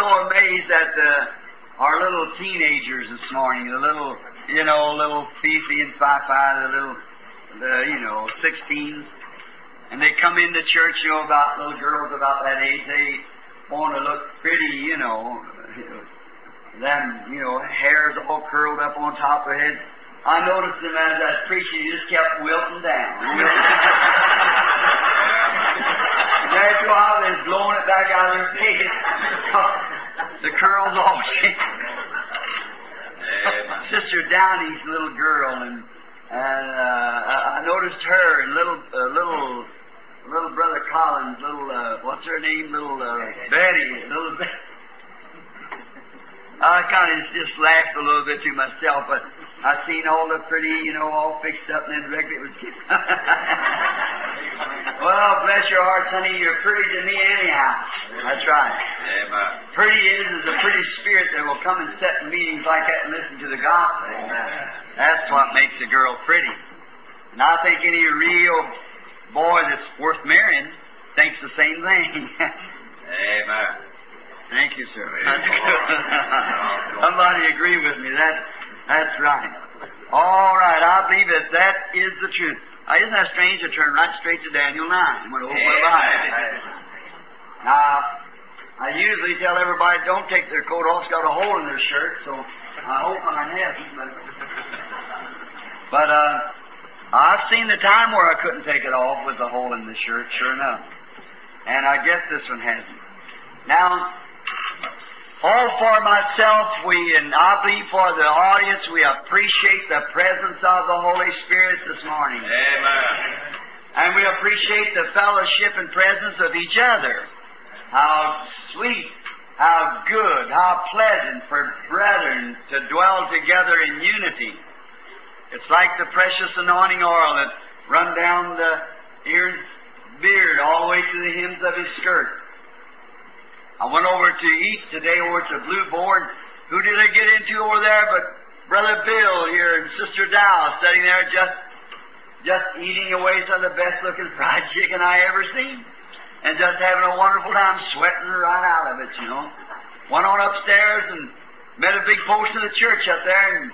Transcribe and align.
so 0.00 0.08
amazed 0.24 0.70
at 0.72 0.96
the, 0.96 1.12
our 1.76 2.00
little 2.00 2.32
teenagers 2.40 3.04
this 3.12 3.26
morning, 3.32 3.68
the 3.68 3.76
little, 3.76 4.16
you 4.48 4.64
know, 4.64 4.96
little 4.96 5.28
Fifi 5.44 5.76
and 5.84 5.92
Fifi, 6.00 6.46
the 6.64 6.68
little, 6.72 6.96
the, 7.60 7.84
you 7.84 8.00
know, 8.00 8.24
16s. 8.40 9.04
And 9.92 10.00
they 10.00 10.12
come 10.22 10.38
into 10.38 10.62
church, 10.72 10.96
you 11.04 11.10
know, 11.10 11.24
about 11.28 11.58
little 11.60 11.78
girls 11.78 12.12
about 12.16 12.44
that 12.48 12.62
age. 12.64 12.80
They 12.88 13.20
want 13.68 13.92
to 13.92 14.00
look 14.00 14.22
pretty, 14.40 14.88
you 14.88 14.96
know, 14.96 15.36
them, 16.80 17.28
you 17.28 17.44
know, 17.44 17.60
hairs 17.68 18.16
all 18.28 18.40
curled 18.50 18.80
up 18.80 18.96
on 18.96 19.16
top 19.16 19.44
of 19.44 19.52
their 19.52 19.60
head. 19.60 19.76
I 20.24 20.40
noticed 20.48 20.80
them 20.80 20.96
as 20.96 21.12
I 21.12 21.28
was 21.28 21.44
preaching, 21.48 21.84
you 21.84 21.92
just 21.92 22.08
kept 22.08 22.40
wilting 22.40 22.80
down. 22.80 23.36
You 23.36 23.44
know? 23.44 23.52
after 26.50 26.86
a 26.86 26.90
while, 26.90 27.20
they're 27.22 27.44
blowing 27.44 27.76
it 27.76 27.86
back 27.86 28.08
out 28.10 28.30
of 28.30 28.36
their 28.36 28.52
face. 28.56 29.89
The 30.42 30.50
curls 30.56 30.96
all 30.96 31.20
Sister 33.90 34.22
Downey's 34.30 34.80
little 34.86 35.14
girl, 35.16 35.62
and 35.62 35.82
and 36.30 36.70
uh, 36.70 37.58
I 37.58 37.64
noticed 37.66 38.02
her 38.04 38.40
and 38.42 38.54
little 38.54 38.78
uh, 38.94 39.08
little 39.12 39.64
little 40.30 40.50
brother 40.54 40.80
Collins, 40.92 41.38
little 41.42 41.70
uh, 41.70 41.98
what's 42.02 42.24
her 42.26 42.38
name, 42.40 42.72
little 42.72 43.02
uh, 43.02 43.18
Betty, 43.50 43.90
little 44.08 44.36
Betty. 44.38 44.50
I 46.62 46.84
kind 46.92 47.08
of 47.08 47.24
just 47.32 47.56
laughed 47.58 47.96
a 47.96 48.02
little 48.04 48.22
bit 48.24 48.42
to 48.44 48.52
myself, 48.52 49.08
but 49.08 49.24
I 49.64 49.80
seen 49.88 50.04
all 50.06 50.28
the 50.28 50.44
pretty, 50.44 50.68
you 50.68 50.92
know, 50.92 51.10
all 51.10 51.40
fixed 51.42 51.70
up, 51.72 51.88
and 51.88 52.04
then 52.04 52.12
was. 52.12 52.52
well, 55.00 55.32
bless 55.44 55.64
your 55.72 55.82
heart, 55.82 56.08
honey, 56.12 56.36
you're 56.38 56.60
pretty 56.62 56.84
to 56.96 57.00
me 57.08 57.16
anyhow. 57.16 57.72
That's 58.24 58.44
right. 58.46 58.76
Amen. 59.24 59.50
Pretty 59.74 59.96
is 59.96 60.28
is 60.40 60.44
a 60.52 60.56
pretty 60.60 60.84
spirit 61.00 61.28
that 61.36 61.44
will 61.44 61.60
come 61.64 61.80
and 61.80 61.90
sit 61.96 62.14
in 62.22 62.30
meetings 62.30 62.64
like 62.68 62.84
that 62.84 63.00
and 63.04 63.10
listen 63.16 63.36
to 63.44 63.48
the 63.48 63.60
gospel. 63.60 64.06
Amen. 64.12 64.52
That's 64.96 65.24
what 65.32 65.52
makes 65.56 65.74
a 65.80 65.88
girl 65.88 66.16
pretty. 66.26 66.52
And 67.32 67.40
I 67.40 67.56
think 67.62 67.80
any 67.80 68.04
real 68.04 68.60
boy 69.32 69.62
that's 69.64 69.88
worth 69.98 70.20
marrying 70.26 70.68
thinks 71.16 71.36
the 71.42 71.52
same 71.56 71.78
thing. 71.80 72.28
Amen. 72.40 73.72
Thank 74.50 74.76
you, 74.76 74.86
sir. 74.94 75.06
Somebody 77.02 77.46
agree 77.54 77.78
with 77.78 77.98
me. 78.02 78.10
That, 78.10 78.36
that's 78.88 79.16
right. 79.20 79.50
All 80.12 80.58
right, 80.58 80.82
I 80.82 81.06
believe 81.06 81.28
that 81.30 81.54
that 81.54 81.76
is 81.94 82.10
the 82.20 82.28
truth. 82.34 82.58
Now, 82.90 82.98
isn't 82.98 83.14
that 83.14 83.30
strange 83.38 83.62
to 83.62 83.70
turn 83.70 83.94
right 83.94 84.10
straight 84.18 84.42
to 84.42 84.50
Daniel 84.50 84.82
9 84.82 84.90
and 84.90 85.30
went 85.30 85.46
over 85.46 85.54
behind 85.54 86.26
it? 86.26 86.58
Now, 87.62 88.02
I 88.82 88.98
usually 88.98 89.38
tell 89.38 89.54
everybody 89.54 90.02
don't 90.10 90.26
take 90.26 90.50
their 90.50 90.66
coat 90.66 90.82
off. 90.90 91.06
It's 91.06 91.12
got 91.14 91.22
a 91.22 91.30
hole 91.30 91.54
in 91.62 91.70
their 91.70 91.78
shirt, 91.86 92.18
so 92.26 92.34
I 92.34 92.96
hope 93.06 93.22
mine 93.22 93.54
hasn't. 93.54 93.94
But, 93.94 94.10
but 95.94 96.08
uh, 96.10 96.34
I've 97.14 97.46
seen 97.46 97.70
the 97.70 97.78
time 97.78 98.10
where 98.10 98.26
I 98.26 98.34
couldn't 98.42 98.66
take 98.66 98.82
it 98.82 98.90
off 98.90 99.22
with 99.22 99.38
the 99.38 99.46
hole 99.46 99.70
in 99.70 99.86
the 99.86 99.94
shirt, 100.02 100.26
sure 100.42 100.54
enough. 100.58 100.82
And 101.70 101.86
I 101.86 102.02
guess 102.02 102.26
this 102.26 102.42
one 102.50 102.58
hasn't. 102.58 102.98
Now, 103.70 104.18
all 105.42 105.68
for 105.80 105.96
myself, 106.04 106.84
we, 106.84 107.16
and 107.16 107.32
I 107.32 107.64
believe 107.64 107.88
for 107.88 108.12
the 108.12 108.28
audience, 108.28 108.84
we 108.92 109.00
appreciate 109.00 109.88
the 109.88 110.04
presence 110.12 110.60
of 110.60 110.80
the 110.84 110.98
Holy 111.00 111.32
Spirit 111.46 111.80
this 111.88 112.04
morning. 112.04 112.44
Amen. 112.44 113.60
And 113.96 114.14
we 114.14 114.24
appreciate 114.36 114.92
the 114.92 115.08
fellowship 115.16 115.72
and 115.80 115.88
presence 115.96 116.36
of 116.44 116.52
each 116.54 116.76
other. 116.76 117.24
How 117.88 118.46
sweet, 118.76 119.16
how 119.56 120.04
good, 120.08 120.52
how 120.52 120.84
pleasant 120.92 121.48
for 121.48 121.72
brethren 121.88 122.56
to 122.76 122.88
dwell 122.92 123.24
together 123.32 123.80
in 123.88 123.96
unity. 124.04 124.52
It's 125.56 125.70
like 125.70 125.88
the 125.98 126.06
precious 126.12 126.52
anointing 126.56 127.02
oil 127.02 127.32
that 127.40 127.52
run 127.88 128.14
down 128.14 128.56
the 128.60 128.72
Aaron's 129.32 129.64
beard 130.20 130.60
all 130.60 130.84
the 130.84 130.90
way 130.92 131.00
to 131.00 131.18
the 131.24 131.32
hems 131.40 131.58
of 131.64 131.74
his 131.80 131.88
skirt. 132.00 132.28
I 133.80 133.88
went 133.88 134.04
over 134.04 134.28
to 134.28 134.50
eat 134.68 134.84
today 134.92 135.16
over 135.24 135.40
to 135.40 135.56
Blue 135.64 135.84
Boar. 135.88 136.28
Who 136.68 136.84
did 136.84 137.00
I 137.00 137.08
get 137.16 137.24
into 137.40 137.64
over 137.64 137.80
there 137.80 138.04
but 138.12 138.24
Brother 138.68 139.00
Bill 139.08 139.48
here 139.56 139.80
and 139.80 139.88
Sister 139.96 140.28
Dow 140.28 140.76
sitting 140.84 141.00
there 141.02 141.24
just 141.32 141.56
just 142.44 142.68
eating 142.76 143.16
away 143.16 143.40
some 143.48 143.64
of 143.64 143.72
the 143.72 143.76
best 143.76 144.04
looking 144.04 144.28
fried 144.36 144.68
chicken 144.76 145.00
I 145.00 145.24
ever 145.24 145.44
seen. 145.56 145.80
And 146.44 146.56
just 146.56 146.76
having 146.80 147.04
a 147.04 147.16
wonderful 147.16 147.52
time 147.52 147.80
sweating 147.92 148.32
right 148.32 148.64
out 148.64 148.88
of 148.92 148.96
it, 149.00 149.12
you 149.20 149.28
know. 149.28 149.44
Went 150.08 150.24
on 150.24 150.40
upstairs 150.40 151.04
and 151.12 151.28
met 151.80 151.96
a 151.96 152.04
big 152.04 152.20
post 152.28 152.52
of 152.56 152.64
the 152.64 152.72
church 152.76 153.04
up 153.08 153.24
there 153.24 153.64
and 153.64 153.72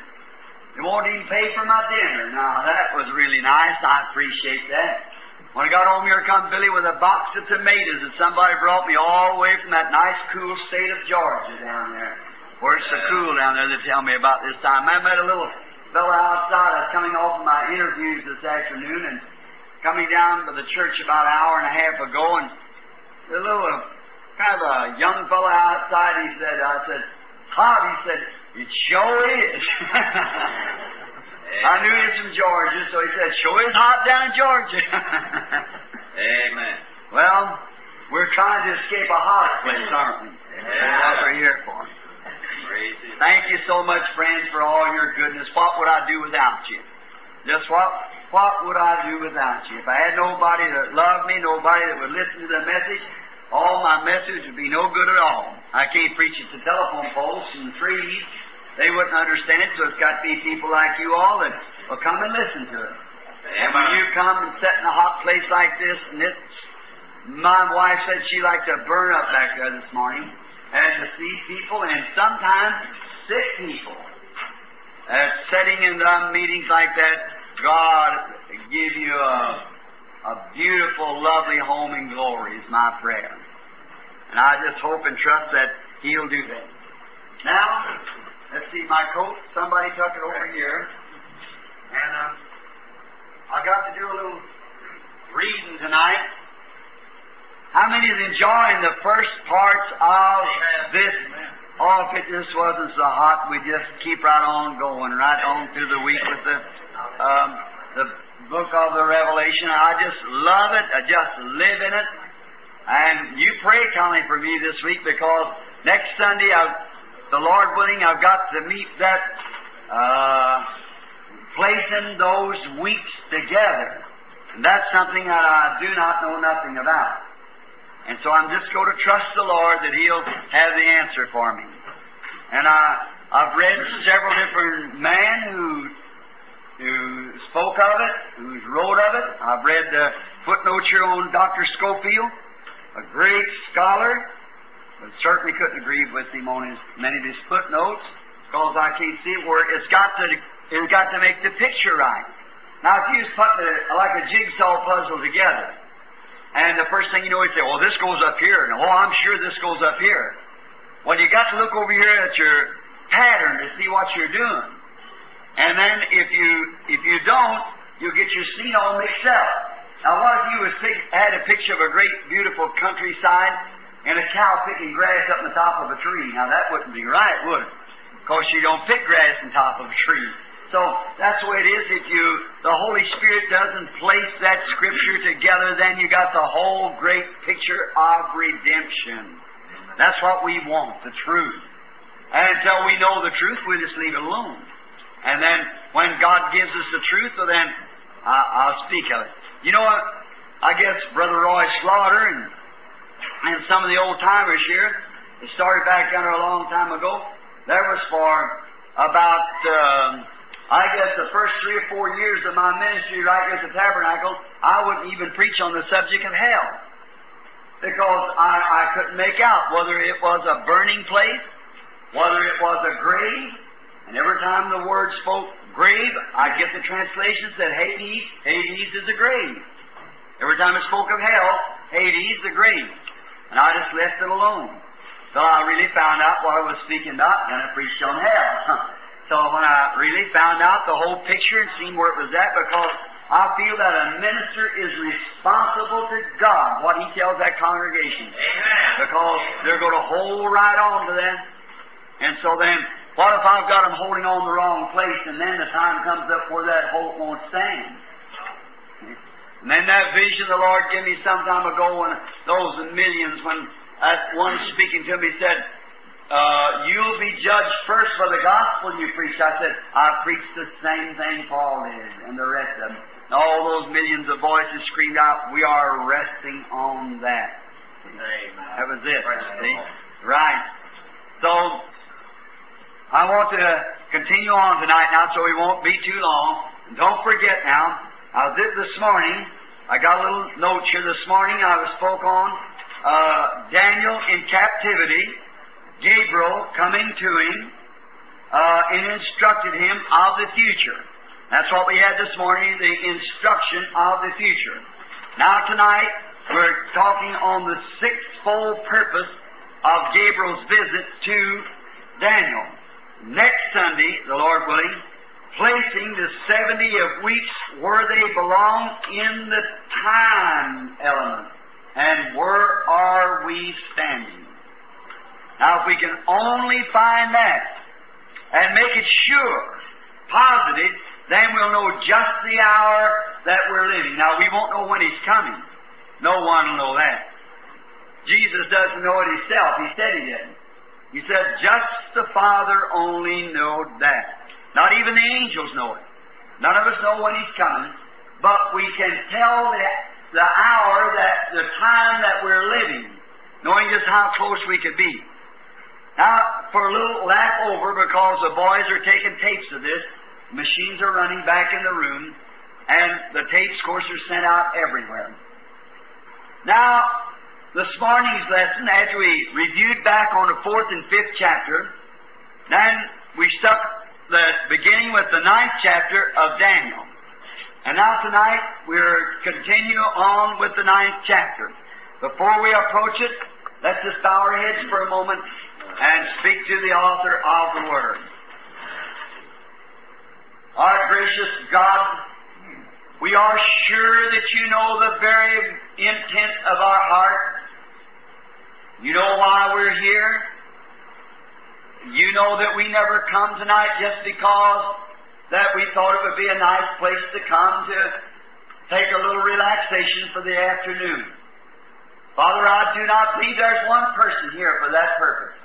they 0.74 0.82
won't 0.86 1.06
even 1.06 1.26
pay 1.26 1.50
for 1.54 1.66
my 1.66 1.82
dinner. 1.90 2.30
Now 2.30 2.62
that 2.62 2.94
was 2.94 3.10
really 3.14 3.42
nice. 3.42 3.78
I 3.82 4.06
appreciate 4.10 4.66
that. 4.70 5.15
When 5.56 5.64
I 5.64 5.72
got 5.72 5.88
home 5.88 6.04
here, 6.04 6.20
come 6.28 6.52
Billy 6.52 6.68
with 6.68 6.84
a 6.84 7.00
box 7.00 7.32
of 7.32 7.48
tomatoes 7.48 8.04
that 8.04 8.12
somebody 8.20 8.52
brought 8.60 8.84
me 8.84 8.92
all 8.92 9.32
the 9.32 9.40
way 9.40 9.56
from 9.64 9.72
that 9.72 9.88
nice, 9.88 10.20
cool 10.36 10.52
state 10.68 10.92
of 10.92 11.00
Georgia 11.08 11.56
down 11.64 11.96
there. 11.96 12.12
Where 12.60 12.76
it's 12.76 12.84
so 12.92 13.00
cool 13.08 13.32
down 13.40 13.56
there, 13.56 13.64
they 13.64 13.80
tell 13.88 14.04
me 14.04 14.20
about 14.20 14.44
this 14.44 14.52
time. 14.60 14.84
I 14.84 15.00
met 15.00 15.16
a 15.16 15.24
little 15.24 15.48
fellow 15.96 16.12
outside. 16.12 16.76
I 16.76 16.80
was 16.84 16.92
coming 16.92 17.16
off 17.16 17.40
of 17.40 17.48
my 17.48 17.72
interviews 17.72 18.20
this 18.28 18.44
afternoon 18.44 19.00
and 19.00 19.16
coming 19.80 20.04
down 20.12 20.44
to 20.44 20.52
the 20.52 20.68
church 20.76 21.00
about 21.00 21.24
an 21.24 21.32
hour 21.32 21.64
and 21.64 21.68
a 21.72 21.74
half 21.80 21.96
ago, 22.04 22.26
and 22.36 22.46
a 23.32 23.40
little 23.40 23.80
kind 24.36 24.60
of 24.60 24.60
a 24.60 24.80
young 25.00 25.24
fellow 25.32 25.48
outside. 25.48 26.20
He 26.20 26.36
said, 26.36 26.60
"I 26.60 26.76
said, 26.84 27.02
Hot." 27.56 27.80
He 27.80 27.96
said, 28.04 28.20
"It 28.60 28.68
sure 28.92 29.24
is." 29.24 29.62
I 31.46 31.74
knew 31.82 31.94
was 31.94 32.14
from 32.20 32.32
Georgia, 32.34 32.82
so 32.90 32.96
he 33.00 33.10
said, 33.14 33.30
"Sure 33.42 33.60
is 33.68 33.74
hot 33.74 34.02
down 34.04 34.30
in 34.30 34.32
Georgia." 34.34 34.82
Amen. 36.16 36.76
well, 37.12 37.58
we're 38.10 38.32
trying 38.34 38.66
to 38.66 38.72
escape 38.72 39.08
a 39.10 39.20
hot 39.20 39.62
place, 39.62 39.88
aren't 39.92 40.26
we? 40.26 40.30
That's 40.32 41.22
what 41.22 41.30
we're 41.30 41.38
here 41.38 41.60
for. 41.64 41.86
Thank 43.18 43.48
you 43.48 43.58
so 43.66 43.82
much, 43.82 44.02
friends, 44.14 44.48
for 44.52 44.60
all 44.62 44.92
your 44.92 45.14
goodness. 45.14 45.48
What 45.54 45.78
would 45.78 45.88
I 45.88 46.04
do 46.08 46.20
without 46.22 46.66
you? 46.68 46.80
Just 47.46 47.70
what 47.70 47.88
what 48.34 48.66
would 48.66 48.76
I 48.76 49.06
do 49.06 49.22
without 49.22 49.62
you? 49.70 49.78
If 49.78 49.86
I 49.86 50.10
had 50.10 50.14
nobody 50.18 50.66
that 50.66 50.92
loved 50.92 51.30
me, 51.30 51.38
nobody 51.40 51.84
that 51.86 51.98
would 52.02 52.10
listen 52.10 52.42
to 52.42 52.50
the 52.50 52.64
message, 52.66 53.02
all 53.54 53.86
my 53.86 54.02
message 54.02 54.42
would 54.50 54.58
be 54.58 54.68
no 54.68 54.90
good 54.90 55.08
at 55.08 55.20
all. 55.22 55.54
I 55.72 55.86
can't 55.94 56.10
preach 56.18 56.34
it 56.34 56.48
to 56.50 56.58
telephone 56.66 57.06
poles 57.14 57.46
and 57.54 57.70
trees. 57.78 58.22
They 58.76 58.92
wouldn't 58.92 59.16
understand 59.16 59.64
it, 59.64 59.72
so 59.80 59.88
it's 59.88 60.00
got 60.00 60.20
to 60.20 60.22
be 60.22 60.36
people 60.44 60.68
like 60.68 61.00
you 61.00 61.16
all 61.16 61.40
that 61.40 61.52
will 61.88 62.00
come 62.04 62.20
and 62.20 62.32
listen 62.32 62.62
to 62.76 62.78
it. 62.84 62.96
And 63.46 63.72
when 63.72 63.86
you 63.96 64.04
come 64.12 64.36
and 64.44 64.52
sit 64.60 64.74
in 64.80 64.84
a 64.84 64.92
hot 64.92 65.22
place 65.24 65.44
like 65.48 65.72
this, 65.80 65.98
and 66.12 66.20
it's, 66.20 66.52
my 67.40 67.72
wife 67.72 67.98
said 68.04 68.20
she 68.28 68.42
liked 68.42 68.68
to 68.68 68.76
burn 68.84 69.14
up 69.16 69.32
back 69.32 69.56
there 69.56 69.72
this 69.72 69.90
morning, 69.96 70.28
and 70.28 70.90
to 71.00 71.06
see 71.16 71.32
people, 71.48 71.88
and 71.88 72.04
sometimes 72.12 72.74
sick 73.30 73.48
people, 73.64 73.96
uh, 75.08 75.28
sitting 75.48 75.80
in 75.86 76.02
um, 76.02 76.34
meetings 76.34 76.66
like 76.68 76.90
that, 76.98 77.16
God 77.62 78.10
give 78.70 78.92
you 78.98 79.14
a, 79.14 79.62
a 80.26 80.34
beautiful, 80.54 81.22
lovely 81.22 81.58
home 81.62 81.94
in 81.94 82.10
glory 82.10 82.58
is 82.58 82.66
my 82.68 82.98
prayer. 83.00 83.38
And 84.30 84.40
I 84.40 84.58
just 84.68 84.82
hope 84.82 85.06
and 85.06 85.16
trust 85.16 85.52
that 85.52 85.70
He'll 86.02 86.28
do 86.28 86.42
that. 86.50 86.66
Now, 87.44 88.00
let's 88.56 88.72
see 88.72 88.80
my 88.88 89.04
coat. 89.12 89.36
Somebody 89.52 89.92
tuck 90.00 90.16
it 90.16 90.24
over 90.24 90.48
here. 90.56 90.88
And 91.92 92.10
um, 92.24 92.32
I 93.52 93.60
got 93.68 93.84
to 93.84 93.92
do 93.92 94.04
a 94.08 94.14
little 94.16 94.40
reading 95.36 95.76
tonight. 95.84 96.24
How 97.76 97.92
many 97.92 98.08
is 98.08 98.16
enjoying 98.32 98.80
the 98.80 98.96
first 99.04 99.28
parts 99.44 99.88
of 100.00 100.40
this? 100.96 101.12
Oh, 101.76 102.08
if 102.08 102.24
it 102.24 102.24
just 102.32 102.56
wasn't 102.56 102.96
so 102.96 103.04
hot, 103.04 103.52
we 103.52 103.60
just 103.68 103.84
keep 104.00 104.24
right 104.24 104.40
on 104.40 104.80
going, 104.80 105.12
right 105.12 105.44
on 105.44 105.68
through 105.76 105.92
the 105.92 106.00
week 106.00 106.24
with 106.24 106.40
the 106.48 106.56
um, 107.20 107.50
the 108.00 108.06
book 108.48 108.72
of 108.72 108.96
the 108.96 109.04
Revelation. 109.04 109.68
I 109.68 110.00
just 110.00 110.20
love 110.40 110.72
it. 110.72 110.86
I 110.96 111.00
just 111.04 111.32
live 111.60 111.80
in 111.84 111.92
it. 111.92 112.08
And 112.88 113.36
you 113.36 113.52
pray, 113.60 113.84
Connie, 113.92 114.24
for 114.24 114.40
me 114.40 114.56
this 114.64 114.80
week 114.80 115.04
because 115.04 115.52
next 115.84 116.08
Sunday, 116.16 116.48
I've, 116.48 116.85
the 117.30 117.38
Lord 117.38 117.68
willing, 117.76 118.02
I've 118.02 118.22
got 118.22 118.46
to 118.54 118.68
meet 118.68 118.86
that 118.98 119.20
uh, 119.90 120.64
placing 121.56 122.18
those 122.18 122.60
weeks 122.80 123.12
together. 123.30 124.04
And 124.54 124.64
that's 124.64 124.86
something 124.92 125.24
that 125.24 125.44
I 125.44 125.76
do 125.80 125.90
not 125.94 126.22
know 126.22 126.40
nothing 126.40 126.78
about. 126.78 127.26
And 128.08 128.18
so 128.22 128.30
I'm 128.30 128.48
just 128.48 128.72
going 128.72 128.86
to 128.86 128.98
trust 129.02 129.26
the 129.34 129.42
Lord 129.42 129.78
that 129.82 129.92
He'll 129.92 130.22
have 130.22 130.70
the 130.78 130.86
answer 131.02 131.26
for 131.32 131.54
me. 131.56 131.64
And 132.52 132.66
I, 132.66 133.10
I've 133.32 133.58
read 133.58 133.78
several 134.06 134.32
different 134.38 135.00
men 135.00 135.36
who 135.50 135.88
who 136.78 137.32
spoke 137.50 137.78
of 137.78 137.96
it, 138.04 138.16
who's 138.36 138.62
wrote 138.68 138.98
of 139.00 139.14
it. 139.14 139.24
I've 139.40 139.64
read 139.64 139.84
the 139.90 140.10
footnotes 140.44 140.86
here 140.90 141.04
on 141.04 141.32
Dr. 141.32 141.64
Scofield, 141.72 142.30
a 143.00 143.12
great 143.12 143.46
scholar, 143.72 144.28
but 145.00 145.10
certainly 145.22 145.52
couldn't 145.58 145.80
agree 145.80 146.04
with 146.12 146.26
him 146.32 146.48
on 146.48 146.68
his 146.68 146.80
many 146.96 147.16
of 147.18 147.24
his 147.24 147.36
footnotes 147.48 148.04
because 148.48 148.74
I 148.78 148.96
can't 148.96 149.18
see 149.20 149.36
where 149.44 149.60
it's 149.76 149.88
got 149.92 150.16
to 150.16 150.24
it's 150.72 150.90
got 150.90 151.12
to 151.12 151.20
make 151.20 151.38
the 151.44 151.52
picture 151.60 151.96
right. 152.00 152.26
Now, 152.82 153.02
if 153.02 153.16
you 153.16 153.24
putting 153.34 153.66
a, 153.66 153.94
like 153.96 154.14
a 154.20 154.24
jigsaw 154.28 154.84
puzzle 154.84 155.20
together, 155.22 155.74
and 156.54 156.78
the 156.78 156.88
first 156.88 157.10
thing 157.12 157.24
you 157.24 157.30
know, 157.30 157.42
you 157.42 157.52
say, 157.54 157.62
"Well, 157.62 157.80
this 157.80 157.96
goes 158.00 158.20
up 158.24 158.38
here," 158.38 158.68
and 158.68 158.72
"Oh, 158.74 158.88
I'm 158.88 159.12
sure 159.24 159.38
this 159.42 159.56
goes 159.60 159.80
up 159.82 159.98
here." 160.00 160.34
Well, 161.04 161.18
you 161.20 161.28
got 161.30 161.50
to 161.52 161.56
look 161.58 161.74
over 161.74 161.92
here 161.92 162.08
at 162.26 162.36
your 162.38 162.80
pattern 163.10 163.58
to 163.62 163.66
see 163.78 163.88
what 163.88 164.08
you're 164.16 164.32
doing, 164.32 164.70
and 165.56 165.78
then 165.78 165.96
if 166.12 166.28
you 166.32 166.50
if 166.88 167.00
you 167.04 167.18
don't, 167.24 167.62
you'll 168.00 168.16
get 168.16 168.30
your 168.32 168.44
scene 168.56 168.74
all 168.74 168.98
mixed 168.98 169.26
up. 169.26 169.76
Now, 170.04 170.22
what 170.22 170.34
if 170.38 170.44
you 170.52 170.58
was 170.66 170.74
had 171.10 171.34
a 171.34 171.42
picture 171.46 171.74
of 171.74 171.80
a 171.80 171.90
great, 171.90 172.12
beautiful 172.28 172.70
countryside 172.78 173.54
and 174.06 174.14
a 174.16 174.26
cow 174.32 174.62
picking 174.64 174.94
grass 174.94 175.26
up 175.34 175.42
on 175.42 175.50
the 175.50 175.56
top 175.58 175.82
of 175.82 175.90
a 175.90 175.98
tree? 176.00 176.30
Now, 176.32 176.46
that 176.46 176.70
wouldn't 176.70 176.94
be 176.94 177.04
right, 177.04 177.38
would 177.50 177.66
it? 177.66 177.72
Because 178.22 178.46
you 178.54 178.62
don't 178.62 178.82
pick 178.86 179.02
grass 179.06 179.34
on 179.42 179.50
top 179.50 179.82
of 179.82 179.86
a 179.86 179.98
tree. 180.06 180.30
So 180.72 180.82
that's 181.18 181.38
the 181.42 181.48
way 181.50 181.62
it 181.62 181.68
is. 181.70 181.84
If 182.02 182.06
you 182.10 182.24
the 182.66 182.74
Holy 182.74 183.02
Spirit 183.16 183.46
doesn't 183.50 183.86
place 184.02 184.32
that 184.42 184.58
Scripture 184.74 185.22
together, 185.22 185.78
then 185.78 185.98
you 186.02 186.10
got 186.10 186.34
the 186.34 186.42
whole 186.42 186.94
great 186.98 187.22
picture 187.46 187.94
of 187.94 188.34
redemption. 188.34 189.38
That's 189.98 190.18
what 190.22 190.44
we 190.44 190.58
want, 190.66 190.98
the 191.06 191.14
truth. 191.24 191.62
And 192.34 192.58
until 192.58 192.84
we 192.84 192.98
know 192.98 193.22
the 193.22 193.30
truth, 193.38 193.58
we 193.68 193.78
just 193.78 193.94
leave 193.96 194.14
it 194.14 194.22
alone. 194.22 194.58
And 195.24 195.42
then 195.42 195.58
when 195.92 196.18
God 196.20 196.50
gives 196.52 196.70
us 196.70 196.88
the 196.90 197.02
truth, 197.06 197.32
well 197.38 197.46
then 197.46 197.66
I, 198.26 198.66
I'll 198.66 198.88
speak 198.90 199.06
of 199.14 199.22
it. 199.22 199.32
You 199.62 199.70
know 199.70 199.82
what? 199.82 200.02
I 200.62 200.74
guess 200.74 200.98
Brother 201.14 201.46
Roy 201.46 201.64
Slaughter 201.82 202.26
and 202.26 202.50
and 203.44 203.64
some 203.68 203.84
of 203.84 203.90
the 203.90 203.98
old 204.00 204.18
timers 204.20 204.60
here, 204.68 205.02
it 205.42 205.50
started 205.54 205.84
back 205.84 206.12
yonder 206.12 206.30
a 206.30 206.40
long 206.40 206.68
time 206.68 206.92
ago. 206.92 207.22
There 207.66 207.82
was 207.82 208.00
for 208.10 208.62
about 208.96 209.48
um, 209.68 210.26
I 210.66 210.82
guess 210.98 211.14
the 211.14 211.30
first 211.30 211.54
three 211.62 211.78
or 211.78 211.86
four 211.86 212.18
years 212.18 212.42
of 212.42 212.58
my 212.58 212.74
ministry 212.74 213.22
right 213.22 213.46
here 213.46 213.62
at 213.62 213.64
the 213.70 213.70
tabernacle, 213.70 214.34
I 214.62 214.82
wouldn't 214.82 215.14
even 215.14 215.30
preach 215.38 215.60
on 215.62 215.70
the 215.70 215.86
subject 215.86 216.26
of 216.26 216.34
hell. 216.34 216.68
Because 217.78 218.24
I, 218.34 218.58
I 218.58 218.82
couldn't 218.96 219.16
make 219.16 219.38
out 219.38 219.70
whether 219.70 220.00
it 220.00 220.18
was 220.18 220.42
a 220.42 220.66
burning 220.66 221.04
place, 221.06 221.44
whether 222.18 222.42
it 222.42 222.58
was 222.58 222.82
a 222.82 222.98
grave, 222.98 223.50
and 224.08 224.16
every 224.16 224.38
time 224.42 224.74
the 224.74 224.88
word 224.90 225.14
spoke 225.22 225.46
grave, 225.74 226.10
I'd 226.34 226.58
get 226.58 226.74
the 226.74 226.82
translation 226.82 227.52
that 227.58 227.70
Hades, 227.74 228.26
Hades 228.42 228.90
is 228.90 229.06
a 229.06 229.16
grave. 229.16 229.58
Every 230.42 230.56
time 230.58 230.74
it 230.74 230.82
spoke 230.88 231.10
of 231.14 231.20
hell, 231.20 231.52
Hades, 231.90 232.38
the 232.42 232.50
grave. 232.50 232.90
And 233.50 233.58
I 233.58 233.72
just 233.78 233.94
left 233.94 234.18
it 234.22 234.30
alone. 234.30 234.70
So 235.34 235.44
I 235.44 235.68
really 235.68 235.88
found 235.92 236.22
out 236.24 236.40
what 236.42 236.56
I 236.58 236.62
was 236.64 236.78
speaking 236.88 237.14
about, 237.14 237.52
and 237.52 237.60
I 237.60 237.74
preached 237.74 238.02
on 238.02 238.16
hell. 238.16 238.80
So 239.26 239.34
when 239.34 239.66
I 239.66 239.98
really 239.98 240.30
found 240.30 240.62
out 240.62 240.86
the 240.86 240.94
whole 240.94 241.18
picture 241.26 241.58
and 241.58 241.66
seen 241.82 241.98
where 241.98 242.14
it 242.14 242.18
was 242.22 242.30
at, 242.30 242.54
because 242.54 242.94
I 243.26 243.58
feel 243.58 243.74
that 243.74 243.90
a 243.90 244.06
minister 244.22 244.70
is 244.78 244.94
responsible 245.02 246.06
to 246.06 246.18
God, 246.38 246.86
what 246.86 246.94
he 247.02 247.10
tells 247.18 247.34
that 247.42 247.58
congregation. 247.58 248.30
Amen. 248.30 249.02
Because 249.02 249.42
they're 249.66 249.82
going 249.82 249.98
to 249.98 250.06
hold 250.06 250.46
right 250.54 250.78
on 250.78 251.10
to 251.10 251.12
that. 251.18 251.38
And 252.22 252.38
so 252.38 252.54
then, 252.54 252.78
what 253.18 253.34
if 253.34 253.42
I've 253.42 253.66
got 253.66 253.90
them 253.90 253.98
holding 253.98 254.22
on 254.22 254.46
the 254.46 254.54
wrong 254.54 254.94
place, 254.94 255.20
and 255.26 255.42
then 255.42 255.58
the 255.58 255.74
time 255.74 256.06
comes 256.06 256.30
up 256.30 256.46
where 256.54 256.62
that 256.70 256.94
hope 256.94 257.18
won't 257.18 257.42
stand? 257.50 257.98
And 259.66 259.74
then 259.74 259.82
that 259.90 260.14
vision 260.14 260.46
the 260.46 260.62
Lord 260.62 260.86
gave 260.94 261.10
me 261.10 261.18
some 261.26 261.42
time 261.42 261.66
ago 261.66 261.98
when 261.98 262.14
those 262.46 262.86
millions, 262.94 263.42
when 263.42 263.66
that 263.98 264.30
one 264.38 264.54
speaking 264.70 265.02
to 265.10 265.18
me 265.18 265.26
said, 265.42 265.58
uh, 266.30 266.86
you'll 266.86 267.18
be 267.18 267.34
judged 267.42 267.74
first 267.82 268.14
for 268.14 268.30
the 268.30 268.38
gospel 268.46 268.94
you 269.02 269.10
preached. 269.18 269.42
I 269.42 269.58
said, 269.58 269.74
I 269.90 270.22
preached 270.22 270.54
the 270.54 270.70
same 270.86 271.18
thing 271.18 271.50
Paul 271.50 271.82
did 271.82 272.30
and 272.30 272.38
the 272.38 272.46
rest 272.46 272.78
of 272.78 272.94
them. 272.94 273.02
And 273.26 273.34
all 273.34 273.66
those 273.66 273.90
millions 273.90 274.30
of 274.30 274.38
voices 274.38 274.86
screamed 274.86 275.18
out, 275.18 275.50
we 275.50 275.66
are 275.66 276.06
resting 276.06 276.62
on 276.70 277.18
that. 277.26 277.58
Amen. 278.06 278.54
That 278.54 278.86
was 278.86 279.02
it. 279.02 279.22
Right. 280.22 280.62
So, 281.42 281.50
I 283.10 283.26
want 283.26 283.50
to 283.50 283.66
continue 284.14 284.54
on 284.54 284.78
tonight 284.78 285.10
now 285.10 285.26
so 285.34 285.42
we 285.42 285.58
won't 285.58 285.82
be 285.82 285.98
too 286.06 286.22
long. 286.22 286.70
And 286.86 286.96
don't 286.96 287.18
forget 287.26 287.66
now, 287.66 288.14
I 288.30 288.46
was 288.46 288.58
it 288.62 288.72
this 288.78 288.94
morning. 289.02 289.46
I 289.86 290.02
got 290.02 290.18
a 290.18 290.22
little 290.26 290.50
note 290.58 290.82
here 290.90 291.06
this 291.06 291.22
morning. 291.30 291.62
I 291.62 291.78
spoke 291.94 292.18
on 292.18 292.48
uh, 293.06 293.70
Daniel 293.70 294.18
in 294.34 294.42
captivity, 294.50 295.22
Gabriel 296.02 296.66
coming 296.74 297.06
to 297.06 297.28
him 297.30 297.70
uh, 298.50 298.82
and 298.98 299.14
instructed 299.14 299.78
him 299.78 299.96
of 300.10 300.42
the 300.42 300.50
future. 300.58 300.98
That's 301.54 301.70
what 301.70 301.86
we 301.86 302.02
had 302.02 302.18
this 302.18 302.34
morning, 302.34 302.74
the 302.82 302.94
instruction 303.14 303.86
of 303.94 304.26
the 304.26 304.34
future. 304.34 304.74
Now 305.38 305.70
tonight, 305.70 306.10
we're 306.50 306.90
talking 306.90 307.38
on 307.38 307.70
the 307.70 307.78
sixfold 308.02 308.82
purpose 308.90 309.30
of 309.86 309.98
Gabriel's 310.10 310.66
visit 310.66 311.06
to 311.30 311.38
Daniel. 312.18 312.66
Next 313.38 313.62
Sunday, 313.70 314.18
the 314.26 314.34
Lord 314.34 314.66
willing, 314.66 314.94
placing 315.56 316.12
the 316.16 316.28
70 316.48 316.84
of 316.84 317.24
weeks 317.24 317.54
where 317.80 318.06
they 318.08 318.34
belong 318.34 318.90
in 319.12 319.48
the 319.48 319.62
time 320.04 320.96
element. 321.02 321.48
And 321.96 322.36
where 322.36 322.88
are 322.88 323.46
we 323.46 323.74
standing? 323.94 324.44
Now, 325.58 325.80
if 325.80 325.86
we 325.86 325.96
can 325.96 326.12
only 326.28 326.80
find 326.92 327.34
that 327.34 327.62
and 328.52 328.74
make 328.74 328.96
it 328.96 329.08
sure, 329.26 329.64
positive, 330.30 330.92
then 331.30 331.54
we'll 331.54 331.72
know 331.72 331.90
just 332.04 332.34
the 332.44 332.60
hour 332.60 333.16
that 333.46 333.60
we're 333.70 333.88
living. 333.96 334.16
Now, 334.18 334.38
we 334.38 334.46
won't 334.52 334.70
know 334.70 334.86
when 334.86 335.00
He's 335.00 335.20
coming. 335.24 335.56
No 336.22 336.44
one 336.44 336.70
will 336.70 336.76
know 336.76 336.94
that. 336.96 337.32
Jesus 338.28 338.66
doesn't 338.70 339.02
know 339.02 339.20
it 339.20 339.28
Himself. 339.40 339.72
He 339.80 339.88
said 339.96 340.12
He 340.20 340.24
didn't. 340.26 340.56
He 341.12 341.20
said, 341.28 341.56
just 341.62 341.88
the 342.14 342.24
Father 342.34 342.92
only 342.94 343.52
knowed 343.52 343.88
that. 344.00 344.45
Not 344.76 344.92
even 344.92 345.16
the 345.16 345.28
angels 345.40 345.72
know 345.72 345.96
it. 345.96 346.04
None 346.60 346.76
of 346.76 346.84
us 346.84 347.00
know 347.00 347.24
when 347.24 347.32
He's 347.32 347.54
coming, 347.56 347.88
but 348.44 348.76
we 348.76 348.84
can 349.00 349.08
tell 349.32 349.72
the, 349.72 349.88
the 350.36 350.44
hour 350.44 351.16
that, 351.16 351.56
the 351.56 351.64
time 351.80 352.20
that 352.20 352.44
we're 352.44 352.68
living, 352.76 353.08
knowing 353.64 353.88
just 353.88 354.04
how 354.04 354.30
close 354.36 354.60
we 354.68 354.76
could 354.76 354.96
be. 355.00 355.16
Now, 356.18 356.68
for 356.72 356.88
a 356.88 356.92
little 356.92 357.24
laugh 357.24 357.72
over, 357.72 357.96
because 358.04 358.36
the 358.44 358.52
boys 358.52 358.84
are 358.92 359.00
taking 359.00 359.32
tapes 359.40 359.68
of 359.72 359.80
this, 359.80 360.04
machines 360.52 361.00
are 361.00 361.12
running 361.12 361.40
back 361.46 361.72
in 361.72 361.82
the 361.82 361.96
room, 361.96 362.36
and 362.88 363.12
the 363.32 363.48
tapes, 363.50 363.80
of 363.80 363.84
course, 363.84 364.04
are 364.04 364.22
sent 364.28 364.44
out 364.44 364.76
everywhere. 364.76 365.34
Now, 366.66 367.04
this 367.74 367.88
morning's 367.98 368.44
lesson, 368.52 368.88
as 368.92 369.08
we 369.16 369.48
reviewed 369.56 370.04
back 370.04 370.36
on 370.36 370.48
the 370.48 370.60
fourth 370.64 370.86
and 370.90 371.04
fifth 371.08 371.32
chapter, 371.38 371.88
then 372.68 372.94
we 373.38 373.48
stuck 373.58 373.80
the 374.30 374.46
beginning 374.68 375.12
with 375.12 375.26
the 375.30 375.40
ninth 375.40 375.72
chapter 375.82 376.32
of 376.36 376.58
Daniel. 376.58 377.04
And 377.84 377.96
now 377.96 378.20
tonight 378.24 378.60
we're 378.88 379.38
continue 379.44 379.98
on 379.98 380.58
with 380.58 380.72
the 380.76 380.82
ninth 380.82 381.22
chapter. 381.26 381.70
Before 382.20 382.62
we 382.62 382.74
approach 382.74 383.20
it, 383.20 383.30
let's 383.84 384.02
just 384.02 384.22
bow 384.22 384.42
our 384.42 384.58
heads 384.58 384.88
for 384.90 385.06
a 385.06 385.10
moment 385.10 385.38
and 386.00 386.26
speak 386.40 386.58
to 386.66 386.80
the 386.80 386.92
author 386.94 387.38
of 387.38 387.84
the 387.84 387.90
Word. 387.90 388.18
Our 390.76 391.08
gracious 391.08 391.52
God, 391.70 392.06
we 393.22 393.34
are 393.34 393.58
sure 393.86 394.30
that 394.32 394.42
you 394.54 394.70
know 394.70 395.00
the 395.00 395.20
very 395.20 395.70
intent 395.98 396.52
of 396.68 396.78
our 396.78 397.00
heart. 397.02 397.62
You 399.02 399.12
know 399.12 399.36
why 399.38 399.70
we're 399.72 399.94
here. 400.00 400.42
You 402.14 402.32
know 402.32 402.58
that 402.58 402.76
we 402.76 402.86
never 402.86 403.26
come 403.30 403.58
tonight 403.58 403.98
just 403.98 404.22
because 404.22 404.84
that 405.50 405.74
we 405.74 405.82
thought 405.94 406.14
it 406.14 406.22
would 406.30 406.38
be 406.38 406.46
a 406.46 406.58
nice 406.58 406.86
place 406.98 407.22
to 407.34 407.40
come 407.50 407.86
to 407.90 407.98
take 408.90 409.10
a 409.10 409.18
little 409.18 409.42
relaxation 409.42 410.30
for 410.30 410.42
the 410.42 410.54
afternoon. 410.54 411.26
Father, 412.36 412.62
I 412.62 412.94
do 412.94 413.02
not 413.06 413.34
believe 413.34 413.56
there's 413.56 413.88
one 413.88 414.14
person 414.14 414.54
here 414.54 414.78
for 414.84 414.92
that 414.92 415.18
purpose. 415.18 415.56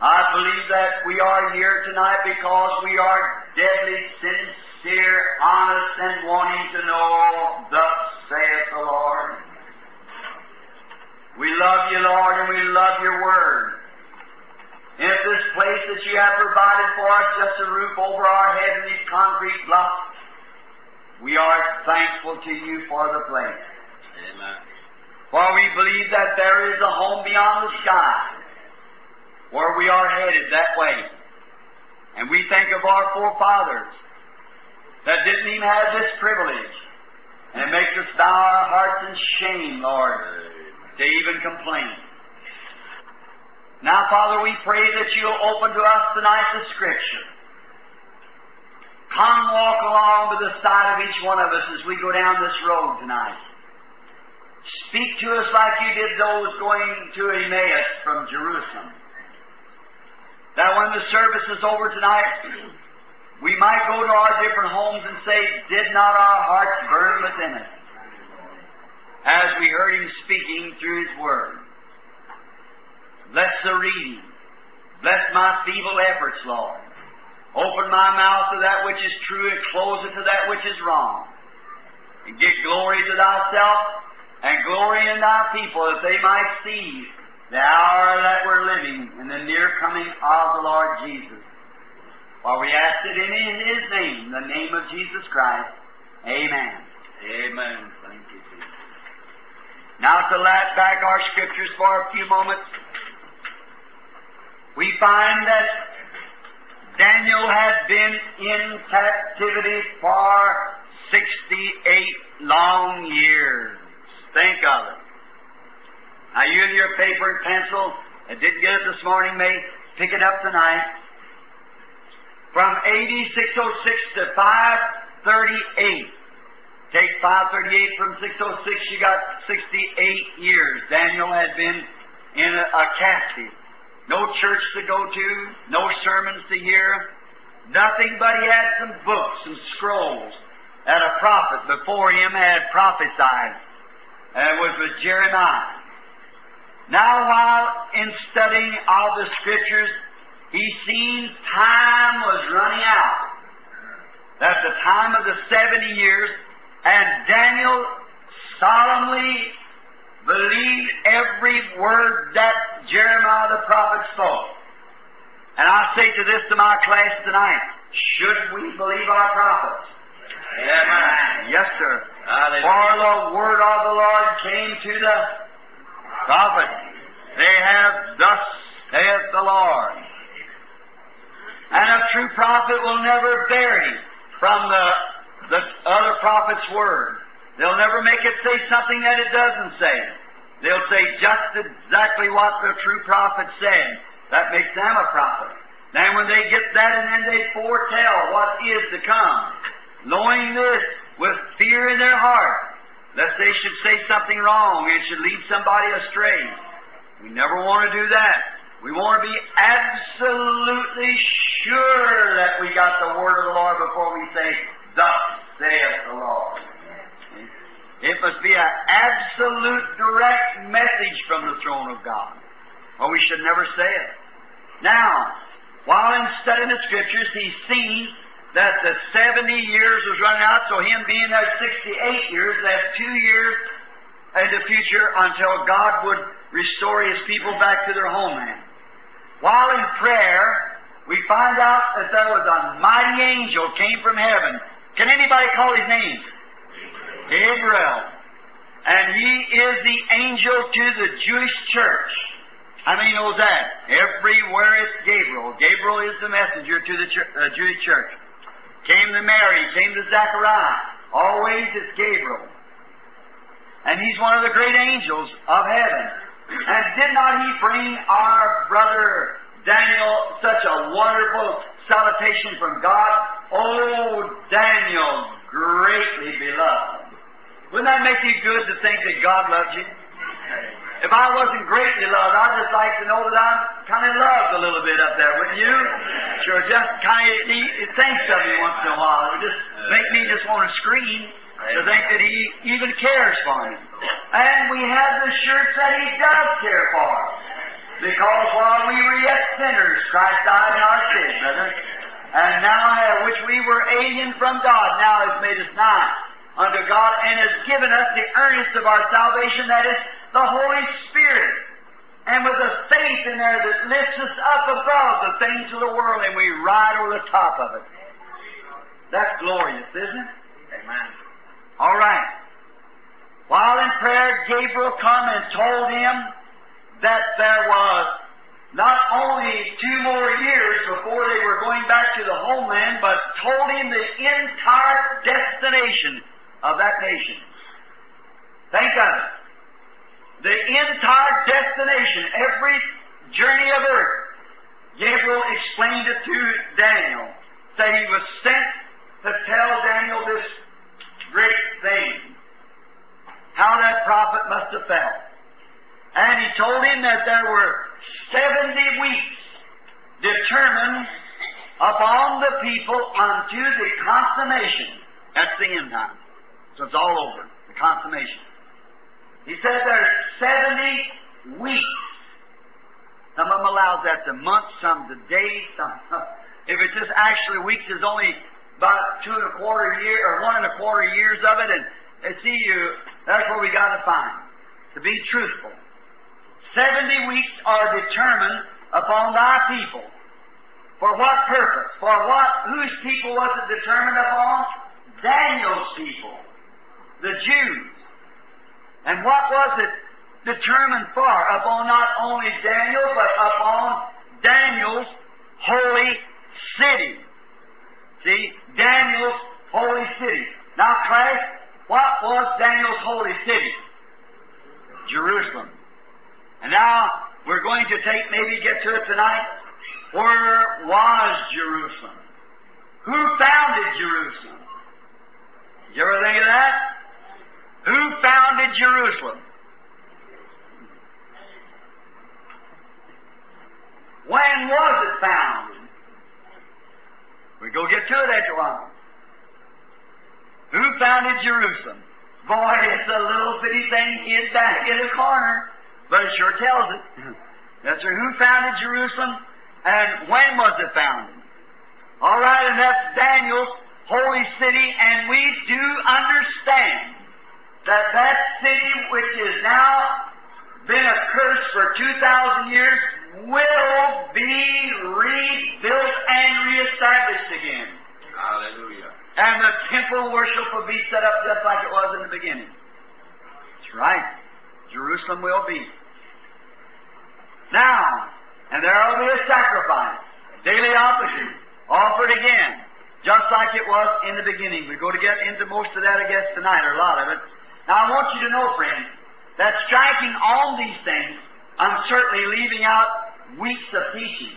I 0.00 0.24
believe 0.34 0.66
that 0.70 1.04
we 1.06 1.20
are 1.20 1.52
here 1.52 1.84
tonight 1.84 2.24
because 2.24 2.72
we 2.84 2.96
are 2.96 3.44
deadly 3.54 4.00
sincere, 4.24 5.36
honest, 5.42 5.92
and 6.00 6.28
wanting 6.28 6.80
to 6.80 6.86
know, 6.86 7.66
thus 7.70 7.98
saith 8.28 8.66
the 8.72 8.82
Lord. 8.82 9.36
We 11.38 11.48
love 11.60 11.92
you, 11.92 11.98
Lord, 12.00 12.34
and 12.40 12.48
we 12.48 12.72
love 12.72 13.02
your 13.02 13.22
word. 13.22 13.81
If 14.98 15.16
this 15.24 15.44
place 15.56 15.82
that 15.88 16.00
you 16.04 16.16
have 16.20 16.36
provided 16.36 16.88
for 17.00 17.08
us, 17.08 17.26
just 17.40 17.56
a 17.64 17.68
roof 17.72 17.96
over 17.98 18.26
our 18.26 18.50
head 18.58 18.70
and 18.82 18.84
these 18.92 19.04
concrete 19.08 19.60
blocks, 19.66 20.12
we 21.22 21.36
are 21.36 21.60
thankful 21.86 22.36
to 22.42 22.52
you 22.52 22.84
for 22.88 23.08
the 23.12 23.24
place. 23.30 23.62
Amen. 24.34 24.58
For 25.30 25.40
we 25.54 25.64
believe 25.74 26.10
that 26.10 26.36
there 26.36 26.74
is 26.74 26.80
a 26.82 26.92
home 26.92 27.24
beyond 27.24 27.70
the 27.70 27.72
sky. 27.82 28.42
where 29.52 29.76
we 29.78 29.88
are 29.88 30.08
headed 30.08 30.50
that 30.50 30.72
way. 30.76 30.96
And 32.16 32.28
we 32.28 32.44
think 32.48 32.68
of 32.76 32.84
our 32.84 33.04
forefathers 33.14 33.92
that 35.06 35.24
didn't 35.24 35.48
even 35.48 35.62
have 35.62 35.92
this 36.00 36.10
privilege. 36.20 36.76
And 37.54 37.68
it 37.68 37.72
makes 37.72 37.92
us 38.00 38.08
bow 38.16 38.24
our 38.24 38.64
hearts 38.68 39.00
in 39.08 39.14
shame, 39.40 39.82
Lord, 39.82 40.20
to 40.98 41.04
even 41.04 41.40
complain. 41.40 41.92
Now, 43.82 44.06
Father, 44.08 44.42
we 44.42 44.54
pray 44.62 44.78
that 44.78 45.10
you'll 45.18 45.42
open 45.42 45.74
to 45.74 45.82
us 45.82 46.04
tonight 46.14 46.46
the 46.54 46.70
Scripture. 46.74 47.26
Come 49.10 49.50
walk 49.50 49.82
along 49.82 50.22
to 50.32 50.38
the 50.46 50.54
side 50.62 50.94
of 50.94 50.98
each 51.02 51.18
one 51.26 51.42
of 51.42 51.50
us 51.50 51.66
as 51.74 51.84
we 51.84 51.98
go 52.00 52.12
down 52.14 52.38
this 52.38 52.54
road 52.62 53.02
tonight. 53.02 53.36
Speak 54.88 55.18
to 55.26 55.34
us 55.34 55.50
like 55.52 55.74
you 55.82 55.92
did 55.98 56.14
those 56.14 56.54
going 56.62 56.94
to 57.18 57.22
Emmaus 57.42 57.88
from 58.06 58.30
Jerusalem. 58.30 58.94
That 60.54 60.78
when 60.78 60.94
the 60.94 61.02
service 61.10 61.46
is 61.50 61.64
over 61.66 61.90
tonight, 61.90 62.70
we 63.42 63.58
might 63.58 63.82
go 63.90 64.06
to 64.06 64.12
our 64.14 64.46
different 64.46 64.70
homes 64.70 65.02
and 65.02 65.18
say, 65.26 65.40
Did 65.74 65.90
not 65.92 66.14
our 66.14 66.40
hearts 66.46 66.78
burn 66.86 67.22
within 67.26 67.52
us? 67.58 67.70
As 69.26 69.58
we 69.58 69.68
heard 69.68 69.98
him 69.98 70.08
speaking 70.24 70.72
through 70.78 71.02
his 71.02 71.12
word. 71.18 71.61
Bless 73.32 73.52
the 73.64 73.74
reading. 73.74 74.20
Bless 75.02 75.20
my 75.34 75.64
feeble 75.66 75.98
efforts, 75.98 76.38
Lord. 76.46 76.78
Open 77.56 77.90
my 77.90 78.16
mouth 78.16 78.52
to 78.54 78.60
that 78.60 78.84
which 78.84 78.96
is 78.96 79.12
true 79.28 79.50
and 79.50 79.60
close 79.72 80.04
it 80.04 80.14
to 80.16 80.24
that 80.24 80.48
which 80.48 80.64
is 80.64 80.78
wrong. 80.86 81.26
And 82.26 82.38
give 82.38 82.52
glory 82.64 83.02
to 83.02 83.14
thyself 83.16 83.80
and 84.42 84.64
glory 84.64 85.10
in 85.10 85.20
thy 85.20 85.50
people 85.52 85.84
that 85.90 86.00
they 86.00 86.16
might 86.22 86.48
see 86.64 87.04
the 87.50 87.60
hour 87.60 88.16
that 88.22 88.46
we're 88.46 88.64
living 88.64 89.12
in 89.20 89.28
the 89.28 89.44
near 89.44 89.76
coming 89.80 90.08
of 90.08 90.44
the 90.56 90.62
Lord 90.64 91.04
Jesus. 91.04 91.44
For 92.42 92.58
we 92.58 92.68
ask 92.72 93.04
it 93.04 93.16
in 93.20 93.30
His 93.60 93.84
name, 93.92 94.32
the 94.32 94.46
name 94.48 94.72
of 94.74 94.88
Jesus 94.90 95.24
Christ. 95.30 95.76
Amen. 96.26 96.72
Amen. 97.22 97.78
Thank 98.02 98.24
you, 98.32 98.40
Jesus. 98.50 98.72
Now 100.00 100.26
to 100.30 100.38
lap 100.38 100.74
back 100.74 101.04
our 101.04 101.20
scriptures 101.30 101.70
for 101.76 102.02
a 102.02 102.12
few 102.12 102.26
moments, 102.26 102.66
we 104.76 104.92
find 104.98 105.46
that 105.46 105.66
Daniel 106.98 107.46
had 107.48 107.88
been 107.88 108.14
in 108.40 108.78
captivity 108.90 109.80
for 110.00 110.76
68 111.10 112.06
long 112.42 113.06
years. 113.12 113.78
Think 114.34 114.58
of 114.64 114.86
it. 114.88 114.98
Now 116.34 116.44
you 116.44 116.62
and 116.64 116.74
your 116.74 116.96
paper 116.96 117.36
and 117.36 117.40
pencil, 117.44 117.92
I 118.28 118.34
didn't 118.34 118.60
get 118.62 118.74
it 118.74 118.80
this 118.92 119.04
morning, 119.04 119.36
may 119.36 119.56
pick 119.98 120.12
it 120.12 120.22
up 120.22 120.40
tonight. 120.42 120.84
From 122.52 122.76
AD 122.76 123.12
606 123.34 123.96
to 124.16 124.32
538. 124.36 126.06
Take 126.92 127.10
538 127.22 127.88
from 127.96 128.16
606, 128.20 128.92
you 128.92 129.00
got 129.00 129.16
68 129.48 130.44
years. 130.44 130.82
Daniel 130.90 131.32
had 131.32 131.56
been 131.56 131.80
in 132.36 132.52
a, 132.52 132.64
a 132.68 132.84
captive. 133.00 133.52
No 134.08 134.32
church 134.40 134.62
to 134.74 134.86
go 134.86 135.06
to, 135.06 135.46
no 135.70 135.90
sermons 136.04 136.42
to 136.50 136.58
hear, 136.58 137.10
nothing 137.70 138.16
but 138.18 138.34
he 138.40 138.46
had 138.46 138.66
some 138.80 138.92
books 139.04 139.40
and 139.46 139.56
scrolls 139.76 140.32
that 140.86 141.00
a 141.00 141.18
prophet 141.20 141.78
before 141.78 142.10
him 142.10 142.32
had 142.32 142.62
prophesied. 142.72 143.56
And 144.34 144.58
was 144.60 144.74
with 144.80 145.02
Jeremiah. 145.02 145.76
Now, 146.90 147.28
while 147.28 148.02
in 148.02 148.12
studying 148.32 148.74
all 148.88 149.14
the 149.16 149.26
scriptures, 149.40 149.90
he 150.52 150.72
seen 150.86 151.30
time 151.54 152.20
was 152.22 152.44
running 152.52 152.84
out. 152.84 153.28
That's 154.40 154.58
the 154.62 154.74
time 154.82 155.14
of 155.14 155.24
the 155.24 155.34
70 155.48 155.94
years, 155.94 156.30
and 156.84 157.06
Daniel 157.28 157.86
solemnly 158.58 159.52
believed 160.26 160.90
every 161.06 161.60
word 161.78 162.32
that 162.34 162.54
Jeremiah 162.88 163.48
the 163.50 163.62
prophet 163.66 164.06
spoke. 164.14 164.48
And 165.58 165.68
I 165.68 165.92
say 165.96 166.08
to 166.10 166.24
this 166.24 166.42
to 166.48 166.56
my 166.56 166.76
class 166.84 167.12
tonight, 167.24 167.60
should 167.92 168.56
we 168.56 168.72
believe 168.76 169.08
our 169.08 169.30
prophets? 169.36 169.88
Amen. 170.58 171.52
Yes, 171.52 171.68
sir. 171.78 172.04
Hallelujah. 172.24 172.64
For 172.64 172.88
the 172.96 173.36
word 173.36 173.60
of 173.60 173.78
the 173.84 173.94
Lord 173.96 174.28
came 174.42 174.70
to 174.80 175.00
the 175.00 175.16
prophet. 176.26 176.70
They 177.36 177.56
have 177.64 178.18
thus 178.18 178.42
saith 178.92 179.26
the 179.32 179.42
Lord. 179.42 179.92
And 181.72 181.88
a 181.88 182.06
true 182.12 182.28
prophet 182.34 182.76
will 182.82 183.02
never 183.02 183.46
vary 183.48 183.96
from 184.38 184.68
the, 184.68 184.86
the 185.50 185.60
other 185.88 186.16
prophet's 186.20 186.68
word. 186.74 187.16
They'll 187.58 187.76
never 187.76 188.02
make 188.02 188.20
it 188.20 188.34
say 188.44 188.56
something 188.68 189.00
that 189.00 189.20
it 189.20 189.32
doesn't 189.32 189.78
say. 189.80 189.98
They'll 190.62 190.86
say 190.88 191.02
just 191.18 191.50
exactly 191.58 192.30
what 192.30 192.62
the 192.62 192.72
true 192.82 193.02
prophet 193.04 193.50
said. 193.58 193.98
That 194.30 194.54
makes 194.54 194.70
them 194.74 194.94
a 194.96 195.06
prophet. 195.10 195.58
Then 195.92 196.14
when 196.14 196.26
they 196.28 196.48
get 196.48 196.62
that 196.74 196.92
and 196.96 197.06
then 197.12 197.22
they 197.34 197.42
foretell 197.52 198.32
what 198.32 198.62
is 198.64 198.82
to 198.96 199.00
come, 199.04 199.42
knowing 200.06 200.54
this 200.54 200.82
with 201.18 201.36
fear 201.58 201.90
in 201.90 201.98
their 201.98 202.16
heart, 202.16 202.72
lest 203.16 203.36
they 203.38 203.52
should 203.60 203.76
say 203.84 204.00
something 204.08 204.38
wrong 204.38 204.88
and 204.88 205.04
should 205.08 205.20
lead 205.20 205.40
somebody 205.50 205.92
astray. 206.00 206.40
We 207.22 207.28
never 207.30 207.56
want 207.56 207.90
to 207.90 207.92
do 207.92 208.08
that. 208.08 208.40
We 208.82 208.90
want 208.90 209.22
to 209.22 209.28
be 209.28 209.38
absolutely 209.58 211.14
sure 211.62 212.36
that 212.36 212.60
we 212.60 212.74
got 212.74 212.98
the 212.98 213.20
word 213.20 213.38
of 213.38 213.44
the 213.44 213.54
Lord 213.54 213.76
before 213.78 214.18
we 214.18 214.26
say, 214.34 214.50
Thus 214.96 215.22
saith 215.58 216.00
the 216.08 216.14
Lord. 216.14 216.71
It 218.02 218.18
must 218.20 218.42
be 218.42 218.52
an 218.52 218.72
absolute 218.88 219.86
direct 219.96 220.70
message 220.70 221.18
from 221.28 221.46
the 221.46 221.54
throne 221.62 221.94
of 221.94 222.02
God, 222.04 222.34
or 222.98 223.10
we 223.10 223.20
should 223.30 223.38
never 223.46 223.64
say 223.76 223.86
it. 223.86 224.10
Now, 224.82 225.30
while 225.84 226.18
in 226.18 226.26
studying 226.42 226.68
the 226.68 226.82
scriptures, 226.86 227.30
he 227.34 227.52
sees 227.70 228.08
that 228.54 228.82
the 228.82 228.94
70 229.14 229.54
years 229.54 230.02
was 230.10 230.18
running 230.20 230.42
out, 230.42 230.66
so 230.68 230.82
him 230.82 231.06
being 231.06 231.30
there 231.30 231.46
68 231.62 232.32
years, 232.32 232.56
left 232.62 232.98
two 232.98 233.14
years 233.22 233.54
in 234.42 234.50
the 234.50 234.64
future 234.66 235.10
until 235.16 235.64
God 235.66 236.04
would 236.04 236.18
restore 236.52 237.02
his 237.06 237.18
people 237.26 237.52
back 237.58 237.86
to 237.86 237.94
their 237.94 238.10
homeland. 238.10 238.60
While 239.40 239.78
in 239.78 239.84
prayer, 239.98 240.78
we 241.08 241.22
find 241.26 241.58
out 241.58 241.82
that 241.96 242.10
there 242.10 242.30
was 242.34 242.46
a 242.46 242.80
mighty 242.80 243.22
angel 243.22 243.70
came 243.78 244.02
from 244.02 244.16
heaven. 244.16 244.58
Can 244.96 245.08
anybody 245.08 245.46
call 245.56 245.74
his 245.74 245.88
name? 245.88 246.18
Gabriel. 247.28 248.00
And 248.86 249.14
he 249.14 249.32
is 249.56 249.74
the 249.84 249.98
angel 250.16 250.58
to 250.74 250.84
the 250.98 251.08
Jewish 251.24 251.54
church. 251.70 252.10
How 252.84 252.96
many 252.96 253.14
knows 253.14 253.36
that? 253.38 253.86
Everywhere 253.86 254.74
it's 254.82 255.06
Gabriel. 255.06 255.54
Gabriel 255.60 256.00
is 256.02 256.18
the 256.20 256.28
messenger 256.28 256.80
to 256.80 256.92
the 256.98 257.06
chur- 257.14 257.30
uh, 257.38 257.54
Jewish 257.54 257.78
church. 257.86 258.10
Came 258.86 259.14
to 259.14 259.22
Mary, 259.22 259.62
came 259.74 259.94
to 259.94 260.02
Zechariah. 260.10 260.74
Always 261.14 261.68
it's 261.70 261.94
Gabriel. 261.96 262.48
And 263.86 264.00
he's 264.00 264.18
one 264.18 264.36
of 264.38 264.42
the 264.42 264.50
great 264.50 264.74
angels 264.74 265.30
of 265.46 265.62
heaven. 265.66 266.06
And 266.50 266.84
did 266.98 267.14
not 267.14 267.38
he 267.38 267.50
bring 267.60 267.98
our 268.10 268.66
brother 268.68 269.38
Daniel 269.64 270.16
such 270.42 270.64
a 270.66 270.90
wonderful 270.94 271.62
salutation 271.86 272.58
from 272.58 272.82
God? 272.82 273.10
Oh, 273.52 274.42
Daniel, 274.50 275.30
greatly 275.50 276.38
beloved. 276.38 277.01
Wouldn't 277.72 277.88
that 277.88 278.04
make 278.04 278.20
you 278.20 278.36
good 278.44 278.68
to 278.68 278.74
think 278.84 279.00
that 279.00 279.16
God 279.24 279.48
loves 279.48 279.72
you? 279.80 279.86
If 281.02 281.08
I 281.08 281.32
wasn't 281.32 281.64
greatly 281.72 282.04
loved, 282.04 282.34
I'd 282.36 282.60
just 282.60 282.72
like 282.76 282.92
to 283.00 283.08
know 283.08 283.24
that 283.24 283.32
I'm 283.32 283.60
kind 283.88 284.04
of 284.06 284.14
loved 284.20 284.50
a 284.54 284.60
little 284.60 284.84
bit 284.84 285.00
up 285.00 285.16
there, 285.16 285.32
wouldn't 285.40 285.56
you? 285.56 285.72
Sure, 286.44 286.60
just 286.68 286.90
kind 287.00 287.26
of, 287.32 287.36
he, 287.48 287.64
he 287.64 287.86
thinks 287.96 288.24
of 288.28 288.38
me 288.44 288.54
once 288.60 288.76
in 288.84 288.92
a 288.92 288.98
while. 289.00 289.24
It 289.24 289.40
would 289.40 289.44
just 289.48 289.60
make 289.88 290.04
me 290.12 290.20
just 290.28 290.44
want 290.52 290.68
to 290.68 290.70
scream 290.84 291.32
to 291.32 291.80
think 291.88 292.02
that 292.12 292.20
he 292.20 292.76
even 292.76 292.92
cares 293.00 293.40
for 293.40 293.56
me. 293.64 293.72
And 293.72 294.60
we 294.68 294.84
have 294.92 295.24
the 295.24 295.32
assurance 295.32 295.72
that 295.72 295.96
he 295.96 296.08
does 296.20 296.48
care 296.60 296.86
for 296.92 297.08
us. 297.08 297.32
Because 298.04 298.46
while 298.52 298.84
we 298.84 299.00
were 299.00 299.18
yet 299.24 299.42
sinners, 299.56 299.96
Christ 300.12 300.44
died 300.44 300.76
in 300.76 300.82
our 300.84 301.02
sins, 301.16 301.34
brother. 301.40 301.68
And 302.36 302.52
now, 302.60 303.24
which 303.24 303.40
we 303.48 303.64
were 303.64 303.80
alien 303.96 304.36
from 304.36 304.60
God, 304.60 304.88
now 305.00 305.24
has 305.24 305.40
made 305.40 305.56
us 305.56 305.72
nigh 305.72 306.31
unto 306.56 306.80
God 306.88 307.12
and 307.24 307.40
has 307.40 307.54
given 307.64 307.88
us 307.88 308.08
the 308.12 308.26
earnest 308.36 308.72
of 308.76 308.84
our 308.84 309.02
salvation, 309.08 309.68
that 309.68 309.86
is 309.86 310.00
the 310.32 310.44
Holy 310.44 310.84
Spirit. 311.08 311.56
And 312.26 312.44
with 312.44 312.54
a 312.54 312.72
faith 312.86 313.22
in 313.26 313.36
there 313.38 313.58
that 313.58 313.78
lifts 313.88 314.18
us 314.20 314.34
up 314.54 314.64
above 314.70 315.14
the 315.26 315.34
things 315.42 315.66
of 315.74 315.80
the 315.80 315.92
world 315.96 316.22
and 316.22 316.36
we 316.36 316.48
ride 316.62 317.00
over 317.02 317.18
the 317.18 317.26
top 317.30 317.58
of 317.58 317.82
it. 317.82 317.86
That's 319.10 319.34
glorious, 319.40 319.88
isn't 319.90 320.22
it? 320.22 320.30
Amen. 320.80 321.08
All 321.80 321.98
right. 321.98 322.42
While 323.48 323.78
in 323.82 323.90
prayer, 324.00 324.46
Gabriel 324.48 324.92
come 325.00 325.24
and 325.28 325.44
told 325.52 325.90
him 325.90 326.14
that 327.02 327.22
there 327.36 327.68
was 327.68 328.06
not 328.72 328.96
only 329.12 329.76
two 329.82 330.02
more 330.02 330.30
years 330.30 330.80
before 330.88 331.28
they 331.28 331.44
were 331.44 331.60
going 331.60 331.84
back 331.88 332.16
to 332.16 332.24
the 332.24 332.32
homeland, 332.32 332.98
but 333.02 333.18
told 333.42 333.68
him 333.76 333.90
the 333.90 334.04
entire 334.16 335.20
destination 335.26 336.22
of 336.62 336.78
that 336.78 336.94
nation. 337.02 337.38
Think 338.70 338.92
of 338.96 339.12
it. 339.18 339.30
The 340.42 340.56
entire 340.58 341.36
destination, 341.46 342.24
every 342.34 342.78
journey 343.32 343.70
of 343.70 343.82
earth. 343.88 344.22
Gabriel 344.98 345.42
explained 345.54 346.08
it 346.08 346.18
to 346.24 346.36
Daniel. 346.76 347.28
Said 347.76 347.94
he 347.94 348.06
was 348.10 348.22
sent 348.42 348.68
to 349.24 349.30
tell 349.46 349.70
Daniel 349.86 350.20
this 350.26 350.46
great 351.32 351.62
thing. 351.80 352.34
How 353.54 353.78
that 353.80 354.04
prophet 354.04 354.42
must 354.48 354.72
have 354.72 354.86
felt. 354.88 355.18
And 356.14 356.44
he 356.44 356.48
told 356.58 356.84
him 356.84 357.02
that 357.02 357.24
there 357.24 357.50
were 357.50 357.74
70 358.32 359.00
weeks 359.00 359.36
determined 360.20 361.06
upon 361.80 362.40
the 362.40 362.52
people 362.62 363.00
unto 363.16 363.62
the 363.62 363.90
consummation. 364.04 365.00
That's 365.34 365.56
the 365.58 365.66
end 365.66 365.90
time. 365.90 366.16
So 366.76 366.84
it's 366.84 366.94
all 366.94 367.16
over, 367.18 367.44
the 367.68 367.76
consummation. 367.76 368.40
He 369.44 369.54
said 369.60 369.82
there's 369.84 370.14
70 370.40 371.60
weeks. 371.60 371.98
Some 373.36 373.48
of 373.48 373.60
them 373.60 373.68
allows 373.68 374.04
that 374.04 374.24
to 374.28 374.32
months, 374.36 374.72
some 374.80 375.08
to 375.08 375.16
days, 375.28 375.64
some. 375.76 375.92
If 376.62 376.78
it's 376.78 376.94
just 376.94 377.10
actually 377.18 377.66
weeks, 377.66 377.82
there's 377.90 378.06
only 378.06 378.30
about 378.78 379.18
two 379.26 379.34
and 379.34 379.42
a 379.42 379.58
quarter 379.58 379.98
year 379.98 380.22
or 380.22 380.46
one 380.46 380.62
and 380.62 380.66
a 380.70 380.78
quarter 380.78 381.10
years 381.10 381.42
of 381.42 381.58
it, 381.58 381.66
and, 381.66 381.84
and 382.22 382.34
see 382.38 382.54
you. 382.54 382.94
That's 383.26 383.42
what 383.50 383.58
we 383.60 383.66
got 383.74 383.98
to 383.98 384.02
find. 384.06 384.46
To 384.94 385.00
be 385.02 385.18
truthful, 385.26 385.74
seventy 386.70 387.26
weeks 387.26 387.50
are 387.66 387.98
determined 387.98 388.62
upon 388.94 389.34
thy 389.34 389.58
people. 389.74 390.06
For 391.02 391.18
what 391.18 391.34
purpose? 391.50 391.90
For 391.98 392.14
what? 392.30 392.50
Whose 392.78 392.94
people 393.02 393.34
was 393.34 393.50
it 393.58 393.82
determined 393.82 394.22
upon? 394.22 394.66
Daniel's 395.18 395.88
people, 395.96 396.34
the 397.22 397.32
Jews. 397.46 397.86
And 399.06 399.24
what 399.24 399.42
was 399.50 399.78
it 399.78 400.54
determined 400.54 401.06
for? 401.14 401.26
Upon 401.26 401.86
not 401.86 402.08
only 402.22 402.50
Daniel, 402.62 403.08
but 403.14 403.30
upon 403.46 404.02
Daniel's 404.42 405.06
holy 405.62 406.18
city. 406.78 407.14
See, 408.24 408.52
Daniel's 408.76 409.40
holy 409.72 410.04
city. 410.20 410.46
Now, 410.76 410.96
class, 411.06 411.38
what 411.88 412.22
was 412.22 412.46
Daniel's 412.58 413.02
holy 413.02 413.34
city? 413.46 413.72
Jerusalem. 415.10 415.68
And 416.62 416.70
now 416.70 417.10
we're 417.46 417.62
going 417.62 417.84
to 417.84 417.96
take, 418.02 418.30
maybe 418.30 418.62
get 418.62 418.82
to 418.84 418.94
it 418.94 419.02
tonight. 419.06 419.46
Where 420.12 420.86
was 420.86 421.36
Jerusalem? 421.54 422.18
Who 423.04 423.18
founded 423.38 423.88
Jerusalem? 423.98 424.62
Did 425.88 425.96
you 425.96 426.02
ever 426.02 426.22
think 426.22 426.38
of 426.38 426.46
that? 426.46 427.01
Who 427.84 428.10
founded 428.22 428.76
Jerusalem? 428.76 429.38
When 434.28 434.68
was 434.68 435.06
it 435.06 435.20
founded? 435.20 435.88
We 437.60 437.70
go 437.70 437.88
get 437.88 438.06
to 438.06 438.14
it 438.14 438.30
after 438.30 438.52
a 438.52 438.58
while. 438.58 438.90
Who 440.70 440.98
founded 440.98 441.42
Jerusalem? 441.44 441.98
Boy, 442.46 442.74
it's 442.82 443.08
a 443.08 443.20
little 443.20 443.60
bitty 443.62 443.90
thing 443.90 444.24
hid 444.26 444.52
back 444.52 444.88
in 444.88 444.98
a 444.98 445.10
corner, 445.14 445.70
but 446.08 446.24
it 446.24 446.32
sure 446.36 446.52
tells 446.58 446.88
it. 446.94 447.36
That's. 447.84 448.02
Who 448.02 448.34
founded 448.38 448.80
Jerusalem? 448.80 449.36
And 449.84 450.28
when 450.28 450.56
was 450.56 450.74
it 450.78 450.94
founded? 450.94 451.34
All 452.22 452.38
right, 452.38 452.70
and 452.70 452.78
that's 452.78 453.18
Daniel's 453.18 453.74
holy 454.06 454.44
city, 454.60 454.94
and 454.94 455.28
we 455.28 455.42
do 455.66 455.82
understand 456.06 457.21
that 457.86 458.04
that 458.14 458.36
city, 458.62 458.94
which 459.10 459.30
has 459.42 459.56
now 459.62 460.32
been 460.86 461.04
a 461.04 461.18
curse 461.34 461.64
for 461.72 461.94
2,000 461.96 462.72
years, 462.72 462.98
will 463.46 464.10
be 464.34 464.54
rebuilt 465.02 466.16
and 466.28 466.52
reestablished 466.70 467.50
again. 467.58 467.88
Hallelujah. 468.36 469.10
And 469.36 469.64
the 469.64 469.72
temple 469.90 470.32
worship 470.32 470.66
will 470.74 470.86
be 470.86 471.00
set 471.10 471.24
up 471.24 471.34
just 471.48 471.64
like 471.64 471.84
it 471.86 471.92
was 471.92 472.08
in 472.20 472.22
the 472.28 472.32
beginning. 472.36 472.68
That's 472.68 473.94
right. 473.96 474.36
Jerusalem 474.92 475.40
will 475.40 475.64
be. 475.66 475.80
Now, 477.72 478.28
and 478.70 478.84
there 478.84 478.92
will 478.92 479.24
be 479.24 479.32
a 479.32 479.40
sacrifice, 479.48 480.20
a 480.20 480.64
daily 480.64 480.92
offering, 480.92 481.56
offered 481.88 482.30
again, 482.30 482.84
just 483.24 483.48
like 483.48 483.72
it 483.72 483.88
was 483.88 484.08
in 484.28 484.36
the 484.36 484.44
beginning. 484.44 484.88
We 484.88 484.96
go 485.00 485.10
to 485.10 485.18
get 485.18 485.40
into 485.48 485.64
most 485.66 485.88
of 485.96 486.02
that, 486.04 486.20
I 486.20 486.28
guess, 486.28 486.44
tonight, 486.54 486.84
or 486.84 486.94
a 486.94 486.98
lot 486.98 487.16
of 487.24 487.28
it. 487.32 487.40
Now, 487.88 488.06
I 488.06 488.10
want 488.10 488.34
you 488.34 488.40
to 488.46 488.50
know, 488.50 488.74
friends, 488.76 489.06
that 489.58 489.74
striking 489.86 490.34
on 490.34 490.78
these 490.78 490.98
things, 491.04 491.34
I'm 491.78 492.02
certainly 492.08 492.46
leaving 492.56 492.84
out 492.84 493.32
weeks 493.58 493.88
of 493.92 494.14
teaching, 494.14 494.54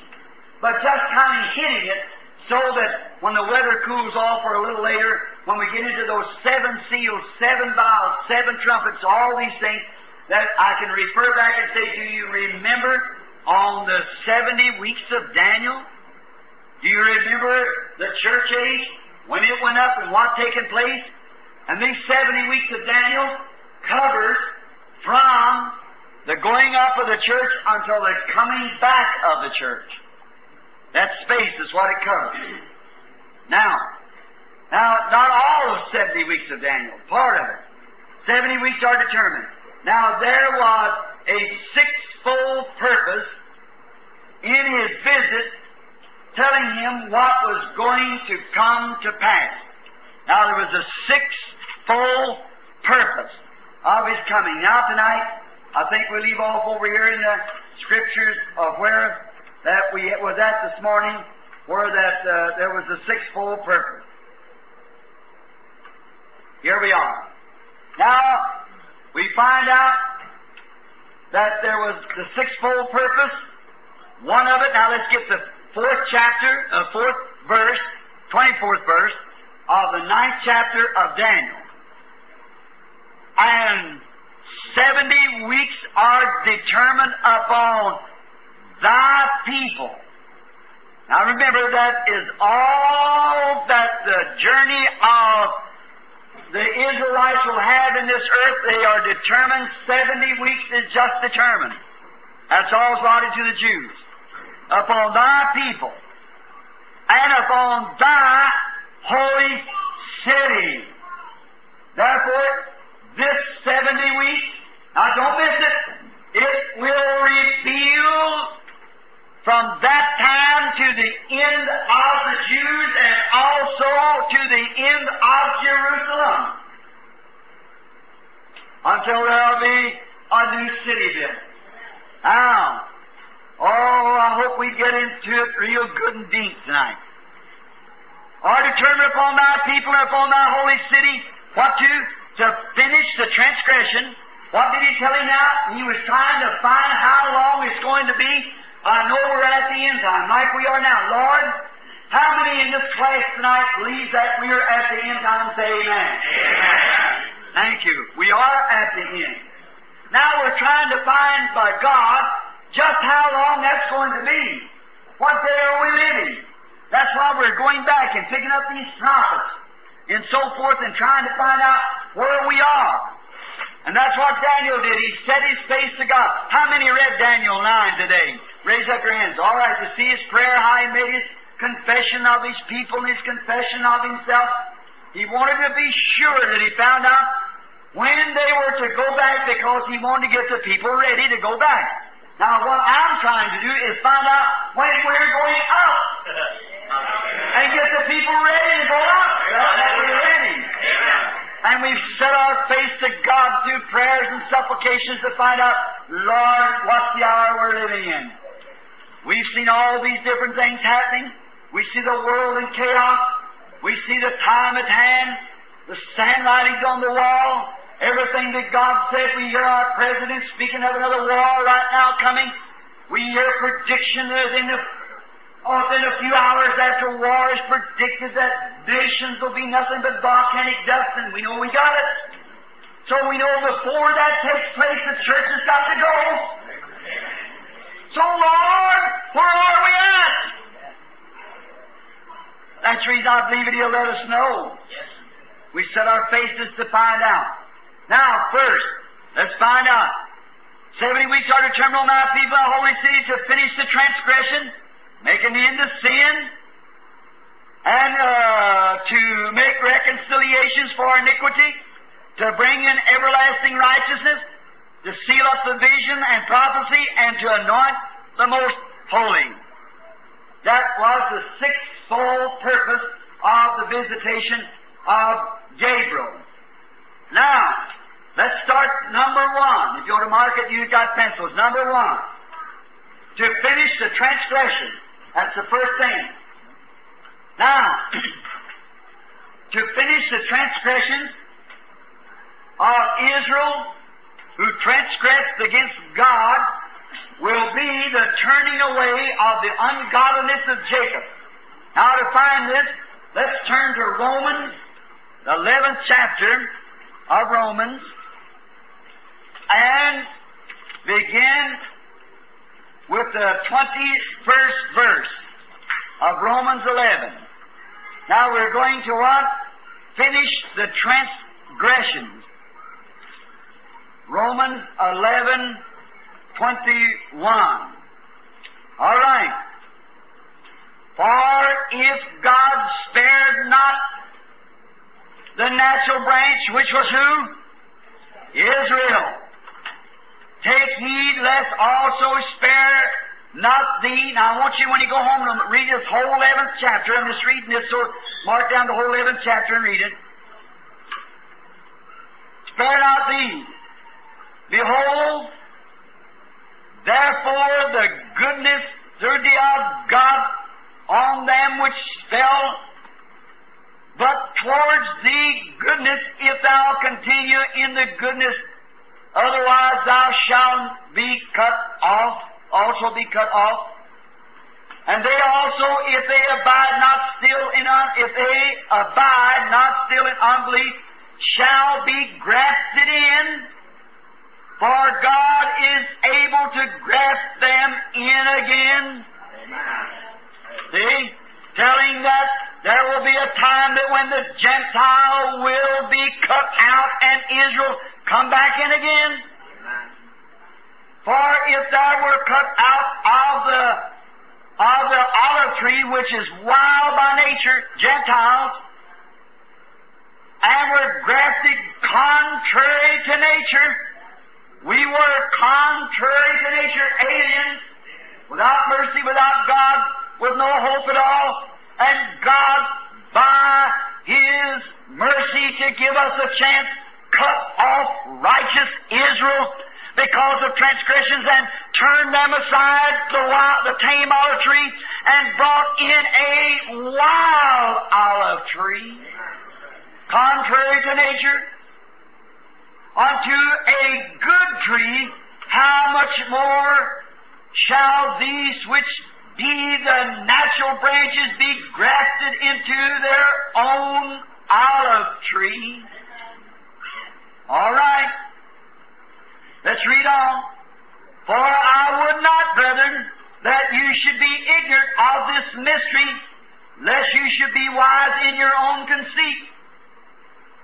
but 0.61 0.77
just 0.83 1.03
kind 1.11 1.41
of 1.41 1.45
hitting 1.53 1.89
it 1.89 2.01
so 2.47 2.59
that 2.77 3.17
when 3.21 3.33
the 3.33 3.41
weather 3.41 3.81
cools 3.85 4.13
off 4.13 4.45
or 4.45 4.61
a 4.61 4.61
little 4.61 4.83
later, 4.83 5.25
when 5.45 5.57
we 5.57 5.65
get 5.73 5.81
into 5.81 6.05
those 6.05 6.29
seven 6.45 6.77
seals, 6.89 7.21
seven 7.41 7.73
vials, 7.73 8.15
seven 8.29 8.53
trumpets, 8.61 9.01
all 9.01 9.33
these 9.37 9.57
things, 9.59 9.81
that 10.29 10.45
I 10.57 10.77
can 10.81 10.89
refer 10.93 11.35
back 11.35 11.53
and 11.57 11.69
say, 11.73 11.85
do 11.97 12.05
you 12.13 12.25
remember 12.29 13.01
on 13.45 13.85
the 13.85 13.99
70 14.25 14.79
weeks 14.79 15.05
of 15.09 15.33
Daniel? 15.33 15.81
Do 16.81 16.87
you 16.89 17.01
remember 17.01 17.65
the 17.97 18.09
church 18.21 18.49
age 18.53 18.85
when 19.27 19.43
it 19.43 19.57
went 19.61 19.77
up 19.77 19.97
and 20.01 20.11
what 20.11 20.37
taken 20.37 20.69
place? 20.69 21.01
And 21.67 21.81
these 21.81 21.97
70 22.07 22.49
weeks 22.49 22.69
of 22.73 22.85
Daniel 22.85 23.37
covers 23.87 24.37
from 25.03 25.71
the 26.27 26.35
going 26.41 26.73
up 26.75 26.97
of 27.01 27.07
the 27.07 27.21
church 27.21 27.51
until 27.67 28.01
the 28.01 28.13
coming 28.33 28.69
back 28.81 29.07
of 29.33 29.43
the 29.43 29.53
church. 29.57 29.89
That 30.93 31.09
space 31.25 31.53
is 31.63 31.73
what 31.73 31.89
it 31.89 31.97
covers. 32.05 32.37
Now, 33.49 33.77
now, 34.71 34.97
not 35.11 35.29
all 35.29 35.75
of 35.75 35.79
70 35.91 36.23
weeks 36.25 36.49
of 36.51 36.61
Daniel, 36.61 36.97
part 37.09 37.39
of 37.39 37.45
it. 37.45 37.61
70 38.25 38.57
weeks 38.61 38.81
are 38.83 38.97
determined. 39.05 39.45
Now, 39.85 40.17
there 40.19 40.57
was 40.57 40.91
a 41.29 41.39
sixfold 41.77 42.65
purpose 42.79 43.29
in 44.43 44.63
his 44.81 44.91
visit 45.05 45.47
telling 46.35 46.69
him 46.81 47.11
what 47.11 47.33
was 47.45 47.63
going 47.77 48.19
to 48.27 48.37
come 48.53 48.97
to 49.03 49.11
pass. 49.19 49.53
Now, 50.27 50.47
there 50.47 50.65
was 50.65 50.73
a 50.73 50.85
sixfold 51.85 52.37
purpose 52.83 53.31
of 53.85 54.07
his 54.07 54.17
coming. 54.27 54.61
Now, 54.61 54.87
tonight, 54.89 55.41
I 55.75 55.85
think 55.89 56.09
we 56.11 56.29
leave 56.29 56.39
off 56.39 56.63
over 56.67 56.85
here 56.85 57.07
in 57.13 57.21
the 57.21 57.35
scriptures 57.81 58.37
of 58.57 58.79
where 58.79 59.29
that 59.63 59.81
we 59.93 60.03
was 60.21 60.37
at 60.39 60.69
this 60.69 60.83
morning, 60.83 61.23
where 61.67 61.91
that 61.91 62.29
uh, 62.29 62.57
there 62.57 62.73
was 62.73 62.85
a 62.89 62.97
sixfold 63.05 63.63
purpose. 63.65 64.03
Here 66.61 66.79
we 66.81 66.91
are. 66.91 67.27
Now, 67.99 68.19
we 69.13 69.29
find 69.35 69.69
out 69.69 69.97
that 71.31 71.61
there 71.61 71.77
was 71.79 72.01
the 72.15 72.25
sixfold 72.35 72.89
purpose. 72.91 73.35
One 74.23 74.47
of 74.47 74.61
it, 74.61 74.73
now 74.73 74.91
let's 74.91 75.11
get 75.11 75.21
the 75.29 75.37
fourth 75.73 75.99
chapter, 76.09 76.65
uh, 76.71 76.85
fourth 76.91 77.15
verse, 77.47 77.79
24th 78.33 78.85
verse 78.85 79.13
of 79.69 79.99
the 79.99 80.07
ninth 80.07 80.41
chapter 80.45 80.85
of 80.97 81.17
Daniel. 81.17 81.64
And 83.37 84.01
70 84.75 85.45
weeks 85.47 85.75
are 85.95 86.45
determined 86.45 87.13
upon 87.23 87.99
thy 88.81 89.27
people. 89.45 89.91
Now 91.09 91.25
remember, 91.25 91.71
that 91.71 91.95
is 92.07 92.25
all 92.39 93.65
that 93.67 93.89
the 94.05 94.41
journey 94.41 94.85
of 95.01 95.45
the 96.51 96.65
Israelites 96.65 97.43
will 97.45 97.59
have 97.59 97.95
in 97.99 98.07
this 98.07 98.23
earth. 98.23 98.57
They 98.69 98.83
are 98.83 99.01
determined. 99.13 99.69
70 99.85 100.41
weeks 100.41 100.65
is 100.73 100.93
just 100.93 101.13
determined. 101.21 101.73
That's 102.49 102.71
all 102.73 103.01
allotted 103.01 103.33
to 103.37 103.43
the 103.43 103.57
Jews. 103.59 103.91
Upon 104.71 105.13
thy 105.13 105.51
people 105.53 105.91
and 107.09 107.33
upon 107.43 107.95
thy 107.99 108.49
holy 109.03 109.55
city. 110.25 110.83
Therefore, 111.95 112.74
this 113.17 113.39
70 113.63 114.17
weeks, 114.17 114.51
now 114.95 115.15
don't 115.15 115.37
miss 115.39 115.57
it, 115.59 115.77
it 116.41 116.79
will 116.81 117.11
reveal 117.23 118.47
from 119.43 119.77
that 119.81 120.05
time 120.19 120.65
to 120.77 121.01
the 121.01 121.11
end 121.35 121.67
of 121.69 122.13
the 122.27 122.37
Jews 122.49 122.89
and 122.99 123.15
also 123.33 123.91
to 124.31 124.41
the 124.49 124.65
end 124.81 125.05
of 125.07 125.43
Jerusalem. 125.63 126.41
Until 128.85 129.25
there'll 129.25 129.61
be 129.61 129.93
a 130.31 130.55
new 130.55 130.69
city 130.85 131.19
built. 131.19 131.31
Now, 132.23 132.85
Oh, 133.59 134.19
I 134.19 134.35
hope 134.43 134.59
we 134.59 134.67
get 134.75 134.91
into 134.91 135.31
it 135.31 135.49
real 135.59 135.87
good 135.87 136.15
and 136.15 136.27
deep 136.31 136.55
tonight. 136.65 136.99
Or 138.43 138.57
determine 138.67 139.07
upon 139.15 139.39
thy 139.39 139.55
people 139.63 139.95
and 139.95 140.03
upon 140.07 140.29
thy 140.29 140.45
holy 140.59 140.79
city? 140.91 141.23
What 141.55 141.71
to, 141.79 141.87
to 142.37 142.45
finish 142.75 143.07
the 143.17 143.27
transgression. 143.31 144.15
What 144.51 144.71
did 144.75 144.83
he 144.87 144.91
tell 144.99 145.11
him 145.11 145.27
now? 145.27 145.49
He 145.75 145.83
was 145.83 145.99
trying 146.07 146.39
to 146.43 146.51
find 146.59 146.91
how 146.99 147.21
long 147.31 147.67
it's 147.67 147.81
going 147.83 148.07
to 148.07 148.15
be. 148.15 148.33
I 148.85 149.09
know 149.09 149.19
we're 149.33 149.43
at 149.43 149.67
the 149.71 149.79
end 149.81 149.99
time, 150.03 150.29
like 150.29 150.53
we 150.53 150.63
are 150.67 150.79
now. 150.79 150.99
Lord, 151.09 151.47
how 152.13 152.37
many 152.37 152.67
in 152.67 152.69
this 152.69 152.85
class 152.95 153.23
tonight 153.35 153.65
believe 153.81 154.13
that 154.13 154.37
we 154.39 154.47
are 154.51 154.61
at 154.61 154.85
the 154.93 154.99
end 155.01 155.19
time? 155.25 155.51
Say 155.57 155.65
amen. 155.65 155.89
Amen. 155.89 157.15
Thank 157.55 157.85
you. 157.87 157.97
We 158.19 158.29
are 158.29 158.59
at 158.69 158.89
the 158.93 159.05
end. 159.25 159.41
Now 160.13 160.43
we're 160.43 160.59
trying 160.59 160.91
to 160.91 160.99
find 161.01 161.41
by 161.55 161.71
God 161.81 162.21
just 162.71 162.99
how 163.01 163.25
long 163.33 163.63
that's 163.63 163.89
going 163.89 164.11
to 164.11 164.23
be. 164.27 164.43
What 165.17 165.33
day 165.33 165.59
are 165.65 165.79
we 165.81 165.91
living? 165.97 166.43
That's 166.91 167.09
why 167.15 167.33
we're 167.39 167.57
going 167.57 167.83
back 167.87 168.13
and 168.13 168.27
picking 168.27 168.51
up 168.51 168.63
these 168.69 168.91
prophets 168.99 169.64
and 170.09 170.23
so 170.29 170.41
forth 170.57 170.77
and 170.81 170.93
trying 170.95 171.25
to 171.25 171.33
find 171.37 171.61
out 171.61 171.81
where 172.13 172.47
we 172.47 172.57
are. 172.61 172.95
And 173.85 173.93
that's 173.93 174.17
what 174.17 174.33
Daniel 174.41 174.81
did. 174.81 174.97
He 174.97 175.11
set 175.29 175.41
his 175.45 175.61
face 175.69 175.93
to 176.01 176.05
God. 176.09 176.29
How 176.49 176.69
many 176.73 176.89
read 176.89 177.13
Daniel 177.21 177.61
9 177.61 178.01
today? 178.01 178.33
Raise 178.65 178.89
up 178.89 179.05
your 179.05 179.13
hands. 179.13 179.37
All 179.37 179.53
right, 179.53 179.77
to 179.85 179.93
see 179.93 180.09
his 180.09 180.21
prayer, 180.33 180.57
how 180.57 180.81
he 180.81 180.89
made 180.89 181.13
his 181.13 181.27
confession 181.61 182.25
of 182.25 182.41
his 182.41 182.57
people 182.65 182.97
and 183.05 183.13
his 183.13 183.21
confession 183.21 183.85
of 183.85 183.99
himself. 184.09 184.49
He 185.13 185.29
wanted 185.29 185.61
to 185.69 185.71
be 185.77 185.87
sure 186.17 186.41
that 186.49 186.59
he 186.59 186.69
found 186.75 187.05
out 187.05 187.25
when 187.93 188.17
they 188.33 188.51
were 188.57 188.73
to 188.83 188.87
go 188.97 189.07
back 189.15 189.47
because 189.47 189.85
he 189.87 190.01
wanted 190.01 190.27
to 190.27 190.31
get 190.33 190.49
the 190.49 190.59
people 190.65 190.91
ready 190.91 191.29
to 191.29 191.37
go 191.39 191.55
back. 191.61 192.09
Now, 192.41 192.59
what 192.67 192.81
I'm 192.81 193.21
trying 193.21 193.47
to 193.53 193.59
do 193.63 193.71
is 193.71 193.95
find 194.03 194.27
out 194.27 194.75
when 194.75 194.91
we're 195.07 195.29
going 195.29 195.65
up 195.71 196.01
and 196.89 197.65
get 197.73 197.87
the 197.89 198.03
people 198.09 198.35
ready 198.35 198.71
to 198.81 198.87
go 198.87 198.99
up. 198.99 199.29
That 199.51 199.91
we're 199.97 200.19
ready. 200.21 200.55
And 201.65 201.75
we've 201.81 202.05
set 202.21 202.29
our 202.29 202.69
face 202.69 202.93
to 203.01 203.09
God 203.25 203.49
through 203.65 203.81
prayers 203.89 204.27
and 204.29 204.41
supplications 204.53 205.17
to 205.25 205.33
find 205.33 205.57
out, 205.57 205.73
Lord, 206.13 206.69
what's 206.85 207.09
the 207.17 207.23
hour 207.25 207.49
we're 207.57 207.77
living 207.81 208.05
in? 208.05 208.23
We've 209.25 209.49
seen 209.57 209.67
all 209.67 210.03
these 210.03 210.21
different 210.21 210.53
things 210.53 210.77
happening. 210.85 211.33
We 211.73 211.81
see 211.93 212.01
the 212.05 212.21
world 212.21 212.61
in 212.61 212.69
chaos. 212.77 213.19
We 213.81 213.97
see 214.05 214.17
the 214.21 214.33
time 214.45 214.77
at 214.77 214.85
hand, 214.85 215.29
the 215.89 215.97
handwritings 216.17 216.81
on 216.85 217.01
the 217.01 217.09
wall, 217.09 217.69
everything 218.01 218.53
that 218.53 218.69
God 218.71 219.09
said. 219.09 219.33
We 219.37 219.49
hear 219.49 219.65
our 219.65 219.93
president 219.97 220.45
speaking 220.55 220.85
of 220.85 220.95
another 220.95 221.25
war 221.25 221.53
right 221.65 221.89
now 221.91 222.13
coming. 222.21 222.49
We 223.09 223.21
hear 223.33 223.45
prediction 223.57 224.29
that 224.29 224.53
in 224.53 224.67
the 224.69 224.79
Oh, 225.65 225.81
in 225.97 226.03
a 226.05 226.13
few 226.21 226.29
hours 226.29 226.77
after 226.77 227.17
war 227.17 227.49
is 227.49 227.61
predicted 227.65 228.37
that 228.37 228.85
nations 228.85 229.41
will 229.41 229.53
be 229.57 229.65
nothing 229.65 229.97
but 230.05 230.21
volcanic 230.21 230.77
dust, 230.85 231.09
and 231.17 231.33
we 231.33 231.41
know 231.41 231.57
we 231.57 231.73
got 231.73 231.89
it. 231.89 232.37
So 233.09 233.17
we 233.29 233.37
know 233.41 233.53
before 233.65 234.09
that 234.13 234.33
takes 234.45 234.69
place, 234.77 235.01
the 235.09 235.17
church 235.25 235.47
has 235.49 235.63
got 235.65 235.83
to 235.89 235.95
go. 235.97 236.15
So, 238.13 238.21
Lord, 238.21 239.01
where 239.33 239.53
are 239.57 239.79
we 239.81 239.93
at? 239.93 240.37
That's 242.85 243.01
the 243.01 243.09
reason 243.09 243.25
I 243.25 243.49
believe 243.49 243.65
it, 243.65 243.73
He'll 243.73 243.89
let 243.89 244.05
us 244.05 244.21
know. 244.29 244.77
We 245.73 245.81
set 245.97 246.05
our 246.05 246.29
faces 246.29 246.77
to 246.77 246.85
find 246.93 247.25
out. 247.25 247.57
Now, 248.09 248.53
first, 248.53 248.85
let's 249.33 249.53
find 249.57 249.89
out. 249.89 250.13
Seventy 251.01 251.25
weeks 251.25 251.49
are 251.49 251.65
determined 251.67 252.05
on 252.05 252.07
my 252.07 252.29
people, 252.37 252.53
the 252.53 252.69
holy 252.69 252.95
city, 253.01 253.21
to 253.33 253.35
finish 253.49 253.71
the 253.75 253.89
transgression, 253.89 254.71
make 255.23 255.43
an 255.43 255.55
end 255.55 255.77
to 255.77 255.87
sin, 256.01 256.33
and 257.85 258.13
uh, 258.17 258.97
to 259.07 259.51
make 259.53 259.77
reconciliations 259.81 260.91
for 260.97 261.17
iniquity, 261.19 261.71
to 262.37 262.51
bring 262.57 262.79
in 262.81 262.97
everlasting 263.13 263.75
righteousness, 263.77 264.41
to 265.05 265.13
seal 265.27 265.45
up 265.45 265.61
the 265.65 265.77
vision 265.77 266.17
and 266.17 266.45
prophecy, 266.47 267.03
and 267.17 267.37
to 267.39 267.47
anoint 267.61 267.97
the 268.37 268.47
most 268.47 268.75
holy. 269.09 269.53
That 270.65 270.83
was 270.97 271.21
the 271.29 271.41
sixfold 271.61 272.59
purpose 272.61 273.05
of 273.45 273.67
the 273.85 274.01
visitation 274.01 274.65
of 275.07 275.35
Gabriel. 275.77 276.33
Now, 277.33 277.69
let's 278.35 278.57
start 278.65 278.89
number 279.13 279.45
one. 279.53 280.01
If 280.01 280.07
you 280.07 280.13
want 280.13 280.25
to 280.25 280.33
mark 280.33 280.53
it, 280.57 280.71
you've 280.73 280.89
got 280.89 281.15
pencils. 281.15 281.51
Number 281.55 281.91
one. 281.91 282.17
To 283.37 283.45
finish 283.61 283.91
the 283.99 284.09
transgression. 284.17 284.89
That's 285.35 285.53
the 285.55 285.67
first 285.69 285.91
thing. 285.99 286.21
Now, 287.59 287.95
to 289.73 289.79
finish 289.95 290.23
the 290.31 290.39
transgressions 290.47 291.29
of 292.79 293.03
Israel 293.19 293.73
who 294.57 294.65
transgressed 294.81 295.59
against 295.59 295.95
God 296.15 296.59
will 297.41 297.67
be 297.75 297.91
the 298.15 298.25
turning 298.41 298.79
away 298.79 299.35
of 299.35 299.55
the 299.61 299.71
ungodliness 299.75 300.63
of 300.69 300.77
Jacob. 300.89 301.23
Now, 301.95 302.15
to 302.15 302.25
find 302.31 302.69
this, 302.69 302.87
let's 303.35 303.67
turn 303.67 303.95
to 303.95 304.03
Romans, 304.19 304.73
the 305.43 305.51
11th 305.51 305.99
chapter 306.07 306.69
of 307.29 307.51
Romans, 307.51 308.01
and 309.73 310.25
begin 311.05 311.75
with 313.09 313.27
the 313.33 313.53
21st 313.69 314.95
verse 314.95 315.27
of 316.21 316.41
Romans 316.41 316.81
11. 316.89 317.29
Now 318.29 318.51
we're 318.51 318.73
going 318.73 319.01
to 319.05 319.13
what? 319.13 319.43
Finish 320.17 320.49
the 320.75 320.85
transgressions. 321.01 322.43
Romans 324.29 324.81
11, 324.99 325.77
21. 326.57 327.45
All 328.97 329.17
right. 329.17 329.63
For 331.15 331.97
if 331.97 332.19
God 332.43 332.89
spared 333.09 333.69
not 333.69 333.95
the 335.57 335.69
natural 335.69 336.25
branch, 336.25 336.59
which 336.73 336.91
was 336.91 337.07
who? 337.11 338.59
Israel. 338.59 339.44
Take 340.65 340.91
heed 340.97 341.35
lest 341.45 341.71
also 341.77 342.41
spare 342.57 343.01
not 343.53 344.01
thee. 344.01 344.33
Now 344.33 344.57
I 344.57 344.59
want 344.59 344.73
you, 344.79 344.89
when 344.89 344.99
you 344.99 345.09
go 345.09 345.21
home, 345.21 345.45
to 345.45 345.69
read 345.69 345.87
this 345.87 346.05
whole 346.09 346.25
11th 346.41 346.73
chapter. 346.81 347.13
I'm 347.13 347.31
just 347.31 347.45
reading 347.45 347.69
this, 347.69 347.85
so 347.89 348.01
mark 348.45 348.69
down 348.71 348.87
the 348.87 348.93
whole 348.93 349.13
11th 349.13 349.39
chapter 349.43 349.75
and 349.75 349.83
read 349.83 350.01
it. 350.01 350.11
Spare 352.73 352.99
not 352.99 353.29
thee. 353.29 353.63
Behold, 354.71 355.47
therefore 357.05 357.77
the 357.93 358.07
goodness 358.35 358.83
the 359.21 359.29
of 359.29 360.09
God 360.09 360.39
on 361.07 361.45
them 361.45 361.81
which 361.81 361.93
fell, 362.29 362.75
but 364.17 364.35
towards 364.63 365.07
thee 365.23 365.61
goodness 365.79 366.19
if 366.41 366.61
thou 366.61 366.95
continue 367.01 367.59
in 367.85 367.95
the 367.95 368.05
goodness, 368.19 368.55
otherwise 369.35 369.99
thou 370.05 370.31
shalt 370.47 370.91
be 371.13 371.41
cut 371.55 371.77
off, 372.03 372.41
also 372.71 373.13
be 373.13 373.25
cut 373.31 373.51
off. 373.51 373.95
And 375.07 375.23
they 375.23 375.37
also, 375.53 375.87
if 376.17 376.23
they 376.27 376.43
abide 376.49 376.95
not 376.97 377.19
still 377.37 377.65
in 377.77 377.85
un, 377.85 378.07
if 378.17 378.31
they 378.33 378.59
abide 378.89 379.69
not 379.69 380.09
still 380.09 380.25
in 380.25 380.33
unbelief, 380.41 380.93
shall 381.55 382.05
be 382.05 382.31
grafted 382.41 383.07
in. 383.07 383.45
For 384.79 385.03
God 385.21 385.65
is 385.79 386.03
able 386.25 386.67
to 386.73 386.83
graft 387.05 387.61
them 387.61 387.89
in 388.15 388.43
again. 388.65 389.25
See? 390.91 391.31
Telling 391.75 392.23
that 392.23 392.49
there 392.83 393.03
will 393.09 393.23
be 393.23 393.35
a 393.35 393.49
time 393.59 393.95
that 393.95 394.09
when 394.11 394.29
the 394.29 394.43
Gentile 394.57 395.63
will 395.63 396.09
be 396.09 396.23
cut 396.47 396.69
out 396.79 397.11
and 397.21 397.41
Israel 397.51 397.95
come 398.25 398.49
back 398.49 398.79
in 398.83 398.91
again. 398.91 399.31
For 401.23 401.45
if 401.67 401.91
thou 401.91 402.21
were 402.21 402.43
cut 402.45 402.67
out 402.77 403.09
of 403.25 403.67
the 403.71 404.15
of 404.77 405.09
the 405.09 405.23
olive 405.23 405.77
tree, 405.79 406.03
which 406.11 406.33
is 406.33 406.47
wild 406.65 407.15
by 407.15 407.41
nature, 407.47 407.83
Gentiles, 407.97 408.75
and 410.61 410.91
were 410.91 411.21
grafted 411.23 411.79
contrary 412.01 413.23
to 413.23 413.35
nature, 413.39 413.89
we 414.85 415.05
were 415.05 415.37
contrary 415.57 416.53
to 416.59 416.69
nature, 416.83 417.09
aliens, 417.23 417.79
without 418.51 418.89
mercy, 418.89 419.23
without 419.25 419.65
God, 419.67 419.99
with 420.41 420.57
no 420.57 420.67
hope 420.67 421.07
at 421.07 421.17
all, 421.17 421.69
and 421.99 422.43
God, 422.43 422.79
by 423.33 423.91
His 424.25 424.83
mercy 425.15 425.71
to 425.79 425.91
give 425.97 426.15
us 426.15 426.33
a 426.43 426.59
chance, 426.59 426.87
cut 427.37 427.59
off 427.77 428.09
righteous 428.41 428.91
Israel 429.11 429.67
because 430.15 430.59
of 430.63 430.75
transgressions 430.75 431.43
and 431.43 431.67
turned 431.99 432.33
them 432.33 432.51
aside, 432.53 433.15
the, 433.31 433.43
wild, 433.51 433.79
the 433.85 433.95
tame 433.99 434.31
olive 434.31 434.61
tree, 434.63 434.89
and 435.27 435.57
brought 435.57 435.91
in 435.99 436.23
a 436.23 436.59
wild 437.11 437.95
olive 438.11 438.63
tree, 438.71 439.19
contrary 440.31 441.03
to 441.03 441.15
nature, 441.15 441.59
unto 443.15 443.59
a 443.87 444.03
good 444.39 444.71
tree, 444.87 445.29
how 445.67 446.13
much 446.13 446.35
more 446.49 447.23
shall 447.87 448.39
these 448.39 448.75
which 448.87 449.11
be 449.57 449.97
the 450.03 450.45
natural 450.45 450.99
branches 451.01 451.57
be 451.59 451.79
grafted 451.93 452.53
into 452.61 452.99
their 453.21 453.49
own 453.75 454.39
olive 454.69 455.27
tree? 455.51 456.03
All 457.69 457.93
right. 457.93 458.31
Let's 459.83 460.01
read 460.07 460.25
on. 460.25 460.63
For 461.45 461.55
I 461.55 462.25
would 462.25 462.41
not, 462.41 462.65
brethren, 462.75 463.25
that 463.63 463.85
you 463.93 464.07
should 464.21 464.39
be 464.39 464.53
ignorant 464.81 465.11
of 465.17 465.37
this 465.53 465.67
mystery, 465.85 466.31
lest 467.05 467.33
you 467.33 467.45
should 467.57 467.73
be 467.73 467.89
wise 467.93 468.35
in 468.49 468.55
your 468.57 468.73
own 468.73 469.05
conceit. 469.05 469.61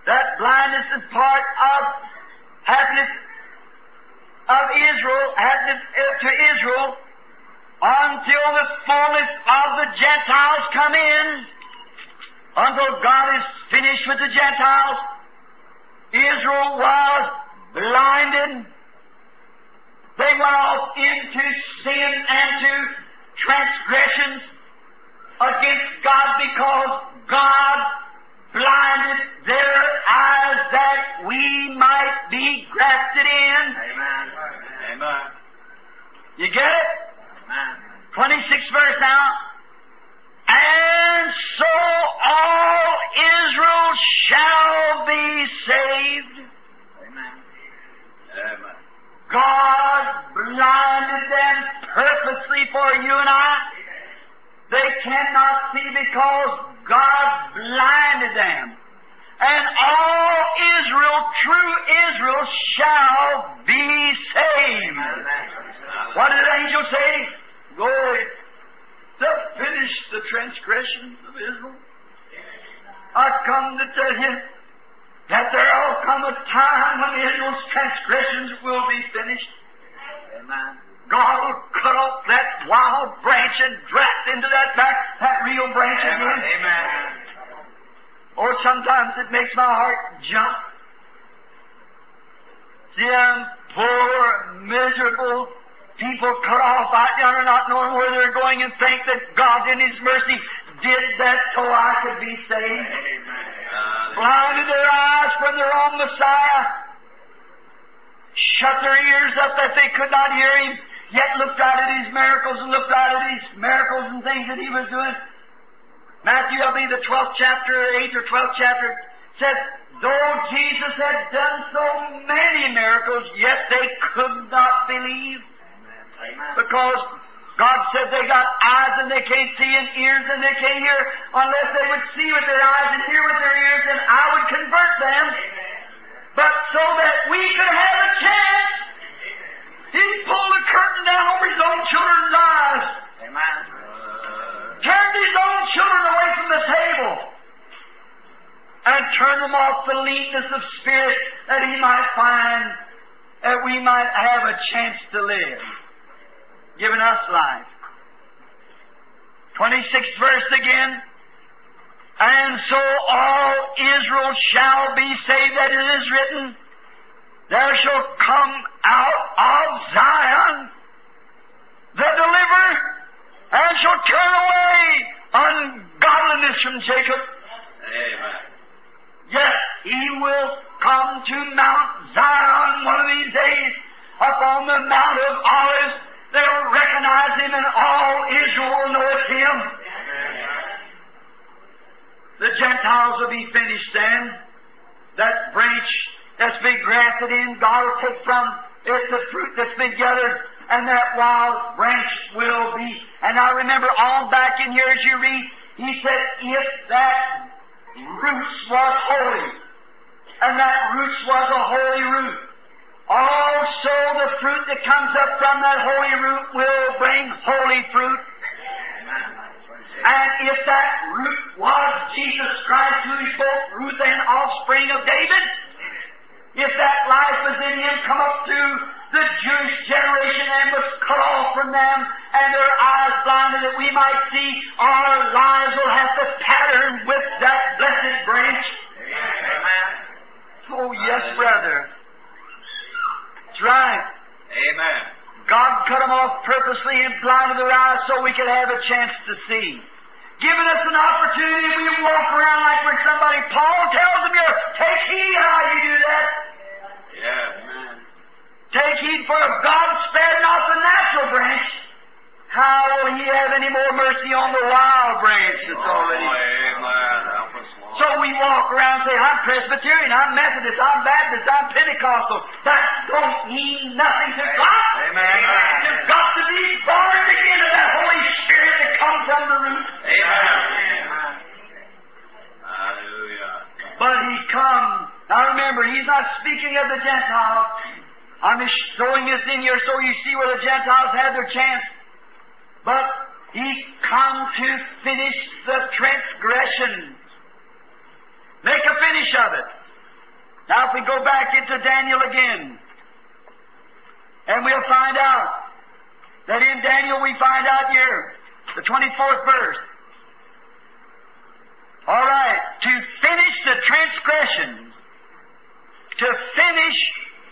That 0.06 0.38
blindness 0.38 0.86
is 0.98 1.04
part 1.13 1.41
of 1.41 1.82
happiness 2.63 3.10
of 4.50 4.65
Israel, 4.74 5.34
happiness 5.38 5.82
to 6.22 6.30
Israel, 6.30 6.98
until 7.82 8.46
the 8.54 8.67
fullness 8.86 9.32
of 9.46 9.67
the 9.82 9.88
Gentiles 9.98 10.63
come 10.74 10.94
in, 10.94 11.26
until 12.58 13.02
God 13.02 13.38
is 13.38 13.46
finished 13.70 14.06
with 14.06 14.20
the 14.20 14.30
Gentiles. 14.30 15.21
Israel 16.13 16.78
was 16.78 17.32
blinded. 17.74 18.65
They 20.17 20.34
went 20.34 20.56
off 20.56 20.89
into 20.97 21.43
sin 21.84 22.12
and 22.28 22.50
to 22.62 22.74
transgressions 23.39 24.41
against 25.39 26.04
God 26.04 26.28
because 26.43 26.91
God 27.30 27.78
blinded 28.54 29.19
their 29.47 29.82
eyes 30.08 30.60
that 30.71 31.24
we 31.26 31.76
might 31.78 32.28
be 32.30 32.67
grafted 32.71 33.26
in. 33.26 33.63
Amen. 33.71 34.26
Amen. 34.93 35.28
You 36.38 36.47
get 36.52 36.67
it? 36.67 36.88
Amen. 37.47 37.76
26th 38.15 38.71
verse 38.74 38.97
now. 39.00 39.51
And 40.52 41.32
so 41.58 41.74
all 42.26 42.92
Israel 43.16 43.92
shall 44.28 45.06
be 45.08 45.48
saved. 45.66 46.36
Amen. 47.08 47.34
Amen. 48.36 48.76
God 49.32 50.04
blinded 50.36 51.26
them 51.32 51.58
purposely 51.96 52.68
for 52.72 52.90
you 53.00 53.16
and 53.16 53.30
I. 53.30 53.58
They 54.72 54.90
cannot 55.04 55.72
see 55.74 55.88
because 55.88 56.60
God 56.88 57.28
blinded 57.56 58.36
them. 58.36 58.76
And 59.40 59.66
all 59.80 60.38
Israel, 60.80 61.20
true 61.44 61.74
Israel, 62.12 62.46
shall 62.76 63.58
be 63.66 64.14
saved. 64.36 64.98
What 66.14 66.30
did 66.30 66.44
the 66.44 66.56
angel 66.60 66.84
say? 66.92 67.28
Glory 67.76 68.26
to 69.22 69.32
finish 69.62 69.94
the 70.12 70.22
transgressions 70.30 71.18
of 71.30 71.34
Israel. 71.38 71.78
I 73.14 73.28
come 73.46 73.78
to 73.78 73.86
tell 73.94 74.16
you 74.18 74.34
that 75.30 75.46
there 75.54 75.74
will 75.86 76.00
come 76.04 76.24
a 76.26 76.36
time 76.50 76.96
when 77.06 77.14
Israel's 77.22 77.64
transgressions 77.70 78.52
will 78.64 78.84
be 78.90 79.02
finished. 79.14 79.52
Amen. 80.42 80.82
God 81.12 81.36
will 81.44 81.60
cut 81.84 81.96
off 81.96 82.24
that 82.28 82.66
wild 82.68 83.20
branch 83.22 83.56
and 83.60 83.76
draft 83.92 84.26
into 84.34 84.48
that 84.48 84.76
back, 84.76 84.96
that 85.20 85.44
real 85.46 85.68
branch 85.74 86.02
again. 86.02 86.40
Amen. 86.56 86.86
Or 88.38 88.56
sometimes 88.64 89.12
it 89.20 89.32
makes 89.32 89.52
my 89.56 89.68
heart 89.68 90.00
jump. 90.24 90.58
See 92.98 93.08
them 93.08 93.46
poor, 93.76 94.56
miserable 94.64 95.48
people 96.02 96.34
cut 96.42 96.58
off 96.58 96.90
out 96.90 97.14
yonder 97.22 97.46
not 97.46 97.70
knowing 97.70 97.94
where 97.94 98.10
they're 98.10 98.34
going 98.34 98.66
and 98.66 98.74
think 98.82 99.06
that 99.06 99.22
God 99.38 99.70
in 99.70 99.78
His 99.78 99.94
mercy 100.02 100.38
did 100.82 101.06
that 101.22 101.40
so 101.54 101.62
I 101.62 101.94
could 102.02 102.18
be 102.18 102.34
saved. 102.50 102.90
Blinded 104.18 104.66
their 104.66 104.90
eyes 104.90 105.34
when 105.46 105.54
they're 105.62 105.78
on 105.78 106.02
Messiah. 106.02 106.66
Shut 108.58 108.82
their 108.82 108.98
ears 108.98 109.34
up 109.46 109.54
that 109.62 109.78
they 109.78 109.94
could 109.94 110.10
not 110.10 110.34
hear 110.34 110.54
Him, 110.66 110.82
yet 111.14 111.38
looked 111.38 111.62
out 111.62 111.78
at 111.78 111.90
His 112.02 112.10
miracles 112.10 112.58
and 112.66 112.74
looked 112.74 112.90
out 112.90 113.22
at 113.22 113.24
His 113.38 113.46
miracles 113.62 114.06
and 114.10 114.26
things 114.26 114.50
that 114.50 114.58
He 114.58 114.70
was 114.74 114.90
doing. 114.90 115.16
Matthew, 116.26 116.62
I 116.66 116.74
believe 116.74 116.90
the 116.90 117.06
12th 117.06 117.38
chapter, 117.38 117.78
8th 118.10 118.16
or 118.18 118.26
12th 118.26 118.58
chapter, 118.58 118.90
said, 119.38 119.58
though 120.02 120.34
Jesus 120.50 120.94
had 120.98 121.30
done 121.34 121.58
so 121.74 121.86
many 122.26 122.74
miracles, 122.74 123.26
yet 123.38 123.70
they 123.70 123.86
could 124.14 124.50
not 124.50 124.90
believe. 124.90 125.42
Because 126.56 127.00
God 127.58 127.80
said 127.94 128.14
they 128.14 128.26
got 128.30 128.46
eyes 128.62 128.96
and 129.02 129.08
they 129.10 129.22
can't 129.26 129.52
see 129.58 129.72
and 129.74 129.90
ears 129.98 130.26
and 130.30 130.40
they 130.42 130.56
can't 130.62 130.82
hear 130.82 131.02
unless 131.34 131.68
they 131.74 131.86
would 131.90 132.06
see 132.14 132.30
with 132.30 132.46
their 132.46 132.62
eyes 132.62 132.90
and 132.94 133.02
hear 133.10 133.24
with 133.26 133.40
their 133.42 133.58
ears 133.58 133.84
and 133.90 134.00
I 134.06 134.24
would 134.34 134.46
convert 134.50 134.94
them. 135.02 135.26
But 136.38 136.54
so 136.74 136.84
that 137.02 137.16
we 137.30 137.42
could 137.42 137.76
have 137.76 137.98
a 138.06 138.12
chance, 138.22 138.74
He 139.98 140.06
pulled 140.26 140.52
the 140.56 140.64
curtain 140.70 141.04
down 141.06 141.26
over 141.38 141.46
His 141.50 141.62
own 141.62 141.80
children's 141.90 142.36
eyes 142.38 142.86
Amen. 143.28 143.56
turned 144.82 145.16
his 145.22 145.36
own 145.38 145.60
children 145.74 146.04
away 146.06 146.30
from 146.38 146.50
the 146.50 146.64
table 146.66 147.16
and 148.86 149.02
turned 149.18 149.42
them 149.44 149.54
off 149.54 149.86
the 149.86 149.98
leanness 150.02 150.50
of 150.56 150.62
spirit 150.82 151.18
that 151.48 151.62
he 151.62 151.80
might 151.80 152.08
find 152.16 152.66
that 153.44 153.64
we 153.66 153.80
might 153.82 154.10
have 154.10 154.50
a 154.50 154.58
chance 154.72 154.98
to 155.12 155.22
live, 155.22 155.62
giving 156.82 157.00
us 157.00 157.22
life. 157.32 157.70
26th 159.54 160.17
verse 160.20 160.50
again. 160.58 161.02
And 162.20 162.60
so 162.70 162.82
all 163.08 163.54
Israel 163.78 164.34
shall 164.50 164.96
be 164.96 165.10
saved, 165.28 165.54
that 165.58 165.70
it 165.70 166.02
is 166.02 166.06
written, 166.10 166.56
There 167.50 167.76
shall 167.86 168.04
come 168.17 168.54
out 168.84 169.22
of 169.38 169.94
Zion 169.94 170.70
the 171.94 172.10
deliverer, 172.17 172.74
and 173.52 173.78
shall 173.78 174.00
turn 174.10 174.34
away 174.41 175.06
ungodliness 175.34 176.62
from 176.63 176.80
Jacob. 176.82 177.22
Amen. 177.94 178.41
Yes, 179.32 179.56
he 179.84 180.10
will 180.22 180.50
come 180.82 181.24
to 181.28 181.56
Mount 181.56 181.89
Zion 182.15 182.86
one 182.86 183.00
of 183.02 183.08
these 183.08 183.34
days, 183.34 183.74
up 184.20 184.41
on 184.41 184.67
the 184.67 184.80
Mount 184.89 185.20
of 185.30 185.38
Olives. 185.46 186.11
They'll 186.32 186.72
recognize 186.72 187.34
him, 187.44 187.52
and 187.54 187.65
all 187.76 188.15
Israel 188.32 188.72
will 188.72 188.94
know 188.94 189.06
it's 189.12 189.30
him. 189.30 189.58
The 192.39 192.52
Gentiles 192.58 193.20
will 193.20 193.30
be 193.30 193.46
finished 193.54 193.91
then. 193.94 194.32
That 195.17 195.54
branch 195.54 195.91
that's 196.39 196.62
been 196.63 196.80
grafted 196.84 197.32
in, 197.32 197.58
God 197.60 197.84
will 197.86 198.00
take 198.02 198.24
from 198.24 198.48
it 198.86 199.12
the 199.12 199.20
fruit 199.32 199.50
that's 199.58 199.78
been 199.78 199.94
gathered, 199.98 200.41
and 200.70 200.88
that 200.88 201.04
wild 201.17 201.76
branch 201.78 202.12
will 202.36 202.76
be. 202.78 202.98
And 203.22 203.38
I 203.38 203.52
remember 203.52 203.88
all 204.00 204.32
back 204.32 204.60
in 204.65 204.72
here 204.72 204.88
as 204.88 205.04
you 205.06 205.20
read, 205.22 205.44
he 205.78 206.02
said, 206.02 206.22
if 206.41 206.89
that 206.89 207.52
roots 207.96 208.70
was 208.70 208.96
holy, 209.06 209.52
and 210.41 210.60
that 210.60 210.96
roots 210.96 211.22
was 211.28 211.48
a 211.52 211.63
holy 211.63 212.02
root, 212.02 212.39
also 213.10 213.96
the 214.20 214.30
fruit 214.40 214.64
that 214.68 214.84
comes 214.84 215.12
up 215.18 215.32
from 215.40 215.56
that 215.62 215.80
holy 215.82 216.16
root 216.22 216.46
will 216.54 216.88
bring 217.00 217.24
holy 217.44 217.82
fruit. 217.92 218.22
And 220.02 220.50
if 220.50 220.60
that 220.66 220.90
root 221.14 221.62
was 221.62 221.94
Jesus 222.16 222.54
Christ, 222.66 223.06
who 223.06 223.16
is 223.22 223.34
both 223.38 223.64
root 223.78 223.98
and 224.02 224.20
offspring 224.26 224.90
of 224.90 225.06
David, 225.06 225.46
if 226.56 226.72
that 226.74 227.00
life 227.08 227.40
was 227.48 227.58
in 227.64 227.76
him, 227.80 227.96
come 228.04 228.20
up 228.20 228.44
through 228.44 228.74
the 229.14 229.26
Jewish 229.44 229.76
generation 229.88 230.48
and 230.48 230.68
was 230.74 230.88
cut 231.06 231.22
off 231.22 231.54
from 231.56 231.72
them, 231.72 231.98
and 232.34 232.48
their 232.52 232.74
eyes 232.82 233.16
blinded 233.24 233.62
that 233.72 233.76
we 233.78 233.92
might 233.92 234.20
see, 234.32 234.50
our 234.80 235.32
lives 235.32 235.74
will 235.76 235.94
have 235.96 236.12
to 236.18 236.26
pattern 236.44 237.08
with 237.08 237.26
that 237.40 237.62
blessed 237.78 238.26
branch. 238.26 238.66
Amen. 239.00 239.88
Oh, 240.72 240.92
yes, 240.92 241.24
brother. 241.36 241.88
That's 243.52 243.68
right. 243.68 244.00
Amen. 244.56 245.02
God 245.52 245.84
cut 245.92 246.00
them 246.00 246.16
off 246.16 246.40
purposely 246.48 246.96
and 247.04 247.12
blinded 247.20 247.60
their 247.60 247.68
eyes 247.68 248.00
so 248.08 248.24
we 248.24 248.32
could 248.32 248.48
have 248.48 248.72
a 248.72 248.80
chance 248.88 249.12
to 249.28 249.36
see. 249.52 249.76
Giving 250.40 250.68
us 250.72 250.82
an 250.88 250.96
opportunity, 250.96 251.68
we 251.68 251.92
walk 252.00 252.28
around 252.32 252.64
like 252.64 252.82
when 252.88 252.98
somebody, 253.04 253.44
Paul 253.52 253.82
tells 253.92 254.20
them, 254.24 254.34
you 254.40 254.48
take 254.80 255.02
heed 255.12 255.36
how 255.36 255.60
you 255.68 255.78
do 255.84 255.96
that. 256.00 256.28
Yeah. 257.20 257.60
Amen. 257.60 257.96
Take 258.72 258.98
heed, 259.04 259.28
for 259.28 259.36
God 259.36 259.88
spare 260.08 260.40
not 260.40 260.62
the 260.72 260.78
natural 260.80 261.28
branch, 261.36 261.68
how 262.52 262.84
will 263.00 263.16
He 263.16 263.24
have 263.24 263.56
any 263.56 263.72
more 263.72 263.92
mercy 263.96 264.36
on 264.36 264.52
the 264.52 264.64
wild 264.68 265.24
branch 265.24 265.60
that's 265.72 265.80
oh, 265.80 265.88
already? 265.88 266.28
Help 266.28 267.56
us, 267.56 267.68
So 267.96 268.06
we 268.20 268.28
walk 268.36 268.76
around 268.76 269.08
and 269.08 269.08
say, 269.08 269.16
I'm 269.16 269.40
Presbyterian, 269.48 270.12
I'm 270.12 270.36
Methodist, 270.36 270.76
I'm 270.76 271.00
Baptist, 271.08 271.48
I'm 271.48 271.68
Pentecostal. 271.72 272.44
That 272.68 272.84
don't 273.08 273.56
mean 273.56 273.96
nothing 273.96 274.36
to 274.36 274.46
God. 274.60 274.92
Amen. 275.00 275.40
You've 275.88 276.08
got 276.12 276.28
to 276.36 276.44
be 276.44 276.60
born 276.84 277.24
again 277.24 277.60
of 277.64 277.72
that 277.72 277.90
Holy 278.04 278.20
Spirit 278.44 278.76
to 278.84 278.88
come 279.00 279.18
from 279.32 279.44
the 279.48 279.58
root. 279.72 279.86
Amen. 280.12 281.00
Hallelujah. 282.68 283.52
But 283.96 284.16
He 284.28 284.36
come. 284.52 285.08
Now 285.32 285.56
remember, 285.56 285.88
He's 285.88 286.04
not 286.04 286.28
speaking 286.44 286.76
of 286.76 286.92
the 286.92 287.00
Gentiles. 287.00 287.68
I'm 288.44 288.60
just 288.60 288.76
throwing 289.00 289.24
this 289.24 289.40
in 289.56 289.64
here 289.64 289.80
so 289.88 290.04
you 290.04 290.12
see 290.28 290.36
where 290.36 290.52
the 290.52 290.60
Gentiles 290.60 291.16
had 291.16 291.32
their 291.32 291.48
chance. 291.48 292.01
But 292.86 293.06
He 293.54 293.84
come 294.08 294.48
to 294.58 294.78
finish 295.04 295.36
the 295.65 295.80
transgression. 295.98 297.15
Make 298.63 298.84
a 298.86 298.96
finish 299.00 299.34
of 299.36 299.54
it. 299.54 299.65
Now 300.70 300.88
if 300.88 300.94
we 300.94 301.02
go 301.02 301.24
back 301.24 301.54
into 301.58 301.84
Daniel 301.84 302.20
again, 302.30 302.80
and 304.48 304.65
we'll 304.65 304.88
find 304.88 305.17
out 305.17 305.50
that 306.48 306.62
in 306.62 306.82
Daniel 306.82 307.22
we 307.22 307.34
find 307.39 307.67
out 307.67 307.91
here, 307.91 308.34
the 308.76 308.82
24th 308.82 309.46
verse. 309.46 309.78
All 312.08 312.26
right, 312.26 312.60
to 312.82 312.89
finish 313.22 313.56
the 313.65 313.76
transgression, 313.86 314.91
to 316.20 316.28
finish 316.56 316.98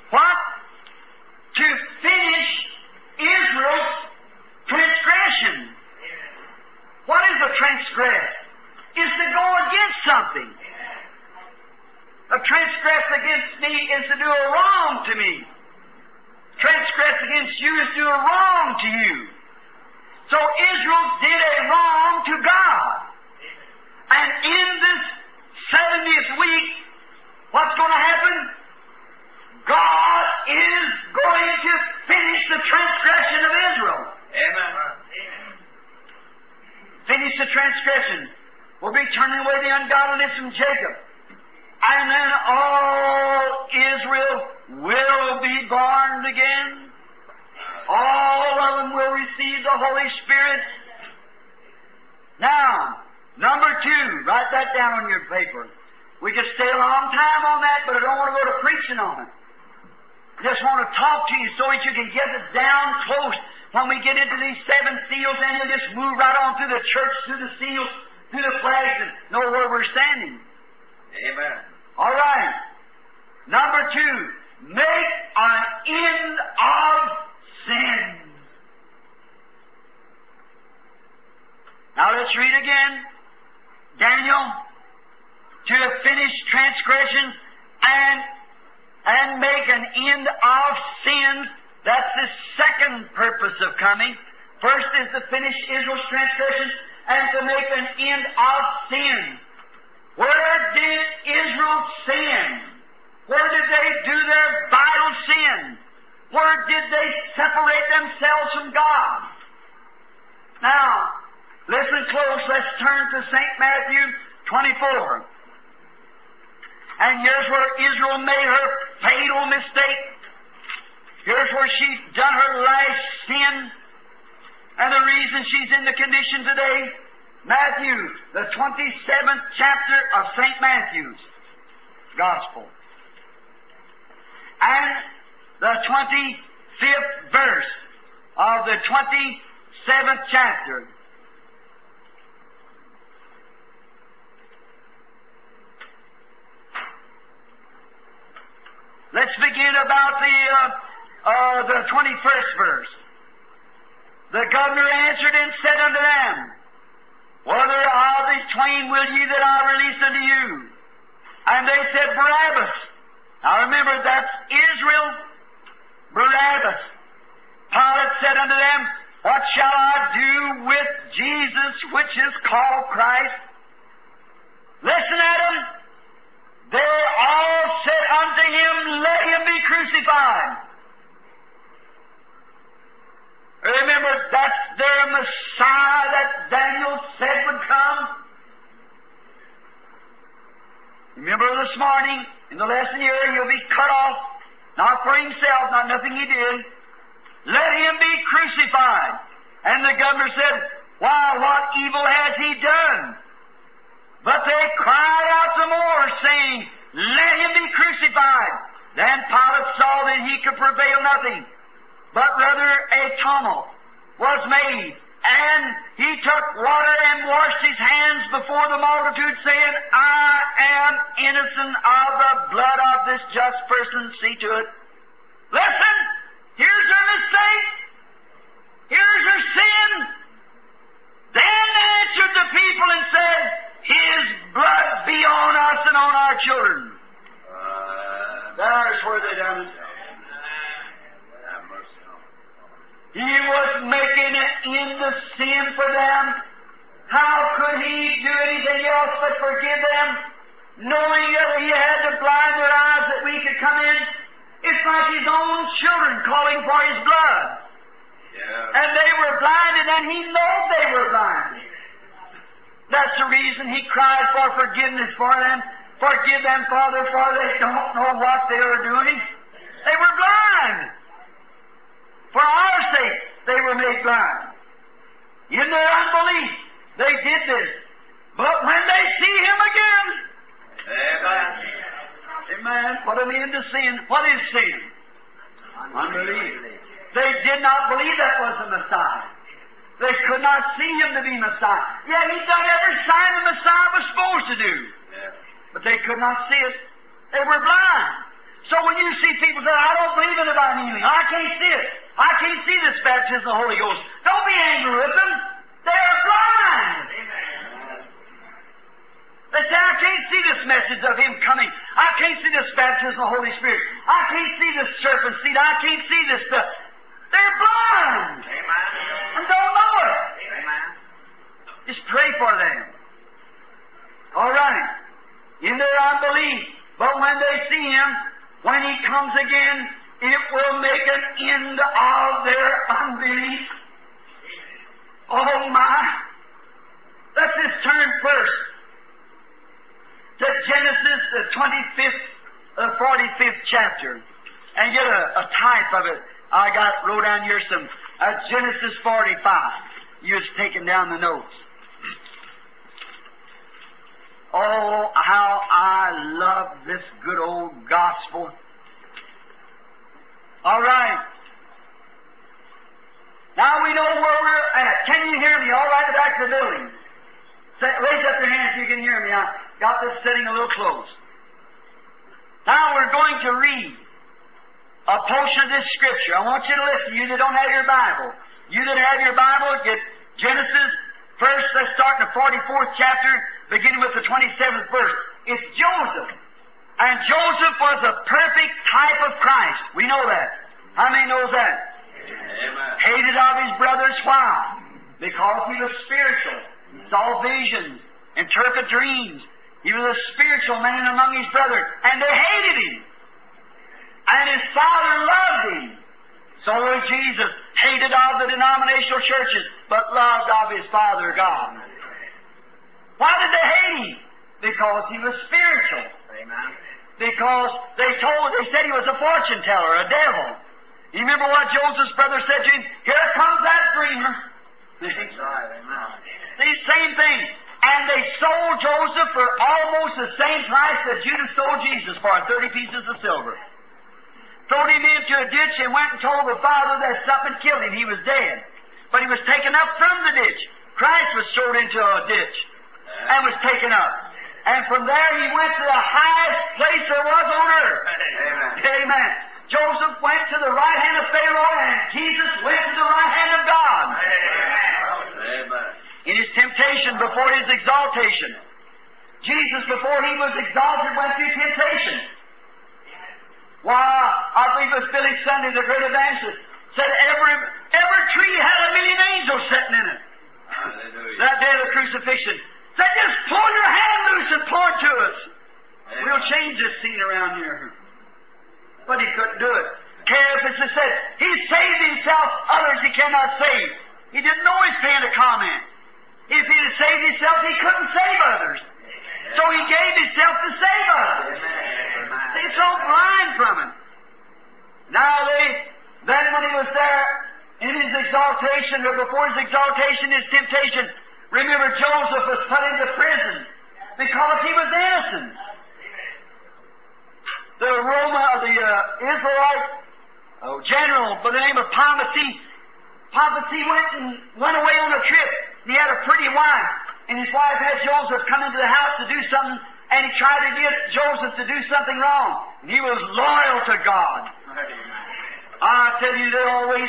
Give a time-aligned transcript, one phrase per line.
[0.10, 0.38] what?
[1.56, 2.50] To finish
[3.20, 4.09] Israel's
[4.70, 5.74] transgression.
[7.10, 8.32] What is a transgress?
[8.94, 10.50] Is to go against something.
[12.30, 15.34] A transgress against me is to do a wrong to me.
[16.62, 19.16] Transgress against you is to do a wrong to you.
[20.30, 22.94] So Israel did a wrong to God.
[24.10, 25.04] And in this
[25.74, 26.70] 70th week,
[27.50, 28.36] what's going to happen?
[29.66, 31.74] God is going to
[32.06, 34.19] finish the transgression of Israel.
[34.30, 34.74] Amen.
[37.08, 38.30] Finish the transgression.
[38.82, 40.94] We'll be turning away the ungodliness from Jacob.
[41.80, 44.38] And then all Israel
[44.86, 46.92] will be born again.
[47.89, 50.62] All of them will receive the Holy Spirit.
[52.39, 53.02] Now,
[53.38, 55.68] number two, write that down on your paper.
[56.22, 58.58] We could stay a long time on that, but I don't want to go to
[58.62, 59.32] preaching on it.
[60.39, 63.36] I just want to talk to you so that you can get it down close.
[63.75, 66.84] When we get into these seven seals, then you'll just move right on through the
[66.95, 67.91] church, through the seals,
[68.32, 70.39] through the flags, and know where we're standing.
[71.28, 71.58] Amen.
[71.99, 72.56] All right.
[73.52, 74.15] Number two,
[74.71, 75.60] make an
[75.91, 76.97] end of
[77.67, 78.32] sin.
[81.97, 83.04] Now let's read again.
[83.99, 84.43] Daniel,
[85.67, 87.34] to finish transgression
[87.84, 88.38] and
[89.10, 90.69] and make an end of
[91.02, 91.50] sins.
[91.82, 92.30] That's the
[92.62, 94.13] second purpose of coming.
[94.62, 96.74] First is to finish Israel's transgressions
[97.10, 98.62] and to make an end of
[98.93, 99.22] sin.
[100.22, 102.45] Where did Israel sin?
[103.26, 105.78] Where did they do their vital sin?
[106.30, 109.19] Where did they separate themselves from God?
[110.62, 111.17] Now,
[111.65, 112.41] listen close.
[112.45, 113.54] Let's turn to St.
[113.58, 114.04] Matthew
[114.45, 115.26] 24.
[117.00, 118.68] And here's where Israel made her
[119.02, 120.04] fatal mistake.
[121.26, 123.72] Here's where she's done her last sin.
[124.80, 126.92] And the reason she's in the condition today
[127.46, 127.96] Matthew,
[128.34, 130.62] the 27th chapter of St.
[130.62, 131.20] Matthew's
[132.18, 132.66] Gospel.
[134.62, 135.04] And
[135.62, 137.72] the 25th verse
[138.36, 140.88] of the 27th chapter.
[149.13, 150.69] Let's begin about the, uh,
[151.30, 152.91] uh, the 21st verse.
[154.32, 156.52] The governor answered and said unto them,
[157.50, 160.69] whether of these twain will ye that I release unto you?
[161.48, 162.76] And they said, Barabbas.
[163.41, 165.08] Now remember, that's Israel,
[166.13, 166.82] Barabbas.
[167.72, 168.80] Pilate said unto them,
[169.24, 173.39] What shall I do with Jesus, which is called Christ?
[174.84, 175.79] Listen them.
[176.72, 176.78] They
[177.18, 180.70] all said unto him, Let him be crucified.
[183.64, 188.00] Remember, that's their Messiah that Daniel said would come.
[191.18, 194.18] Remember this morning, in the lesson here, he'll be cut off,
[194.78, 196.58] not for himself, not nothing he did.
[197.46, 199.20] Let him be crucified.
[199.65, 200.56] And the governor said,
[201.00, 203.17] Why, what evil has he done?
[204.24, 208.56] But they cried out some more, saying, Let him be crucified.
[208.96, 211.46] Then Pilate saw that he could prevail nothing
[212.13, 213.67] but rather a tumult
[214.20, 214.96] was made.
[215.20, 215.63] And
[216.00, 222.10] he took water and washed his hands before the multitude, saying, I am innocent of
[222.17, 224.12] the blood of this just person.
[224.24, 224.67] See to it.
[225.52, 225.96] Listen,
[226.56, 227.67] here's her mistake.
[228.96, 229.90] Here's her sin.
[231.36, 231.67] Then
[232.00, 233.44] answered the people and said,
[233.90, 234.23] his
[234.54, 236.94] blood be on us and on our children.
[238.58, 239.71] There's where they done it.
[243.17, 246.23] He was making an end of sin for them.
[247.10, 250.10] How could he do anything else but forgive them,
[250.85, 253.98] knowing that he had to blind their eyes that we could come in?
[254.69, 257.48] It's like his own children calling for his blood.
[258.37, 258.77] Yeah.
[258.77, 261.69] And they were blinded, and he knew they were blinded.
[262.90, 265.62] That's the reason he cried for forgiveness for them.
[266.00, 269.19] Forgive them, Father, for they don't know what they are doing.
[269.85, 270.79] They were blind.
[272.33, 274.54] For our sake, they were made blind.
[275.52, 276.52] In their unbelief,
[276.98, 277.69] they did this.
[278.37, 280.08] But when they see him again,
[280.90, 281.52] Amen.
[282.60, 282.98] Amen.
[283.06, 284.00] Put them into sin.
[284.08, 284.77] What is sin?
[285.94, 286.54] Unbelief.
[287.13, 289.38] They did not believe that was the Messiah.
[290.00, 291.87] They could not see him to be Messiah.
[292.08, 294.73] Yet he done every sign the Messiah was supposed to do.
[295.12, 295.75] Yeah.
[295.75, 296.75] But they could not see it.
[297.35, 298.08] They were blind.
[298.71, 301.71] So when you see people say, I don't believe in divine healing, I can't see
[301.83, 301.87] it.
[302.15, 304.00] I can't see this baptism of the Holy Ghost.
[304.23, 305.31] Don't be angry with them.
[305.83, 307.08] They're blind.
[309.50, 311.67] They say, I can't see this message of Him coming.
[311.97, 313.81] I can't see this baptism of the Holy Spirit.
[314.06, 315.58] I can't see this serpent seed.
[315.58, 316.69] I can't see this stuff.
[317.32, 318.88] They're blind Amen.
[319.38, 320.17] and don't know it.
[320.50, 320.88] Amen.
[321.88, 322.86] Just pray for them.
[324.36, 324.90] All right.
[325.62, 326.63] In their unbelief.
[326.98, 328.10] But when they see Him,
[328.63, 329.77] when He comes again,
[330.21, 333.65] it will make an end of their unbelief.
[335.32, 335.98] Oh my.
[337.38, 338.58] Let's just turn first
[340.40, 342.23] to Genesis, the 25th,
[342.77, 344.21] uh, 45th chapter,
[344.77, 346.19] and get a, a type of it.
[346.52, 347.87] I got wrote down here some
[348.19, 349.71] uh, Genesis 45.
[350.23, 351.54] You was taking down the notes.
[354.54, 358.50] Oh, how I love this good old gospel.
[360.65, 361.23] All right.
[363.56, 365.06] Now we know where we're at.
[365.06, 365.71] Can you hear me?
[365.71, 366.89] All right, the back of the building.
[367.81, 369.31] Raise up your hands if you can hear me.
[369.31, 371.08] I got this sitting a little close.
[372.65, 373.93] Now we're going to read
[375.10, 376.38] a portion of this scripture.
[376.38, 377.10] I want you to listen.
[377.18, 378.30] You that don't have your Bible.
[378.70, 379.98] You that have your Bible, get
[380.38, 380.92] Genesis.
[381.42, 383.32] First, let's start in the 44th chapter,
[383.74, 385.16] beginning with the 27th verse.
[385.50, 386.30] It's Joseph.
[387.00, 389.82] And Joseph was a perfect type of Christ.
[389.96, 390.68] We know that.
[390.94, 392.06] How many knows that?
[392.30, 392.92] Amen.
[393.02, 394.14] hated of his brothers.
[394.22, 394.78] Why?
[395.18, 396.60] Because he was spiritual.
[396.94, 397.98] He saw visions,
[398.38, 399.42] interpret dreams.
[399.82, 401.88] He was a spiritual man among his brothers.
[402.04, 403.09] and they hated him.
[404.30, 406.00] And his father loved him.
[406.67, 407.52] So was Jesus,
[407.82, 411.80] hated of the denominational churches, but loved of his Father God.
[413.17, 414.17] Why did they hate him?
[414.60, 416.08] Because he was spiritual.
[416.36, 416.69] Amen.
[417.15, 420.48] Because they told, they said he was a fortune teller, a devil.
[421.15, 422.84] You remember what Joseph's brother said to him?
[423.08, 424.34] Here comes that dreamer.
[425.00, 425.69] That's right.
[425.80, 426.12] Amen.
[426.60, 427.48] These same things.
[427.80, 432.67] And they sold Joseph for almost the same price that Judas sold Jesus for, 30
[432.75, 433.56] pieces of silver.
[434.70, 437.94] Thrown him into a ditch and went and told the father that something killed him.
[437.98, 438.62] He was dead.
[439.10, 440.62] But he was taken up from the ditch.
[440.94, 442.58] Christ was thrown into a ditch
[443.34, 444.13] and was taken up.
[444.70, 448.02] And from there he went to the highest place there was on earth.
[448.06, 449.10] Amen.
[449.10, 449.30] Amen.
[449.74, 453.52] Joseph went to the right hand of Pharaoh and Jesus went to the right hand
[453.58, 454.06] of God.
[455.65, 455.90] Amen.
[456.30, 458.54] In his temptation before his exaltation.
[459.42, 462.17] Jesus, before he was exalted, went through temptation.
[463.84, 466.60] Why, I believe it was Billy Sunday, the great evangelist,
[467.00, 467.54] said every,
[467.96, 470.21] every tree had a million angels sitting in it.
[470.67, 471.40] Hallelujah.
[471.40, 472.60] That day of the crucifixion.
[473.00, 475.38] Said, just pull your hand loose and pour it to us.
[476.27, 477.94] We'll change this scene around here.
[479.08, 479.88] But he couldn't do it.
[480.27, 483.90] Caiaphas has said, he saved himself, others he cannot save.
[484.36, 485.82] He didn't know he's paying a comment.
[486.50, 488.80] If he'd have saved himself, he couldn't save others.
[489.58, 491.33] So he gave himself to save us.
[492.54, 493.91] They're so blind from it.
[495.10, 495.65] Now they,
[496.29, 497.29] then when he was there
[497.81, 501.06] in his exaltation, or before his exaltation, his temptation,
[501.50, 503.56] remember Joseph was put into prison
[504.19, 505.52] because he was innocent.
[507.79, 509.85] The Roma, the uh, Israelite
[510.67, 512.60] oh, general by the name of Pompey,
[513.31, 514.27] Pompey went and
[514.60, 515.50] went away on a trip.
[515.87, 516.91] He had a pretty wife,
[517.30, 519.77] and his wife had Joseph come into the house to do something,
[520.10, 522.65] and he tried to get Joseph to do something wrong.
[522.82, 524.50] And he was loyal to God.
[525.77, 527.06] I tell you, they always,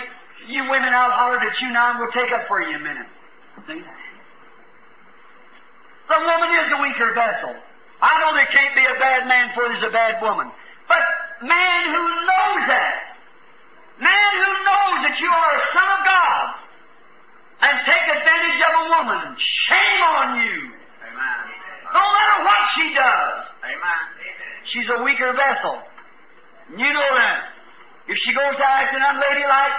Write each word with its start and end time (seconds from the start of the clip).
you 0.53 0.68
women 0.68 0.93
out 0.93 1.16
hollered 1.16 1.41
at 1.41 1.57
you 1.64 1.73
now, 1.73 1.97
and 1.97 2.05
we'll 2.05 2.12
take 2.12 2.29
up 2.37 2.45
for 2.53 2.61
you 2.61 2.77
a 2.77 2.85
minute. 2.85 3.09
See? 3.64 3.81
The 3.81 6.21
woman 6.21 6.53
is 6.61 6.68
the 6.68 6.85
weaker 6.85 7.16
vessel. 7.16 7.57
I 8.05 8.12
know 8.21 8.37
there 8.37 8.53
can't 8.53 8.77
be 8.77 8.85
a 8.85 9.01
bad 9.01 9.25
man 9.25 9.57
for 9.57 9.73
there's 9.73 9.89
a 9.89 9.93
bad 9.93 10.21
woman. 10.21 10.53
But 10.85 11.01
man 11.41 11.81
who 11.89 12.05
knows 12.29 12.68
that, 12.68 13.16
man 14.05 14.31
who 14.37 14.53
knows 14.68 15.09
that 15.09 15.16
you 15.16 15.33
are 15.33 15.53
a 15.57 15.64
son 15.73 15.89
of 15.97 16.05
God, 16.05 16.60
and 17.61 17.75
take 17.85 18.05
advantage 18.09 18.61
of 18.65 18.73
a 18.73 18.85
woman. 18.89 19.37
Shame 19.69 20.01
on 20.01 20.29
you. 20.41 20.57
Amen. 21.05 21.41
No 21.93 22.05
matter 22.05 22.39
what 22.45 22.63
she 22.77 22.87
does. 22.97 23.37
Amen. 23.61 24.03
She's 24.73 24.89
a 24.89 24.99
weaker 25.05 25.33
vessel. 25.37 25.77
You 26.77 26.91
know 26.93 27.11
that. 27.19 27.53
If 28.09 28.17
she 28.25 28.33
goes 28.33 28.55
to 28.57 28.65
acting 28.65 29.03
unladylike, 29.03 29.77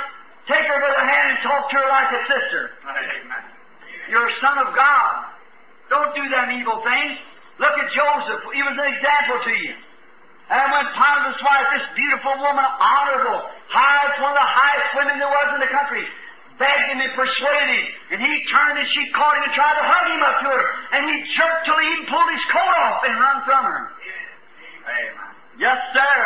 take 0.48 0.64
her 0.64 0.78
by 0.80 0.92
the 0.94 1.06
hand 1.08 1.26
and 1.36 1.40
talk 1.44 1.70
to 1.72 1.76
her 1.76 1.90
like 1.90 2.12
a 2.14 2.22
sister. 2.30 2.62
Amen. 2.86 3.44
You're 4.10 4.28
a 4.28 4.38
son 4.44 4.58
of 4.62 4.76
God. 4.76 5.14
Don't 5.90 6.14
do 6.16 6.24
them 6.28 6.52
evil 6.56 6.80
things. 6.84 7.16
Look 7.60 7.76
at 7.76 7.88
Joseph. 7.92 8.42
He 8.56 8.62
was 8.64 8.76
an 8.76 8.88
example 8.94 9.38
to 9.46 9.54
you. 9.58 9.74
And 10.52 10.68
when 10.68 10.84
Potiphar's 10.92 11.40
wife, 11.40 11.68
this 11.80 11.88
beautiful 11.96 12.36
woman, 12.44 12.68
honorable, 12.80 13.48
highest, 13.72 14.20
one 14.20 14.36
of 14.36 14.40
the 14.40 14.52
highest 14.52 14.90
women 15.00 15.16
there 15.16 15.32
was 15.32 15.48
in 15.56 15.64
the 15.64 15.72
country, 15.72 16.04
begged 16.62 16.88
him 16.94 17.02
and 17.02 17.12
persuaded 17.18 17.70
him, 17.74 17.88
and 18.14 18.20
he 18.22 18.34
turned 18.54 18.78
and 18.78 18.86
she 18.94 19.10
caught 19.18 19.34
him 19.42 19.50
and 19.50 19.54
tried 19.58 19.82
to 19.82 19.86
hug 19.90 20.06
him 20.14 20.22
up 20.22 20.38
to 20.46 20.50
her, 20.54 20.64
and 20.94 21.02
he 21.10 21.16
jerked 21.34 21.66
till 21.66 21.80
he 21.82 21.90
even 21.98 22.06
pulled 22.06 22.30
his 22.30 22.46
coat 22.54 22.76
off 22.86 23.02
and 23.02 23.18
run 23.18 23.38
from 23.50 23.64
her. 23.66 23.82
Amen. 23.90 25.34
Yes, 25.58 25.82
sir. 25.98 26.18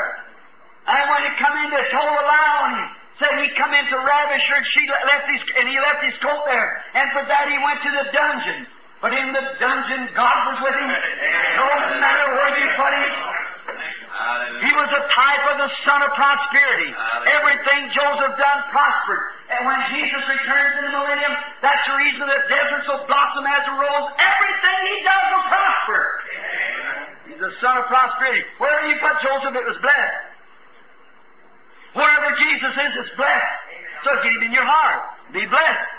And 0.91 1.03
when 1.07 1.21
he 1.23 1.31
come 1.39 1.55
in 1.63 1.71
to 1.71 1.81
told 1.89 2.11
a 2.11 2.23
lie 2.27 2.51
on 2.67 2.69
him, 2.75 2.89
said 3.17 3.31
he 3.39 3.47
come 3.55 3.71
in 3.71 3.87
to 3.87 3.97
ravish 4.03 4.43
her, 4.51 4.59
and 4.59 4.67
she 4.75 4.83
left 5.07 5.27
his, 5.31 5.41
and 5.55 5.65
he 5.71 5.79
left 5.79 6.03
his 6.03 6.19
coat 6.19 6.43
there, 6.45 6.83
and 6.99 7.07
for 7.15 7.23
that 7.23 7.47
he 7.47 7.55
went 7.63 7.79
to 7.79 7.91
the 7.95 8.05
dungeon. 8.11 8.67
But 8.99 9.15
in 9.15 9.31
the 9.31 9.43
dungeon, 9.59 10.11
God 10.15 10.35
was 10.51 10.57
with 10.67 10.75
him. 10.75 10.89
No 10.91 11.65
matter 11.99 12.27
where 12.35 12.51
you 12.59 12.67
put 12.75 12.91
him, 12.91 13.13
he 13.65 14.71
was 14.71 14.89
a 14.93 15.03
type 15.09 15.43
of 15.51 15.57
the 15.57 15.71
son 15.83 15.99
of 16.05 16.13
prosperity. 16.13 16.93
Everything 17.27 17.89
Joseph 17.91 18.37
done 18.37 18.59
prospered. 18.69 19.23
And 19.49 19.61
when 19.65 19.79
Jesus 19.89 20.21
returns 20.21 20.73
in 20.79 20.83
the 20.89 20.93
millennium, 20.93 21.33
that's 21.65 21.83
the 21.89 21.95
reason 21.97 22.23
the 22.23 22.41
deserts 22.45 22.85
will 22.87 23.03
blossom 23.09 23.45
as 23.45 23.63
a 23.65 23.75
rose. 23.75 24.07
Everything 24.21 24.79
he 24.85 24.97
does 25.01 25.25
will 25.33 25.47
prosper. 25.49 26.01
He's 27.27 27.41
the 27.41 27.53
son 27.59 27.81
of 27.81 27.85
prosperity. 27.89 28.45
Wherever 28.61 28.85
you 28.87 28.97
put 29.01 29.17
Joseph, 29.25 29.53
it 29.57 29.65
was 29.65 29.77
blessed. 29.81 30.21
Wherever 31.97 32.29
Jesus 32.37 32.73
is, 32.75 32.91
it's 33.01 33.13
blessed. 33.17 33.57
So 34.05 34.09
get 34.21 34.29
him 34.29 34.43
in 34.45 34.53
your 34.53 34.67
heart. 34.67 35.01
Be 35.33 35.43
blessed. 35.49 35.91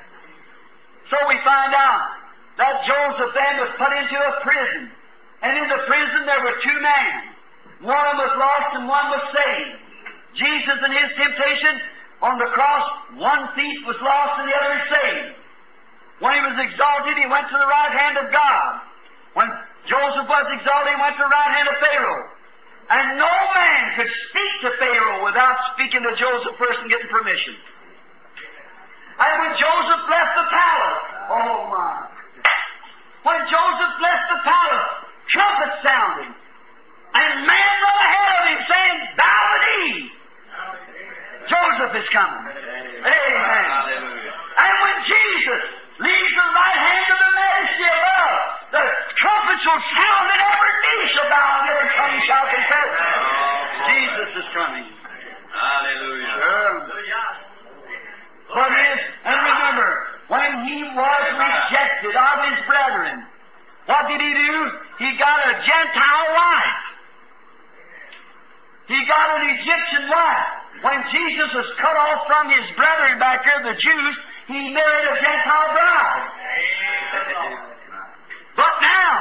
So 1.11 1.17
we 1.27 1.37
find 1.43 1.75
out 1.75 2.03
that 2.63 2.75
Joseph 2.87 3.33
then 3.35 3.55
was 3.59 3.71
put 3.75 3.91
into 3.91 4.17
a 4.17 4.33
prison. 4.43 4.91
And 5.43 5.53
in 5.61 5.67
the 5.69 5.81
prison 5.87 6.27
there 6.27 6.43
were 6.47 6.57
two 6.63 6.79
men. 6.81 7.36
One 7.85 7.97
of 7.97 8.07
them 8.17 8.21
was 8.25 8.35
lost 8.41 8.69
and 8.81 8.85
one 8.89 9.07
was 9.13 9.25
saved. 9.33 9.75
Jesus 10.37 10.79
in 10.81 10.93
his 10.93 11.11
temptation 11.17 11.75
on 12.25 12.41
the 12.41 12.49
cross, 12.53 12.87
one 13.21 13.53
thief 13.53 13.79
was 13.85 13.97
lost 14.01 14.41
and 14.41 14.49
the 14.49 14.57
other 14.57 14.71
was 14.81 14.87
saved. 14.89 15.29
When 16.25 16.33
he 16.33 16.43
was 16.49 16.57
exalted, 16.57 17.21
he 17.21 17.29
went 17.29 17.49
to 17.53 17.59
the 17.61 17.69
right 17.69 17.93
hand 17.93 18.17
of 18.17 18.33
God. 18.33 18.69
When 19.37 19.49
Joseph 19.85 20.25
was 20.25 20.47
exalted, 20.57 20.97
he 20.97 21.01
went 21.01 21.17
to 21.21 21.25
the 21.29 21.33
right 21.33 21.53
hand 21.53 21.69
of 21.69 21.77
Pharaoh. 21.77 22.25
And 22.89 23.19
no 23.19 23.35
man 23.53 23.83
could 24.01 24.09
speak 24.31 24.53
to 24.65 24.71
Pharaoh 24.81 25.29
without 25.29 25.59
speaking 25.75 26.01
to 26.01 26.13
Joseph 26.17 26.57
first 26.57 26.81
and 26.81 26.89
getting 26.89 27.11
permission. 27.13 27.53
And 29.19 29.33
when 29.43 29.53
Joseph 29.59 30.03
left 30.09 30.33
the 30.41 30.47
palace, 30.49 31.05
oh 31.35 31.57
my. 31.69 32.17
When 33.27 33.41
Joseph 33.51 33.95
left 34.01 34.25
the 34.31 34.41
palace, 34.47 34.89
trumpet 35.29 35.73
sounded. 35.83 36.31
And 36.31 37.31
man 37.43 37.73
run 37.83 37.99
ahead 38.07 38.29
of 38.39 38.43
him 38.55 38.61
saying, 38.71 38.99
Bow 39.19 39.41
the 39.51 39.61
knee. 39.67 39.99
Joseph 41.49 41.93
is 42.03 42.06
coming. 42.17 42.49
Amen. 42.49 43.67
Hallelujah. 43.69 44.33
And 44.33 44.75
when 44.81 44.97
Jesus 45.05 45.63
leaves 46.01 46.33
the 46.33 46.49
right 46.57 46.81
hand 46.81 47.07
of 47.13 47.19
the 47.21 47.33
majesty 47.37 47.89
above, 47.93 48.41
the 48.73 48.85
trumpets 49.21 49.65
will 49.69 49.85
sound 49.93 50.25
and 50.33 50.41
every 50.41 50.73
knee 50.81 51.05
shall 51.13 51.29
bow 51.29 51.51
and 51.61 51.67
every 51.77 51.89
tongue 51.93 52.19
shall 52.25 52.47
confess. 52.49 52.91
Oh, 52.97 53.85
Jesus 53.93 54.31
is 54.41 54.49
coming. 54.57 54.89
Hallelujah. 55.53 56.33
What 58.57 58.73
is, 58.73 58.99
and 59.29 59.37
remember, 59.37 59.89
when 60.33 60.51
he 60.65 60.81
was 60.97 61.23
rejected 61.37 62.17
of 62.17 62.37
his 62.49 62.59
brethren, 62.65 63.29
what 63.85 64.09
did 64.09 64.21
he 64.25 64.33
do? 64.33 64.55
He 65.05 65.09
got 65.21 65.45
a 65.45 65.53
Gentile 65.61 66.29
wife. 66.33 66.81
He 68.89 69.05
got 69.05 69.37
an 69.37 69.53
Egyptian 69.61 70.09
wife. 70.09 70.56
When 70.87 71.03
Jesus 71.11 71.51
was 71.51 71.67
cut 71.83 71.99
off 71.99 72.31
from 72.31 72.47
his 72.47 72.63
brethren 72.79 73.19
back 73.19 73.43
there, 73.43 73.59
the 73.59 73.75
Jews, 73.75 74.15
he 74.47 74.71
married 74.71 75.07
a 75.11 75.15
Gentile 75.19 75.71
bride. 75.75 76.27
But 78.55 78.75
now, 78.79 79.15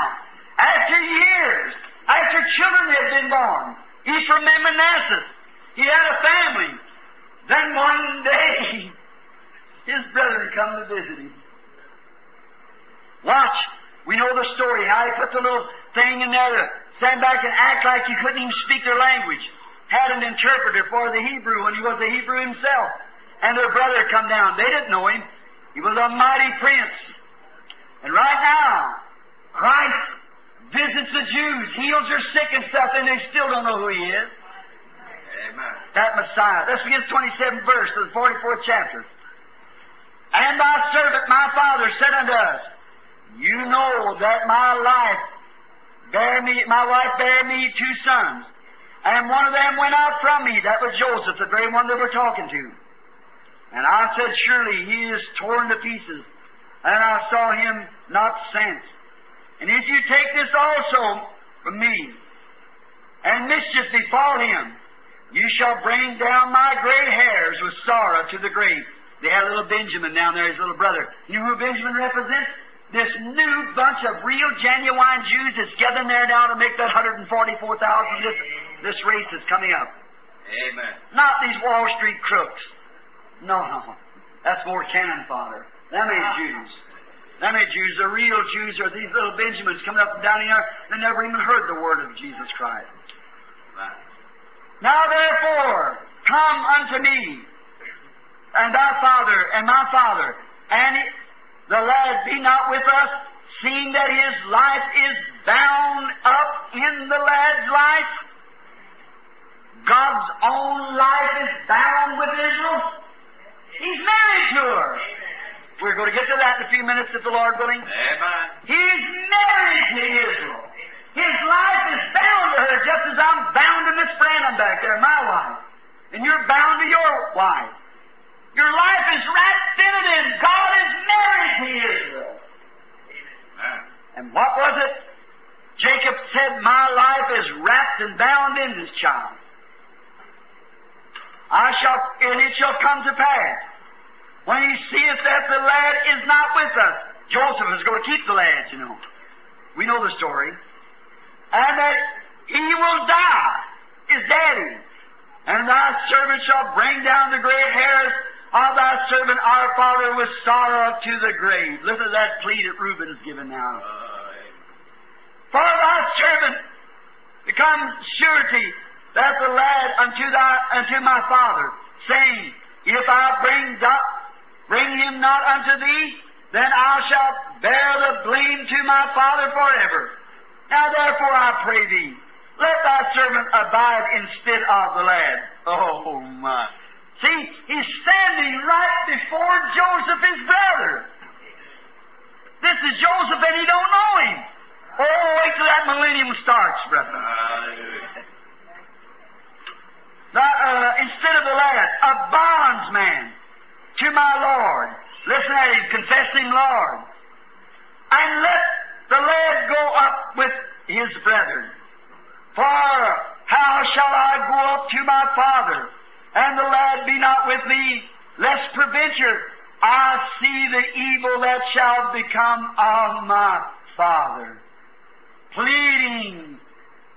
after 0.62 0.98
years, 1.02 1.74
after 2.06 2.38
children 2.54 2.86
had 2.94 3.10
been 3.18 3.30
born, 3.34 3.66
he's 4.06 4.28
from 4.30 4.46
Manasseh. 4.46 5.26
He 5.74 5.82
had 5.90 6.06
a 6.06 6.18
family. 6.22 6.72
Then 7.50 7.66
one 7.74 8.06
day, 8.22 8.92
his 9.90 10.02
brethren 10.14 10.46
come 10.54 10.72
to 10.78 10.86
visit 10.86 11.18
him. 11.18 11.34
Watch. 13.26 13.58
We 14.06 14.18
know 14.18 14.30
the 14.38 14.46
story, 14.54 14.86
how 14.86 15.10
he 15.10 15.18
put 15.18 15.34
the 15.34 15.42
little 15.42 15.66
thing 15.98 16.22
in 16.22 16.30
there 16.30 16.58
to 16.62 16.70
stand 17.02 17.22
back 17.22 17.42
and 17.42 17.54
act 17.58 17.84
like 17.86 18.06
he 18.06 18.14
couldn't 18.22 18.38
even 18.38 18.54
speak 18.70 18.86
their 18.86 19.00
language. 19.02 19.42
Had 19.88 20.18
an 20.18 20.24
interpreter 20.24 20.86
for 20.90 21.12
the 21.12 21.22
Hebrew 21.22 21.64
when 21.64 21.76
he 21.76 21.82
was 21.82 22.00
a 22.02 22.10
Hebrew 22.10 22.42
himself. 22.42 22.90
And 23.42 23.58
their 23.58 23.72
brother 23.72 24.08
come 24.10 24.28
down. 24.28 24.58
They 24.58 24.66
didn't 24.66 24.90
know 24.90 25.08
him. 25.08 25.22
He 25.74 25.82
was 25.82 25.94
a 25.94 26.10
mighty 26.10 26.52
prince. 26.60 26.98
And 28.04 28.14
right 28.14 28.40
now, 28.42 28.96
Christ 29.54 30.06
visits 30.74 31.12
the 31.14 31.26
Jews, 31.30 31.66
heals 31.76 32.06
their 32.10 32.24
sick 32.34 32.50
and 32.54 32.64
stuff, 32.70 32.90
and 32.96 33.08
they 33.08 33.20
still 33.30 33.48
don't 33.48 33.64
know 33.64 33.80
who 33.80 33.90
he 33.90 34.04
is. 34.10 34.30
Amen. 35.50 35.74
That 35.94 36.16
Messiah. 36.16 36.66
Let's 36.68 36.84
begin 36.84 37.02
27th 37.06 37.66
verse 37.66 37.92
of 37.98 38.10
the 38.10 38.14
44th 38.16 38.64
chapter. 38.66 39.06
And 40.34 40.60
thy 40.60 40.76
servant, 40.92 41.30
my 41.30 41.48
father, 41.56 41.92
said 42.00 42.14
unto 42.14 42.34
us, 42.34 42.62
You 43.38 43.58
know 43.70 44.18
that 44.20 44.48
my 44.48 44.74
life 44.74 45.24
bare 46.12 46.42
me, 46.42 46.64
my 46.68 46.86
wife 46.86 47.18
bare 47.18 47.44
me 47.46 47.74
two 47.78 47.94
sons, 48.04 48.46
and 49.06 49.30
one 49.30 49.46
of 49.46 49.54
them 49.54 49.78
went 49.78 49.94
out 49.94 50.18
from 50.20 50.46
me. 50.46 50.60
That 50.64 50.82
was 50.82 50.98
Joseph, 50.98 51.38
the 51.38 51.46
very 51.46 51.72
one 51.72 51.88
that 51.88 51.98
we're 51.98 52.12
talking 52.12 52.50
to. 52.50 52.64
And 53.78 53.86
I 53.86 54.10
said, 54.18 54.34
Surely 54.46 54.86
he 54.86 55.00
is 55.14 55.22
torn 55.40 55.70
to 55.70 55.76
pieces, 55.78 56.26
and 56.84 56.98
I 56.98 57.22
saw 57.30 57.54
him 57.54 57.88
not 58.10 58.34
since. 58.52 58.84
And 59.62 59.70
if 59.70 59.88
you 59.88 60.00
take 60.10 60.30
this 60.34 60.50
also 60.58 61.28
from 61.64 61.80
me, 61.80 62.10
and 63.24 63.48
mischief 63.48 63.92
befall 63.92 64.40
him, 64.40 64.74
you 65.34 65.48
shall 65.58 65.82
bring 65.84 66.18
down 66.18 66.52
my 66.52 66.76
gray 66.82 67.12
hairs 67.12 67.58
with 67.62 67.74
sorrow 67.86 68.26
to 68.30 68.38
the 68.40 68.50
grave. 68.50 68.84
They 69.22 69.30
had 69.30 69.44
little 69.50 69.70
Benjamin 69.70 70.14
down 70.14 70.36
there, 70.36 70.50
his 70.50 70.60
little 70.60 70.78
brother. 70.78 71.10
You 71.28 71.40
know 71.40 71.54
who 71.54 71.60
Benjamin 71.60 71.94
represents? 71.96 72.50
This 72.96 73.12
new 73.20 73.76
bunch 73.76 74.00
of 74.08 74.24
real, 74.24 74.48
genuine 74.64 75.20
Jews 75.28 75.52
that's 75.60 75.76
gathering 75.76 76.08
there 76.08 76.32
now 76.32 76.48
to 76.48 76.56
make 76.56 76.80
that 76.80 76.96
144,000 76.96 77.28
this, 77.28 78.40
this 78.88 79.00
race 79.04 79.28
that's 79.36 79.44
coming 79.52 79.76
up. 79.76 79.92
Amen. 80.48 80.96
Not 81.12 81.44
these 81.44 81.60
Wall 81.60 81.92
Street 82.00 82.16
crooks. 82.24 82.64
No, 83.44 83.60
no. 83.60 84.00
That's 84.48 84.64
more 84.64 84.88
cannon 84.96 85.28
fodder. 85.28 85.68
Them 85.92 86.08
ain't 86.08 86.32
Jews. 86.40 86.72
Them 87.44 87.60
ain't 87.60 87.68
Jews. 87.76 88.00
The 88.00 88.08
real 88.08 88.40
Jews 88.56 88.80
are 88.80 88.88
these 88.88 89.12
little 89.12 89.36
Benjamins 89.36 89.84
coming 89.84 90.00
up 90.00 90.16
and 90.16 90.24
down 90.24 90.40
here 90.48 90.64
that 90.88 91.00
never 91.04 91.28
even 91.28 91.36
heard 91.36 91.68
the 91.68 91.82
word 91.84 92.00
of 92.00 92.16
Jesus 92.16 92.48
Christ. 92.56 92.88
Right. 93.76 94.00
Now 94.80 95.04
therefore, 95.12 96.00
come 96.24 96.60
unto 96.80 97.04
me, 97.04 97.44
and 98.56 98.72
thy 98.72 98.92
father, 99.04 99.52
and 99.52 99.68
my 99.68 99.84
father, 99.92 100.32
and 100.72 100.96
the 101.70 101.82
lad 101.82 102.26
be 102.26 102.40
not 102.40 102.70
with 102.70 102.86
us, 102.86 103.10
seeing 103.62 103.92
that 103.94 104.10
his 104.10 104.36
life 104.52 104.88
is 105.10 105.16
bound 105.46 106.06
up 106.26 106.52
in 106.74 107.10
the 107.10 107.18
lad's 107.18 107.68
life. 107.72 108.14
God's 109.86 110.30
own 110.44 110.98
life 110.98 111.34
is 111.46 111.52
bound 111.68 112.18
with 112.18 112.34
Israel. 112.34 112.82
He's 113.78 114.02
married 114.02 114.48
to 114.58 114.64
her. 114.66 114.92
We're 115.82 115.96
going 115.96 116.10
to 116.10 116.16
get 116.16 116.26
to 116.26 116.38
that 116.40 116.62
in 116.62 116.68
a 116.68 116.70
few 116.72 116.84
minutes 116.88 117.12
if 117.14 117.22
the 117.24 117.34
Lord 117.34 117.60
willing. 117.60 117.82
Amen. 117.84 118.46
He's 118.64 119.04
married 119.28 119.88
to 120.00 120.02
Israel. 120.02 120.64
His 121.14 121.36
life 121.48 121.86
is 121.96 122.04
bound 122.16 122.48
to 122.56 122.60
her 122.64 122.78
just 122.84 123.04
as 123.12 123.18
I'm 123.20 123.40
bound 123.52 123.82
to 123.88 123.94
Miss 124.00 124.12
Branham 124.20 124.56
back 124.58 124.82
there, 124.82 125.00
my 125.00 125.20
wife. 125.28 125.60
And 126.14 126.24
you're 126.24 126.44
bound 126.48 126.84
to 126.84 126.88
your 126.88 127.14
wife. 127.36 127.76
Your 128.56 128.72
life 128.72 129.08
is 129.20 129.24
wrapped 129.28 129.80
in 129.84 129.94
it, 130.00 130.08
and 130.16 130.28
God 130.40 130.70
is 130.80 130.92
married 131.04 131.56
to 131.60 131.68
Israel. 131.76 132.36
Amen. 133.12 133.82
And 134.16 134.26
what 134.34 134.56
was 134.56 134.76
it? 134.80 134.94
Jacob 135.78 136.16
said, 136.32 136.64
My 136.64 136.88
life 136.96 137.44
is 137.44 137.48
wrapped 137.60 138.00
and 138.00 138.18
bound 138.18 138.58
in 138.58 138.80
this 138.80 138.92
child. 138.96 139.36
I 141.52 141.76
shall, 141.84 142.00
and 142.32 142.40
it 142.42 142.56
shall 142.56 142.74
come 142.82 143.04
to 143.04 143.14
pass 143.14 143.60
when 144.46 144.62
he 144.64 144.76
seeth 144.90 145.20
that 145.24 145.44
the 145.52 145.60
lad 145.60 145.96
is 146.16 146.22
not 146.26 146.48
with 146.56 146.74
us. 146.80 146.98
Joseph 147.30 147.70
is 147.76 147.84
going 147.84 148.02
to 148.02 148.08
keep 148.08 148.26
the 148.26 148.34
lad, 148.34 148.72
you 148.72 148.80
know. 148.80 148.96
We 149.78 149.86
know 149.86 150.02
the 150.02 150.16
story. 150.18 150.50
And 151.52 151.74
that 151.78 151.98
he 152.48 152.62
will 152.62 153.00
die, 153.06 153.58
his 154.08 154.24
daddy. 154.30 154.74
And 155.48 155.68
thy 155.68 155.92
servant 156.10 156.42
shall 156.48 156.74
bring 156.74 157.04
down 157.04 157.32
the 157.32 157.40
great 157.44 157.70
hairs 157.74 158.14
of 158.56 158.72
thy 158.80 158.96
servant 159.12 159.40
our 159.44 159.76
father 159.76 160.16
with 160.16 160.30
sorrow 160.48 160.96
to 161.04 161.14
the 161.20 161.34
grave. 161.36 161.80
Listen 161.84 162.08
to 162.08 162.12
that 162.16 162.40
plea 162.42 162.64
that 162.64 162.80
Reuben's 162.80 163.20
given 163.28 163.50
now. 163.52 163.84
For 165.52 165.60
thy 165.60 166.00
servant 166.16 166.56
become 167.46 167.82
surety 168.16 168.68
that 169.14 169.36
the 169.44 169.52
lad 169.52 169.88
unto 170.00 170.32
thy 170.32 170.52
unto 170.72 171.04
my 171.04 171.20
father, 171.28 171.68
saying, 172.08 172.54
If 172.86 173.06
I 173.08 173.44
bring 173.44 173.80
do- 173.80 174.08
bring 174.72 175.00
him 175.04 175.20
not 175.20 175.44
unto 175.44 175.86
thee, 175.86 176.16
then 176.54 176.72
I 176.72 177.04
shall 177.12 177.60
bear 177.62 177.92
the 178.08 178.14
blame 178.24 178.68
to 178.72 178.84
my 178.84 179.12
father 179.14 179.52
forever. 179.52 180.12
Now 180.72 180.92
therefore 180.96 181.36
I 181.36 181.60
pray 181.64 181.84
thee, 181.88 182.14
let 182.60 182.76
thy 182.84 183.02
servant 183.14 183.48
abide 183.52 184.06
instead 184.16 184.64
of 184.64 184.96
the 184.96 185.04
lad. 185.04 185.40
Oh 185.68 186.22
my. 186.22 186.68
See, 187.22 187.40
he's 187.68 187.88
standing 188.04 188.54
right 188.68 189.04
before 189.08 189.56
Joseph, 189.72 190.20
his 190.20 190.42
brother. 190.44 191.06
This 192.62 192.80
is 192.92 193.00
Joseph 193.00 193.40
and 193.40 193.56
he 193.62 193.66
don't 193.66 193.92
know 193.94 194.14
him. 194.26 194.38
Oh, 195.00 195.28
wait 195.44 195.54
till 195.56 195.66
that 195.66 195.84
millennium 195.88 196.36
starts, 196.44 196.80
brother. 196.90 197.12
The, 200.34 200.42
uh, 200.42 200.92
instead 201.00 201.36
of 201.36 201.44
the 201.44 201.56
lad, 201.56 201.88
a 202.04 202.14
bondsman 202.32 203.32
to 204.00 204.12
my 204.12 204.32
Lord. 204.40 204.90
Listen 205.28 205.52
at 205.52 205.74
him, 205.76 205.84
confessing 205.92 206.52
Lord. 206.52 207.00
And 208.12 208.42
let 208.42 208.64
the 209.10 209.20
lad 209.20 209.70
go 209.70 209.84
up 209.96 210.18
with 210.38 210.52
his 210.88 211.10
brethren. 211.24 211.70
For 212.56 212.64
how 213.46 213.84
shall 213.94 214.12
I 214.12 214.48
go 214.48 214.60
up 214.76 214.90
to 214.90 215.04
my 215.04 215.24
father, 215.36 215.90
and 216.36 216.60
the 216.60 216.64
lad 216.64 217.06
be 217.06 217.18
not 217.18 217.48
with 217.48 217.66
me, 217.68 218.04
lest 218.40 218.74
peradventure 218.74 219.40
I 219.82 220.20
see 220.40 220.68
the 220.72 220.86
evil 221.00 221.42
that 221.42 221.62
shall 221.74 222.12
become 222.12 222.76
of 222.78 223.24
my 223.28 223.62
father? 223.96 224.58
Pleading, 225.54 226.60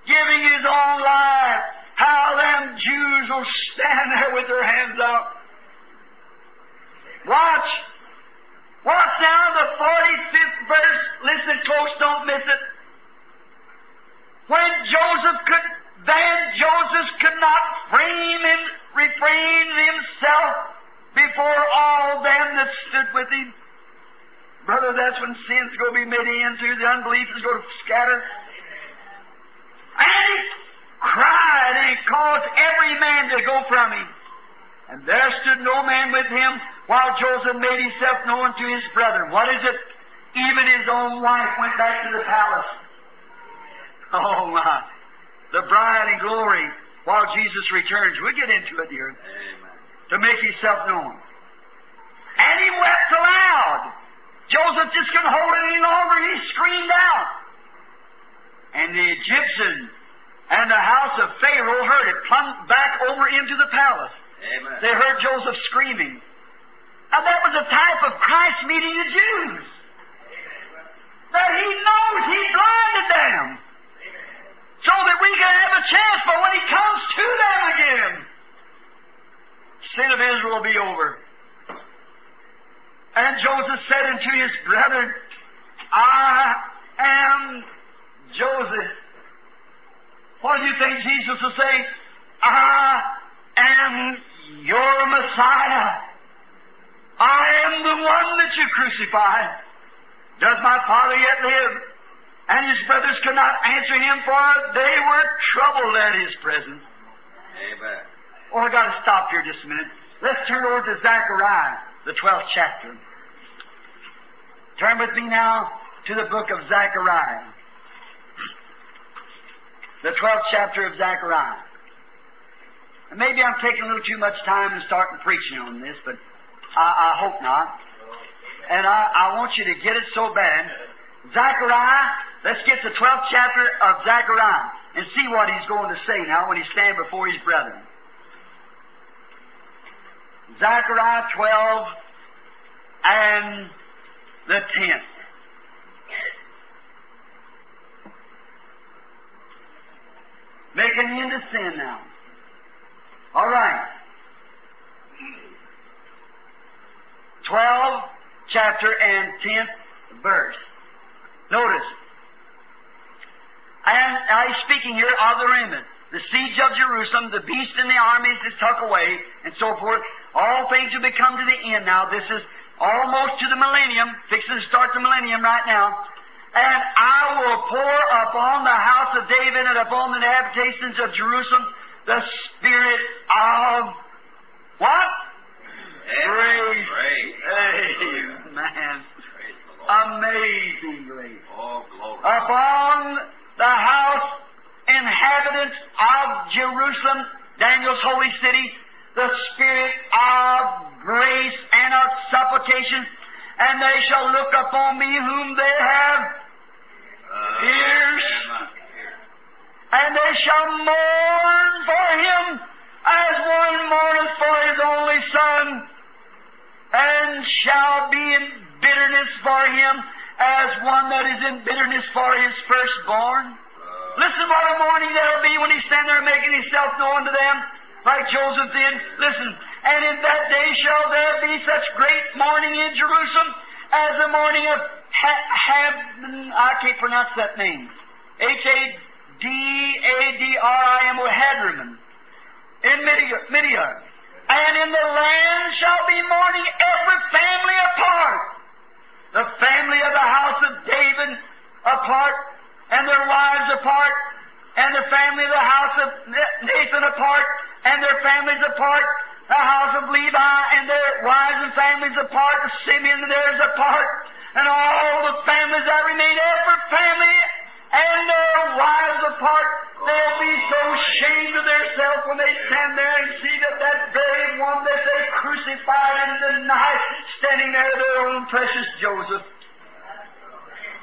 giving 0.07 0.41
his 0.43 0.63
own 0.63 1.01
life, 1.03 1.63
how 1.95 2.39
them 2.39 2.77
Jews 2.79 3.29
will 3.29 3.45
stand 3.73 4.07
there 4.15 4.33
with 4.33 4.47
their 4.47 4.63
hands 4.63 4.99
out. 5.03 5.35
Watch. 7.27 7.69
Watch 8.85 9.13
now 9.19 9.43
the 9.59 9.67
45th 9.75 10.59
verse. 10.71 11.03
Listen 11.25 11.59
close, 11.65 11.89
don't 11.99 12.25
miss 12.25 12.39
it. 12.39 12.61
When 14.47 14.71
Joseph 14.87 15.39
could, 15.45 15.67
then 16.07 16.35
Joseph 16.55 17.09
could 17.19 17.39
not 17.41 17.61
frame 17.91 18.39
him, 18.39 18.61
refrain 18.95 19.65
himself 19.69 20.55
before 21.15 21.61
all 21.75 22.23
them 22.23 22.45
that 22.57 22.69
stood 22.89 23.09
with 23.13 23.29
him. 23.29 23.53
Brother, 24.65 24.93
that's 24.93 25.19
when 25.21 25.33
sin's 25.49 25.73
going 25.81 25.93
to 25.93 25.99
be 26.03 26.09
made 26.09 26.29
into, 26.29 26.67
the 26.77 26.85
unbelief 26.85 27.27
is 27.35 27.41
going 27.41 27.57
to 27.57 27.67
scatter. 27.85 28.21
And 29.97 30.25
he 30.29 30.37
cried 31.01 31.73
and 31.75 31.87
he 31.89 31.97
caused 32.05 32.47
every 32.53 32.93
man 32.99 33.23
to 33.33 33.39
go 33.45 33.63
from 33.67 33.91
him. 33.93 34.07
And 34.89 35.05
there 35.05 35.29
stood 35.41 35.61
no 35.61 35.85
man 35.85 36.11
with 36.11 36.27
him 36.27 36.51
while 36.87 37.13
Joseph 37.17 37.57
made 37.61 37.81
himself 37.81 38.25
known 38.25 38.53
to 38.57 38.65
his 38.73 38.83
brethren. 38.93 39.31
What 39.31 39.49
is 39.49 39.61
it? 39.61 39.77
Even 40.37 40.65
his 40.65 40.85
own 40.89 41.21
wife 41.21 41.49
went 41.59 41.77
back 41.77 42.03
to 42.05 42.17
the 42.17 42.23
palace. 42.25 42.71
Oh 44.11 44.49
my. 44.49 44.81
The 45.53 45.61
bride 45.69 46.13
in 46.13 46.19
glory 46.19 46.65
while 47.05 47.25
Jesus 47.35 47.65
returns. 47.71 48.17
We'll 48.21 48.35
get 48.35 48.49
into 48.49 48.81
it 48.83 48.89
here. 48.89 49.13
Amen. 49.13 49.75
To 50.09 50.17
make 50.19 50.39
himself 50.41 50.87
known. 50.87 51.15
And 52.39 52.55
he 52.63 52.69
wept 52.71 53.11
aloud. 53.13 53.93
Joseph 54.49 54.89
just 54.93 55.09
couldn't 55.11 55.29
hold 55.29 55.51
it 55.53 55.63
any 55.69 55.81
longer. 55.81 56.17
He 56.33 56.35
screamed 56.49 56.91
out. 56.91 57.29
And 58.73 58.95
the 58.95 59.07
Egyptian 59.21 59.89
and 60.49 60.65
the 60.71 60.81
house 60.81 61.15
of 61.21 61.29
Pharaoh 61.37 61.85
heard 61.85 62.07
it, 62.09 62.17
plunged 62.27 62.67
back 62.67 63.01
over 63.09 63.29
into 63.29 63.55
the 63.57 63.69
palace. 63.69 64.15
Amen. 64.39 64.77
They 64.81 64.93
heard 64.93 65.21
Joseph 65.21 65.57
screaming. 65.69 66.21
Now 67.11 67.21
that 67.21 67.39
was 67.45 67.53
a 67.53 67.65
type 67.69 68.01
of 68.09 68.19
Christ 68.21 68.65
meeting 68.65 68.93
the 68.97 69.09
Jews. 69.13 69.65
That 71.33 71.51
he 71.53 71.69
knows 71.85 72.21
he 72.25 72.41
blinded 72.49 73.07
them. 73.13 73.45
So 74.85 74.95
that 74.95 75.17
we 75.21 75.31
can 75.35 75.53
have 75.59 75.73
a 75.75 75.83
chance 75.91 76.19
for 76.23 76.35
when 76.39 76.53
he 76.55 76.63
comes 76.71 77.01
to 77.15 77.25
them 77.25 77.61
again. 77.73 78.13
Sin 79.95 80.09
of 80.11 80.19
Israel 80.19 80.55
will 80.55 80.63
be 80.63 80.77
over. 80.77 81.19
And 83.15 83.37
Joseph 83.43 83.81
said 83.89 84.05
unto 84.05 84.29
his 84.39 84.51
brethren, 84.65 85.11
I 85.91 86.55
am 86.99 87.63
Joseph. 88.37 88.91
What 90.41 90.59
do 90.59 90.65
you 90.65 90.75
think 90.79 91.03
Jesus 91.03 91.41
will 91.41 91.55
say? 91.57 91.75
I 92.41 93.01
am 93.57 94.17
your 94.63 95.07
Messiah. 95.09 96.07
I 97.19 97.43
am 97.65 97.83
the 97.83 98.03
one 98.03 98.37
that 98.39 98.55
you 98.55 98.65
crucified. 98.73 99.59
Does 100.39 100.57
my 100.63 100.79
Father 100.87 101.15
yet 101.15 101.43
live? 101.43 101.81
And 102.49 102.65
his 102.73 102.81
brothers 102.87 103.17
could 103.23 103.35
not 103.35 103.53
answer 103.63 103.93
him, 103.93 104.17
for 104.25 104.41
they 104.73 104.95
were 105.05 105.25
troubled 105.53 105.95
at 105.95 106.17
his 106.17 106.33
presence. 106.41 106.81
Amen. 107.61 108.01
Oh, 108.53 108.65
I 108.65 108.71
got 108.71 108.89
to 108.89 108.95
stop 109.03 109.29
here 109.29 109.45
just 109.45 109.63
a 109.63 109.67
minute. 109.67 109.85
Let's 110.21 110.41
turn 110.47 110.65
over 110.65 110.81
to 110.81 110.95
Zechariah, 111.01 111.77
the 112.05 112.13
12th 112.13 112.49
chapter. 112.53 112.97
Turn 114.79 114.97
with 114.97 115.13
me 115.13 115.29
now 115.29 115.69
to 116.07 116.15
the 116.15 116.25
book 116.31 116.49
of 116.49 116.59
Zechariah, 116.67 117.45
the 120.01 120.09
12th 120.09 120.47
chapter 120.51 120.87
of 120.87 120.97
Zechariah. 120.97 121.61
And 123.11 123.19
maybe 123.19 123.41
I'm 123.41 123.55
taking 123.61 123.83
a 123.83 123.87
little 123.87 124.03
too 124.03 124.17
much 124.17 124.35
time 124.45 124.73
and 124.73 124.83
starting 124.87 125.19
preaching 125.23 125.57
on 125.59 125.81
this, 125.81 125.95
but 126.05 126.15
I, 126.77 127.13
I 127.13 127.19
hope 127.21 127.41
not. 127.41 127.77
And 128.71 128.87
I, 128.87 129.09
I 129.13 129.37
want 129.37 129.57
you 129.57 129.65
to 129.65 129.75
get 129.81 129.95
it 129.95 130.03
so 130.13 130.33
bad. 130.33 130.69
Zechariah, 131.33 132.09
let's 132.43 132.61
get 132.65 132.79
the 132.83 132.89
12th 132.89 133.25
chapter 133.31 133.65
of 133.81 134.03
Zechariah 134.05 134.69
and 134.95 135.05
see 135.15 135.27
what 135.29 135.49
he's 135.49 135.67
going 135.67 135.93
to 135.93 135.99
say 136.07 136.17
now 136.27 136.47
when 136.47 136.57
he 136.57 136.63
stands 136.71 136.97
before 136.97 137.27
his 137.27 137.41
brethren. 137.43 137.81
Zechariah 140.59 141.23
12 141.35 141.87
and 143.05 143.69
the 144.47 144.59
10th. 144.77 145.09
Making 150.75 151.17
into 151.17 151.39
sin 151.51 151.77
now. 151.77 151.99
All 153.35 153.47
right. 153.47 153.87
12 157.47 158.03
chapter 158.49 158.93
and 159.01 159.33
10th 159.43 160.21
verse. 160.23 160.55
Notice. 161.51 161.85
And 163.85 164.11
I 164.27 164.51
speaking 164.65 164.95
here 164.95 165.11
of 165.11 165.39
the 165.39 165.47
remnant. 165.47 165.85
The 166.11 166.21
siege 166.33 166.57
of 166.57 166.73
Jerusalem, 166.73 167.29
the 167.29 167.45
beast 167.45 167.75
and 167.77 167.85
the 167.85 167.99
armies 168.01 168.37
that 168.41 168.57
tuck 168.57 168.81
away, 168.81 169.21
and 169.45 169.53
so 169.61 169.77
forth. 169.77 170.01
All 170.33 170.65
things 170.73 170.89
will 170.89 171.05
become 171.05 171.37
to 171.37 171.45
the 171.45 171.57
end 171.69 171.85
now. 171.85 172.09
This 172.09 172.25
is 172.25 172.41
almost 172.81 173.37
to 173.39 173.47
the 173.47 173.55
millennium, 173.55 174.09
fixing 174.29 174.57
to 174.57 174.65
start 174.73 174.89
the 174.97 175.01
millennium 175.01 175.45
right 175.45 175.65
now. 175.69 175.93
And 176.49 176.81
I 176.97 177.45
will 177.45 177.61
pour 177.69 177.97
upon 178.25 178.65
the 178.65 178.73
house 178.73 179.13
of 179.21 179.29
David 179.29 179.69
and 179.69 179.77
upon 179.85 180.17
the 180.17 180.25
habitations 180.25 180.97
of 180.97 181.13
Jerusalem 181.13 181.61
the 182.09 182.21
spirit 182.57 183.01
of 183.29 183.93
what? 184.79 185.09
Grace. 186.09 186.87
Grace. 186.89 187.95
Amen. 188.49 189.05
Praise 189.29 189.59
the 189.69 189.73
Lord. 189.77 190.17
Amazing 190.17 191.05
grace. 191.05 191.37
Oh, 191.53 191.85
glory. 191.93 192.17
Upon 192.17 193.19
the 193.57 193.69
house 193.69 194.41
inhabitants 194.87 195.77
of 196.01 196.38
Jerusalem, 196.51 197.25
Daniel's 197.59 197.99
holy 198.03 198.31
city, 198.41 198.71
the 199.15 199.29
spirit 199.53 199.95
of 200.13 200.59
grace 201.01 201.59
and 201.73 201.93
of 201.93 202.09
supplication, 202.31 203.05
and 203.59 203.81
they 203.81 203.97
shall 204.07 204.31
look 204.31 204.51
upon 204.53 204.99
me 204.99 205.11
whom 205.11 205.55
they 205.55 205.75
have, 205.79 206.21
Ears. 207.63 208.23
And 209.91 210.15
they 210.15 210.33
shall 210.45 210.67
mourn 210.77 211.71
for 211.85 212.07
him 212.21 212.59
as 213.05 213.33
one 213.41 213.89
mourneth 213.89 214.33
for 214.37 214.55
his 214.69 214.79
only 214.85 215.19
son. 215.33 215.87
and 216.91 217.45
shall 217.63 218.09
be 218.09 218.17
in 218.17 218.49
bitterness 218.81 219.29
for 219.43 219.61
him 219.67 219.95
as 220.39 220.69
one 220.83 221.09
that 221.09 221.25
is 221.37 221.41
in 221.49 221.63
bitterness 221.65 222.03
for 222.13 222.33
his 222.33 222.53
firstborn. 222.67 223.53
Listen 224.19 224.45
what 224.51 224.63
a 224.67 224.75
mourning 224.83 225.15
there'll 225.15 225.45
be 225.47 225.55
when 225.63 225.71
he 225.71 225.79
stand 225.87 226.03
there 226.11 226.19
making 226.21 226.51
himself 226.51 226.91
known 226.99 227.23
to 227.23 227.31
them, 227.31 227.55
like 228.03 228.27
Joseph 228.27 228.67
did. 228.75 228.93
Listen, 229.15 229.49
and 229.87 229.99
in 230.11 230.17
that 230.19 230.43
day 230.51 230.67
shall 230.83 231.05
there 231.07 231.35
be 231.47 231.53
such 231.63 231.85
great 231.95 232.25
mourning 232.35 232.75
in 232.75 232.91
Jerusalem 232.99 233.49
as 233.95 234.11
the 234.19 234.27
mourning 234.27 234.67
of 234.75 234.79
ha- 235.15 235.47
Hab, 235.55 235.93
I 236.51 236.71
can't 236.83 236.99
pronounce 236.99 237.31
that 237.39 237.55
name. 237.57 237.87
H 238.43 238.65
A 238.65 238.79
D 239.39 239.47
A 239.47 240.19
D 240.35 240.43
R 240.59 240.81
I 240.83 240.99
M 241.15 241.17
O 241.19 241.27
Hadriman 241.27 241.97
in. 242.83 242.99
Midian. 243.51 243.95
And 244.49 244.73
in 244.81 244.89
the 244.89 245.05
land 245.13 245.65
shall 245.77 246.03
be 246.09 246.19
mourning 246.25 246.65
every 246.65 247.19
family 247.29 247.77
apart. 247.93 248.41
The 249.33 249.45
family 249.61 250.01
of 250.01 250.11
the 250.13 250.27
house 250.27 250.59
of 250.65 250.73
David 250.89 251.37
apart, 251.85 252.35
and 252.89 253.07
their 253.07 253.25
wives 253.27 253.67
apart, 253.79 254.15
and 254.77 254.95
the 254.95 255.05
family 255.09 255.43
of 255.45 255.53
the 255.53 255.65
house 255.65 255.95
of 256.03 256.09
Nathan 256.63 257.03
apart, 257.03 257.47
and 257.85 258.03
their 258.03 258.19
families 258.21 258.61
apart, 258.65 259.05
the 259.49 259.57
house 259.57 259.93
of 260.03 260.13
Levi 260.13 260.61
and 260.77 260.85
their 260.85 261.25
wives 261.25 261.59
and 261.65 261.73
families 261.73 262.17
apart, 262.21 262.57
the 262.69 262.73
Simeon 262.85 263.23
and 263.25 263.31
theirs 263.31 263.59
apart, 263.73 264.29
and 264.55 264.65
all 264.69 265.17
the 265.25 265.37
families 265.45 265.85
that 265.85 266.01
remain, 266.05 266.37
every 266.37 266.79
family 266.93 267.37
and 267.89 268.21
their 268.29 268.61
wives 268.77 269.21
apart. 269.33 269.69
They'll 269.99 270.39
be 270.39 270.53
so 270.69 270.79
ashamed 270.95 271.53
of 271.59 271.65
themselves 271.65 272.21
when 272.29 272.37
they 272.37 272.53
stand 272.69 272.91
there 272.95 273.15
and 273.19 273.29
see 273.41 273.55
that 273.57 273.75
that 273.83 273.99
very 274.13 274.47
one 274.61 274.85
that 274.85 275.01
they 275.01 275.21
crucified 275.43 276.15
and 276.23 276.33
denied, 276.39 277.03
standing 277.41 277.71
there, 277.73 277.89
their 277.89 278.17
own 278.29 278.45
precious 278.47 278.87
Joseph. 279.01 279.43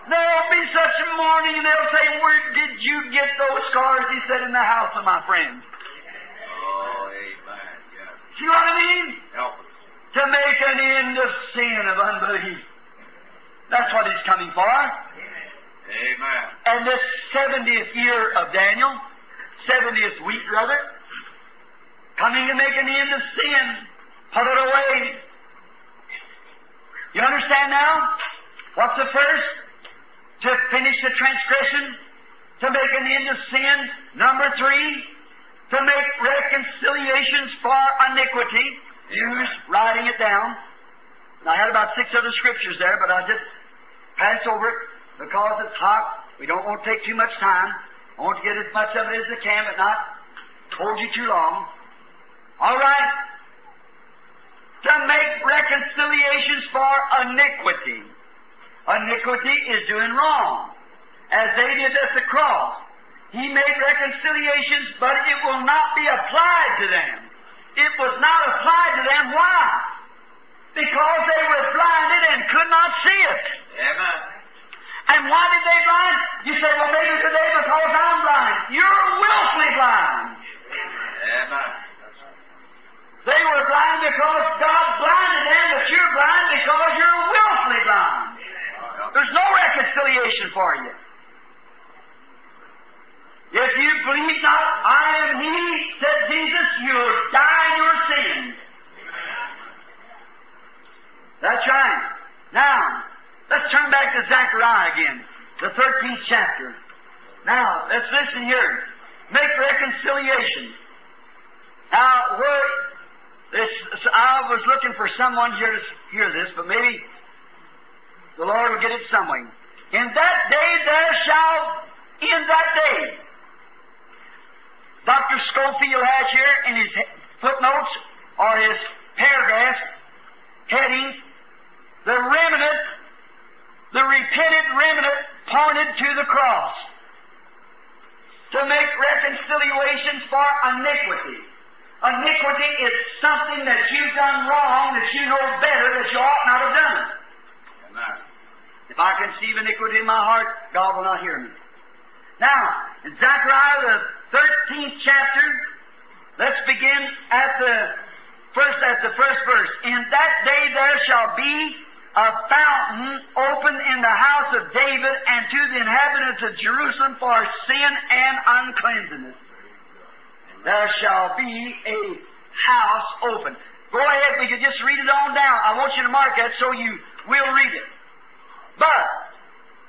There'll 0.06 0.50
be 0.54 0.62
such 0.70 0.96
mourning, 1.18 1.58
and 1.58 1.66
they'll 1.66 1.90
say, 1.90 2.06
Where 2.22 2.42
did 2.54 2.72
you 2.78 3.10
get 3.10 3.26
those 3.42 3.62
scars? 3.74 4.06
He 4.14 4.20
said, 4.30 4.46
In 4.46 4.52
the 4.54 4.62
house 4.62 4.94
of 4.94 5.02
my 5.02 5.18
friend. 5.26 5.58
Oh, 5.58 7.10
amen. 7.10 7.74
Yeah. 7.90 8.38
See 8.38 8.46
what 8.46 8.62
I 8.62 8.74
mean? 8.78 9.06
Help 9.34 9.58
us. 9.58 9.66
To 10.14 10.22
make 10.30 10.58
an 10.62 10.78
end 10.78 11.18
of 11.18 11.30
sin 11.52 11.82
of 11.90 11.98
unbelief. 11.98 12.62
That's 13.70 13.92
what 13.92 14.06
he's 14.06 14.22
coming 14.24 14.50
for. 14.54 14.70
Amen. 15.90 16.44
And 16.66 16.86
this 16.86 17.02
70th 17.34 17.94
year 17.94 18.32
of 18.38 18.52
Daniel, 18.52 18.94
70th 19.66 20.26
week, 20.26 20.42
rather, 20.52 20.78
coming 22.18 22.46
to 22.46 22.54
make 22.54 22.74
an 22.78 22.88
end 22.88 23.10
of 23.12 23.22
sin, 23.34 23.64
put 24.32 24.46
it 24.46 24.58
away. 24.70 25.18
You 27.14 27.22
understand 27.22 27.70
now? 27.70 28.08
What's 28.74 28.96
the 28.98 29.10
first? 29.12 29.65
To 30.46 30.52
finish 30.70 30.94
the 31.02 31.10
transgression, 31.18 31.98
to 32.62 32.66
make 32.70 32.92
an 33.02 33.06
end 33.10 33.26
of 33.34 33.38
sin. 33.50 33.76
Number 34.14 34.46
three, 34.54 34.86
to 35.74 35.78
make 35.82 36.08
reconciliations 36.22 37.50
for 37.58 37.74
iniquity. 38.14 38.66
Use 39.10 39.50
writing 39.66 40.06
it 40.06 40.18
down. 40.22 40.54
And 41.42 41.50
I 41.50 41.56
had 41.58 41.66
about 41.68 41.98
six 41.98 42.14
other 42.14 42.30
scriptures 42.38 42.78
there, 42.78 42.94
but 43.02 43.10
I 43.10 43.26
just 43.26 43.42
pass 44.18 44.38
over 44.46 44.70
it 44.70 44.78
because 45.18 45.66
it's 45.66 45.78
hot. 45.82 46.30
We 46.38 46.46
don't 46.46 46.62
want 46.62 46.78
to 46.84 46.86
take 46.86 47.02
too 47.02 47.18
much 47.18 47.34
time. 47.42 47.74
I 48.14 48.22
want 48.22 48.38
to 48.38 48.44
get 48.46 48.54
as 48.54 48.70
much 48.70 48.94
of 48.94 49.02
it 49.10 49.18
as 49.18 49.26
I 49.26 49.42
can, 49.42 49.66
but 49.66 49.76
not 49.82 49.98
hold 50.78 51.00
you 51.02 51.10
too 51.10 51.26
long. 51.26 51.66
All 52.62 52.78
right. 52.78 53.10
To 54.86 54.92
make 55.10 55.42
reconciliations 55.42 56.70
for 56.70 56.92
iniquity. 57.26 58.14
Iniquity 58.86 59.56
is 59.74 59.88
doing 59.90 60.12
wrong, 60.14 60.70
as 61.34 61.48
they 61.58 61.74
did 61.74 61.90
at 61.90 62.12
the 62.14 62.22
cross. 62.30 62.78
He 63.34 63.42
made 63.50 63.76
reconciliations, 63.82 64.94
but 65.02 65.18
it 65.26 65.38
will 65.42 65.66
not 65.66 65.86
be 65.98 66.06
applied 66.06 66.72
to 66.80 66.86
them. 66.86 67.18
It 67.76 67.92
was 67.98 68.14
not 68.22 68.40
applied 68.46 68.92
to 68.96 69.02
them. 69.10 69.24
Why? 69.34 69.62
Because 70.72 71.20
they 71.26 71.42
were 71.50 71.64
blinded 71.74 72.22
and 72.30 72.40
could 72.48 72.70
not 72.70 72.90
see 73.02 73.20
it. 73.26 73.44
Amen. 73.76 74.18
And 75.06 75.20
why 75.30 75.44
did 75.50 75.62
they 75.66 75.80
blind? 75.86 76.18
You 76.46 76.54
say, 76.62 76.70
well, 76.78 76.90
maybe 76.94 77.14
today 77.20 77.48
because 77.58 77.90
I'm 77.90 78.18
blind. 78.22 78.56
You're 78.70 79.02
willfully 79.18 79.70
blind. 79.74 80.26
Amen. 81.26 81.70
They 83.26 83.42
were 83.42 83.64
blind 83.66 83.98
because 84.06 84.44
God 84.62 84.86
blinded 85.02 85.44
them, 85.50 85.66
but 85.74 85.84
you're 85.90 86.12
blind 86.14 86.46
because 86.54 86.90
you're 86.94 87.20
willfully 87.34 87.82
blind. 87.82 88.35
There's 89.14 89.34
no 89.34 89.46
reconciliation 89.54 90.50
for 90.54 90.74
you. 90.76 90.92
If 93.52 93.72
you 93.78 93.90
believe 94.04 94.42
not, 94.42 94.66
I 94.84 95.30
am 95.30 95.40
He, 95.40 95.56
said 96.00 96.18
Jesus, 96.30 96.68
you'll 96.82 97.16
die 97.32 97.64
in 97.70 97.76
your 97.76 97.96
sins. 98.10 98.54
That's 101.42 101.66
right. 101.68 102.02
Now, 102.52 103.04
let's 103.50 103.70
turn 103.70 103.90
back 103.90 104.14
to 104.14 104.22
Zechariah 104.28 104.92
again, 104.92 105.24
the 105.60 105.68
13th 105.68 106.22
chapter. 106.28 106.74
Now, 107.46 107.86
let's 107.88 108.06
listen 108.10 108.44
here. 108.44 108.82
Make 109.32 109.50
reconciliation. 109.58 110.74
Now, 111.92 112.38
where 112.38 112.68
this, 113.52 113.70
I 114.12 114.50
was 114.50 114.60
looking 114.66 114.92
for 114.96 115.08
someone 115.16 115.52
here 115.56 115.72
to 115.72 115.80
hear 116.10 116.32
this, 116.32 116.52
but 116.56 116.66
maybe 116.66 117.00
the 118.38 118.44
Lord 118.44 118.72
will 118.72 118.80
get 118.80 118.92
it 118.92 119.00
some 119.10 119.28
way. 119.28 119.42
In 119.92 120.06
that 120.12 120.38
day 120.50 120.70
there 120.84 121.12
shall, 121.24 121.58
in 122.20 122.40
that 122.46 122.68
day, 122.74 123.00
Dr. 125.06 125.38
Scofield 125.52 126.02
has 126.02 126.26
here 126.32 126.54
in 126.68 126.74
his 126.82 126.90
footnotes 127.40 127.92
or 128.38 128.52
his 128.58 128.78
paragraph 129.16 129.78
heading, 130.66 131.14
the 132.04 132.18
remnant, 132.18 132.82
the 133.94 134.02
repented 134.02 134.66
remnant 134.74 135.18
pointed 135.46 135.88
to 135.96 136.08
the 136.18 136.26
cross 136.26 136.74
to 138.52 138.60
make 138.66 138.90
reconciliations 138.98 140.26
for 140.28 140.46
iniquity. 140.74 141.38
Iniquity 142.02 142.72
is 142.84 142.94
something 143.22 143.64
that 143.64 143.80
you've 143.90 144.14
done 144.14 144.46
wrong 144.46 144.98
that 144.98 145.08
you 145.14 145.24
know 145.26 145.44
better 145.62 145.88
that 146.02 146.08
you 146.12 146.18
ought 146.18 146.44
not 146.46 146.60
have 146.66 146.74
done. 146.76 147.15
If 148.96 149.04
I 149.04 149.12
conceive 149.28 149.60
iniquity 149.60 150.00
in 150.00 150.08
my 150.08 150.16
heart, 150.16 150.72
God 150.72 150.96
will 150.96 151.04
not 151.04 151.20
hear 151.20 151.36
me. 151.36 151.52
Now, 152.40 152.64
in 153.04 153.12
Zechariah 153.12 153.80
the 153.84 153.96
13th 154.32 154.96
chapter, 155.04 155.46
let's 156.40 156.56
begin 156.64 157.00
at 157.28 157.60
the 157.60 157.76
first 158.56 158.80
at 158.80 159.04
the 159.04 159.12
first 159.20 159.40
verse. 159.44 159.68
In 159.84 160.00
that 160.00 160.32
day 160.48 160.64
there 160.72 160.96
shall 161.04 161.28
be 161.36 161.52
a 162.16 162.28
fountain 162.48 163.20
opened 163.36 163.80
in 163.84 164.00
the 164.00 164.16
house 164.16 164.64
of 164.64 164.72
David 164.72 165.14
and 165.28 165.44
to 165.44 165.60
the 165.76 165.78
inhabitants 165.84 166.40
of 166.48 166.52
Jerusalem 166.56 167.20
for 167.20 167.36
sin 167.68 167.90
and 167.92 168.36
uncleanness. 168.48 169.36
There 170.64 170.88
shall 171.04 171.36
be 171.36 171.52
a 171.84 172.00
house 172.64 173.08
open. 173.28 173.60
Go 173.92 174.00
ahead, 174.00 174.40
we 174.40 174.48
can 174.48 174.64
just 174.64 174.80
read 174.80 174.96
it 174.96 175.10
on 175.12 175.36
down. 175.36 175.56
I 175.68 175.76
want 175.76 175.92
you 176.00 176.02
to 176.02 176.08
mark 176.08 176.32
that 176.40 176.56
so 176.56 176.72
you 176.72 176.96
will 177.28 177.52
read 177.52 177.76
it. 177.76 177.84
But, 178.78 179.06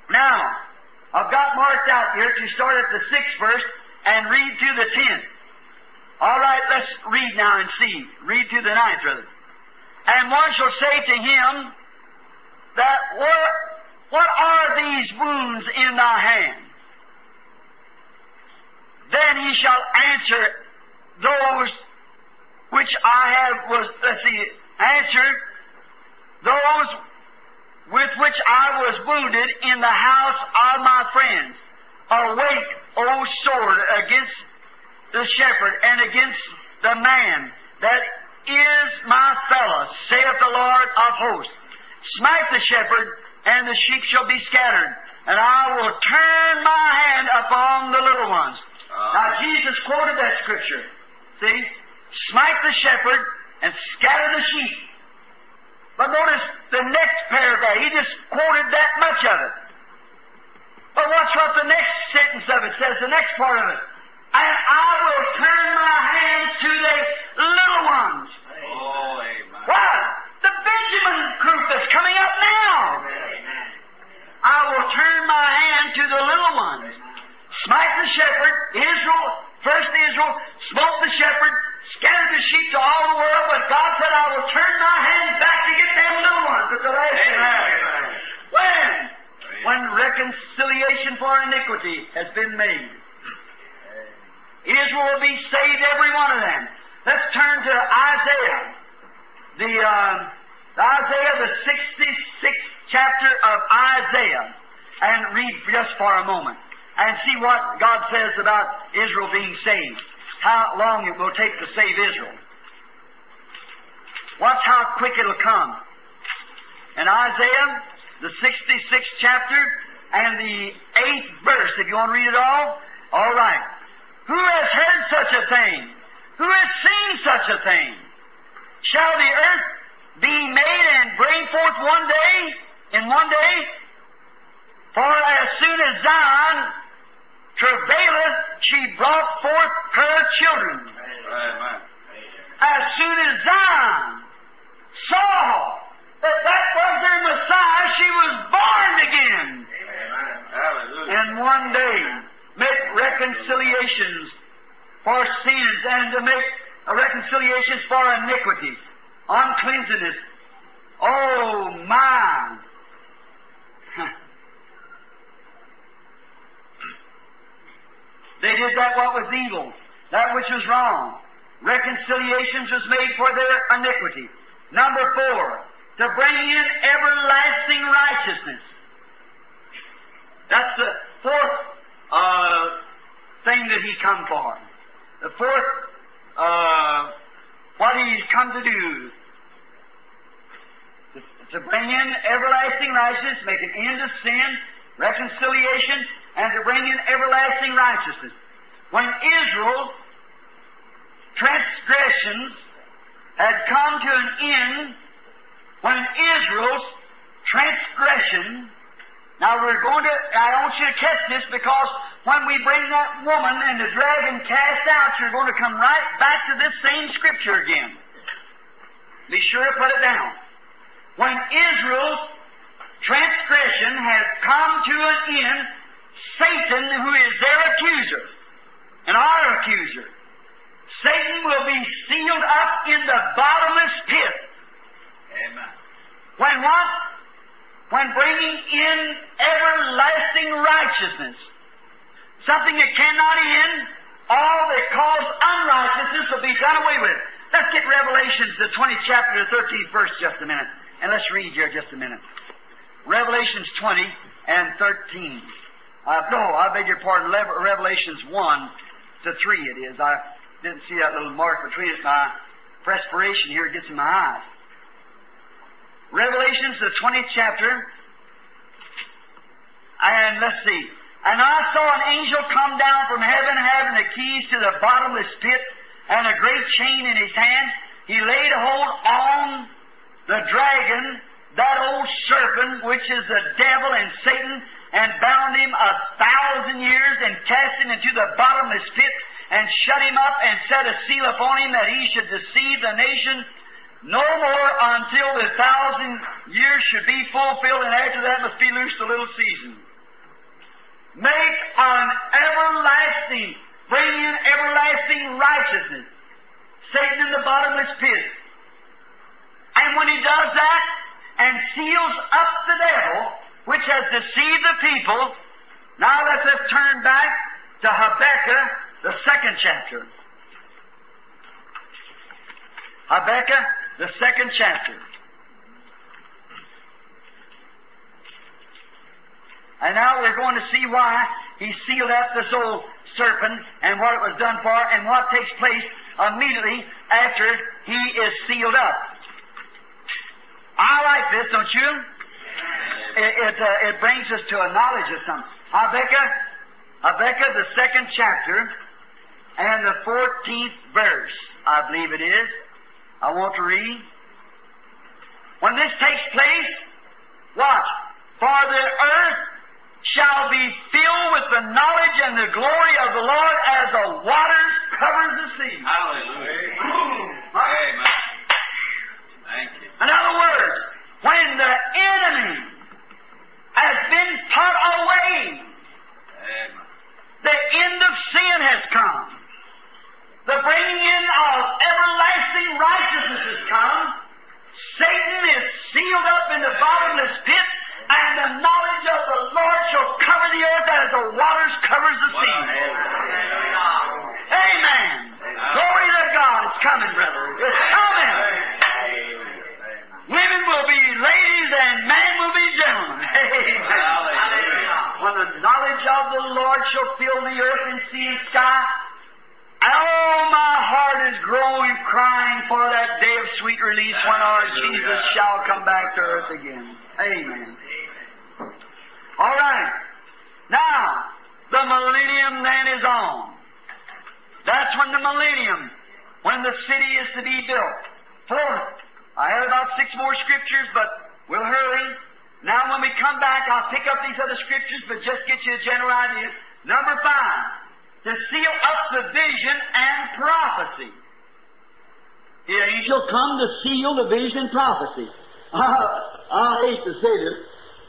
now, 0.10 0.52
I've 1.14 1.32
got 1.32 1.56
marked 1.56 1.90
out 1.90 2.16
here 2.16 2.32
to 2.32 2.54
start 2.56 2.76
at 2.78 2.90
the 2.92 3.02
sixth 3.12 3.40
verse 3.40 3.64
and 4.06 4.30
read 4.30 4.52
to 4.60 4.70
the 4.76 4.88
tenth. 4.96 5.24
All 6.22 6.40
right, 6.40 6.62
let's 6.70 6.88
read 7.12 7.36
now 7.36 7.60
and 7.60 7.70
see. 7.80 8.06
Read 8.26 8.50
to 8.50 8.62
the 8.62 8.74
ninth, 8.74 9.02
rather. 9.06 9.28
And 10.08 10.32
one 10.32 10.50
shall 10.56 10.72
say 10.80 11.06
to 11.06 11.16
him 11.22 11.72
that, 12.76 13.00
what, 13.18 13.52
what 14.10 14.28
are 14.40 14.68
these 14.78 15.12
wounds 15.20 15.66
in 15.76 15.96
thy 15.96 16.20
hand? 16.20 16.64
Then 19.12 19.38
he 19.48 19.56
shall 19.56 19.82
answer 20.16 20.44
those 21.22 21.70
which 22.70 22.94
I 23.04 23.34
have 23.34 23.70
was 23.70 23.88
let's 24.04 24.24
see 24.24 24.46
answer 24.80 25.28
those 26.44 26.90
with 27.92 28.12
which 28.20 28.40
I 28.48 28.84
was 28.84 28.96
wounded 29.08 29.50
in 29.64 29.82
the 29.82 29.96
house 29.96 30.42
of 30.74 30.84
my 30.84 31.06
friends. 31.14 31.56
Awake, 32.10 32.72
O 32.98 33.26
sword, 33.44 33.80
against 34.04 34.36
the 35.14 35.26
shepherd 35.36 35.74
and 35.84 36.02
against 36.10 36.40
the 36.84 36.96
man 36.96 37.52
that 37.82 38.02
is 38.48 38.90
my 39.08 39.36
fellow, 39.52 39.92
saith 40.10 40.38
the 40.40 40.52
Lord 40.52 40.88
of 40.88 41.12
hosts. 41.20 41.54
Smite 42.16 42.48
the 42.52 42.64
shepherd, 42.64 43.08
and 43.46 43.68
the 43.68 43.76
sheep 43.76 44.04
shall 44.08 44.28
be 44.28 44.40
scattered, 44.48 44.96
and 45.28 45.36
I 45.36 45.76
will 45.76 45.92
turn 46.00 46.64
my 46.64 46.88
hand 46.96 47.28
upon 47.44 47.92
the 47.92 48.00
little 48.00 48.30
ones. 48.32 48.58
Ah. 48.92 49.12
Now, 49.14 49.28
Jesus 49.44 49.76
quoted 49.86 50.16
that 50.16 50.40
scripture. 50.44 50.84
See? 51.42 51.60
Smite 52.32 52.60
the 52.64 52.74
shepherd 52.82 53.22
and 53.62 53.74
scatter 54.00 54.30
the 54.40 54.44
sheep. 54.52 54.78
But 55.98 56.14
notice 56.14 56.46
the 56.72 56.84
next 56.94 57.20
paragraph. 57.30 57.78
He 57.82 57.90
just 57.90 58.14
quoted 58.30 58.70
that 58.70 58.92
much 59.02 59.22
of 59.26 59.38
it. 59.42 59.54
But 60.94 61.10
watch 61.10 61.34
what 61.34 61.58
the 61.58 61.68
next 61.70 61.94
sentence 62.14 62.48
of 62.50 62.62
it 62.66 62.74
says, 62.78 62.98
the 63.02 63.10
next 63.10 63.34
part 63.38 63.58
of 63.58 63.68
it. 63.70 63.82
And 64.34 64.54
I 64.54 64.90
will 65.10 65.26
turn 65.42 65.68
my 65.74 66.00
hands 66.14 66.52
to 66.62 66.70
the 66.70 66.98
little 67.42 67.84
ones. 67.86 68.30
Oh, 68.66 69.22
amen. 69.26 69.62
Why? 69.66 69.90
The 70.42 70.54
Benjamin 70.54 71.22
group 71.42 71.64
that's 71.70 71.90
coming 71.94 72.18
up 72.18 72.34
now. 72.38 72.78
I 74.42 74.60
will 74.70 74.88
turn 74.94 75.20
my 75.26 75.48
hand 75.50 75.86
to 75.98 76.04
the 76.06 76.22
little 76.22 76.54
ones. 76.62 76.94
Smite 77.66 77.94
the 78.06 78.10
shepherd, 78.14 78.56
Israel, 78.78 79.28
first 79.66 79.90
Israel, 79.90 80.34
smote 80.70 80.98
the 81.02 81.12
shepherd, 81.18 81.54
scattered 81.96 82.32
the 82.36 82.44
sheep 82.52 82.68
to 82.76 82.80
all 82.80 83.04
the 83.14 83.18
world, 83.18 83.46
but 83.48 83.62
God 83.72 83.90
said, 84.02 84.12
I 84.12 84.26
will 84.36 84.48
turn 84.52 84.74
my 84.84 84.98
hand 85.00 85.32
back 85.40 85.60
to 85.64 85.74
get 85.80 85.92
them 85.96 86.14
little 86.20 86.46
ones 86.52 86.70
at 86.76 86.82
the 86.84 86.94
last 86.94 87.22
Amen. 87.24 87.40
time. 87.40 88.12
When? 88.52 88.92
When 89.64 89.80
reconciliation 89.96 91.14
for 91.18 91.32
iniquity 91.48 91.98
has 92.14 92.28
been 92.36 92.56
made. 92.56 92.92
Israel 94.68 95.06
will 95.16 95.24
be 95.24 95.36
saved, 95.48 95.82
every 95.96 96.12
one 96.12 96.32
of 96.36 96.42
them. 96.44 96.62
Let's 97.08 97.24
turn 97.32 97.64
to 97.64 97.72
Isaiah. 97.72 98.64
The, 99.64 99.74
uh, 99.80 100.16
Isaiah, 100.76 101.36
the 101.40 101.52
66th 101.66 102.68
chapter 102.92 103.32
of 103.32 103.58
Isaiah, 103.72 104.46
and 105.02 105.36
read 105.36 105.56
just 105.72 105.96
for 105.98 106.12
a 106.20 106.26
moment 106.26 106.58
and 106.98 107.18
see 107.26 107.38
what 107.40 107.80
God 107.80 108.02
says 108.12 108.34
about 108.42 108.92
Israel 108.94 109.30
being 109.32 109.56
saved. 109.64 110.02
How 110.42 110.74
long 110.78 111.08
it 111.08 111.18
will 111.18 111.32
take 111.32 111.52
to 111.60 111.68
save 111.76 111.96
Israel. 111.98 112.38
Watch 114.40 114.62
how 114.64 114.94
quick 114.98 115.14
it'll 115.20 115.42
come. 115.42 115.76
In 116.98 117.08
Isaiah, 117.08 117.70
the 118.22 118.30
66th 118.42 119.14
chapter, 119.20 119.62
and 120.14 120.40
the 120.40 120.72
8th 120.96 121.32
verse, 121.44 121.72
if 121.80 121.88
you 121.88 121.96
want 121.96 122.10
to 122.10 122.14
read 122.14 122.28
it 122.28 122.36
all, 122.36 122.78
all 123.14 123.34
right. 123.34 123.66
Who 124.28 124.38
has 124.38 124.68
heard 124.72 125.02
such 125.10 125.32
a 125.34 125.44
thing? 125.50 125.90
Who 126.38 126.50
has 126.50 126.70
seen 126.84 127.10
such 127.24 127.46
a 127.50 127.64
thing? 127.64 127.94
Shall 128.84 129.14
the 129.18 129.32
earth 129.32 129.68
be 130.22 130.38
made 130.54 130.86
and 131.02 131.18
bring 131.18 131.42
forth 131.50 131.78
one 131.82 132.06
day, 132.08 133.00
in 133.00 133.08
one 133.08 133.30
day? 133.30 133.56
For 134.94 135.06
as 135.06 135.48
soon 135.60 135.80
as 135.82 136.04
Zion 136.04 136.58
travaileth, 137.58 138.38
she 138.62 138.80
brought 138.98 139.30
forth 139.42 139.74
her 139.94 140.18
children. 140.40 140.78
Amen. 140.88 141.82
As 142.60 142.84
soon 142.98 143.18
as 143.22 143.34
Zion 143.46 144.24
saw 145.10 145.78
that 146.22 146.38
that 146.44 146.66
was 146.74 146.94
their 147.06 147.22
Messiah, 147.30 147.86
she 147.98 148.10
was 148.10 148.34
born 148.50 148.94
again. 149.06 149.68
And 151.08 151.40
one 151.40 151.74
day 151.74 152.00
make 152.58 152.82
reconciliations 152.96 154.32
for 155.04 155.26
sins 155.46 155.80
and 155.90 156.14
to 156.14 156.22
make 156.22 156.46
reconciliations 156.88 157.82
for 157.88 158.02
iniquities, 158.26 158.78
uncleanness. 159.30 160.16
Oh 161.02 161.84
my! 161.88 162.58
They 168.42 168.56
did 168.56 168.78
that 168.78 168.96
what 168.96 169.14
was 169.14 169.28
evil, 169.34 169.74
that 170.12 170.36
which 170.36 170.46
was 170.50 170.66
wrong. 170.68 171.20
Reconciliations 171.62 172.70
was 172.70 172.86
made 172.90 173.12
for 173.18 173.30
their 173.34 173.80
iniquity. 173.80 174.30
Number 174.72 175.02
four, 175.16 175.64
to 175.98 176.06
bring 176.16 176.36
in 176.36 176.66
everlasting 176.86 177.82
righteousness. 177.82 178.62
That's 180.50 180.78
the 180.78 180.90
fourth 181.24 181.58
uh, 182.12 182.66
thing 183.44 183.68
that 183.68 183.82
he 183.82 183.94
come 184.02 184.26
for. 184.30 184.58
The 185.24 185.30
fourth, 185.38 185.70
uh, 186.38 187.12
what 187.78 187.96
he's 188.06 188.24
come 188.32 188.54
to 188.54 188.64
do. 188.64 189.10
To, 191.16 191.20
to 191.58 191.60
bring 191.68 191.90
in 191.90 192.08
everlasting 192.30 192.92
righteousness, 192.94 193.38
make 193.46 193.60
an 193.60 193.74
end 193.88 194.02
of 194.02 194.10
sin, 194.24 194.50
reconciliation, 195.00 196.06
and 196.38 196.54
to 196.54 196.62
bring 196.64 196.86
in 196.86 196.98
everlasting 197.10 197.74
righteousness. 197.74 198.34
When 198.92 199.06
Israel 199.06 199.92
transgressions 201.36 202.54
had 203.36 203.56
come 203.68 203.94
to 204.02 204.12
an 204.14 204.30
end, 204.42 204.96
when 205.82 205.98
Israel's 205.98 206.86
transgression 207.46 208.70
now 209.38 209.62
we're 209.62 209.82
going 209.86 210.02
to, 210.02 210.16
I 210.34 210.66
want 210.66 210.74
you 210.82 210.88
to 210.90 210.98
catch 210.98 211.22
this 211.30 211.46
because 211.54 211.90
when 212.26 212.42
we 212.50 212.58
bring 212.66 212.82
that 212.90 213.22
woman 213.22 213.54
and 213.70 213.78
the 213.78 213.90
dragon 213.94 214.42
cast 214.50 214.86
out, 214.90 215.14
you're 215.22 215.34
going 215.34 215.46
to 215.46 215.58
come 215.62 215.78
right 215.78 216.08
back 216.18 216.42
to 216.50 216.54
this 216.58 216.74
same 216.82 217.14
scripture 217.14 217.62
again. 217.62 217.94
Be 219.30 219.38
sure 219.54 219.62
to 219.62 219.74
put 219.78 219.94
it 219.94 220.02
down. 220.02 220.30
When 221.22 221.38
Israel's 221.54 222.22
transgression 223.06 223.94
has 224.02 224.26
come 224.42 224.72
to 224.90 224.96
an 224.98 225.20
end, 225.38 225.62
Satan, 226.38 226.84
who 226.84 227.14
is 227.14 227.34
their 227.42 227.60
accuser, 227.74 228.24
and 229.08 229.16
our 229.18 229.60
accuser, 229.60 230.06
Satan 231.04 231.46
will 231.46 231.66
be 231.66 231.80
sealed 232.10 232.46
up 232.46 232.72
in 232.88 233.00
the 233.06 233.20
bottomless 233.36 233.96
pit. 234.08 234.36
Amen. 235.48 235.72
When 236.38 236.62
what? 236.62 236.90
When 237.90 238.08
bringing 238.14 238.58
in 238.74 238.98
everlasting 239.40 240.50
righteousness. 240.52 241.38
Something 242.46 242.76
that 242.78 242.92
cannot 242.96 243.36
end, 243.40 243.88
all 244.30 244.62
that 244.72 244.86
cause 244.92 245.28
unrighteousness 245.28 246.28
will 246.32 246.44
be 246.44 246.56
done 246.60 246.78
away 246.84 246.98
with. 247.02 247.20
Let's 247.54 247.72
get 247.72 247.84
Revelations, 247.88 248.54
the 248.60 248.70
20th 248.76 249.04
chapter, 249.08 249.40
the 249.40 249.50
13th 249.56 249.92
verse, 249.92 250.12
just 250.20 250.36
a 250.42 250.46
minute. 250.46 250.68
And 251.02 251.12
let's 251.12 251.26
read 251.32 251.54
here 251.54 251.72
just 251.72 251.88
a 251.94 251.98
minute. 251.98 252.20
Revelations 253.08 253.68
20 253.80 254.04
and 254.48 254.68
13. 254.80 255.42
Uh, 256.08 256.24
no, 256.32 256.40
I 256.40 256.72
beg 256.74 256.88
your 256.88 257.04
pardon, 257.04 257.32
Lev- 257.36 257.52
Revelations 257.60 258.24
1 258.32 258.70
to 259.26 259.34
3 259.44 259.60
it 259.60 259.92
is. 259.92 260.00
I 260.00 260.16
didn't 260.64 260.80
see 260.88 260.96
that 261.04 261.12
little 261.12 261.36
mark 261.36 261.68
between 261.68 261.92
it. 261.92 262.00
My 262.02 262.32
perspiration 262.86 263.52
here 263.52 263.68
gets 263.68 263.86
in 263.90 263.96
my 264.00 264.08
eyes. 264.08 264.48
Revelations, 266.14 266.80
the 266.80 266.96
20th 267.04 267.28
chapter, 267.36 267.92
and 270.00 270.40
let's 270.40 270.64
see. 270.64 270.84
And 271.28 271.42
I 271.44 271.60
saw 271.76 271.84
an 271.84 272.04
angel 272.16 272.40
come 272.56 272.80
down 272.80 273.02
from 273.12 273.20
heaven 273.20 273.56
having 273.60 274.00
the 274.00 274.08
keys 274.16 274.48
to 274.56 274.58
the 274.64 274.80
bottomless 274.80 275.28
pit 275.42 275.62
and 276.08 276.24
a 276.24 276.40
great 276.40 276.64
chain 276.80 277.04
in 277.04 277.18
his 277.20 277.36
hand. 277.36 277.68
He 278.08 278.16
laid 278.16 278.52
hold 278.56 278.90
on 279.04 279.68
the 280.32 280.40
dragon, 280.48 281.20
that 281.60 281.78
old 281.92 282.08
serpent, 282.32 282.86
which 282.86 283.04
is 283.04 283.24
the 283.28 283.44
devil 283.60 283.92
and 283.92 284.12
Satan, 284.24 284.64
and 284.94 285.12
bound 285.20 285.56
him 285.56 285.72
a 285.74 285.92
thousand 286.16 286.80
years 286.82 287.18
and 287.24 287.36
cast 287.48 287.76
him 287.84 287.92
into 287.92 288.12
the 288.14 288.28
bottomless 288.38 288.88
pit 288.96 289.14
and 289.52 289.68
shut 289.84 290.02
him 290.04 290.18
up 290.18 290.36
and 290.44 290.56
set 290.68 290.84
a 290.88 290.96
seal 291.08 291.26
upon 291.26 291.60
him 291.60 291.72
that 291.72 291.88
he 291.88 292.08
should 292.14 292.28
deceive 292.32 292.78
the 292.82 292.96
nation 292.96 293.46
no 294.04 294.22
more 294.22 294.70
until 294.96 295.30
the 295.42 295.50
thousand 295.58 296.14
years 296.54 296.82
should 296.92 297.06
be 297.08 297.26
fulfilled, 297.34 297.84
and 297.84 297.94
after 297.94 298.22
that 298.22 298.42
must 298.46 298.60
be 298.60 298.70
loosed 298.72 299.00
a 299.02 299.08
little 299.08 299.28
season. 299.36 299.74
Make 301.18 301.58
an 301.78 302.08
everlasting, 302.30 303.58
bring 303.90 304.14
in 304.14 304.36
everlasting 304.46 305.42
righteousness. 305.42 306.06
Satan 306.94 307.26
in 307.26 307.32
the 307.34 307.44
bottomless 307.44 307.90
pit. 308.00 308.26
And 309.76 309.98
when 309.98 310.08
he 310.08 310.18
does 310.22 310.50
that 310.54 310.84
and 311.40 311.54
seals 311.76 312.16
up 312.32 312.52
the 312.70 312.78
devil, 312.78 313.22
which 313.68 313.84
has 313.84 314.04
deceived 314.24 314.64
the 314.64 314.76
people, 314.80 315.36
now 316.00 316.24
let 316.24 316.40
us 316.48 316.62
turn 316.72 317.04
back 317.04 317.30
to 317.84 317.88
Habakkuk, 317.92 318.68
the 319.04 319.14
second 319.28 319.58
chapter. 319.62 320.08
Habakkuk, 323.10 323.66
the 324.00 324.08
second 324.20 324.52
chapter. 324.58 324.96
And 329.82 329.96
now 329.96 330.22
we're 330.22 330.36
going 330.36 330.56
to 330.56 330.66
see 330.72 330.88
why 330.88 331.26
he 331.60 331.72
sealed 331.86 332.10
up 332.10 332.34
this 332.36 332.52
old 332.54 332.84
serpent 333.18 333.62
and 333.84 334.00
what 334.00 334.14
it 334.16 334.22
was 334.22 334.36
done 334.40 334.58
for 334.64 334.74
and 334.74 335.06
what 335.06 335.28
takes 335.30 335.52
place 335.60 335.84
immediately 336.32 336.86
after 337.12 337.60
he 337.86 338.00
is 338.16 338.34
sealed 338.48 338.76
up. 338.76 338.96
I 340.80 341.04
like 341.04 341.44
this, 341.44 341.52
don't 341.52 341.74
you? 341.74 342.17
It, 343.18 343.34
it, 343.34 343.56
uh, 343.60 343.90
it 343.90 344.00
brings 344.00 344.26
us 344.32 344.42
to 344.50 344.56
a 344.62 344.70
knowledge 344.74 345.10
of 345.10 345.22
something. 345.26 345.50
Habakkuk, 345.72 346.32
Habakkuk, 347.02 347.52
the 347.54 347.68
second 347.76 348.08
chapter 348.16 348.70
and 349.58 349.86
the 349.86 349.96
14th 350.06 350.78
verse, 350.94 351.34
I 351.66 351.90
believe 351.92 352.12
it 352.14 352.22
is. 352.22 352.48
I 353.22 353.34
want 353.34 353.56
to 353.56 353.64
read. 353.64 353.98
when 355.62 355.76
this 355.76 355.90
takes 356.00 356.22
place, 356.34 356.72
watch, 357.58 357.90
for 358.40 358.60
the 358.70 358.86
earth 358.86 359.40
shall 360.14 360.50
be 360.54 360.64
filled 360.94 361.30
with 361.34 361.48
the 361.50 361.62
knowledge 361.74 362.18
and 362.30 362.38
the 362.38 362.52
glory 362.54 362.96
of 363.02 363.10
the 363.18 363.26
Lord 363.26 363.56
as 363.66 363.86
the 363.92 364.06
waters 364.22 364.74
covers 365.02 365.34
the 365.42 365.48
sea. 365.58 365.76
Hallelujah. 365.82 366.78
Amen. 367.58 368.14
Thank 369.50 369.70
you. 369.82 369.90
In 369.90 370.10
other 370.14 370.36
words, 370.38 370.78
when 371.22 371.58
the 371.58 371.74
enemy 371.98 372.54
has 373.74 373.98
been 374.10 374.34
put 374.54 374.76
away, 374.98 375.62
the 377.44 377.58
end 377.78 378.00
of 378.02 378.14
sin 378.34 378.58
has 378.62 378.82
come. 378.94 379.26
The 380.48 380.58
bringing 380.64 381.02
in 381.04 381.24
of 381.28 381.58
everlasting 381.76 382.70
righteousness 382.80 383.44
has 383.52 383.62
come. 383.68 384.02
Satan 384.98 385.42
is 385.58 385.64
sealed 385.92 386.28
up 386.32 386.48
in 386.56 386.62
the 386.62 386.74
bottomless 386.80 387.36
pit, 387.46 387.68
and 388.08 388.32
the 388.38 388.50
knowledge 388.64 389.06
of 389.12 389.22
the 389.28 389.40
Lord 389.58 389.82
shall 389.92 390.10
cover 390.24 390.48
the 390.54 390.64
earth 390.64 390.88
as 390.88 391.08
the 391.12 391.24
waters 391.36 391.76
covers 391.84 392.18
the 392.24 392.32
sea. 392.40 392.62
Amen. 394.48 395.36
Glory 395.76 396.08
to 396.08 396.26
God. 396.32 396.60
It's 396.72 396.80
coming, 396.80 397.12
brother. 397.12 397.44
It's 397.60 397.82
coming. 397.92 398.87
Women 400.28 400.62
will 400.68 400.88
be 400.88 401.02
ladies 401.24 401.70
and 401.72 401.96
men 402.04 402.32
will 402.44 402.52
be 402.52 402.68
gentlemen. 402.76 403.20
Amen. 403.48 403.88
When 405.24 405.34
the 405.40 405.50
knowledge 405.64 406.04
of 406.04 406.24
the 406.36 406.44
Lord 406.52 406.82
shall 406.92 407.10
fill 407.16 407.40
the 407.48 407.56
earth 407.56 407.84
and 407.96 408.02
sea 408.12 408.28
and 408.28 408.40
sky, 408.52 408.84
oh, 409.88 410.36
my 410.52 410.74
heart 410.84 411.32
is 411.32 411.38
growing, 411.48 411.96
crying 412.12 412.60
for 412.68 412.84
that 412.92 413.24
day 413.24 413.36
of 413.40 413.48
sweet 413.64 413.80
release 413.80 414.20
when 414.28 414.42
our 414.44 414.68
Jesus 414.76 415.20
shall 415.32 415.64
come 415.64 415.86
back 415.86 416.16
to 416.16 416.22
earth 416.22 416.52
again. 416.60 416.86
Amen. 417.24 417.78
All 419.40 419.56
right. 419.56 419.94
Now, 420.70 421.24
the 421.72 421.84
millennium 421.88 422.64
then 422.68 423.00
is 423.00 423.04
on. 423.08 423.56
That's 424.66 424.92
when 425.00 425.12
the 425.16 425.24
millennium, 425.24 425.90
when 426.44 426.64
the 426.64 426.76
city 426.84 427.12
is 427.16 427.28
to 427.40 427.42
be 427.44 427.64
built. 427.66 428.02
Fourth, 428.52 429.07
I 429.38 429.54
have 429.54 429.70
about 429.70 429.94
six 430.02 430.10
more 430.18 430.34
scriptures, 430.42 430.90
but 430.98 431.30
we'll 431.46 431.62
hurry. 431.62 432.08
Now, 432.66 432.90
when 432.90 433.06
we 433.06 433.14
come 433.22 433.38
back, 433.38 433.70
I'll 433.70 433.94
pick 433.94 434.02
up 434.10 434.18
these 434.26 434.38
other 434.42 434.58
scriptures, 434.66 435.02
but 435.06 435.22
just 435.22 435.46
get 435.46 435.62
you 435.62 435.78
a 435.78 435.82
general 435.86 436.10
idea. 436.10 436.50
Number 436.90 437.14
five, 437.22 437.62
to 438.26 438.34
seal 438.34 438.76
up 438.82 439.02
the 439.14 439.24
vision 439.38 439.78
and 439.78 440.22
prophecy. 440.42 441.14
The 442.66 442.78
angel 442.98 443.30
come 443.30 443.62
to 443.62 443.68
seal 443.86 444.18
the 444.18 444.28
vision 444.28 444.68
and 444.68 444.72
prophecy. 444.74 445.30
I, 445.70 445.86
I 446.52 446.68
hate 446.90 447.06
to 447.06 447.14
say 447.22 447.34
this, 447.38 447.58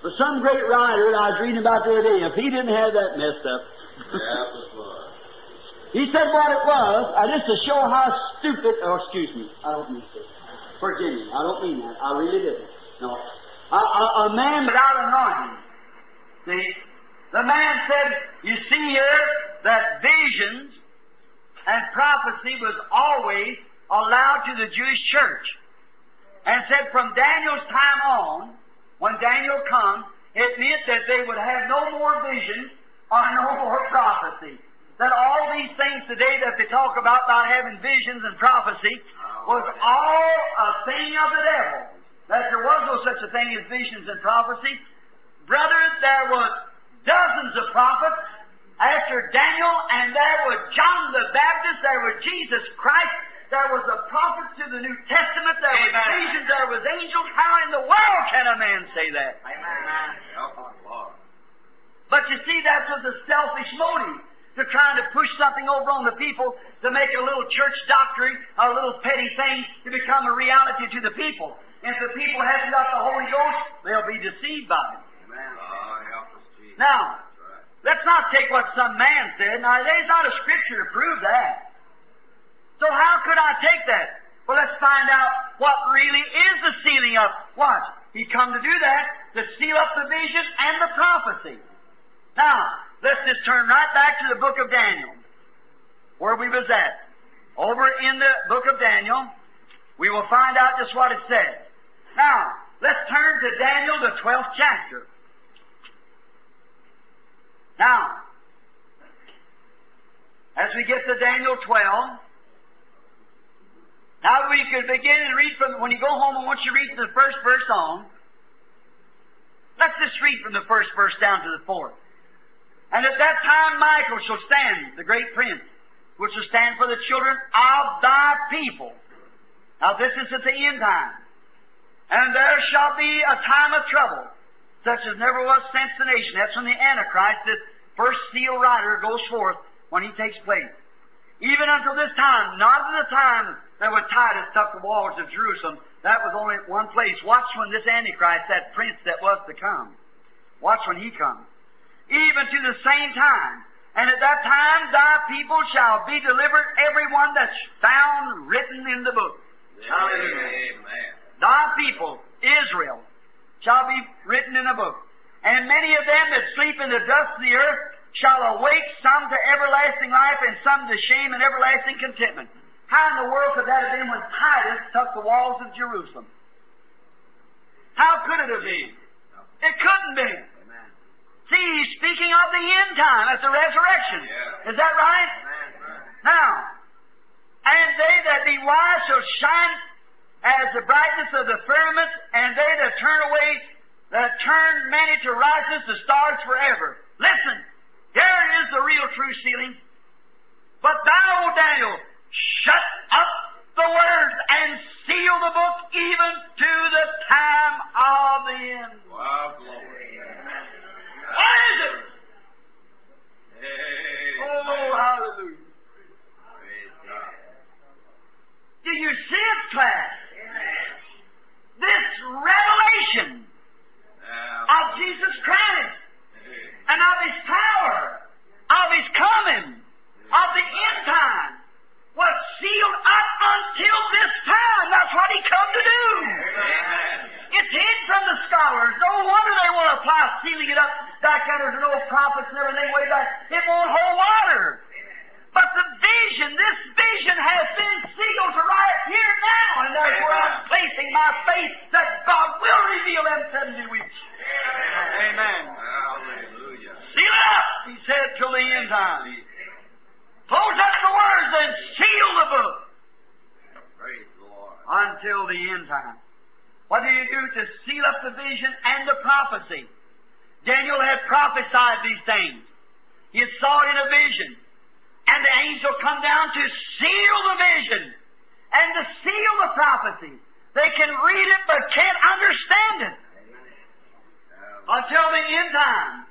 but 0.01 0.17
some 0.17 0.41
great 0.41 0.65
writer 0.65 1.13
that 1.13 1.19
I 1.21 1.37
was 1.37 1.39
reading 1.45 1.61
about 1.61 1.85
the 1.85 1.93
other 1.93 2.09
day, 2.09 2.25
if 2.25 2.35
he 2.41 2.49
didn't 2.49 2.73
have 2.73 2.97
that 2.97 3.21
messed 3.21 3.45
up, 3.45 3.63
he 5.93 6.09
said 6.09 6.33
what 6.33 6.57
it 6.57 6.65
was, 6.65 7.01
uh, 7.13 7.29
just 7.29 7.45
to 7.53 7.57
show 7.69 7.85
how 7.85 8.17
stupid, 8.41 8.81
or 8.81 9.05
excuse 9.05 9.29
me, 9.37 9.53
I 9.61 9.77
don't 9.77 9.93
mean 9.93 10.01
to. 10.17 10.38
Forgive 10.81 11.13
me, 11.15 11.31
I 11.33 11.43
don't 11.43 11.63
mean 11.63 11.81
that. 11.81 11.97
I 12.03 12.19
really 12.19 12.39
didn't. 12.39 12.69
No. 13.01 13.19
A, 13.71 13.77
a, 13.77 14.31
a 14.31 14.37
man 14.37 14.67
without 14.67 14.97
anointing. 15.07 15.59
See? 16.47 16.73
The 17.33 17.43
man 17.43 17.77
said, 17.89 18.13
you 18.45 18.57
see 18.71 18.91
here, 18.91 19.21
that 19.65 20.01
visions 20.01 20.73
and 21.67 21.83
prophecy 21.93 22.57
was 22.61 22.75
always 22.91 23.59
allowed 23.91 24.45
to 24.49 24.65
the 24.65 24.71
Jewish 24.73 25.01
church. 25.13 25.47
And 26.47 26.63
said 26.69 26.89
from 26.93 27.13
Daniel's 27.15 27.67
time 27.69 28.01
on, 28.09 28.55
when 28.99 29.13
Daniel 29.21 29.61
come, 29.69 30.05
it 30.35 30.59
meant 30.59 30.83
that 30.87 31.03
they 31.09 31.27
would 31.27 31.37
have 31.37 31.69
no 31.69 31.99
more 31.99 32.23
vision 32.33 32.71
or 33.11 33.23
no 33.35 33.65
more 33.65 33.81
prophecy. 33.91 34.57
That 34.99 35.15
all 35.15 35.55
these 35.55 35.71
things 35.79 36.03
today 36.11 36.43
that 36.43 36.59
they 36.59 36.67
talk 36.75 36.99
about, 36.99 37.23
about 37.31 37.47
having 37.47 37.79
visions 37.79 38.19
and 38.27 38.35
prophecy, 38.35 38.99
was 39.47 39.63
all 39.63 40.35
a 40.59 40.71
thing 40.91 41.15
of 41.15 41.29
the 41.31 41.43
devil. 41.47 41.79
That 42.27 42.51
there 42.51 42.67
was 42.67 42.81
no 42.91 42.97
such 43.07 43.23
a 43.23 43.31
thing 43.31 43.55
as 43.55 43.65
visions 43.71 44.11
and 44.11 44.19
prophecy. 44.21 44.75
Brother, 45.47 45.81
there 46.03 46.27
was 46.35 46.51
dozens 47.07 47.55
of 47.63 47.71
prophets 47.71 48.21
after 48.83 49.31
Daniel, 49.31 49.77
and 49.91 50.11
there 50.13 50.39
was 50.51 50.61
John 50.75 51.15
the 51.15 51.31
Baptist, 51.31 51.79
there 51.83 52.03
was 52.03 52.15
Jesus 52.21 52.63
Christ, 52.77 53.17
there 53.55 53.71
was 53.73 53.83
the 53.89 54.03
prophets 54.13 54.61
to 54.61 54.67
the 54.69 54.83
New 54.83 54.97
Testament, 55.09 55.57
there 55.63 55.79
was 55.79 55.95
visions, 55.95 56.47
there 56.47 56.69
was 56.69 56.83
angels. 57.01 57.27
How 57.33 57.51
in 57.65 57.71
the 57.73 57.85
world 57.87 58.23
can 58.35 58.45
a 58.51 58.57
man 58.61 58.83
say 58.93 59.09
that? 59.15 59.41
Lord. 60.85 61.17
But 62.13 62.29
you 62.29 62.39
see, 62.45 62.59
that 62.67 62.93
was 62.93 63.03
a 63.09 63.15
selfish 63.25 63.71
motive 63.79 64.28
to 64.59 64.67
trying 64.75 64.99
to 64.99 65.07
push 65.15 65.31
something 65.39 65.71
over 65.71 65.87
on 65.89 66.03
the 66.05 66.19
people 66.19 66.53
to 66.83 66.91
make 66.91 67.09
a 67.15 67.23
little 67.23 67.47
church 67.55 67.79
doctrine, 67.87 68.35
a 68.59 68.69
little 68.75 68.99
petty 69.07 69.31
thing 69.39 69.63
to 69.87 69.91
become 69.95 70.27
a 70.27 70.35
reality 70.35 70.91
to 70.99 71.01
the 71.01 71.15
people. 71.15 71.55
And 71.87 71.95
if 71.95 71.99
the 72.03 72.13
people 72.19 72.43
haven't 72.43 72.75
got 72.75 72.91
the 72.91 73.03
Holy 73.07 73.29
Ghost, 73.31 73.61
they'll 73.87 74.11
be 74.11 74.19
deceived 74.19 74.67
by 74.67 74.83
it. 74.99 75.03
Oh, 75.31 75.95
help 76.11 76.35
us, 76.35 76.47
Jesus. 76.59 76.75
Now, 76.75 77.23
let's 77.87 78.03
not 78.03 78.35
take 78.35 78.51
what 78.51 78.67
some 78.75 78.99
man 78.99 79.31
said. 79.39 79.63
Now, 79.63 79.79
there's 79.87 80.11
not 80.11 80.27
a 80.27 80.35
scripture 80.43 80.83
to 80.83 80.87
prove 80.91 81.23
that. 81.23 81.71
So 82.83 82.91
how 82.91 83.23
could 83.23 83.39
I 83.39 83.63
take 83.63 83.87
that? 83.87 84.27
Well, 84.51 84.59
let's 84.59 84.75
find 84.83 85.07
out 85.07 85.31
what 85.63 85.77
really 85.95 86.25
is 86.25 86.57
the 86.67 86.73
sealing 86.83 87.15
up. 87.15 87.31
What? 87.55 87.83
He 88.15 88.25
come 88.25 88.51
to 88.51 88.63
do 88.63 88.75
that, 88.81 89.05
to 89.39 89.45
seal 89.59 89.77
up 89.77 89.95
the 89.95 90.09
vision 90.09 90.43
and 90.43 90.75
the 90.83 90.91
prophecy. 90.99 91.59
Now, 92.35 92.88
let's 93.03 93.21
just 93.27 93.45
turn 93.45 93.69
right 93.69 93.93
back 93.95 94.19
to 94.21 94.35
the 94.35 94.41
book 94.41 94.57
of 94.63 94.71
Daniel, 94.71 95.11
where 96.19 96.37
we 96.37 96.49
was 96.49 96.67
at. 96.71 97.09
Over 97.57 97.89
in 98.03 98.19
the 98.19 98.33
book 98.49 98.65
of 98.73 98.79
Daniel, 98.79 99.27
we 99.99 100.11
will 100.11 100.27
find 100.31 100.57
out 100.57 100.79
just 100.83 100.95
what 100.95 101.11
it 101.11 101.19
says. 101.29 101.59
Now, 102.17 102.53
let's 102.81 102.99
turn 103.11 103.41
to 103.41 103.59
Daniel, 103.59 103.97
the 104.01 104.15
12th 104.23 104.53
chapter. 104.57 105.07
Now, 107.79 108.23
as 110.57 110.75
we 110.75 110.85
get 110.85 111.07
to 111.07 111.19
Daniel 111.19 111.57
12, 111.65 112.19
now 114.23 114.51
we 114.51 114.65
could 114.71 114.87
begin 114.91 115.15
and 115.15 115.37
read 115.37 115.53
from, 115.59 115.81
when 115.81 115.91
you 115.91 115.99
go 115.99 116.11
home, 116.11 116.37
I 116.37 116.45
want 116.45 116.59
you 116.65 116.71
to 116.73 116.75
read 116.75 116.91
from 116.95 117.07
the 117.07 117.13
first 117.15 117.37
verse 117.45 117.63
on. 117.73 118.07
Let's 119.79 119.95
just 120.03 120.21
read 120.23 120.43
from 120.43 120.53
the 120.53 120.67
first 120.67 120.91
verse 120.97 121.15
down 121.21 121.43
to 121.43 121.51
the 121.59 121.65
fourth. 121.65 121.95
And 122.93 123.05
at 123.05 123.19
that 123.19 123.37
time 123.45 123.79
Michael 123.79 124.21
shall 124.27 124.41
stand, 124.49 124.97
the 124.97 125.05
great 125.05 125.35
prince, 125.35 125.61
which 126.17 126.33
shall 126.33 126.49
stand 126.49 126.77
for 126.77 126.87
the 126.87 126.99
children 127.09 127.37
of 127.37 127.83
thy 128.03 128.35
people. 128.51 128.93
Now 129.81 129.97
this 129.97 130.13
is 130.17 130.29
at 130.33 130.45
the 130.45 130.57
end 130.57 130.81
time. 130.81 131.15
And 132.11 132.35
there 132.35 132.59
shall 132.73 132.97
be 132.97 133.21
a 133.21 133.37
time 133.45 133.77
of 133.77 133.85
trouble, 133.93 134.25
such 134.85 135.05
as 135.05 135.21
never 135.21 135.45
was 135.45 135.61
since 135.77 135.93
the 136.01 136.09
nation. 136.09 136.33
That's 136.41 136.57
when 136.57 136.65
the 136.65 136.73
Antichrist, 136.73 137.45
this 137.45 137.61
first 137.97 138.19
seal 138.33 138.57
rider, 138.57 138.97
goes 139.05 139.21
forth 139.29 139.61
when 139.93 140.03
he 140.03 140.13
takes 140.17 140.41
place. 140.49 140.73
Even 141.45 141.69
until 141.69 141.95
this 141.95 142.11
time, 142.17 142.59
not 142.59 142.89
in 142.89 142.95
the 143.05 143.09
time 143.13 143.47
that 143.79 143.93
when 143.93 144.03
Titus 144.09 144.49
took 144.57 144.81
the 144.81 144.83
walls 144.83 145.15
of 145.21 145.31
Jerusalem, 145.31 145.79
that 146.03 146.19
was 146.25 146.33
only 146.35 146.57
one 146.67 146.89
place. 146.97 147.15
Watch 147.23 147.47
when 147.61 147.71
this 147.71 147.87
Antichrist, 147.87 148.49
that 148.49 148.75
prince 148.75 148.97
that 149.05 149.21
was 149.23 149.39
to 149.47 149.55
come, 149.55 149.95
watch 150.61 150.81
when 150.89 150.97
he 150.97 151.13
comes. 151.13 151.45
Even 152.09 152.45
to 152.49 152.59
the 152.65 152.77
same 152.85 153.13
time. 153.15 153.65
And 153.97 154.09
at 154.09 154.21
that 154.21 154.41
time 154.45 154.93
thy 154.93 155.15
people 155.29 155.59
shall 155.75 156.07
be 156.07 156.21
delivered, 156.21 156.67
every 156.89 157.11
one 157.13 157.35
that's 157.35 157.57
found 157.83 158.49
written 158.49 158.87
in 158.87 159.03
the 159.05 159.13
book. 159.13 159.37
Amen. 159.83 161.11
Thy 161.41 161.75
people, 161.79 162.19
Israel, 162.43 163.01
shall 163.61 163.87
be 163.87 163.99
written 164.27 164.57
in 164.57 164.67
a 164.67 164.75
book. 164.75 164.97
And 165.45 165.69
many 165.69 165.95
of 165.95 166.05
them 166.07 166.27
that 166.35 166.45
sleep 166.55 166.77
in 166.83 166.91
the 166.91 167.03
dust 167.07 167.39
of 167.39 167.43
the 167.43 167.55
earth 167.55 167.83
shall 168.15 168.59
awake, 168.59 168.87
some 169.03 169.31
to 169.31 169.39
everlasting 169.51 170.11
life, 170.11 170.41
and 170.47 170.57
some 170.65 170.89
to 170.91 170.97
shame 171.07 171.33
and 171.35 171.43
everlasting 171.43 171.99
contentment. 171.99 172.49
How 172.87 173.03
in 173.13 173.27
the 173.27 173.31
world 173.31 173.55
could 173.55 173.67
that 173.67 173.85
have 173.85 173.93
been 173.93 174.09
when 174.09 174.23
Titus 174.33 174.83
took 174.97 175.13
the 175.15 175.27
walls 175.27 175.61
of 175.61 175.75
Jerusalem? 175.77 176.27
How 177.95 178.25
could 178.27 178.41
it 178.47 178.51
have 178.51 178.65
been? 178.65 178.95
It 179.63 179.75
couldn't 179.79 180.15
be. 180.17 180.33
See, 181.49 181.65
he's 181.81 181.91
speaking 181.97 182.29
of 182.29 182.47
the 182.53 182.65
end 182.65 182.93
time. 182.97 183.25
That's 183.33 183.41
the 183.41 183.53
resurrection. 183.53 184.21
Yeah. 184.29 184.71
Is 184.73 184.77
that 184.77 184.95
right? 185.01 185.33
Now, 186.25 186.49
and 187.65 187.89
they 187.97 188.15
that 188.29 188.45
be 188.45 188.57
wise 188.61 189.03
shall 189.09 189.25
shine 189.41 189.75
as 190.45 190.67
the 190.77 190.85
brightness 190.85 191.33
of 191.41 191.45
the 191.49 191.59
firmament, 191.65 192.13
and 192.37 192.53
they 192.53 192.73
that 192.85 193.01
turn 193.01 193.21
away, 193.33 193.51
that 194.13 194.37
turn 194.45 194.93
many 194.93 195.17
to 195.25 195.33
righteousness, 195.33 195.89
the 195.89 195.97
stars 196.05 196.39
forever. 196.45 197.01
Listen, 197.17 197.57
here 198.13 198.45
is 198.61 198.67
the 198.77 198.83
real 198.85 199.09
true 199.17 199.35
sealing. 199.41 199.73
But 200.85 201.01
thou, 201.03 201.49
O 201.49 201.57
Daniel, 201.57 201.97
shut 202.63 202.85
up 203.11 203.33
the 203.75 203.89
the 203.89 203.95
words 203.95 204.37
and 204.51 204.71
seal 205.07 205.37
the 205.39 205.53
book 205.55 205.77
even 205.95 206.33
to 206.59 206.73
the 206.91 207.07
time 207.31 207.77
of 207.95 208.37
the 208.51 208.59
end. 208.75 208.99
Wow, 209.07 209.55
glory. 209.55 210.19
What 211.31 211.59
is 211.71 211.79
it? 211.87 211.95
Amen. 213.59 214.43
Oh, 214.43 214.88
hallelujah. 214.99 215.69
Do 218.85 218.93
you 218.97 219.11
see 219.13 219.45
it, 219.55 219.61
class? 219.71 220.11
This 221.79 222.07
revelation 222.27 223.47
of 224.67 224.85
Jesus 224.99 225.35
Christ 225.45 225.99
and 226.89 226.99
of 226.99 227.17
His 227.23 227.39
power, 227.47 228.27
of 228.73 228.87
His 228.99 229.09
coming, 229.15 229.67
of 229.79 230.49
the 230.57 230.67
end 230.67 231.01
time, 231.07 231.53
was 232.19 232.35
sealed 232.59 232.99
up 233.07 233.29
until 233.47 233.99
this 234.11 234.33
time. 234.51 234.85
That's 234.91 235.13
what 235.15 235.29
He 235.31 235.41
come 235.47 235.69
to 235.71 235.83
do. 235.87 236.03
It's 237.61 237.73
hid 237.73 237.99
from 238.11 238.23
the 238.27 238.37
scholars. 238.51 238.93
No 238.99 239.25
wonder 239.25 239.53
they 239.53 239.73
want 239.73 239.89
to 239.93 239.97
apply 240.03 240.21
sealing 240.45 240.69
it 240.69 240.79
up 240.81 240.91
back 241.23 241.47
under 241.49 241.77
the 241.77 241.87
old 241.87 242.05
prophets 242.09 242.51
and 242.51 242.59
everything 242.59 242.91
way 242.93 243.07
back. 243.09 243.49
It 243.53 243.63
won't 243.69 243.89
hold 243.89 244.15
water. 244.17 244.83
But 245.59 245.75
the 245.75 245.87
vision, 245.99 246.55
this 246.55 246.79
vision 246.95 247.35
has 247.35 247.67
been 247.75 247.99
sealed 248.15 248.53
to 248.55 248.63
right 248.63 249.01
here 249.11 249.35
now, 249.43 249.71
and 249.83 249.91
that's 249.91 250.19
where 250.23 250.39
I'm 250.39 250.59
placing 250.71 251.11
my 251.11 251.31
faith 251.51 251.75
that 251.99 252.23
God 252.31 252.63
will 252.63 252.83
reveal 252.95 253.27
them 253.27 253.43
70 253.83 253.91
weeks. 253.91 254.17
Amen. 255.19 255.63
Hallelujah. 255.67 256.95
Seal 257.11 257.35
it 257.35 257.47
up, 257.59 257.69
he 257.91 257.97
said, 258.07 258.27
till 258.39 258.55
the 258.55 258.63
end 258.63 258.87
time. 258.87 259.35
Close 260.47 260.79
up 260.79 260.95
the 261.03 261.13
words 261.13 261.51
and 261.59 261.71
seal 261.99 262.31
the 262.39 262.49
book 262.55 262.77
Praise 263.99 264.31
the 264.39 264.47
Lord. 264.55 264.79
until 264.87 265.43
the 265.51 265.59
end 265.75 265.91
time. 265.91 266.23
What 266.87 267.03
do 267.03 267.11
you 267.11 267.27
do 267.35 267.43
to 267.59 267.63
seal 267.83 268.05
up 268.07 268.23
the 268.23 268.31
vision 268.39 268.71
and 268.71 269.11
the 269.11 269.19
prophecy? 269.27 269.91
Daniel 270.65 271.03
had 271.03 271.19
prophesied 271.27 271.99
these 272.07 272.23
things. 272.31 272.63
He 273.35 273.41
had 273.43 273.51
saw 273.59 273.83
it 273.83 273.91
in 273.91 273.97
a 274.07 274.09
vision. 274.09 274.57
And 275.29 275.45
the 275.45 275.55
angel 275.69 275.93
come 276.01 276.23
down 276.25 276.49
to 276.57 276.63
seal 276.97 277.37
the 277.53 277.57
vision 277.61 278.03
and 278.73 278.89
to 278.97 279.03
seal 279.21 279.55
the 279.61 279.71
prophecy. 279.77 280.35
They 280.75 280.89
can 280.97 281.11
read 281.13 281.47
it 281.49 281.63
but 281.67 281.81
can't 281.93 282.19
understand 282.25 282.97
it 283.13 283.17
until 284.89 285.27
the 285.37 285.45
end 285.53 285.71
time. 285.73 286.25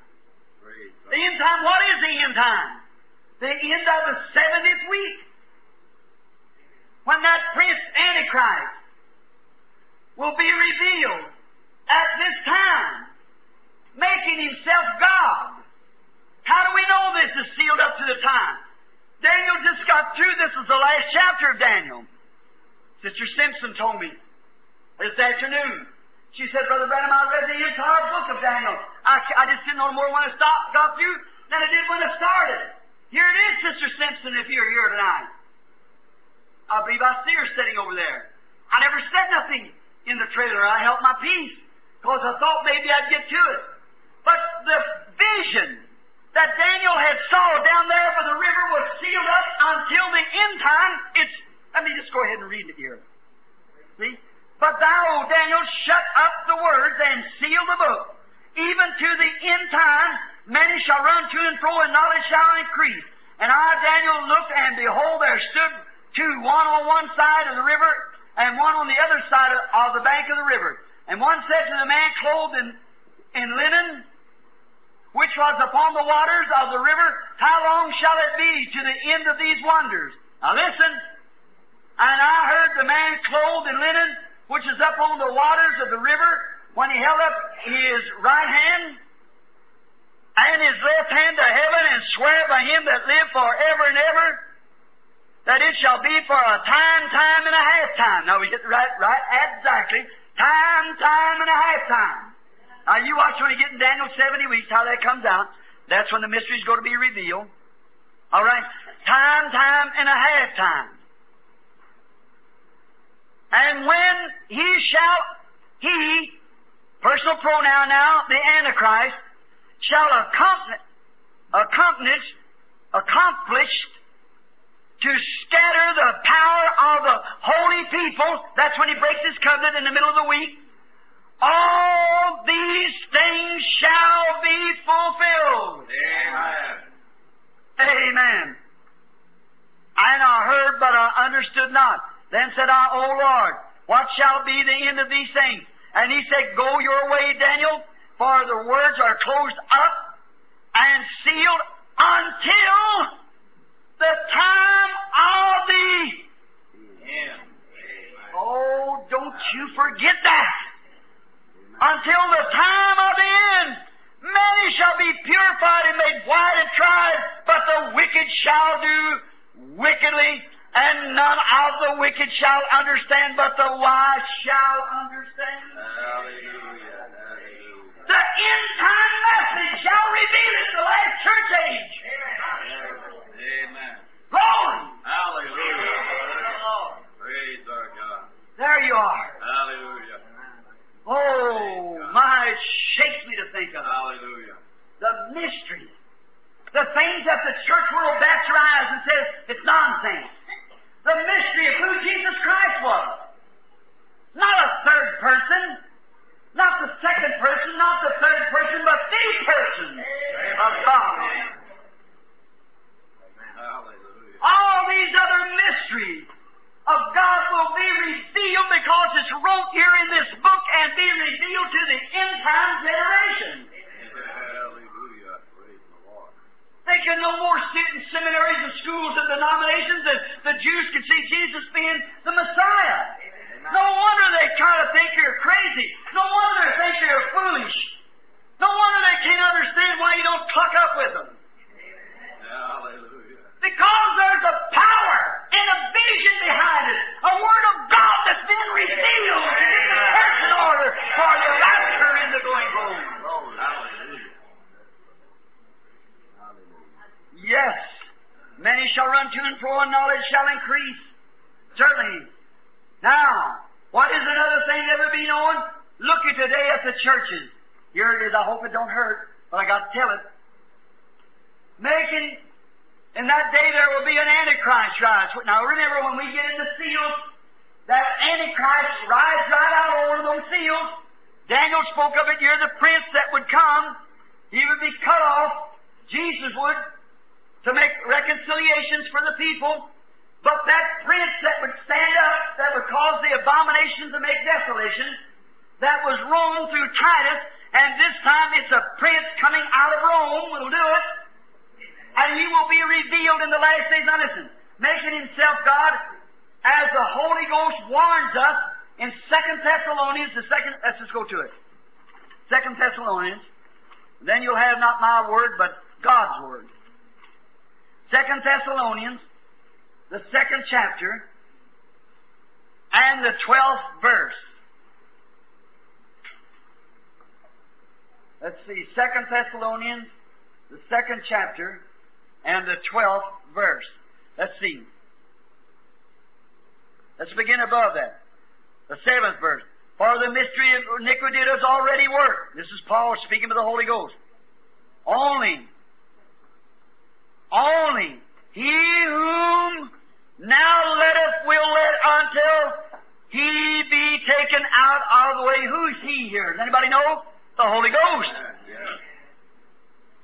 The 1.09 1.15
end 1.15 1.37
time, 1.39 1.63
what 1.63 1.81
is 1.93 1.97
the 2.03 2.13
end 2.25 2.35
time? 2.35 2.71
The 3.39 3.53
end 3.53 3.85
of 3.85 4.01
the 4.11 4.15
70th 4.33 4.83
week. 4.89 5.17
When 7.05 7.21
that 7.21 7.39
prince 7.55 7.79
Antichrist 7.95 8.75
will 10.17 10.35
be 10.35 10.49
revealed 10.51 11.31
at 11.87 12.07
this 12.19 12.35
time, 12.43 13.07
making 13.95 14.43
himself 14.43 14.85
God. 14.99 15.63
How 16.43 16.67
do 16.67 16.75
we 16.75 16.83
know 16.87 17.15
this 17.15 17.31
is 17.45 17.47
sealed 17.55 17.79
up 17.79 17.97
to 17.97 18.05
the 18.07 18.19
time? 18.19 18.66
Daniel 19.21 19.57
just 19.65 19.81
got 19.89 20.13
through. 20.13 20.33
This 20.37 20.53
is 20.53 20.65
the 20.69 20.77
last 20.77 21.05
chapter 21.13 21.45
of 21.53 21.57
Daniel. 21.57 22.05
Sister 23.01 23.25
Simpson 23.37 23.73
told 23.77 24.01
me 24.01 24.09
this 25.01 25.17
afternoon. 25.17 25.89
She 26.37 26.45
said, 26.53 26.69
Brother 26.69 26.85
Branham, 26.85 27.09
I 27.09 27.23
read 27.33 27.45
the 27.49 27.61
entire 27.65 28.05
book 28.13 28.27
of 28.29 28.37
Daniel. 28.41 28.77
I, 29.01 29.17
I 29.41 29.43
just 29.49 29.65
didn't 29.65 29.81
know 29.81 29.89
more 29.93 30.09
when 30.13 30.21
I 30.21 30.29
stopped, 30.37 30.69
got 30.73 30.93
through 30.93 31.17
than 31.49 31.57
I 31.57 31.69
did 31.71 31.83
when 31.89 32.01
I 32.03 32.09
started. 32.13 32.61
Here 33.09 33.25
it 33.25 33.37
is, 33.41 33.53
Sister 33.73 33.89
Simpson, 33.97 34.37
if 34.37 34.45
you're 34.51 34.69
here 34.69 34.89
tonight. 34.93 35.33
I 36.69 36.83
believe 36.83 37.01
I 37.01 37.23
see 37.23 37.33
her 37.39 37.47
sitting 37.55 37.79
over 37.79 37.95
there. 37.95 38.29
I 38.69 38.83
never 38.83 38.99
said 38.99 39.27
nothing 39.31 39.71
in 40.05 40.19
the 40.19 40.27
trailer. 40.35 40.61
I 40.61 40.83
held 40.83 40.99
my 40.99 41.15
peace 41.23 41.55
because 42.03 42.19
I 42.19 42.35
thought 42.37 42.67
maybe 42.67 42.91
I'd 42.91 43.07
get 43.09 43.23
to 43.31 43.41
it. 43.55 43.63
But 44.27 44.39
the 44.67 44.77
vision 45.15 45.86
that 46.37 46.53
Daniel 46.53 46.93
had 46.93 47.17
saw 47.33 47.47
down 47.65 47.89
there 47.89 48.09
by 48.13 48.23
the 48.29 48.37
river 48.37 48.63
was 48.77 48.85
sealed 49.01 49.25
up 49.25 49.47
until 49.57 50.05
the 50.13 50.21
end 50.21 50.55
time. 50.61 50.93
It's 51.25 51.37
let 51.73 51.81
me 51.81 51.93
just 51.97 52.13
go 52.13 52.21
ahead 52.21 52.37
and 52.41 52.49
read 52.49 52.69
it 52.69 52.77
here. 52.77 53.01
See? 53.97 54.13
But 54.57 54.81
thou, 54.81 55.01
O 55.13 55.29
Daniel, 55.29 55.61
shut 55.85 56.05
up 56.17 56.33
the 56.49 56.57
words 56.57 56.97
and 56.97 57.21
seal 57.37 57.61
the 57.69 57.77
book. 57.77 58.17
Even 58.57 58.87
to 58.97 59.09
the 59.21 59.31
end 59.45 59.65
time, 59.69 60.11
many 60.49 60.81
shall 60.85 61.01
run 61.05 61.29
to 61.29 61.39
and 61.45 61.57
fro, 61.61 61.69
and 61.85 61.93
knowledge 61.93 62.25
shall 62.25 62.57
increase. 62.57 63.05
And 63.37 63.53
I, 63.53 63.77
Daniel, 63.85 64.25
looked, 64.25 64.49
and 64.49 64.73
behold, 64.81 65.21
there 65.21 65.37
stood 65.53 65.73
two, 66.17 66.33
one 66.41 66.65
on 66.65 66.89
one 66.89 67.05
side 67.13 67.53
of 67.53 67.61
the 67.61 67.65
river, 67.65 67.91
and 68.41 68.57
one 68.57 68.73
on 68.73 68.89
the 68.89 68.97
other 68.97 69.21
side 69.29 69.53
of, 69.53 69.61
of 69.69 69.89
the 69.93 70.01
bank 70.01 70.25
of 70.33 70.41
the 70.41 70.49
river. 70.49 70.81
And 71.05 71.21
one 71.21 71.37
said 71.45 71.69
to 71.69 71.77
the 71.77 71.85
man 71.85 72.09
clothed 72.17 72.57
in, 72.57 72.67
in 73.37 73.47
linen, 73.53 74.01
which 75.17 75.33
was 75.33 75.57
upon 75.57 75.97
the 75.97 76.05
waters 76.05 76.49
of 76.61 76.69
the 76.69 76.77
river, 76.77 77.09
How 77.41 77.57
long 77.65 77.89
shall 77.97 78.17
it 78.29 78.33
be 78.37 78.53
to 78.69 78.81
the 78.85 78.97
end 79.17 79.25
of 79.25 79.41
these 79.41 79.57
wonders? 79.65 80.13
Now 80.45 80.53
listen. 80.53 80.93
And 81.97 82.17
I 82.21 82.37
heard 82.53 82.71
the 82.77 82.85
man 82.85 83.17
clothed 83.25 83.65
in 83.65 83.81
linen, 83.81 84.09
which 84.53 84.61
is 84.69 84.77
up 84.77 85.01
on 85.01 85.17
the 85.17 85.33
waters 85.33 85.77
of 85.81 85.89
the 85.89 85.97
river, 85.97 86.31
when 86.77 86.93
he 86.93 87.01
held 87.01 87.17
up 87.17 87.33
his 87.65 88.01
right 88.21 88.45
hand 88.45 89.01
and 90.37 90.57
his 90.61 90.77
left 90.85 91.09
hand 91.09 91.33
to 91.33 91.47
heaven, 91.49 91.83
and 91.97 92.01
swear 92.13 92.45
by 92.45 92.61
him 92.61 92.85
that 92.85 93.09
live 93.09 93.27
forever 93.33 93.83
and 93.89 93.97
ever, 93.97 94.27
that 95.49 95.65
it 95.65 95.73
shall 95.81 95.97
be 96.05 96.13
for 96.29 96.37
a 96.37 96.57
time, 96.61 97.03
time 97.09 97.43
and 97.49 97.57
a 97.57 97.65
half 97.65 97.89
time. 97.97 98.23
Now 98.29 98.37
we 98.37 98.53
get 98.53 98.61
right, 98.69 98.93
right, 99.01 99.23
exactly. 99.33 100.05
Time, 100.37 100.85
time 101.01 101.41
and 101.41 101.49
a 101.49 101.57
half 101.57 101.81
time. 101.89 102.26
Now 102.87 103.03
you 103.03 103.15
watch 103.15 103.35
when 103.41 103.51
you 103.51 103.59
get 103.59 103.71
in 103.75 103.79
Daniel 103.79 104.07
70 104.15 104.47
weeks 104.47 104.67
how 104.69 104.85
that 104.85 105.03
comes 105.03 105.25
out. 105.25 105.51
That's 105.89 106.11
when 106.11 106.21
the 106.21 106.31
mystery's 106.31 106.63
going 106.63 106.79
to 106.79 106.87
be 106.87 106.95
revealed. 106.95 107.47
All 108.31 108.43
right? 108.43 108.63
Time, 109.05 109.51
time 109.51 109.87
and 109.99 110.07
a 110.07 110.17
half 110.17 110.55
time. 110.55 110.89
And 113.51 113.87
when 113.87 114.15
he 114.49 114.67
shall, 114.91 115.19
he, 115.79 116.31
personal 117.01 117.35
pronoun 117.37 117.87
now, 117.87 118.23
the 118.27 118.39
Antichrist, 118.59 119.15
shall 119.79 120.07
accomplish, 120.27 120.83
accomplish, 121.53 122.25
accomplished 122.93 123.91
to 125.01 125.09
scatter 125.43 125.87
the 125.95 126.09
power 126.23 126.65
of 126.95 126.99
the 127.03 127.17
holy 127.39 127.83
people. 127.91 128.43
That's 128.57 128.77
when 128.79 128.89
he 128.89 128.95
breaks 128.95 129.21
his 129.27 129.37
covenant 129.39 129.77
in 129.77 129.83
the 129.83 129.91
middle 129.91 130.09
of 130.09 130.15
the 130.15 130.27
week. 130.27 130.66
All 131.41 132.43
these 132.45 132.95
things 133.13 133.63
shall 133.79 134.41
be 134.41 134.73
fulfilled. 134.85 135.85
Amen. 135.85 136.87
Amen. 137.79 138.55
And 139.97 140.23
I 140.23 140.45
heard, 140.45 140.79
but 140.79 140.93
I 140.93 141.25
understood 141.25 141.71
not. 141.71 141.99
Then 142.31 142.49
said 142.55 142.69
I, 142.69 142.85
O 142.93 143.05
Lord, 143.17 143.53
what 143.85 144.07
shall 144.17 144.45
be 144.45 144.63
the 144.63 144.87
end 144.87 144.99
of 144.99 145.09
these 145.09 145.29
things? 145.33 145.63
And 145.95 146.11
he 146.11 146.21
said, 146.29 146.55
Go 146.55 146.79
your 146.79 147.09
way, 147.09 147.33
Daniel, 147.39 147.81
for 148.17 148.45
the 148.45 148.57
words 148.67 148.97
are 149.01 149.17
closed 149.21 149.57
up 149.71 150.19
and 150.75 151.03
sealed 151.23 151.63
until 151.97 153.17
the 153.99 154.13
time 154.33 154.93
of 155.17 155.67
the. 155.67 156.27
Amen. 157.05 157.39
Oh, 158.35 159.05
don't 159.09 159.41
you 159.53 159.69
forget 159.75 160.15
that. 160.23 160.66
Until 161.77 162.23
the 162.33 162.45
time 162.49 162.97
of 162.97 163.13
the 163.13 163.29
end, 163.61 163.69
many 164.25 164.65
shall 164.73 164.97
be 164.97 165.13
purified 165.23 165.85
and 165.93 165.97
made 165.97 166.25
white 166.25 166.57
and 166.57 166.69
tried, 166.73 167.19
but 167.45 167.61
the 167.69 167.79
wicked 167.93 168.27
shall 168.41 168.81
do 168.81 168.97
wickedly, 169.77 170.41
and 170.73 171.13
none 171.13 171.37
of 171.37 171.71
the 171.85 171.93
wicked 172.01 172.29
shall 172.41 172.61
understand, 172.73 173.37
but 173.37 173.53
the 173.61 173.77
wise 173.77 174.25
shall 174.41 174.79
understand. 175.05 175.69
Hallelujah. 175.77 177.13
Hallelujah. 177.13 178.09
The 178.09 178.21
end 178.25 178.67
time 178.81 179.13
message 179.29 179.85
shall 179.85 180.07
reveal 180.17 180.53
it 180.57 180.69
the 180.73 180.81
last 180.81 181.13
church 181.21 181.49
age. 181.61 181.93
Amen. 183.37 183.95
Glory! 184.33 184.81
Hallelujah. 185.05 185.93
Praise 187.21 187.63
our 187.69 187.87
God. 187.93 188.33
There 188.57 188.81
you 188.81 188.95
are. 188.97 189.29
Hallelujah. 189.45 190.26
Oh, 191.07 192.03
my, 192.11 192.51
it 192.51 192.59
shakes 192.99 193.23
me 193.23 193.39
to 193.39 193.47
think 193.55 193.71
of 193.71 193.79
it. 193.79 193.87
Hallelujah. 193.87 194.59
the 194.99 195.39
mystery, 195.39 195.87
the 196.75 196.83
things 196.91 197.23
that 197.23 197.39
the 197.47 197.55
church 197.63 197.87
world 197.95 198.19
bats 198.19 198.43
eyes 198.51 198.87
and 198.91 199.01
says 199.07 199.25
it's 199.55 199.63
nonsense. 199.63 200.27
The 201.07 201.15
mystery 201.15 201.71
of 201.71 201.75
who 201.79 201.91
Jesus 202.03 202.35
Christ 202.43 202.77
was. 202.83 203.07
Not 204.35 204.51
a 204.51 204.69
third 204.83 205.09
person, 205.23 205.63
not 206.51 206.83
the 206.83 206.91
second 206.99 207.39
person, 207.39 207.71
not 207.79 208.03
the 208.03 208.13
third 208.19 208.43
person, 208.51 208.79
but 208.83 208.99
the 209.07 209.27
person 209.47 209.91
of 210.03 210.71
God. 210.83 211.15
Hallelujah. 213.55 214.43
All 214.43 214.79
these 214.91 215.13
other 215.15 215.41
mysteries 215.55 216.27
of 216.87 216.99
God 217.11 217.39
will 217.51 217.71
be 217.75 217.89
revealed 218.15 218.69
because 218.71 219.09
it's 219.19 219.33
wrote 219.43 219.69
here 219.75 219.91
in 220.03 220.07
this 220.15 220.29
book 220.39 220.63
and 220.79 220.87
be 220.95 221.03
revealed 221.03 221.69
to 221.75 221.81
the 221.91 221.99
end 222.15 222.35
time 222.47 222.73
generation. 222.79 223.55
Hallelujah. 223.67 225.35
Praise 225.51 225.83
the 225.83 225.99
Lord. 226.07 226.31
They 226.87 226.99
can 227.03 227.19
no 227.19 227.35
more 227.43 227.59
sit 227.75 227.87
in 227.91 228.07
seminaries 228.07 228.61
and 228.71 228.73
schools 228.87 229.13
and 229.19 229.27
denominations 229.35 230.01
that 230.07 230.19
the 230.47 230.55
Jews 230.63 230.85
can 230.95 231.03
see 231.03 231.21
Jesus 231.27 231.63
being 231.75 231.97
the 232.23 232.31
Messiah. 232.31 232.99
No 233.67 233.83
wonder 233.83 234.25
they 234.39 234.47
kind 234.55 234.79
of 234.87 234.95
think 234.95 235.11
you're 235.19 235.43
crazy. 235.43 235.91
No 236.15 236.23
wonder 236.23 236.71
they 236.71 236.75
think 236.87 236.95
you're 237.03 237.27
foolish. 237.35 237.77
No 238.63 238.71
wonder 238.71 238.99
they 239.11 239.19
can't 239.27 239.43
understand 239.43 239.93
why 239.99 240.15
you 240.15 240.23
don't 240.23 240.47
talk 240.55 240.71
up 240.71 240.91
with 240.95 241.11
them. 241.19 241.29
Hallelujah. 242.47 243.16
Because 243.57 244.09
there's 244.17 244.45
a 244.45 244.55
power 244.73 245.19
and 245.51 245.65
a 245.65 245.77
vision 245.91 246.35
behind 246.45 246.85
it. 246.93 246.99
A 247.25 247.33
word 247.41 247.65
of 247.73 247.77
God 247.89 248.17
that's 248.29 248.45
been 248.45 248.69
revealed 248.77 249.49
to 249.49 249.65
get 249.65 249.83
the 249.89 250.01
church 250.13 250.39
in 250.45 250.53
order 250.53 250.87
for 251.17 251.31
the 251.41 251.49
rapture 251.57 252.13
and 252.21 252.29
the 252.33 252.41
going 252.45 252.69
home. 252.77 253.01
Yes. 257.47 257.77
Many 258.59 258.89
shall 258.93 259.07
run 259.07 259.31
to 259.31 259.39
and 259.39 259.57
fro, 259.59 259.79
and 259.79 259.91
knowledge 259.91 260.25
shall 260.29 260.47
increase. 260.51 261.01
Certainly. 261.77 262.27
Now, 263.03 263.61
what 263.91 264.09
is 264.11 264.21
another 264.21 264.61
thing 264.67 264.81
ever 264.93 265.09
be 265.13 265.27
known? 265.27 265.55
Look 265.99 266.25
at 266.25 266.35
today 266.35 266.65
at 266.73 266.83
the 266.83 266.93
churches. 267.03 267.49
Here 267.93 268.13
it 268.19 268.25
is. 268.27 268.33
I 268.33 268.43
hope 268.43 268.65
it 268.65 268.73
don't 268.73 268.89
hurt, 268.89 269.29
but 269.49 269.57
I 269.57 269.65
got 269.65 269.85
to 269.85 269.89
tell 269.93 270.09
it. 270.09 270.21
Making, 271.79 272.37
in 273.15 273.25
that 273.27 273.53
day 273.55 273.67
there 273.71 273.89
will 273.95 274.05
be 274.05 274.17
an 274.17 274.27
Antichrist 274.27 274.99
rise. 274.99 275.31
Now 275.45 275.63
remember, 275.63 276.03
when 276.03 276.17
we 276.17 276.27
get 276.33 276.43
in 276.43 276.57
the 276.57 276.71
seals, 276.75 277.17
that 277.87 278.03
Antichrist 278.19 278.99
rides 279.07 279.45
right 279.47 279.73
out 279.79 279.91
over 280.03 280.17
those 280.27 280.45
seals. 280.51 280.89
Daniel 281.47 281.79
spoke 281.95 282.19
of 282.19 282.27
it. 282.27 282.43
You're 282.43 282.59
the 282.59 282.75
prince 282.75 283.07
that 283.15 283.31
would 283.31 283.47
come. 283.47 283.95
He 284.51 284.59
would 284.59 284.83
be 284.83 284.91
cut 284.99 285.23
off. 285.23 285.79
Jesus 286.11 286.51
would 286.55 286.79
to 287.67 287.71
make 287.75 287.91
reconciliations 288.07 289.07
for 289.11 289.23
the 289.23 289.35
people. 289.39 289.87
But 290.43 290.59
that 290.67 290.85
prince 291.03 291.35
that 291.43 291.59
would 291.63 291.75
stand 291.83 292.15
up, 292.23 292.39
that 292.59 292.71
would 292.75 292.87
cause 292.87 293.19
the 293.23 293.35
abomination 293.35 294.11
to 294.15 294.19
make 294.23 294.39
desolation, 294.47 295.09
that 295.83 295.99
was 296.07 296.15
Rome 296.31 296.71
through 296.71 296.87
Titus, 296.95 297.41
and 297.75 297.99
this 297.99 298.15
time 298.23 298.49
it's 298.55 298.71
a 298.71 298.83
prince 298.97 299.27
coming 299.43 299.63
out 299.75 299.91
of 299.91 299.99
Rome 300.07 300.47
will 300.55 300.71
do 300.71 300.85
it. 300.95 301.05
And 302.17 302.39
he 302.39 302.45
will 302.49 302.69
be 302.69 302.81
revealed 302.81 303.41
in 303.45 303.49
the 303.53 303.61
last 303.61 303.85
days. 303.93 304.05
Now 304.05 304.17
listen, 304.17 304.49
making 304.81 305.13
himself 305.13 305.61
God, 305.65 305.93
as 306.65 306.89
the 306.89 307.07
Holy 307.13 307.45
Ghost 307.45 307.77
warns 307.93 308.33
us 308.33 308.57
in 308.97 309.13
Second 309.29 309.61
Thessalonians, 309.61 310.33
the 310.33 310.41
second, 310.49 310.73
let's 310.81 310.97
just 310.97 311.13
go 311.13 311.23
to 311.23 311.39
it. 311.45 311.53
Second 312.49 312.75
Thessalonians, 312.81 313.41
then 314.25 314.41
you'll 314.41 314.57
have 314.57 314.79
not 314.79 314.99
my 314.99 315.29
word, 315.29 315.51
but 315.57 315.77
God's 316.01 316.41
word. 316.43 316.65
Second 318.09 318.41
Thessalonians, 318.41 319.19
the 320.09 320.21
second 320.31 320.63
chapter, 320.71 321.23
and 322.93 323.23
the 323.23 323.33
twelfth 323.45 324.01
verse. 324.01 324.33
Let's 328.41 328.57
see, 328.65 328.85
Second 328.95 329.27
Thessalonians, 329.29 330.07
the 330.71 330.79
second 330.89 331.21
chapter, 331.27 331.81
and 332.45 332.67
the 332.67 332.75
twelfth 332.91 333.25
verse. 333.53 333.85
Let's 334.37 334.53
see. 334.61 334.81
Let's 337.19 337.33
begin 337.33 337.59
above 337.59 337.93
that. 337.95 338.21
The 338.89 338.97
seventh 339.03 339.39
verse. 339.41 339.63
For 339.97 340.13
the 340.19 340.29
mystery 340.29 340.75
of 340.77 340.83
iniquity 341.01 341.39
does 341.43 341.63
already 341.63 342.07
work. 342.07 342.53
This 342.55 342.67
is 342.67 342.81
Paul 342.87 343.15
speaking 343.25 343.49
to 343.49 343.55
the 343.55 343.63
Holy 343.63 343.85
Ghost. 343.85 344.13
Only, 345.07 345.65
only 347.51 348.19
he 348.51 349.03
whom 349.07 349.89
now 350.39 350.99
letteth 350.99 351.47
will 351.47 351.67
let 351.73 351.93
until 352.05 353.01
he 353.29 353.83
be 353.89 354.19
taken 354.27 354.61
out 354.75 355.01
of 355.33 355.41
the 355.41 355.47
way. 355.47 355.65
Who's 355.67 355.95
he 356.03 356.29
here? 356.29 356.51
Does 356.51 356.61
anybody 356.61 356.89
know? 356.89 357.23
The 357.57 357.63
Holy 357.63 357.89
Ghost. 357.89 358.29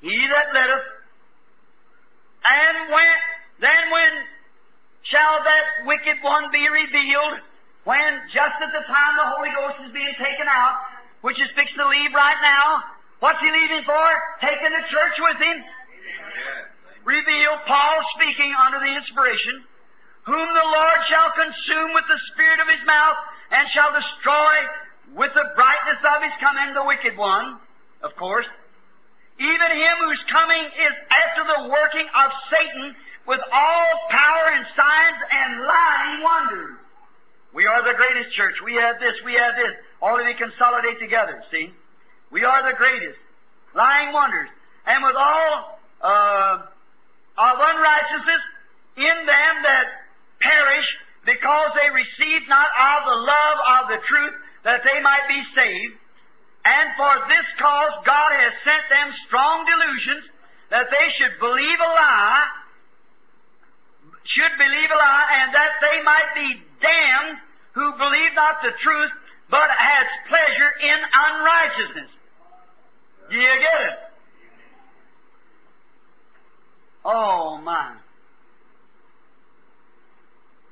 He 0.01 0.27
that 0.27 0.53
letteth. 0.53 0.83
And 2.43 2.91
when 2.91 3.13
then 3.59 3.83
when 3.91 4.11
shall 5.07 5.39
that 5.43 5.87
wicked 5.87 6.19
one 6.21 6.51
be 6.51 6.67
revealed? 6.67 7.39
When 7.83 8.11
just 8.31 8.55
at 8.59 8.71
the 8.71 8.83
time 8.87 9.13
the 9.19 9.27
Holy 9.35 9.51
Ghost 9.55 9.87
is 9.87 9.91
being 9.91 10.15
taken 10.19 10.47
out, 10.47 10.79
which 11.23 11.39
is 11.39 11.47
fixing 11.55 11.79
to 11.79 11.87
leave 11.87 12.11
right 12.11 12.39
now. 12.43 12.83
What's 13.23 13.39
he 13.39 13.47
leaving 13.47 13.83
for? 13.87 14.03
Taking 14.43 14.71
the 14.75 14.83
church 14.91 15.15
with 15.23 15.39
him. 15.39 15.57
Revealed, 17.07 17.63
Paul 17.67 17.95
speaking 18.19 18.51
under 18.59 18.79
the 18.79 18.91
inspiration, 18.91 19.63
whom 20.23 20.47
the 20.47 20.67
Lord 20.67 20.99
shall 21.07 21.31
consume 21.31 21.95
with 21.95 22.03
the 22.07 22.19
spirit 22.31 22.59
of 22.59 22.67
his 22.67 22.83
mouth, 22.87 23.15
and 23.51 23.67
shall 23.71 23.91
destroy 23.95 24.55
with 25.15 25.31
the 25.35 25.47
brightness 25.55 25.99
of 26.03 26.23
his 26.23 26.35
coming 26.39 26.75
the 26.75 26.83
wicked 26.83 27.15
one, 27.15 27.59
of 28.03 28.15
course. 28.15 28.47
Even 29.39 29.69
him 29.73 29.95
whose 30.05 30.23
coming 30.29 30.65
is 30.65 30.93
after 31.09 31.43
the 31.47 31.69
working 31.69 32.05
of 32.05 32.29
Satan 32.53 32.95
with 33.25 33.41
all 33.51 33.89
power 34.09 34.45
and 34.53 34.65
signs 34.75 35.19
and 35.31 35.49
lying 35.65 36.23
wonders. 36.23 36.77
We 37.53 37.65
are 37.65 37.81
the 37.83 37.97
greatest 37.97 38.35
church. 38.35 38.55
We 38.63 38.73
have 38.75 38.99
this, 38.99 39.13
we 39.25 39.33
have 39.33 39.55
this. 39.55 39.73
All 40.01 40.19
of 40.19 40.25
it 40.25 40.37
consolidate 40.37 40.99
together, 40.99 41.43
see? 41.51 41.69
We 42.31 42.43
are 42.43 42.65
the 42.65 42.75
greatest. 42.77 43.17
Lying 43.75 44.13
wonders. 44.13 44.49
And 44.85 45.03
with 45.03 45.15
all 45.15 45.79
uh, 46.01 46.65
of 47.37 47.55
unrighteousness 47.57 48.43
in 48.97 49.17
them 49.25 49.53
that 49.63 49.85
perish 50.41 50.85
because 51.25 51.71
they 51.77 51.89
received 51.89 52.49
not 52.49 52.67
of 52.67 52.99
the 53.07 53.19
love 53.21 53.57
of 53.79 53.83
the 53.89 53.99
truth 54.05 54.33
that 54.63 54.81
they 54.83 54.99
might 55.01 55.25
be 55.27 55.41
saved. 55.55 55.93
And 56.65 56.95
for 56.95 57.13
this 57.27 57.47
cause 57.59 57.91
God 58.05 58.31
has 58.31 58.53
sent 58.63 58.85
them 58.89 59.13
strong 59.27 59.65
delusions 59.67 60.23
that 60.71 60.87
they 60.89 61.07
should 61.19 61.35
believe 61.39 61.79
a 61.79 61.91
lie, 61.91 62.47
should 64.23 64.55
believe 64.57 64.89
a 64.89 64.95
lie, 64.95 65.27
and 65.43 65.53
that 65.53 65.73
they 65.83 66.01
might 66.03 66.31
be 66.35 66.49
damned 66.79 67.37
who 67.73 67.91
believe 67.97 68.33
not 68.35 68.63
the 68.63 68.71
truth, 68.81 69.11
but 69.49 69.67
has 69.77 70.07
pleasure 70.29 70.71
in 70.81 70.99
unrighteousness. 71.13 72.11
Do 73.29 73.35
you 73.35 73.59
get 73.59 73.81
it? 73.91 73.99
Oh 77.03 77.57
my. 77.57 77.95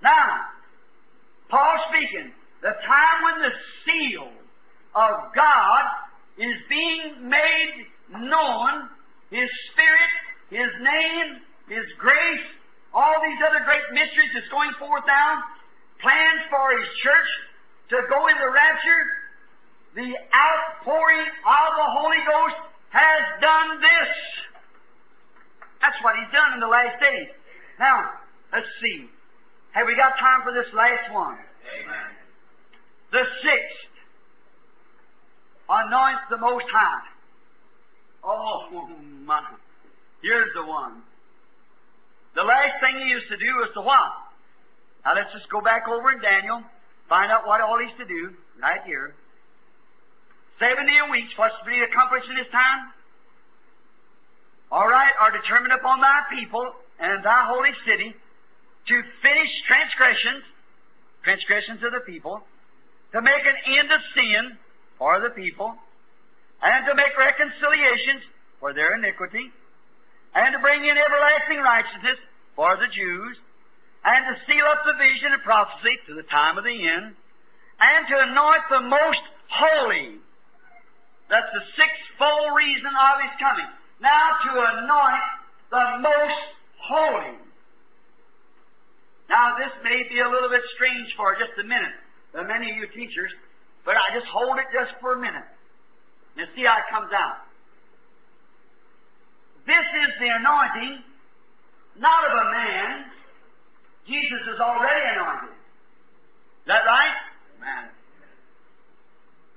Now, 0.01 0.39
Paul 1.49 1.76
speaking, 1.89 2.31
the 2.61 2.72
time 2.88 3.23
when 3.23 3.41
the 3.41 3.51
seal 3.85 4.31
of 4.95 5.34
God 5.35 5.84
is 6.38 6.55
being 6.69 7.30
made 7.30 7.85
known, 8.11 8.89
His 9.30 9.49
Spirit, 9.72 10.13
His 10.49 10.72
name, 10.81 11.39
His 11.68 11.85
grace, 11.97 12.47
all 12.93 13.15
these 13.23 13.39
other 13.47 13.63
great 13.63 13.88
mysteries 13.93 14.30
that's 14.34 14.49
going 14.49 14.72
forth 14.80 15.03
now, 15.07 15.43
plans 16.01 16.41
for 16.49 16.77
His 16.80 16.88
church 17.03 17.31
to 17.89 17.97
go 18.09 18.27
in 18.27 18.35
the 18.39 18.51
rapture, 18.51 19.03
the 19.95 20.11
outpouring 20.31 21.27
of 21.27 21.68
the 21.76 21.89
Holy 21.99 22.23
Ghost 22.23 22.59
has 22.89 23.22
done 23.41 23.81
this. 23.81 24.11
That's 25.81 25.97
what 26.03 26.15
He's 26.15 26.31
done 26.31 26.53
in 26.55 26.59
the 26.59 26.72
last 26.72 26.99
days. 26.99 27.27
Now, 27.80 28.11
let's 28.53 28.68
see. 28.81 29.09
Have 29.72 29.88
we 29.88 29.95
got 29.95 30.19
time 30.19 30.43
for 30.43 30.51
this 30.51 30.72
last 30.73 31.11
one? 31.11 31.39
Amen. 31.39 32.11
The 33.11 33.23
sixth, 33.43 33.90
anoint 35.72 36.19
the 36.30 36.38
Most 36.38 36.65
High. 36.72 37.07
Oh, 38.23 38.68
my. 39.26 39.41
Here's 40.22 40.49
the 40.53 40.65
one. 40.65 41.02
The 42.35 42.43
last 42.43 42.80
thing 42.80 42.99
he 42.99 43.10
used 43.10 43.27
to 43.30 43.38
do 43.38 43.56
was 43.57 43.69
to 43.73 43.81
what? 43.81 44.11
Now 45.03 45.15
let's 45.15 45.34
just 45.34 45.49
go 45.49 45.61
back 45.61 45.88
over 45.88 46.11
in 46.11 46.22
Daniel, 46.22 46.61
find 47.10 47.31
out 47.31 47.48
what 47.48 47.60
all 47.60 47.80
he's 47.80 47.95
to 47.98 48.06
do, 48.06 48.31
right 48.61 48.81
here. 48.85 49.15
Seventy 50.60 50.93
a 50.98 51.10
week, 51.10 51.26
what's 51.38 51.57
to 51.57 51.65
be 51.65 51.81
accomplished 51.81 52.30
in 52.30 52.35
this 52.35 52.52
time? 52.52 52.93
All 54.72 54.88
right, 54.88 55.11
are 55.19 55.31
determined 55.31 55.73
upon 55.73 55.99
thy 55.99 56.22
people 56.30 56.64
and 56.99 57.26
thy 57.26 57.49
holy 57.49 57.73
city 57.84 58.14
to 58.14 58.95
finish 59.22 59.49
transgressions, 59.68 60.43
transgressions 61.23 61.84
of 61.84 61.91
the 61.91 62.06
people, 62.06 62.41
to 63.11 63.22
make 63.22 63.43
an 63.43 63.57
end 63.80 63.91
of 63.91 63.99
sin 64.15 64.57
for 65.02 65.18
the 65.18 65.34
people, 65.34 65.73
and 66.61 66.86
to 66.86 66.94
make 66.94 67.18
reconciliations 67.18 68.22
for 68.61 68.69
their 68.69 68.94
iniquity, 68.94 69.49
and 70.38 70.53
to 70.53 70.61
bring 70.61 70.86
in 70.86 70.94
everlasting 70.94 71.57
righteousness 71.57 72.22
for 72.53 72.78
the 72.78 72.86
Jews, 72.94 73.34
and 74.06 74.22
to 74.30 74.34
seal 74.45 74.61
up 74.69 74.86
the 74.86 74.94
vision 75.02 75.34
and 75.34 75.41
prophecy 75.41 75.98
to 76.06 76.14
the 76.14 76.22
time 76.30 76.61
of 76.61 76.69
the 76.69 76.78
end, 76.86 77.18
and 77.82 78.02
to 78.14 78.15
anoint 78.30 78.61
the 78.69 78.86
most 78.86 79.26
holy. 79.49 80.22
That's 81.34 81.49
the 81.49 81.65
sixfold 81.73 82.53
reason 82.53 82.94
of 82.94 83.26
his 83.26 83.34
coming. 83.41 83.73
Now 84.06 84.38
to 84.45 84.52
anoint 84.53 85.26
the 85.73 85.86
most 85.98 86.45
holy. 86.78 87.41
Now, 89.34 89.57
this 89.57 89.73
may 89.82 90.06
be 90.14 90.19
a 90.19 90.30
little 90.30 90.49
bit 90.49 90.61
strange 90.76 91.10
for 91.18 91.34
just 91.41 91.57
a 91.57 91.65
minute, 91.65 91.98
to 92.38 92.44
many 92.45 92.69
of 92.69 92.78
you 92.78 92.86
teachers, 92.94 93.34
but 93.86 93.98
I 93.98 94.14
just 94.14 94.28
hold 94.28 94.58
it 94.58 94.68
just 94.74 94.94
for 95.02 95.14
a 95.14 95.20
minute 95.20 95.48
and 96.38 96.48
see 96.56 96.64
how 96.64 96.78
it 96.78 96.88
comes 96.90 97.12
out. 97.14 97.45
This 99.66 99.86
is 100.06 100.10
the 100.20 100.30
anointing, 100.30 101.03
not 101.98 102.22
of 102.26 102.34
a 102.34 102.45
man. 102.52 103.06
Jesus 104.08 104.41
is 104.53 104.60
already 104.60 105.06
anointed. 105.18 105.53
Is 105.53 106.68
that 106.68 106.86
right? 106.86 107.18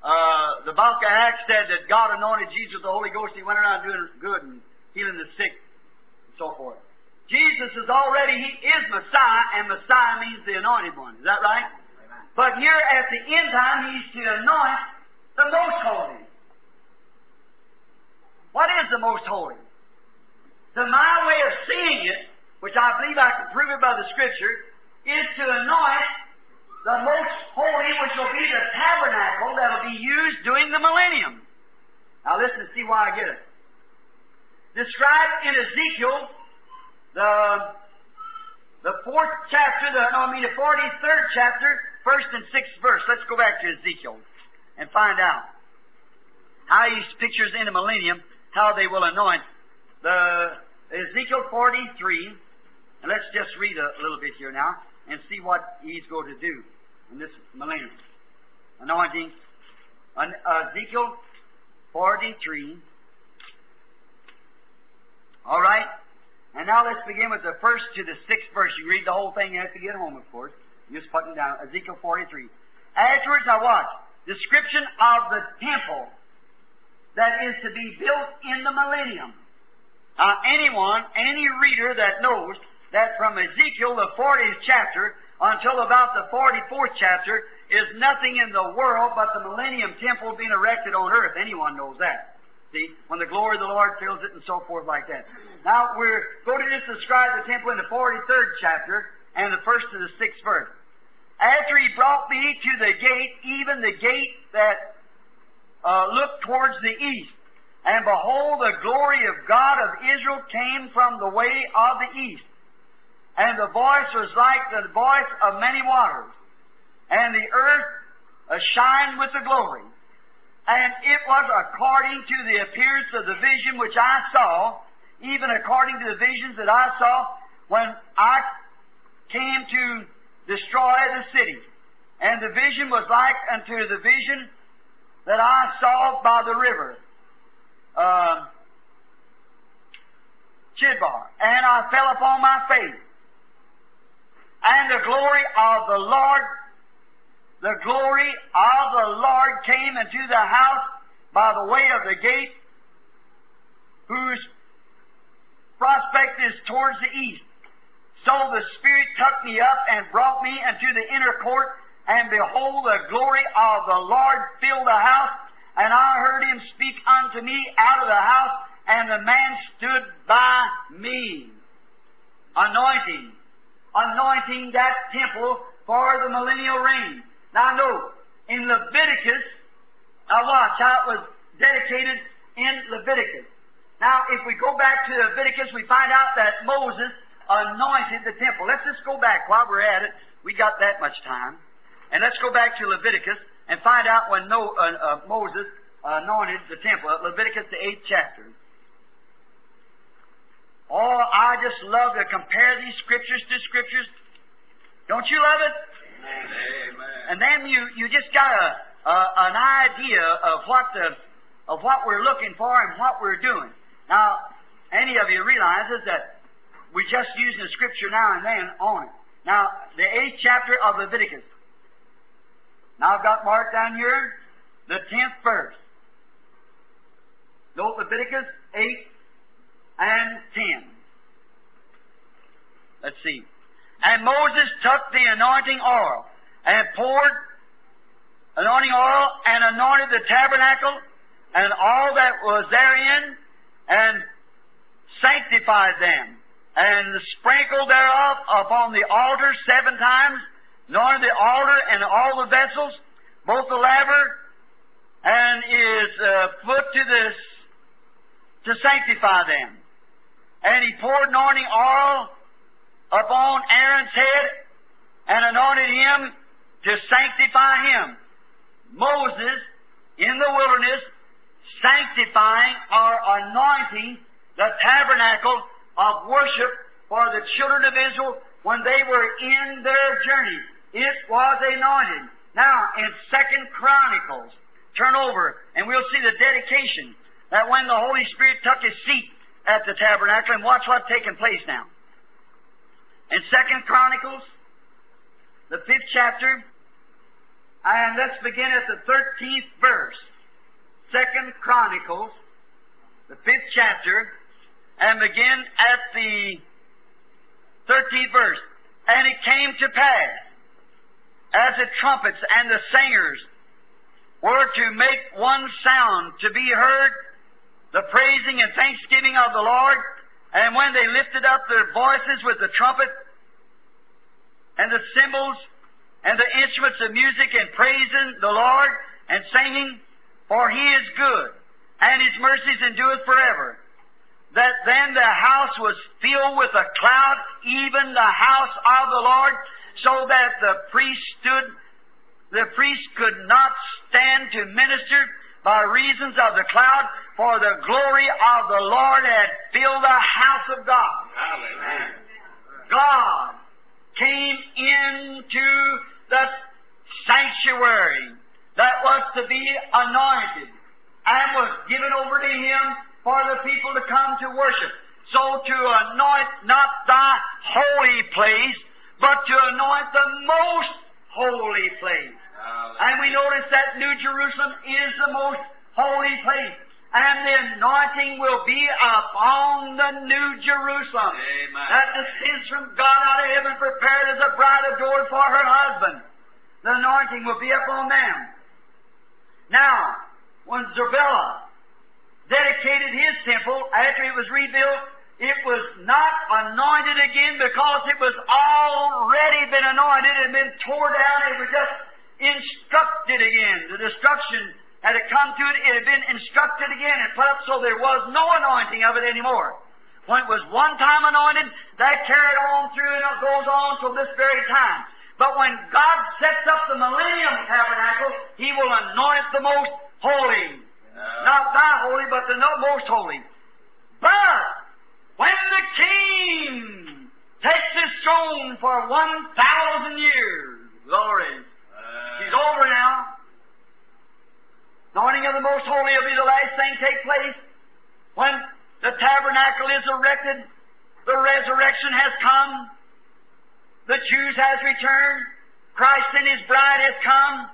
Uh, 0.04 0.60
the 0.68 0.76
Book 0.76 1.00
of 1.00 1.08
Acts 1.08 1.48
said 1.48 1.64
that 1.72 1.88
God 1.88 2.12
anointed 2.12 2.52
Jesus 2.52 2.76
with 2.76 2.84
the 2.84 2.92
Holy 2.92 3.08
Ghost. 3.08 3.32
He 3.32 3.42
went 3.42 3.56
around 3.56 3.88
doing 3.88 4.04
good 4.20 4.42
and 4.44 4.60
healing 4.92 5.16
the 5.16 5.24
sick 5.40 5.56
and 5.56 6.34
so 6.36 6.52
forth. 6.60 6.76
Jesus 7.32 7.72
is 7.72 7.88
already, 7.88 8.36
He 8.36 8.52
is 8.68 8.84
Messiah, 8.92 9.44
and 9.56 9.72
Messiah 9.72 10.20
means 10.20 10.44
the 10.44 10.60
anointed 10.60 10.92
one. 11.00 11.16
Is 11.16 11.24
that 11.24 11.40
right? 11.40 11.64
But 12.36 12.58
here 12.58 12.74
at 12.74 13.06
the 13.10 13.20
end 13.34 13.50
time, 13.52 13.94
He's 13.94 14.06
to 14.14 14.34
anoint 14.34 14.82
the 15.36 15.44
most 15.50 15.78
holy. 15.86 16.22
What 18.52 18.70
is 18.82 18.90
the 18.90 18.98
most 18.98 19.24
holy? 19.24 19.58
To 20.74 20.86
my 20.86 21.14
way 21.26 21.38
of 21.46 21.52
seeing 21.66 22.06
it, 22.06 22.26
which 22.60 22.74
I 22.74 22.98
believe 22.98 23.18
I 23.18 23.30
can 23.30 23.46
prove 23.52 23.70
it 23.70 23.80
by 23.80 23.94
the 23.94 24.06
Scripture, 24.10 24.54
is 25.06 25.26
to 25.38 25.44
anoint 25.46 26.10
the 26.84 26.98
most 27.06 27.34
holy, 27.54 27.92
which 28.02 28.14
will 28.18 28.32
be 28.34 28.44
the 28.44 28.62
tabernacle 28.74 29.56
that 29.56 29.68
will 29.74 29.90
be 29.90 29.98
used 29.98 30.44
during 30.44 30.70
the 30.70 30.78
millennium. 30.78 31.42
Now 32.24 32.38
listen 32.38 32.60
and 32.60 32.72
see 32.74 32.84
why 32.84 33.10
I 33.10 33.16
get 33.16 33.28
it. 33.28 33.40
Described 34.74 35.46
in 35.46 35.54
Ezekiel, 35.54 36.28
the 37.14 37.30
the 38.82 38.94
fourth 39.04 39.32
chapter, 39.50 39.92
the 39.94 40.10
no, 40.12 40.28
I 40.28 40.32
mean 40.32 40.42
the 40.42 40.52
forty-third 40.56 41.22
chapter, 41.32 41.80
first 42.04 42.28
and 42.32 42.44
sixth 42.52 42.76
verse. 42.80 43.02
Let's 43.08 43.24
go 43.28 43.36
back 43.36 43.60
to 43.62 43.66
Ezekiel 43.80 44.16
and 44.78 44.88
find 44.90 45.18
out 45.18 45.48
how 46.66 46.86
he 46.88 47.00
pictures 47.18 47.52
in 47.58 47.66
the 47.66 47.72
millennium 47.72 48.22
how 48.52 48.72
they 48.76 48.86
will 48.86 49.02
anoint 49.02 49.42
the 50.02 50.52
Ezekiel 50.92 51.44
forty-three. 51.50 52.28
And 53.02 53.10
let's 53.10 53.26
just 53.34 53.50
read 53.60 53.76
a 53.76 53.88
little 54.00 54.20
bit 54.20 54.32
here 54.38 54.52
now 54.52 54.76
and 55.10 55.20
see 55.28 55.40
what 55.40 55.60
he's 55.82 56.04
going 56.08 56.32
to 56.32 56.38
do 56.40 56.62
in 57.12 57.18
this 57.18 57.28
millennium. 57.52 57.90
Anointing. 58.80 59.30
An- 60.16 60.32
Ezekiel 60.72 61.16
43. 61.92 62.78
All 65.44 65.60
right? 65.60 65.86
And 66.56 66.66
now 66.66 66.84
let's 66.86 67.04
begin 67.06 67.30
with 67.30 67.42
the 67.42 67.58
first 67.60 67.84
to 67.96 68.04
the 68.04 68.14
sixth 68.28 68.48
verse. 68.54 68.72
You 68.80 68.88
read 68.88 69.04
the 69.06 69.12
whole 69.12 69.32
thing, 69.32 69.52
you 69.52 69.60
have 69.60 69.72
to 69.74 69.80
get 69.80 69.94
home, 69.94 70.16
of 70.16 70.24
course. 70.32 70.52
You 70.90 71.00
just 71.00 71.10
put 71.10 71.24
it 71.28 71.34
down. 71.34 71.56
Ezekiel 71.68 71.98
43. 72.00 72.46
Afterwards, 72.96 73.44
now 73.46 73.62
watch. 73.62 73.86
Description 74.26 74.82
of 74.82 75.20
the 75.30 75.42
temple 75.60 76.08
that 77.16 77.44
is 77.46 77.54
to 77.62 77.70
be 77.70 77.96
built 77.98 78.30
in 78.42 78.64
the 78.64 78.72
millennium. 78.72 79.34
Now, 80.18 80.38
anyone, 80.46 81.04
any 81.16 81.46
reader 81.62 81.94
that 81.94 82.22
knows 82.22 82.56
that 82.92 83.18
from 83.18 83.38
Ezekiel, 83.38 83.96
the 83.96 84.14
40th 84.14 84.62
chapter, 84.62 85.14
until 85.40 85.82
about 85.82 86.14
the 86.14 86.30
44th 86.30 86.94
chapter, 86.98 87.42
is 87.70 87.86
nothing 87.98 88.38
in 88.38 88.52
the 88.54 88.74
world 88.78 89.12
but 89.16 89.34
the 89.34 89.42
millennium 89.42 89.94
temple 89.98 90.34
being 90.38 90.54
erected 90.54 90.94
on 90.94 91.10
earth. 91.10 91.34
Anyone 91.40 91.76
knows 91.76 91.96
that. 91.98 92.38
See, 92.72 92.90
when 93.08 93.18
the 93.18 93.26
glory 93.26 93.56
of 93.56 93.62
the 93.62 93.70
Lord 93.70 93.98
fills 93.98 94.18
it 94.22 94.34
and 94.34 94.42
so 94.46 94.62
forth 94.66 94.86
like 94.86 95.06
that. 95.06 95.26
Now, 95.64 95.94
we're 95.98 96.22
going 96.46 96.62
to 96.62 96.70
just 96.70 96.86
describe 96.90 97.30
the 97.38 97.46
temple 97.50 97.70
in 97.70 97.78
the 97.78 97.90
43rd 97.90 98.48
chapter 98.60 99.06
and 99.36 99.52
the 99.52 99.62
first 99.64 99.86
to 99.92 99.98
the 99.98 100.08
sixth 100.18 100.42
verse. 100.44 100.70
After 101.40 101.76
he 101.78 101.88
brought 101.96 102.30
me 102.30 102.58
to 102.62 102.72
the 102.78 102.92
gate, 102.92 103.34
even 103.44 103.82
the 103.82 103.92
gate 103.98 104.38
that 104.52 104.96
uh, 105.84 106.06
looked 106.14 106.42
towards 106.46 106.74
the 106.82 106.94
east, 106.94 107.34
and 107.84 108.04
behold, 108.04 108.60
the 108.60 108.80
glory 108.80 109.26
of 109.26 109.34
God 109.46 109.76
of 109.82 109.90
Israel 110.00 110.40
came 110.48 110.88
from 110.94 111.20
the 111.20 111.28
way 111.28 111.66
of 111.74 111.98
the 112.00 112.18
east. 112.18 112.46
And 113.36 113.58
the 113.58 113.66
voice 113.66 114.08
was 114.14 114.30
like 114.36 114.62
the 114.70 114.88
voice 114.94 115.30
of 115.42 115.60
many 115.60 115.82
waters, 115.82 116.30
and 117.10 117.34
the 117.34 117.44
earth 117.52 117.88
uh, 118.48 118.58
shined 118.72 119.18
with 119.18 119.30
the 119.34 119.44
glory. 119.44 119.82
And 120.66 120.92
it 121.04 121.20
was 121.28 121.44
according 121.50 122.24
to 122.24 122.36
the 122.48 122.62
appearance 122.62 123.10
of 123.12 123.26
the 123.26 123.34
vision 123.42 123.76
which 123.76 123.96
I 123.98 124.22
saw, 124.32 124.80
even 125.20 125.50
according 125.50 125.98
to 126.00 126.14
the 126.14 126.16
visions 126.16 126.56
that 126.56 126.70
I 126.70 126.88
saw 126.98 127.26
when 127.68 127.92
I 128.16 128.40
came 129.30 129.66
to 129.70 130.04
destroy 130.46 130.94
the 131.16 131.38
city. 131.38 131.58
And 132.20 132.42
the 132.42 132.54
vision 132.54 132.90
was 132.90 133.04
like 133.10 133.36
unto 133.52 133.88
the 133.88 133.98
vision 133.98 134.48
that 135.26 135.40
I 135.40 135.72
saw 135.80 136.22
by 136.22 136.42
the 136.44 136.54
river, 136.54 136.96
uh, 137.96 138.46
Chebar. 140.76 141.26
And 141.40 141.66
I 141.66 141.88
fell 141.90 142.10
upon 142.12 142.40
my 142.40 142.60
face. 142.68 143.00
And 144.64 144.90
the 144.90 145.04
glory 145.04 145.44
of 145.58 145.86
the 145.88 145.98
Lord, 145.98 146.42
the 147.60 147.74
glory 147.84 148.28
of 148.54 148.92
the 148.92 149.08
Lord 149.20 149.52
came 149.66 149.96
into 149.96 150.26
the 150.28 150.36
house 150.36 150.88
by 151.32 151.52
the 151.52 151.70
way 151.70 151.88
of 151.94 152.08
the 152.08 152.14
gate, 152.14 152.52
whose 154.08 154.40
prospect 155.78 156.40
is 156.40 156.54
towards 156.66 156.96
the 157.00 157.18
east. 157.18 157.42
So 158.24 158.32
the 158.52 158.62
Spirit 158.78 159.06
took 159.18 159.44
me 159.44 159.60
up 159.60 159.78
and 159.90 160.06
brought 160.10 160.42
me 160.42 160.50
into 160.52 160.88
the 160.92 161.14
inner 161.14 161.36
court, 161.42 161.68
and 162.08 162.30
behold, 162.30 162.84
the 162.84 163.08
glory 163.10 163.44
of 163.56 163.86
the 163.86 164.00
Lord 164.00 164.38
filled 164.60 164.86
the 164.86 165.00
house, 165.00 165.36
and 165.76 165.92
I 165.92 166.20
heard 166.20 166.44
him 166.44 166.60
speak 166.74 166.94
unto 167.06 167.44
me 167.44 167.58
out 167.76 168.02
of 168.02 168.08
the 168.08 168.14
house, 168.14 168.56
and 168.86 169.10
the 169.10 169.22
man 169.24 169.50
stood 169.76 170.02
by 170.26 170.66
me, 170.96 171.48
anointing, 172.56 173.32
anointing 173.94 174.72
that 174.72 174.94
temple 175.12 175.60
for 175.86 176.20
the 176.22 176.30
millennial 176.30 176.78
reign. 176.78 177.22
Now 177.52 177.76
note, 177.76 178.12
in 178.48 178.68
Leviticus, 178.68 179.44
now 180.28 180.44
watch 180.44 180.78
how 180.78 180.96
it 181.04 181.16
was 181.16 181.26
dedicated 181.58 182.18
in 182.56 182.74
Leviticus. 182.90 183.48
Now, 184.00 184.20
if 184.30 184.40
we 184.46 184.54
go 184.54 184.76
back 184.76 185.06
to 185.06 185.14
Leviticus, 185.14 185.72
we 185.72 185.84
find 185.86 186.12
out 186.12 186.34
that 186.36 186.66
Moses 186.66 187.12
anointed 187.48 188.24
the 188.24 188.36
temple. 188.38 188.66
Let's 188.66 188.84
just 188.84 189.04
go 189.04 189.20
back 189.20 189.48
while 189.48 189.66
we're 189.68 189.84
at 189.84 190.02
it. 190.02 190.10
We 190.44 190.54
got 190.54 190.80
that 190.80 191.00
much 191.00 191.16
time. 191.24 191.56
And 192.12 192.22
let's 192.22 192.36
go 192.38 192.52
back 192.52 192.78
to 192.78 192.86
Leviticus 192.86 193.38
and 193.68 193.80
find 193.80 194.06
out 194.06 194.30
when 194.30 194.48
no, 194.48 194.74
uh, 194.76 194.92
uh, 194.92 195.20
Moses 195.28 195.66
anointed 196.04 196.60
the 196.68 196.76
temple. 196.84 197.10
Leviticus, 197.22 197.64
the 197.70 197.80
eighth 197.80 198.04
chapter. 198.08 198.44
Oh, 200.90 201.20
I 201.32 201.56
just 201.64 201.82
love 201.88 202.14
to 202.14 202.24
compare 202.28 202.80
these 202.84 202.94
scriptures 203.02 203.42
to 203.50 203.56
scriptures. 203.64 204.06
Don't 205.08 205.26
you 205.30 205.40
love 205.40 205.60
it? 205.64 205.74
Amen. 206.24 207.08
And 207.30 207.40
then 207.40 207.68
you, 207.68 207.88
you 207.96 208.08
just 208.08 208.32
got 208.32 208.52
a, 208.52 209.08
a, 209.08 209.16
an 209.48 209.56
idea 209.56 210.22
of 210.22 210.60
what 210.66 210.86
the, 210.94 211.16
of 211.68 211.82
what 211.82 212.06
we're 212.06 212.22
looking 212.22 212.54
for 212.56 212.68
and 212.68 212.98
what 213.00 213.16
we're 213.20 213.40
doing. 213.40 213.70
Now, 214.08 214.38
any 214.92 215.16
of 215.16 215.30
you 215.30 215.42
realizes 215.44 216.04
that 216.06 216.33
we're 216.94 217.10
just 217.10 217.30
using 217.36 217.60
the 217.60 217.68
scripture 217.70 218.08
now 218.10 218.36
and 218.36 218.44
then 218.44 218.70
on 218.80 219.04
it. 219.04 219.12
Now, 219.44 219.68
the 219.96 220.04
eighth 220.04 220.38
chapter 220.40 220.74
of 220.86 220.96
Leviticus. 220.96 221.42
Now 223.00 223.16
I've 223.16 223.22
got 223.22 223.44
marked 223.44 223.74
down 223.74 223.96
here 223.96 224.34
the 224.88 224.98
tenth 225.10 225.34
verse. 225.42 225.74
Note 227.76 227.96
Leviticus 227.98 228.46
8 228.74 228.84
and 229.98 230.38
10. 230.54 230.64
Let's 233.02 233.16
see. 233.24 233.42
And 234.04 234.24
Moses 234.24 234.70
took 234.82 235.12
the 235.12 235.24
anointing 235.32 235.80
oil 235.80 236.26
and 236.64 236.86
poured 236.94 237.32
anointing 238.56 238.92
oil 238.94 239.28
and 239.46 239.64
anointed 239.74 240.08
the 240.10 240.24
tabernacle 240.28 240.98
and 241.54 241.72
all 241.72 242.14
that 242.14 242.34
was 242.44 242.64
therein 242.70 243.36
and 243.88 244.22
sanctified 245.20 245.94
them 246.00 246.36
and 246.76 247.20
sprinkled 247.38 247.88
thereof 247.88 248.36
upon 248.66 248.92
the 248.92 249.04
altar 249.08 249.54
seven 249.66 249.98
times, 249.98 250.40
anointed 250.88 251.22
the 251.22 251.34
altar 251.34 251.78
and 251.90 252.02
all 252.02 252.44
the 252.44 252.50
vessels, 252.50 252.92
both 253.46 253.68
the 253.68 253.76
laver 253.76 254.24
and 255.24 255.64
is 255.64 256.10
uh, 256.20 256.48
put 256.64 256.84
to 256.92 257.04
this 257.04 257.34
to 258.66 258.74
sanctify 258.80 259.46
them. 259.46 259.70
And 260.62 260.84
he 260.84 260.92
poured 261.00 261.28
anointing 261.28 261.66
oil 261.66 262.28
upon 263.12 263.62
Aaron's 263.70 264.10
head 264.10 264.46
and 265.28 265.44
anointed 265.44 265.88
him 265.88 266.32
to 266.84 266.96
sanctify 267.08 267.74
him. 267.86 268.16
Moses 268.92 269.58
in 270.18 270.38
the 270.38 270.50
wilderness 270.56 271.02
sanctifying 271.82 272.76
or 272.92 273.12
anointing 273.40 274.18
the 274.56 274.68
tabernacle 274.82 275.62
of 275.96 276.28
worship 276.28 276.70
for 277.08 277.24
the 277.32 277.42
children 277.56 277.84
of 277.84 277.94
Israel 277.94 278.36
when 278.62 278.82
they 278.84 279.02
were 279.08 279.28
in 279.40 279.82
their 279.82 280.10
journey. 280.26 280.60
It 280.94 281.16
was 281.28 281.56
anointed. 281.60 282.30
Now, 282.54 282.88
in 282.98 283.10
Second 283.30 283.68
Chronicles, 283.74 284.52
turn 284.96 285.14
over 285.14 285.56
and 285.74 285.86
we'll 285.86 286.06
see 286.12 286.22
the 286.22 286.38
dedication 286.38 287.14
that 287.50 287.68
when 287.68 287.86
the 287.86 287.96
Holy 287.96 288.24
Spirit 288.34 288.58
took 288.62 288.82
his 288.82 288.94
seat 289.06 289.28
at 289.66 289.82
the 289.86 289.94
tabernacle 289.94 290.54
and 290.54 290.64
watch 290.64 290.82
what's 290.86 291.08
taking 291.08 291.36
place 291.36 291.60
now. 291.66 291.84
In 293.30 293.40
Second 293.50 293.84
Chronicles, 293.86 294.42
the 295.70 295.78
fifth 295.86 296.08
chapter, 296.12 296.62
and 297.84 298.16
let's 298.16 298.42
begin 298.42 298.70
at 298.70 298.84
the 298.88 299.00
thirteenth 299.06 299.66
verse. 299.80 300.16
Second 301.10 301.54
Chronicles, 301.60 302.30
the 303.28 303.36
fifth 303.44 303.68
chapter, 303.74 304.28
and 305.04 305.20
begin 305.20 305.58
at 305.76 306.00
the 306.16 306.56
thirteenth 307.86 308.32
verse. 308.32 308.58
And 309.06 309.28
it 309.28 309.36
came 309.44 309.76
to 309.80 309.88
pass, 309.92 310.32
as 311.52 311.76
the 311.76 311.88
trumpets 312.00 312.40
and 312.40 312.70
the 312.70 312.80
singers 312.88 313.38
were 314.40 314.64
to 314.64 314.96
make 314.96 315.36
one 315.36 315.68
sound 315.84 316.32
to 316.40 316.48
be 316.50 316.72
heard, 316.72 317.12
the 317.92 318.00
praising 318.10 318.62
and 318.64 318.72
thanksgiving 318.72 319.36
of 319.36 319.52
the 319.52 319.60
Lord, 319.60 319.98
and 320.54 320.74
when 320.74 320.94
they 320.94 321.06
lifted 321.06 321.44
up 321.44 321.68
their 321.68 321.92
voices 321.92 322.40
with 322.44 322.56
the 322.60 322.72
trumpet 322.72 323.08
and 324.78 324.90
the 324.90 325.04
cymbals 325.14 325.56
and 326.24 326.38
the 326.38 326.50
instruments 326.64 326.98
of 327.04 327.12
music 327.12 327.52
and 327.52 327.68
praising 327.76 328.40
the 328.40 328.48
Lord 328.48 328.88
and 329.28 329.44
singing, 329.52 330.00
for 330.48 330.70
he 330.70 330.80
is 330.80 331.06
good, 331.16 331.50
and 332.00 332.22
his 332.22 332.40
mercies 332.40 332.80
endureth 332.88 333.20
forever. 333.26 333.78
That 334.54 334.72
then 334.86 335.14
the 335.14 335.20
house 335.20 335.76
was 335.80 335.96
filled 336.22 336.56
with 336.56 336.70
a 336.70 336.86
cloud, 336.98 337.36
even 337.66 338.14
the 338.14 338.20
house 338.20 338.76
of 339.02 339.10
the 339.10 339.20
Lord, 339.20 339.54
so 340.02 340.26
that 340.28 340.50
the 340.60 340.74
priest 340.90 341.20
stood, 341.40 341.64
the 342.52 342.66
priest 342.74 343.02
could 343.16 343.34
not 343.46 343.72
stand 344.08 344.52
to 344.52 344.64
minister 344.66 345.26
by 345.64 345.82
reasons 345.82 346.36
of 346.38 346.54
the 346.54 346.64
cloud, 346.70 347.04
for 347.36 347.58
the 347.58 347.80
glory 347.84 348.28
of 348.28 348.68
the 348.68 348.84
Lord 348.84 349.24
had 349.24 349.48
filled 349.72 350.02
the 350.02 350.20
house 350.22 350.78
of 350.78 350.86
God. 350.86 351.20
Hallelujah. 351.34 352.14
God 352.90 353.54
came 354.18 354.58
into 354.76 355.98
the 356.30 356.44
sanctuary 357.26 358.30
that 358.76 358.92
was 359.02 359.22
to 359.36 359.46
be 359.48 359.76
anointed 359.92 360.68
and 361.26 361.46
was 361.54 361.70
given 361.88 362.10
over 362.12 362.38
to 362.38 362.46
him 362.46 362.82
for 363.24 363.40
the 363.48 363.58
people 363.64 363.96
to 363.96 364.04
come 364.06 364.36
to 364.44 364.48
worship. 364.54 364.92
So 365.32 365.40
to 365.40 365.76
anoint 366.12 366.68
not 366.68 366.88
the 367.08 367.26
holy 367.64 368.22
place, 368.36 368.76
but 369.20 369.40
to 369.48 369.54
anoint 369.72 370.12
the 370.12 370.28
most 370.46 370.94
holy 371.32 371.88
place. 371.98 372.36
And 373.00 373.20
we 373.20 373.32
notice 373.32 373.66
that 373.72 373.98
New 373.98 374.12
Jerusalem 374.20 374.72
is 374.86 375.10
the 375.26 375.32
most 375.32 375.60
holy 375.96 376.36
place. 376.44 376.76
And 377.14 377.46
the 377.46 377.54
anointing 377.78 378.40
will 378.40 378.64
be 378.66 378.88
upon 378.90 379.96
the 379.96 380.10
New 380.26 380.48
Jerusalem. 380.60 381.32
Amen. 381.32 381.86
That 381.88 382.10
descends 382.10 382.68
from 382.68 382.90
God 382.96 383.18
out 383.22 383.44
of 383.44 383.50
heaven, 383.54 383.72
prepared 383.78 384.34
as 384.34 384.40
a 384.42 384.56
bride 384.56 384.82
adored 384.96 385.28
for 385.30 385.40
her 385.40 385.62
husband. 385.64 386.22
The 386.82 386.90
anointing 386.90 387.44
will 387.46 387.60
be 387.60 387.70
upon 387.70 388.08
them. 388.08 388.36
Now, 389.70 390.16
when 390.66 390.84
Zerubbabel 390.94 391.63
dedicated 392.48 393.10
his 393.14 393.34
temple 393.44 393.88
after 393.92 394.24
it 394.24 394.34
was 394.36 394.48
rebuilt, 394.52 395.02
it 395.40 395.58
was 395.66 395.82
not 396.06 396.32
anointed 396.50 397.18
again 397.18 397.58
because 397.58 398.02
it 398.06 398.18
was 398.22 398.34
already 398.46 399.66
been 399.70 399.82
anointed 399.82 400.34
and 400.46 400.50
been 400.54 400.72
torn 400.86 401.10
down. 401.10 401.38
It 401.50 401.58
was 401.58 401.70
just 401.74 401.94
instructed 402.38 403.40
again. 403.42 403.90
The 403.90 403.98
destruction 403.98 404.74
had 405.02 405.18
come 405.28 405.50
to 405.58 405.64
it. 405.74 405.76
It 405.90 405.92
had 406.00 406.06
been 406.06 406.24
instructed 406.38 406.88
again 406.94 407.18
and 407.18 407.30
put 407.34 407.50
up 407.50 407.66
so 407.66 407.82
there 407.82 407.98
was 407.98 408.30
no 408.30 408.46
anointing 408.62 409.02
of 409.02 409.18
it 409.18 409.26
anymore. 409.26 409.74
When 410.30 410.40
it 410.40 410.48
was 410.48 410.64
one 410.72 410.96
time 410.96 411.28
anointed, 411.28 411.68
that 412.00 412.24
carried 412.24 412.58
on 412.72 412.94
through 412.96 413.12
and 413.12 413.24
it 413.26 413.38
goes 413.44 413.66
on 413.68 414.00
till 414.00 414.14
this 414.16 414.30
very 414.40 414.62
time. 414.70 415.04
But 415.36 415.58
when 415.58 415.74
God 415.90 416.18
sets 416.38 416.64
up 416.70 416.88
the 416.88 416.96
millennium 416.96 417.58
tabernacle, 417.66 418.32
He 418.56 418.70
will 418.72 418.88
anoint 418.88 419.46
the 419.52 419.60
most 419.60 419.92
holy. 420.22 420.83
Not 421.14 421.72
thy 421.74 421.92
holy, 422.02 422.24
but 422.30 422.42
the 422.48 422.58
most 422.58 423.06
holy. 423.06 423.40
But 424.20 424.62
when 425.36 425.58
the 425.70 425.84
king 425.96 427.30
takes 427.62 427.92
his 427.94 428.12
throne 428.22 428.76
for 428.80 429.08
one 429.08 429.46
thousand 429.54 430.18
years, 430.18 430.90
glory, 431.06 431.54
uh. 431.54 432.44
he's 432.44 432.54
over 432.54 432.86
now. 432.88 433.34
Anointing 435.14 435.46
of 435.46 435.54
the 435.54 435.60
most 435.62 435.86
holy 435.86 436.10
will 436.18 436.28
be 436.28 436.34
the 436.34 436.42
last 436.42 436.74
thing 436.74 436.90
take 436.98 437.22
place. 437.22 437.54
When 438.34 438.50
the 439.02 439.14
tabernacle 439.14 439.86
is 439.94 440.02
erected, 440.10 440.66
the 441.26 441.38
resurrection 441.38 442.12
has 442.12 442.32
come. 442.42 442.90
The 444.08 444.18
Jews 444.28 444.54
has 444.56 444.82
returned. 444.82 445.46
Christ 445.94 446.26
and 446.34 446.48
His 446.48 446.66
bride 446.66 447.00
has 447.06 447.14
come. 447.22 447.70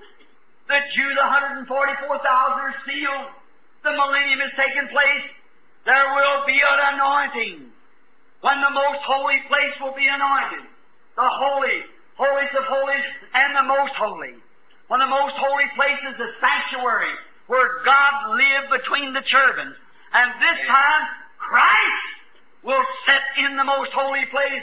The 0.71 0.79
Jew, 0.95 1.11
the 1.19 1.27
144,000 1.67 1.67
are 1.67 2.79
sealed. 2.87 3.27
The 3.83 3.91
millennium 3.91 4.39
has 4.39 4.55
taken 4.55 4.87
place. 4.95 5.27
There 5.83 6.15
will 6.15 6.47
be 6.47 6.63
an 6.63 6.95
anointing 6.95 7.75
when 8.39 8.59
the 8.63 8.71
most 8.71 9.03
holy 9.03 9.43
place 9.51 9.75
will 9.83 9.99
be 9.99 10.07
anointed. 10.07 10.63
The 11.19 11.27
holy, 11.27 11.83
holiest 12.15 12.55
of 12.55 12.71
holies, 12.71 13.03
and 13.35 13.51
the 13.59 13.67
most 13.67 13.99
holy. 13.99 14.39
When 14.87 15.03
the 15.03 15.11
most 15.11 15.35
holy 15.43 15.67
place 15.75 15.99
is 16.07 16.15
the 16.23 16.31
sanctuary 16.39 17.19
where 17.51 17.83
God 17.83 18.39
lived 18.39 18.71
between 18.71 19.11
the 19.11 19.27
cherubims. 19.27 19.75
And 20.15 20.29
this 20.39 20.59
time, 20.71 21.03
Christ 21.43 22.07
will 22.63 22.87
set 23.11 23.27
in 23.43 23.59
the 23.59 23.67
most 23.67 23.91
holy 23.91 24.23
place 24.31 24.63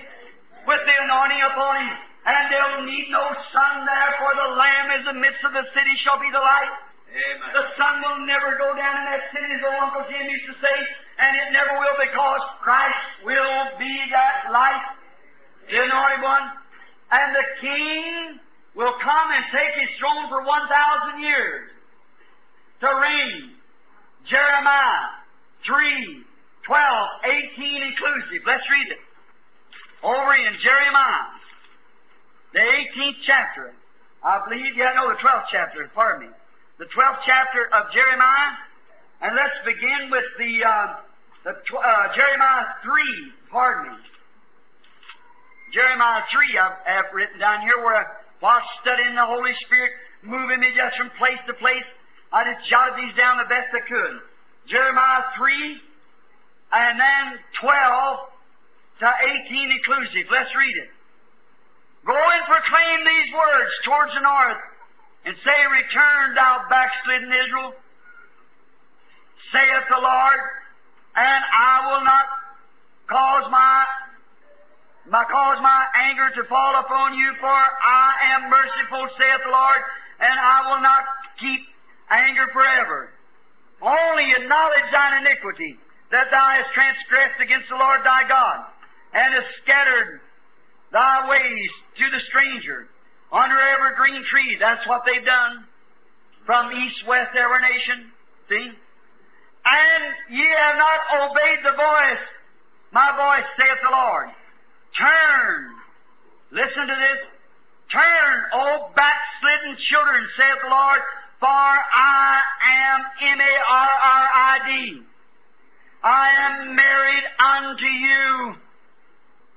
with 0.64 0.80
the 0.88 0.96
anointing 1.04 1.44
upon 1.52 1.84
him. 1.84 2.07
And 2.28 2.52
there'll 2.52 2.84
need 2.84 3.08
no 3.08 3.24
sun 3.56 3.88
there, 3.88 4.12
for 4.20 4.36
the 4.36 4.50
Lamb 4.60 4.88
is 5.00 5.04
the 5.08 5.16
midst 5.16 5.40
of 5.48 5.56
the 5.56 5.64
city 5.72 5.96
shall 6.04 6.20
be 6.20 6.28
the 6.28 6.44
light. 6.44 6.76
Amen. 7.08 7.56
The 7.56 7.66
sun 7.80 8.04
will 8.04 8.28
never 8.28 8.60
go 8.60 8.76
down 8.76 9.00
in 9.00 9.06
that 9.08 9.32
city, 9.32 9.48
as 9.48 9.64
old 9.64 9.80
Uncle 9.80 10.04
Jim 10.12 10.28
used 10.28 10.44
to 10.52 10.56
say, 10.60 10.78
and 11.24 11.32
it 11.40 11.56
never 11.56 11.80
will 11.80 11.96
because 12.04 12.44
Christ 12.60 13.24
will 13.24 13.80
be 13.80 13.96
that 14.12 14.52
light, 14.52 14.86
the 15.72 15.88
anointed 15.88 16.20
one. 16.20 16.46
And 17.16 17.32
the 17.32 17.48
King 17.64 18.44
will 18.76 18.94
come 19.00 19.28
and 19.32 19.48
take 19.56 19.88
his 19.88 19.92
throne 19.96 20.28
for 20.28 20.44
1,000 20.44 21.24
years 21.24 21.72
to 22.84 22.88
reign. 22.92 23.56
Jeremiah 24.28 25.16
3, 25.64 26.28
12, 26.68 27.08
18 27.56 27.82
inclusive. 27.88 28.44
Let's 28.46 28.68
read 28.68 28.92
it. 28.92 29.00
Over 30.04 30.36
in 30.36 30.54
Jeremiah, 30.60 31.37
the 32.58 32.66
18th 32.66 33.22
chapter. 33.22 33.70
I 34.26 34.42
believe, 34.50 34.74
yeah, 34.74 34.98
no, 34.98 35.14
the 35.14 35.22
12th 35.22 35.46
chapter, 35.54 35.86
pardon 35.94 36.26
me. 36.26 36.34
The 36.82 36.90
12th 36.90 37.22
chapter 37.22 37.70
of 37.70 37.94
Jeremiah. 37.94 38.58
And 39.22 39.38
let's 39.38 39.62
begin 39.62 40.10
with 40.10 40.26
the, 40.42 40.66
uh, 40.66 40.88
the 41.46 41.54
tw- 41.70 41.78
uh, 41.78 42.06
Jeremiah 42.18 42.66
3, 42.82 43.54
pardon 43.54 43.94
me. 43.94 43.98
Jeremiah 45.70 46.26
3, 46.34 46.58
I've, 46.58 46.78
I've 46.82 47.14
written 47.14 47.38
down 47.38 47.62
here 47.62 47.78
where 47.78 48.02
I, 48.02 48.06
while 48.42 48.62
studying 48.82 49.14
the 49.14 49.26
Holy 49.26 49.54
Spirit, 49.70 49.94
moving 50.26 50.60
me 50.60 50.74
just 50.74 50.98
from 50.98 51.14
place 51.22 51.38
to 51.46 51.54
place, 51.62 51.86
I 52.34 52.42
just 52.42 52.70
jotted 52.70 52.98
these 52.98 53.14
down 53.14 53.38
the 53.38 53.50
best 53.50 53.70
I 53.70 53.86
could. 53.86 54.18
Jeremiah 54.66 55.30
3, 55.38 55.78
and 56.74 57.00
then 57.00 57.26
12 57.62 58.18
to 59.06 59.10
18 59.46 59.72
inclusive. 59.78 60.26
Let's 60.34 60.50
read 60.58 60.74
it. 60.74 60.97
Go 62.08 62.16
and 62.16 62.44
proclaim 62.48 63.04
these 63.04 63.30
words 63.36 63.72
towards 63.84 64.14
the 64.16 64.24
north, 64.24 64.64
and 65.28 65.36
say, 65.44 65.60
Return, 65.68 66.36
thou 66.40 66.64
backslidden 66.72 67.28
Israel, 67.36 67.76
saith 69.52 69.86
the 69.92 70.00
Lord, 70.00 70.40
and 71.20 71.44
I 71.44 71.92
will 71.92 72.04
not 72.08 72.26
cause 73.12 73.52
my 73.52 73.84
my 75.08 75.24
cause 75.24 75.60
my 75.62 75.84
anger 75.96 76.32
to 76.36 76.44
fall 76.48 76.80
upon 76.80 77.16
you, 77.16 77.32
for 77.40 77.48
I 77.48 78.36
am 78.36 78.50
merciful, 78.50 79.08
saith 79.20 79.42
the 79.44 79.52
Lord, 79.52 79.82
and 80.20 80.40
I 80.40 80.72
will 80.72 80.82
not 80.82 81.04
keep 81.40 81.60
anger 82.10 82.48
forever. 82.52 83.10
Only 83.82 84.32
acknowledge 84.32 84.88
thine 84.92 85.26
iniquity, 85.28 85.76
that 86.12 86.28
thou 86.32 86.48
hast 86.56 86.72
transgressed 86.74 87.40
against 87.40 87.68
the 87.70 87.76
Lord 87.76 88.00
thy 88.04 88.28
God, 88.28 88.66
and 89.14 89.34
hast 89.34 89.48
scattered 89.64 90.22
thy 90.98 91.30
ways 91.30 91.70
to 92.02 92.10
the 92.10 92.22
stranger 92.26 92.90
under 93.30 93.54
every 93.54 93.94
green 93.96 94.26
tree. 94.26 94.58
That's 94.60 94.82
what 94.88 95.06
they've 95.06 95.24
done 95.24 95.66
from 96.50 96.74
east, 96.74 97.06
west, 97.06 97.38
every 97.38 97.62
nation. 97.62 98.10
See? 98.50 98.66
And 98.66 100.04
ye 100.32 100.48
have 100.58 100.78
not 100.82 101.00
obeyed 101.22 101.62
the 101.62 101.78
voice, 101.78 102.26
my 102.90 103.14
voice, 103.14 103.46
saith 103.60 103.78
the 103.84 103.94
Lord. 103.94 104.30
Turn. 104.98 105.70
Listen 106.50 106.88
to 106.88 106.98
this. 106.98 107.22
Turn, 107.92 108.36
O 108.54 108.90
backslidden 108.96 109.78
children, 109.90 110.26
saith 110.36 110.60
the 110.64 110.70
Lord, 110.70 111.02
for 111.40 111.48
I 111.48 112.42
am 112.66 113.00
M-A-R-R-I-D. 113.38 115.02
I 116.04 116.30
am 116.42 116.76
married 116.76 117.24
unto 117.38 117.86
you. 117.86 118.56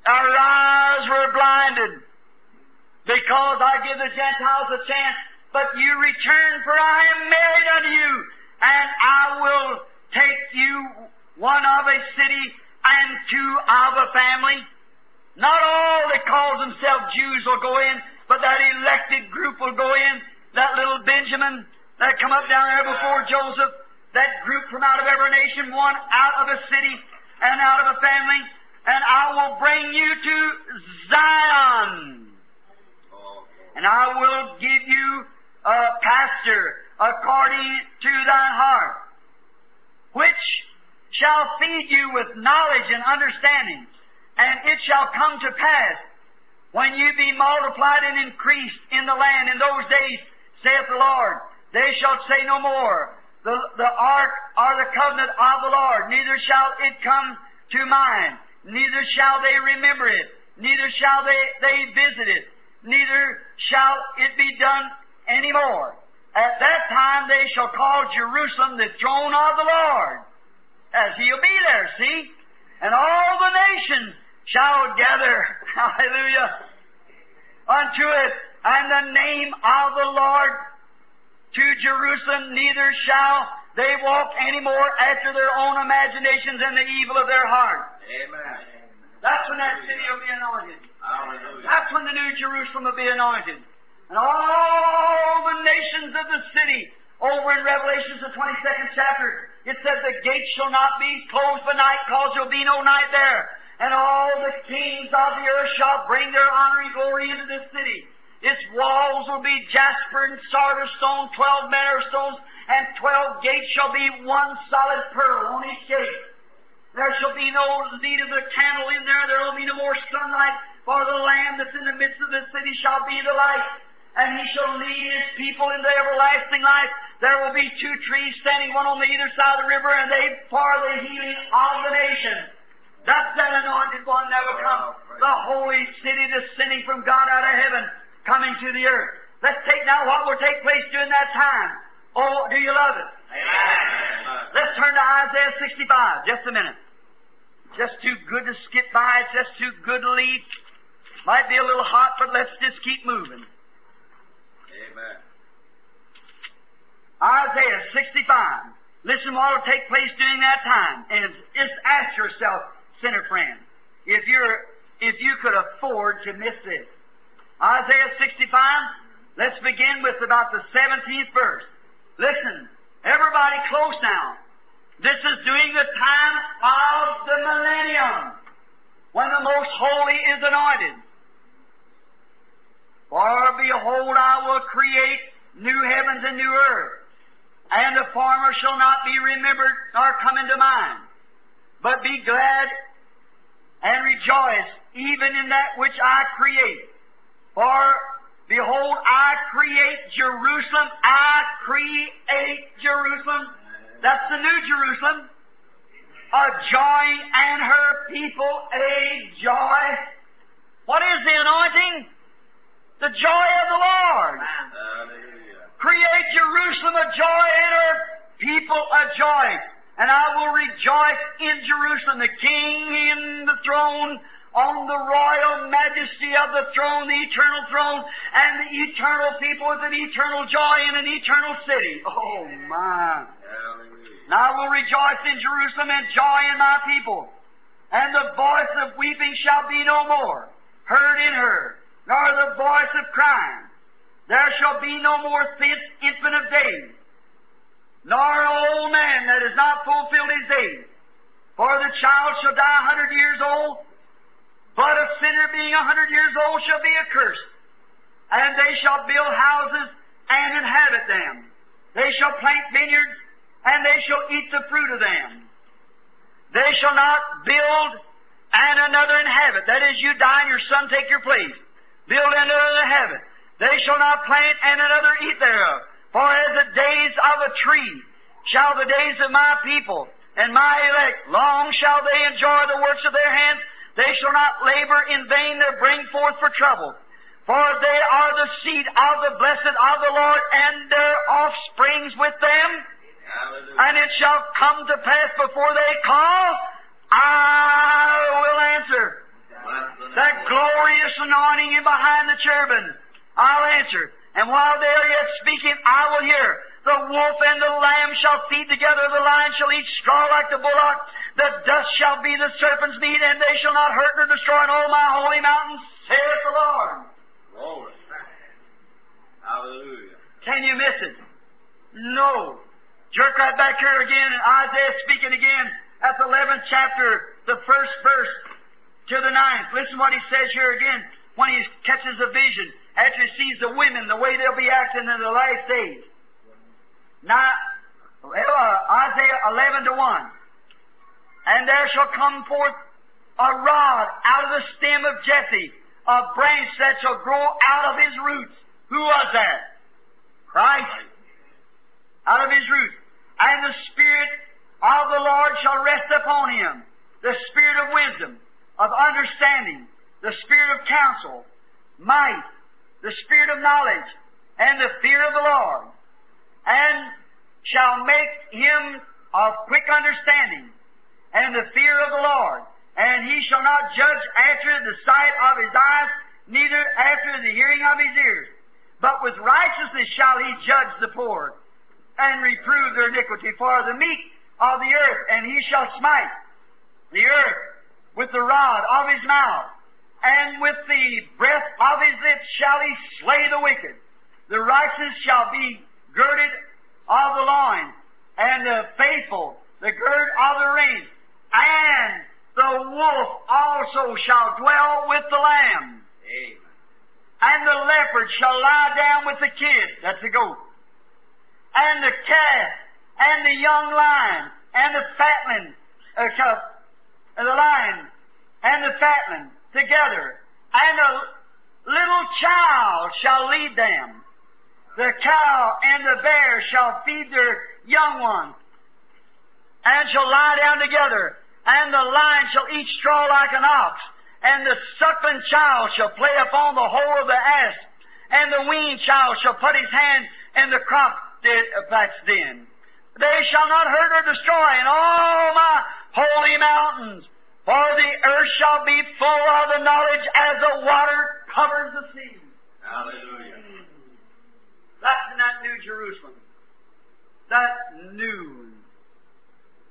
Our 0.07 0.31
eyes 0.37 1.05
were 1.09 1.33
blinded 1.33 2.01
because 3.07 3.59
I 3.61 3.85
give 3.85 3.99
the 3.99 4.13
Gentiles 4.15 4.69
a 4.73 4.81
chance, 4.87 5.19
but 5.53 5.77
you 5.77 5.91
return, 6.01 6.53
for 6.65 6.73
I 6.73 7.01
am 7.17 7.21
married 7.29 7.69
unto 7.77 7.91
you, 7.91 8.13
and 8.63 8.89
I 9.03 9.25
will 9.43 9.71
take 10.15 10.43
you 10.55 10.75
one 11.37 11.65
of 11.65 11.87
a 11.87 11.99
city 12.17 12.45
and 12.85 13.09
two 13.29 13.51
of 13.67 13.93
a 13.99 14.13
family. 14.13 14.61
Not 15.37 15.61
all 15.63 16.01
that 16.13 16.25
calls 16.27 16.59
themselves 16.65 17.15
Jews 17.15 17.45
will 17.47 17.61
go 17.61 17.79
in, 17.81 18.01
but 18.29 18.41
that 18.41 18.61
elected 18.77 19.31
group 19.31 19.61
will 19.61 19.77
go 19.77 19.95
in. 19.95 20.21
That 20.55 20.77
little 20.77 21.01
Benjamin 21.07 21.67
that 21.99 22.19
come 22.19 22.33
up 22.33 22.49
down 22.49 22.67
there 22.67 22.87
before 22.93 23.27
Joseph, 23.29 23.73
that 24.15 24.43
group 24.45 24.65
from 24.71 24.83
out 24.83 24.99
of 24.99 25.07
every 25.07 25.31
nation, 25.31 25.71
one 25.75 25.95
out 26.11 26.35
of 26.43 26.47
a 26.57 26.59
city 26.67 26.95
and 27.43 27.61
out 27.61 27.87
of 27.87 27.97
a 27.97 28.01
family, 28.01 28.43
and 28.87 29.05
I 29.05 29.25
will 29.37 29.59
bring 29.59 29.93
you 29.93 30.15
to 30.15 30.37
Zion. 31.11 32.27
And 33.77 33.87
I 33.87 34.21
will 34.21 34.59
give 34.61 34.83
you 34.89 35.25
a 35.65 35.81
pastor 36.03 36.75
according 36.99 37.81
to 38.03 38.11
thine 38.11 38.55
heart, 38.57 38.97
which 40.13 40.43
shall 41.13 41.47
feed 41.61 41.87
you 41.91 42.13
with 42.13 42.37
knowledge 42.37 42.89
and 42.93 43.03
understanding. 43.05 43.87
And 44.37 44.73
it 44.73 44.79
shall 44.87 45.09
come 45.15 45.41
to 45.41 45.51
pass 45.53 45.97
when 46.73 46.95
you 46.95 47.11
be 47.17 47.33
multiplied 47.33 48.03
and 48.05 48.31
increased 48.31 48.79
in 48.93 49.07
the 49.07 49.15
land 49.15 49.51
in 49.51 49.59
those 49.59 49.87
days, 49.91 50.19
saith 50.63 50.87
the 50.89 50.99
Lord, 50.99 51.43
they 51.73 51.95
shall 51.99 52.19
say 52.31 52.47
no 52.47 52.61
more, 52.61 53.15
the, 53.43 53.57
the 53.77 53.91
ark 53.91 54.31
or 54.57 54.71
the 54.79 54.91
covenant 54.95 55.31
of 55.35 55.57
the 55.67 55.73
Lord, 55.73 56.11
neither 56.11 56.39
shall 56.47 56.71
it 56.87 56.95
come 57.03 57.37
to 57.73 57.87
mind, 57.87 58.39
neither 58.65 59.03
shall 59.17 59.41
they 59.43 59.57
remember 59.59 60.07
it, 60.09 60.27
neither 60.57 60.89
shall 60.99 61.25
they, 61.25 61.43
they 61.61 61.79
visit 61.95 62.29
it, 62.29 62.45
neither 62.85 63.39
shall 63.71 63.97
it 64.19 64.37
be 64.37 64.57
done 64.59 64.85
any 65.29 65.53
more. 65.53 65.95
At 66.35 66.61
that 66.61 66.81
time 66.89 67.29
they 67.29 67.47
shall 67.55 67.69
call 67.69 68.07
Jerusalem 68.15 68.77
the 68.79 68.93
throne 69.01 69.35
of 69.35 69.53
the 69.57 69.67
Lord, 69.67 70.19
as 70.95 71.17
he'll 71.19 71.43
be 71.43 71.57
there, 71.67 71.91
see? 71.99 72.31
And 72.83 72.95
all 72.95 73.33
the 73.39 73.53
nations 73.53 74.15
shall 74.47 74.97
gather, 74.97 75.47
hallelujah, 75.75 76.51
unto 77.69 78.07
it, 78.09 78.33
and 78.65 78.85
the 78.91 79.13
name 79.13 79.55
of 79.55 79.87
the 79.97 80.11
Lord 80.11 80.53
to 81.55 81.75
Jerusalem, 81.83 82.55
neither 82.55 82.93
shall 83.07 83.49
they 83.77 83.95
walk 84.03 84.35
any 84.43 84.59
more 84.59 84.89
after 84.99 85.33
their 85.33 85.53
own 85.55 85.79
imaginations 85.79 86.59
and 86.59 86.75
the 86.77 86.87
evil 86.87 87.17
of 87.17 87.27
their 87.31 87.47
heart. 87.47 88.03
Amen. 88.03 88.81
That's 89.23 89.47
when 89.47 89.59
that 89.61 89.85
city 89.87 90.05
will 90.11 90.23
be 90.25 90.33
anointed. 90.33 90.81
Hallelujah. 90.99 91.65
That's 91.65 91.89
when 91.93 92.05
the 92.09 92.17
New 92.17 92.31
Jerusalem 92.41 92.89
will 92.89 92.99
be 92.99 93.07
anointed. 93.07 93.61
And 94.11 94.17
all 94.19 95.37
the 95.47 95.59
nations 95.63 96.13
of 96.19 96.27
the 96.27 96.41
city, 96.51 96.91
over 97.23 97.53
in 97.55 97.63
Revelations, 97.63 98.19
the 98.25 98.33
22nd 98.33 98.89
chapter, 98.97 99.53
it 99.69 99.77
said 99.85 99.97
the 100.03 100.19
gates 100.25 100.51
shall 100.57 100.73
not 100.73 100.99
be 100.99 101.13
closed 101.31 101.63
by 101.69 101.77
night, 101.77 102.01
cause 102.09 102.33
there 102.35 102.43
will 102.43 102.51
be 102.51 102.65
no 102.65 102.81
night 102.81 103.13
there. 103.13 103.55
And 103.79 103.93
all 103.95 104.33
the 104.41 104.57
kings 104.67 105.09
of 105.13 105.31
the 105.37 105.47
earth 105.47 105.73
shall 105.77 106.09
bring 106.09 106.33
their 106.33 106.49
honor 106.49 106.81
and 106.85 106.93
glory 106.97 107.31
into 107.31 107.47
this 107.47 107.65
city. 107.71 108.09
Its 108.41 108.61
walls 108.73 109.29
will 109.29 109.45
be 109.45 109.69
jasper 109.69 110.33
and 110.33 110.41
sardis 110.49 110.89
stone, 110.97 111.29
twelve 111.37 111.69
manner 111.69 112.01
stones, 112.09 112.41
and 112.71 112.87
twelve 113.03 113.43
gates 113.43 113.67
shall 113.75 113.91
be 113.91 114.07
one 114.23 114.55
solid 114.71 115.03
pearl 115.11 115.59
on 115.59 115.67
each 115.67 115.91
gate. 115.91 116.21
There 116.95 117.11
shall 117.19 117.35
be 117.35 117.51
no 117.51 117.67
need 117.99 118.23
of 118.23 118.31
the 118.31 118.47
candle 118.55 118.91
in 118.95 119.03
there. 119.07 119.27
There 119.27 119.43
will 119.43 119.59
be 119.59 119.67
no 119.67 119.75
more 119.75 119.95
sunlight, 120.11 120.57
for 120.87 121.03
the 121.03 121.19
Lamb 121.19 121.59
that's 121.59 121.75
in 121.75 121.87
the 121.87 121.99
midst 121.99 122.19
of 122.23 122.31
the 122.31 122.47
city 122.51 122.75
shall 122.83 123.03
be 123.07 123.19
the 123.23 123.35
light. 123.35 123.67
And 124.11 124.39
he 124.39 124.45
shall 124.55 124.75
lead 124.75 125.07
his 125.07 125.29
people 125.39 125.71
into 125.71 125.87
everlasting 125.87 126.67
life. 126.67 126.91
There 127.23 127.47
will 127.47 127.55
be 127.55 127.71
two 127.79 127.95
trees 128.11 128.35
standing, 128.43 128.75
one 128.75 128.87
on 128.87 128.99
the 128.99 129.07
either 129.07 129.31
side 129.39 129.63
of 129.63 129.67
the 129.67 129.71
river, 129.71 129.87
and 129.87 130.11
they 130.11 130.35
for 130.51 130.67
the 130.83 131.07
healing 131.07 131.39
of 131.55 131.75
the 131.87 131.93
nation. 131.95 132.39
That's 133.07 133.33
that 133.39 133.63
anointed 133.63 134.03
one 134.05 134.27
that 134.35 134.43
will 134.51 134.59
come. 134.59 134.99
The 135.15 135.37
holy 135.55 135.87
city 136.03 136.27
descending 136.27 136.83
from 136.83 137.07
God 137.07 137.31
out 137.31 137.47
of 137.47 137.55
heaven, 137.55 137.85
coming 138.27 138.51
to 138.51 138.69
the 138.75 138.85
earth. 138.91 139.15
Let's 139.47 139.63
take 139.65 139.87
now 139.87 140.05
what 140.05 140.27
will 140.27 140.43
take 140.43 140.59
place 140.67 140.85
during 140.91 141.09
that 141.09 141.31
time. 141.31 141.80
Oh, 142.17 142.47
do 142.51 142.57
you 142.59 142.73
love 142.75 142.97
it? 142.97 143.11
Amen. 143.31 144.11
Let's 144.55 144.75
turn 144.77 144.95
to 144.95 145.05
Isaiah 145.29 145.55
65. 145.69 146.27
Just 146.27 146.47
a 146.49 146.53
minute. 146.53 146.79
Just 147.79 147.95
too 148.03 148.17
good 148.29 148.45
to 148.47 148.55
skip 148.67 148.91
by. 148.93 149.23
It's 149.23 149.47
just 149.47 149.59
too 149.59 149.71
good 149.85 150.03
to 150.03 150.13
leave. 150.13 150.43
Might 151.27 151.49
be 151.49 151.57
a 151.57 151.63
little 151.63 151.85
hot, 151.85 152.19
but 152.19 152.33
let's 152.35 152.51
just 152.61 152.83
keep 152.83 153.07
moving. 153.07 153.45
Amen. 153.45 155.17
Isaiah 157.23 157.83
65. 157.95 158.75
Listen 159.05 159.35
what 159.35 159.55
will 159.55 159.67
take 159.71 159.87
place 159.89 160.11
during 160.19 160.41
that 160.41 160.61
time. 160.65 161.05
And 161.11 161.33
just 161.55 161.73
ask 161.85 162.17
yourself, 162.17 162.63
sinner 163.01 163.25
friend, 163.29 163.61
if 164.07 164.27
you're 164.27 164.67
if 165.01 165.17
you 165.21 165.37
could 165.41 165.55
afford 165.55 166.23
to 166.25 166.33
miss 166.35 166.57
this. 166.65 166.87
Isaiah 167.61 168.13
65, 168.21 168.53
let's 169.37 169.57
begin 169.61 170.03
with 170.03 170.17
about 170.25 170.53
the 170.53 170.61
17th 170.77 171.33
verse. 171.33 171.65
Listen, 172.21 172.69
everybody 173.03 173.57
close 173.73 173.97
now. 174.03 174.37
This 175.01 175.17
is 175.17 175.37
during 175.49 175.73
the 175.73 175.89
time 175.89 176.37
of 176.61 177.25
the 177.25 177.39
millennium, 177.49 178.37
when 179.13 179.31
the 179.33 179.41
most 179.41 179.73
holy 179.73 180.21
is 180.37 180.41
anointed. 180.45 181.01
For 183.09 183.57
behold, 183.57 184.15
I 184.21 184.45
will 184.45 184.61
create 184.69 185.21
new 185.57 185.81
heavens 185.81 186.21
and 186.29 186.37
new 186.37 186.53
earth, 186.53 186.93
and 187.73 187.97
the 187.97 188.13
former 188.13 188.53
shall 188.61 188.77
not 188.77 188.99
be 189.07 189.17
remembered 189.19 189.73
nor 189.95 190.13
come 190.21 190.37
into 190.37 190.59
mind. 190.59 191.01
But 191.83 192.03
be 192.03 192.21
glad 192.21 192.69
and 193.83 194.05
rejoice 194.05 194.69
even 194.95 195.37
in 195.37 195.49
that 195.49 195.79
which 195.79 195.97
I 195.97 196.25
create. 196.37 196.85
For 197.55 197.95
behold, 198.51 198.99
I 199.07 199.39
create 199.55 200.11
Jerusalem. 200.13 200.91
I 201.07 201.47
create 201.65 202.67
Jerusalem. 202.83 203.55
That's 204.03 204.27
the 204.29 204.43
new 204.43 204.59
Jerusalem. 204.67 205.31
A 206.35 206.47
joy 206.71 207.07
and 207.35 207.63
her 207.63 207.89
people 208.11 208.55
a 208.75 209.31
joy. 209.41 209.81
What 210.87 211.03
is 211.03 211.19
the 211.25 211.35
anointing? 211.39 212.07
The 213.01 213.11
joy 213.15 213.47
of 213.63 213.67
the 213.71 213.81
Lord. 213.81 214.39
Hallelujah. 214.43 215.71
Create 215.79 216.27
Jerusalem 216.35 216.95
a 216.99 217.09
joy 217.15 217.47
and 217.55 217.71
her 217.79 217.95
people 218.39 218.83
a 218.83 219.05
joy. 219.17 219.49
And 219.99 220.11
I 220.11 220.25
will 220.35 220.53
rejoice 220.53 221.23
in 221.41 221.61
Jerusalem, 221.67 222.19
the 222.19 222.33
King 222.41 222.95
in 222.95 223.45
the 223.47 223.59
throne, 223.65 224.19
on 224.55 224.87
the 224.87 224.99
royal 224.99 225.71
majesty 225.71 226.35
of 226.35 226.51
the 226.51 226.67
throne, 226.75 227.07
the 227.07 227.21
eternal 227.23 227.63
throne, 227.71 228.03
and 228.03 228.53
the 228.67 228.71
eternal 228.91 229.39
people 229.39 229.71
with 229.71 229.87
an 229.87 229.95
eternal 229.95 230.47
joy 230.51 230.77
in 230.91 230.95
an 230.99 231.07
eternal 231.07 231.55
city. 231.67 232.03
Oh 232.07 232.47
my. 232.67 233.27
And 234.27 234.35
I 234.35 234.51
will 234.59 234.71
rejoice 234.71 235.23
in 235.27 235.39
Jerusalem 235.39 235.91
and 235.91 236.07
joy 236.15 236.41
in 236.51 236.59
my 236.59 236.79
people. 236.87 237.29
And 237.93 238.15
the 238.15 238.35
voice 238.35 238.75
of 238.87 238.99
weeping 238.99 239.35
shall 239.43 239.69
be 239.69 239.83
no 239.85 240.07
more 240.07 240.49
heard 240.91 241.23
in 241.23 241.33
her, 241.33 241.79
nor 242.11 242.25
the 242.35 242.55
voice 242.59 242.93
of 242.99 243.15
crying. 243.15 243.71
There 244.27 244.51
shall 244.59 244.81
be 244.81 244.99
no 244.99 245.23
more 245.23 245.47
this 245.59 245.79
infant 246.03 246.35
of 246.35 246.51
days, 246.51 246.91
nor 248.05 248.19
an 248.19 248.51
old 248.75 248.91
man 248.91 249.27
that 249.27 249.43
has 249.43 249.55
not 249.55 249.87
fulfilled 249.87 250.31
his 250.35 250.47
days. 250.51 250.85
For 251.57 251.71
the 251.79 251.95
child 252.03 252.35
shall 252.43 252.55
die 252.55 252.79
a 252.83 252.89
hundred 252.91 253.15
years 253.15 253.39
old, 253.39 253.79
but 254.77 254.95
a 254.97 255.07
sinner 255.21 255.49
being 255.53 255.75
a 255.75 255.85
hundred 255.85 256.11
years 256.11 256.35
old 256.47 256.63
shall 256.67 256.83
be 256.83 256.95
accursed. 257.01 257.49
And 258.31 258.55
they 258.55 258.79
shall 258.81 259.07
build 259.07 259.33
houses 259.35 259.91
and 260.31 260.49
inhabit 260.63 261.05
them. 261.11 261.35
They 261.95 262.11
shall 262.19 262.39
plant 262.39 262.71
vineyards 262.73 263.19
and 263.67 263.85
they 263.85 263.99
shall 264.07 264.23
eat 264.31 264.49
the 264.55 264.63
fruit 264.71 264.91
of 264.95 265.01
them. 265.01 265.51
They 266.55 266.71
shall 266.79 266.95
not 266.95 267.45
build 267.45 267.91
and 268.53 268.77
another 268.91 269.19
inhabit. 269.19 269.67
That 269.67 269.83
is, 269.91 270.03
you 270.03 270.15
die 270.19 270.43
and 270.47 270.51
your 270.51 270.65
son 270.67 270.91
take 270.91 271.11
your 271.11 271.23
place. 271.23 271.55
Build 272.09 272.31
and 272.35 272.47
another 272.51 272.83
inhabit. 272.83 273.23
They 273.63 273.77
shall 273.87 273.99
not 273.99 274.27
plant 274.27 274.57
and 274.65 274.79
another 274.81 275.15
eat 275.27 275.39
thereof. 275.39 275.79
For 276.11 276.27
as 276.27 276.51
the 276.59 276.69
days 276.75 277.15
of 277.15 277.37
a 277.47 277.51
tree 277.63 277.95
shall 278.51 278.75
the 278.75 278.89
days 278.91 279.17
of 279.23 279.31
my 279.31 279.63
people 279.63 280.09
and 280.35 280.55
my 280.55 280.75
elect, 280.91 281.31
long 281.31 281.71
shall 281.79 282.03
they 282.03 282.35
enjoy 282.35 282.61
the 282.67 282.83
works 282.83 283.05
of 283.07 283.13
their 283.13 283.31
hands. 283.31 283.61
They 284.01 284.17
shall 284.17 284.33
not 284.33 284.65
labor 284.65 285.01
in 285.13 285.29
vain 285.29 285.61
that 285.61 285.77
bring 285.77 286.01
forth 286.09 286.41
for 286.41 286.49
trouble. 286.57 286.97
For 287.45 287.61
they 287.85 287.99
are 288.01 288.33
the 288.41 288.49
seed 288.65 288.87
of 288.89 289.15
the 289.29 289.37
blessed 289.37 289.77
of 289.77 289.97
the 290.01 290.13
Lord, 290.17 290.41
and 290.41 290.89
their 290.89 291.17
offsprings 291.29 292.17
with 292.17 292.33
them. 292.41 292.69
Hallelujah. 293.29 293.77
And 293.77 293.93
it 294.01 294.11
shall 294.17 294.41
come 294.57 294.89
to 294.89 294.97
pass 295.05 295.31
before 295.37 295.69
they 295.77 295.93
call, 296.09 296.45
I 297.13 298.41
will 298.41 298.61
answer. 298.81 299.05
Bless 299.69 299.85
the 300.01 300.07
name 300.09 300.17
That 300.17 300.33
of 300.33 300.49
the 300.49 300.55
Lord. 300.55 300.73
glorious 300.73 301.15
anointing 301.21 301.71
in 301.77 301.85
behind 301.85 302.25
the 302.33 302.39
cherubim, 302.41 302.87
I'll 303.37 303.67
answer. 303.85 304.17
And 304.35 304.49
while 304.49 304.79
they 304.81 304.89
are 304.89 305.09
yet 305.11 305.29
speaking, 305.43 305.75
I 305.85 306.09
will 306.15 306.25
hear. 306.25 306.49
The 306.89 306.99
wolf 307.13 307.37
and 307.53 307.61
the 307.61 307.75
lamb 307.83 308.17
shall 308.23 308.41
feed 308.49 308.65
together, 308.71 309.05
the 309.13 309.21
lion 309.21 309.53
shall 309.59 309.69
eat 309.75 309.85
straw 310.01 310.25
like 310.33 310.49
the 310.49 310.63
bullock, 310.63 310.99
the 311.41 311.65
dust 311.65 311.89
shall 311.97 312.21
be 312.21 312.37
the 312.37 312.53
serpent's 312.61 313.01
meat, 313.01 313.17
and 313.17 313.41
they 313.41 313.57
shall 313.65 313.73
not 313.73 313.97
hurt 313.97 314.13
nor 314.21 314.29
destroy 314.29 314.61
in 314.61 314.69
all 314.69 314.93
my 314.93 315.09
holy 315.17 315.41
mountain, 315.41 315.81
saith 316.05 316.41
the 316.45 316.53
Lord. 316.53 316.97
Glory. 317.57 317.93
Hallelujah. 319.41 320.21
Can 320.45 320.63
you 320.63 320.77
miss 320.77 320.97
it? 321.01 321.17
No. 322.15 322.61
Jerk 323.11 323.35
right 323.41 323.57
back 323.57 323.81
here 323.81 324.05
again, 324.05 324.31
and 324.31 324.43
Isaiah 324.69 324.95
speaking 325.09 325.33
again 325.33 325.67
at 326.05 326.15
the 326.21 326.29
11th 326.29 326.63
chapter, 326.71 327.35
the 327.49 327.59
first 327.67 327.95
verse 328.05 328.33
to 329.11 329.17
the 329.19 329.33
ninth. 329.33 329.75
Listen 329.75 329.99
what 329.99 330.13
he 330.13 330.21
says 330.31 330.53
here 330.53 330.77
again 330.77 331.03
when 331.35 331.51
he 331.51 331.59
catches 331.83 332.15
a 332.21 332.31
vision 332.31 332.71
after 332.95 333.27
he 333.27 333.29
sees 333.35 333.57
the 333.59 333.73
women, 333.75 334.07
the 334.07 334.21
way 334.21 334.37
they'll 334.37 334.61
be 334.61 334.71
acting 334.71 335.09
in 335.09 335.19
the 335.19 335.35
last 335.35 335.65
days. 335.67 336.05
Now, 337.27 337.51
uh, 338.23 338.29
Isaiah 338.29 339.41
11 339.51 339.85
to 339.91 339.93
1. 339.99 340.40
And 341.47 341.69
there 341.69 341.89
shall 341.95 342.09
come 342.15 342.45
forth 342.45 342.75
a 343.39 343.51
rod 343.65 344.07
out 344.25 344.45
of 344.45 344.51
the 344.61 344.65
stem 344.77 345.05
of 345.05 345.25
Jesse, 345.25 345.73
a 346.07 346.21
branch 346.35 346.71
that 346.79 347.01
shall 347.01 347.19
grow 347.23 347.41
out 347.41 347.95
of 347.95 348.05
his 348.05 348.15
roots. 348.25 348.53
Who 348.89 349.01
was 349.01 349.27
that? 349.33 349.81
Christ. 350.47 351.07
Out 352.27 352.45
of 352.45 352.51
his 352.53 352.69
roots. 352.69 352.95
And 353.41 353.65
the 353.65 353.77
Spirit 353.93 354.29
of 354.83 355.03
the 355.13 355.23
Lord 355.25 355.53
shall 355.63 355.83
rest 355.83 356.11
upon 356.13 356.53
him. 356.53 356.83
The 357.23 357.35
Spirit 357.51 357.77
of 357.85 357.95
wisdom, 357.95 358.39
of 358.79 358.91
understanding, 358.93 359.87
the 360.23 360.33
Spirit 360.45 360.81
of 360.81 360.87
counsel, 360.87 361.45
might, 361.99 362.45
the 363.03 363.13
Spirit 363.25 363.49
of 363.51 363.63
knowledge, 363.63 364.09
and 364.59 364.81
the 364.81 364.89
fear 365.01 365.27
of 365.27 365.33
the 365.33 365.41
Lord. 365.41 365.85
And 366.67 367.13
shall 367.65 368.05
make 368.05 368.33
him 368.53 369.01
of 369.33 369.55
quick 369.69 369.85
understanding, 369.89 370.71
and 371.33 371.55
the 371.55 371.71
fear 371.75 371.99
of 372.01 372.11
the 372.11 372.23
Lord. 372.23 372.63
And 372.97 373.27
he 373.27 373.41
shall 373.49 373.63
not 373.63 373.95
judge 373.97 374.25
after 374.37 374.73
the 374.85 374.97
sight 375.07 375.35
of 375.51 375.63
his 375.63 375.75
eyes, 375.75 376.11
neither 376.49 376.85
after 376.99 377.43
the 377.43 377.53
hearing 377.53 377.81
of 377.83 377.99
his 377.99 378.17
ears. 378.19 378.49
But 379.01 379.23
with 379.23 379.39
righteousness 379.39 380.09
shall 380.17 380.39
he 380.39 380.67
judge 380.67 380.93
the 381.01 381.09
poor, 381.09 381.55
and 382.19 382.43
reprove 382.43 382.95
their 382.95 383.09
iniquity 383.09 383.49
for 383.57 383.83
the 383.87 383.97
meek 383.97 384.19
of 384.61 384.81
the 384.81 384.93
earth, 384.93 385.27
and 385.31 385.47
he 385.47 385.63
shall 385.71 385.89
smite 385.99 386.35
the 387.13 387.25
earth 387.25 387.63
with 388.17 388.31
the 388.33 388.43
rod 388.43 388.83
of 388.85 389.09
his 389.15 389.25
mouth, 389.27 389.71
and 390.23 390.61
with 390.61 390.77
the 390.87 391.21
breath 391.39 391.69
of 391.81 392.03
his 392.05 392.21
lips 392.21 392.45
shall 392.59 392.81
he 392.85 392.95
slay 393.23 393.49
the 393.51 393.61
wicked. 393.61 393.97
The 394.49 394.61
righteous 394.61 395.17
shall 395.25 395.51
be 395.51 395.81
girded 396.13 396.53
of 397.09 397.29
the 397.37 397.47
loins, 397.47 397.95
and 398.37 398.67
the 398.67 398.83
faithful 398.99 399.57
the 399.81 399.93
gird 399.93 400.29
of 400.37 400.61
the 400.61 400.71
reins, 400.77 401.09
and 401.53 402.23
the 402.57 402.91
wolf 402.91 403.29
also 403.49 404.17
shall 404.27 404.57
dwell 404.59 405.07
with 405.09 405.25
the 405.31 405.39
lamb. 405.39 406.03
Amen. 406.27 406.57
And 407.43 407.67
the 407.67 407.79
leopard 407.89 408.29
shall 408.39 408.61
lie 408.61 408.93
down 408.97 409.27
with 409.27 409.41
the 409.41 409.49
kid, 409.59 409.89
that's 410.03 410.21
the 410.21 410.29
goat, 410.29 410.59
and 411.75 412.05
the 412.05 412.13
calf, 412.27 412.73
and 413.19 413.47
the 413.47 413.61
young 413.61 413.95
lion, 413.95 414.51
and 414.75 414.95
the 414.95 415.05
fatling, 415.17 415.75
uh, 416.17 416.29
shall, 416.37 416.57
uh, 417.39 417.45
the 417.45 417.55
lion, 417.57 418.07
and 418.63 418.85
the 418.85 418.95
fatling 419.01 419.51
together, 419.73 420.41
and 420.75 420.99
a 420.99 421.13
little 421.91 422.25
child 422.41 423.11
shall 423.23 423.49
lead 423.49 423.75
them. 423.75 424.23
The 424.97 425.13
cow 425.23 425.79
and 425.83 426.05
the 426.05 426.23
bear 426.23 426.63
shall 426.71 427.03
feed 427.07 427.33
their 427.33 427.63
young 427.87 428.21
ones, 428.21 428.55
and 429.85 430.11
shall 430.11 430.29
lie 430.29 430.57
down 430.61 430.79
together, 430.79 431.39
and 431.67 431.93
the 431.93 432.05
lion 432.05 432.47
shall 432.53 432.69
eat 432.73 432.89
straw 432.99 433.27
like 433.27 433.53
an 433.53 433.65
ox, 433.65 434.01
and 434.43 434.67
the 434.67 434.77
suckling 434.99 435.43
child 435.51 435.91
shall 435.97 436.11
play 436.11 436.35
upon 436.47 436.75
the 436.75 436.89
hole 436.89 437.17
of 437.21 437.27
the 437.27 437.37
ass, 437.37 437.77
and 438.31 438.53
the 438.53 438.71
weaned 438.71 439.01
child 439.01 439.37
shall 439.43 439.55
put 439.55 439.77
his 439.77 439.91
hand 439.91 440.25
in 440.57 440.71
the 440.71 440.81
crop 440.87 441.17
that's 441.43 442.13
den. 442.27 442.67
They 443.19 443.39
shall 443.51 443.69
not 443.69 443.87
hurt 443.89 444.13
or 444.17 444.33
destroy 444.33 444.71
in 444.81 444.87
all 444.87 445.55
my 445.55 445.77
holy 446.13 446.57
mountains, 446.59 447.25
for 447.65 447.85
the 447.97 448.11
earth 448.29 448.51
shall 448.59 448.85
be 448.85 449.03
full 449.19 449.45
of 449.61 449.65
the 449.77 449.85
knowledge 449.85 450.27
as 450.35 450.55
the 450.61 450.87
water 450.87 451.45
covers 451.55 451.93
the 451.93 452.05
sea. 452.15 452.37
Hallelujah. 452.81 453.57
That's 455.01 455.33
in 455.33 455.39
that 455.39 455.63
New 455.63 455.77
Jerusalem. 455.85 456.35
That 457.49 458.15
new 458.15 458.69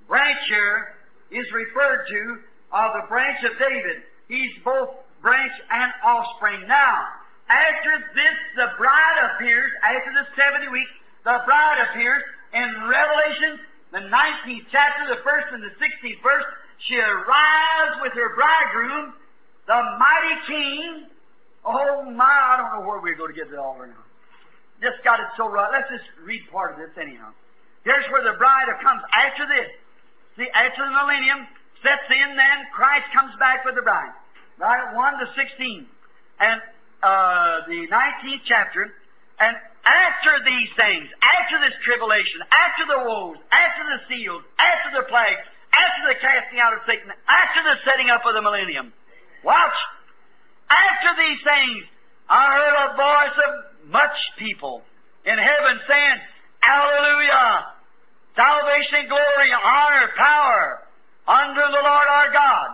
branch 0.08 0.40
here 0.48 0.96
is 1.32 1.46
referred 1.52 2.06
to 2.10 2.40
of 2.72 2.94
the 3.02 3.08
branch 3.08 3.44
of 3.44 3.58
David. 3.58 4.04
He's 4.28 4.52
both 4.64 4.90
branch 5.22 5.52
and 5.72 5.92
offspring. 6.04 6.68
Now, 6.68 7.08
after 7.50 8.06
this, 8.14 8.36
the 8.56 8.68
bride 8.78 9.18
appears, 9.34 9.72
after 9.84 10.12
the 10.14 10.26
70 10.38 10.70
weeks, 10.70 10.92
the 11.26 11.42
bride 11.46 11.82
appears 11.90 12.24
in 12.54 12.68
Revelation, 12.88 13.60
the 13.92 14.06
19th 14.06 14.66
chapter, 14.72 15.10
the 15.10 15.22
first 15.24 15.48
and 15.52 15.64
the 15.64 15.74
16th 15.82 16.22
verse. 16.22 16.46
She 16.88 16.96
arrives 16.96 17.96
with 18.02 18.14
her 18.14 18.36
bridegroom, 18.36 19.14
the 19.68 19.82
mighty 19.98 20.36
king. 20.48 21.10
Oh 21.66 22.06
my, 22.06 22.24
I 22.24 22.58
don't 22.58 22.80
know 22.80 22.88
where 22.88 23.02
we're 23.02 23.18
going 23.18 23.34
to 23.34 23.38
get 23.38 23.50
to 23.52 23.60
all 23.60 23.78
right 23.78 23.90
now. 23.90 24.06
Just 24.82 25.04
got 25.04 25.20
it 25.20 25.28
so 25.36 25.50
right. 25.50 25.68
Let's 25.74 25.90
just 25.92 26.08
read 26.24 26.42
part 26.52 26.72
of 26.72 26.78
this 26.80 26.96
anyhow. 26.96 27.36
Here's 27.84 28.06
where 28.12 28.24
the 28.24 28.38
bride 28.38 28.68
comes 28.82 29.02
after 29.12 29.44
this. 29.48 29.68
See, 30.40 30.48
after 30.56 30.88
the 30.88 30.96
millennium 30.96 31.44
sets 31.84 32.08
in, 32.08 32.40
then 32.40 32.58
Christ 32.72 33.12
comes 33.12 33.36
back 33.44 33.68
with 33.68 33.76
the 33.76 33.84
bride. 33.84 34.16
Right? 34.56 34.96
1 34.96 35.20
to 35.20 35.28
16. 35.36 35.84
And 36.40 36.64
uh, 37.04 37.68
the 37.68 37.92
19th 37.92 38.48
chapter. 38.48 38.88
And 39.44 39.56
after 39.84 40.40
these 40.48 40.72
things, 40.80 41.12
after 41.20 41.60
this 41.60 41.76
tribulation, 41.84 42.40
after 42.56 42.88
the 42.88 43.04
woes, 43.04 43.36
after 43.52 43.84
the 43.84 44.00
seals, 44.08 44.44
after 44.56 45.04
the 45.04 45.06
plagues, 45.12 45.44
after 45.76 46.08
the 46.08 46.16
casting 46.24 46.64
out 46.64 46.72
of 46.72 46.88
Satan, 46.88 47.12
after 47.28 47.60
the 47.60 47.76
setting 47.84 48.08
up 48.08 48.24
of 48.24 48.32
the 48.32 48.42
millennium, 48.42 48.96
watch. 49.44 49.76
After 50.72 51.20
these 51.20 51.40
things, 51.44 51.84
I 52.32 52.48
heard 52.48 52.76
a 52.80 52.88
voice 52.96 53.38
of 53.44 53.52
much 53.92 54.18
people 54.38 54.84
in 55.26 55.36
heaven 55.36 55.84
saying, 55.88 56.18
Hallelujah! 56.60 57.79
Salvation, 58.40 59.12
glory, 59.12 59.52
honor, 59.52 60.08
power 60.16 60.80
unto 61.28 61.60
the 61.60 61.84
Lord 61.84 62.08
our 62.08 62.32
God. 62.32 62.68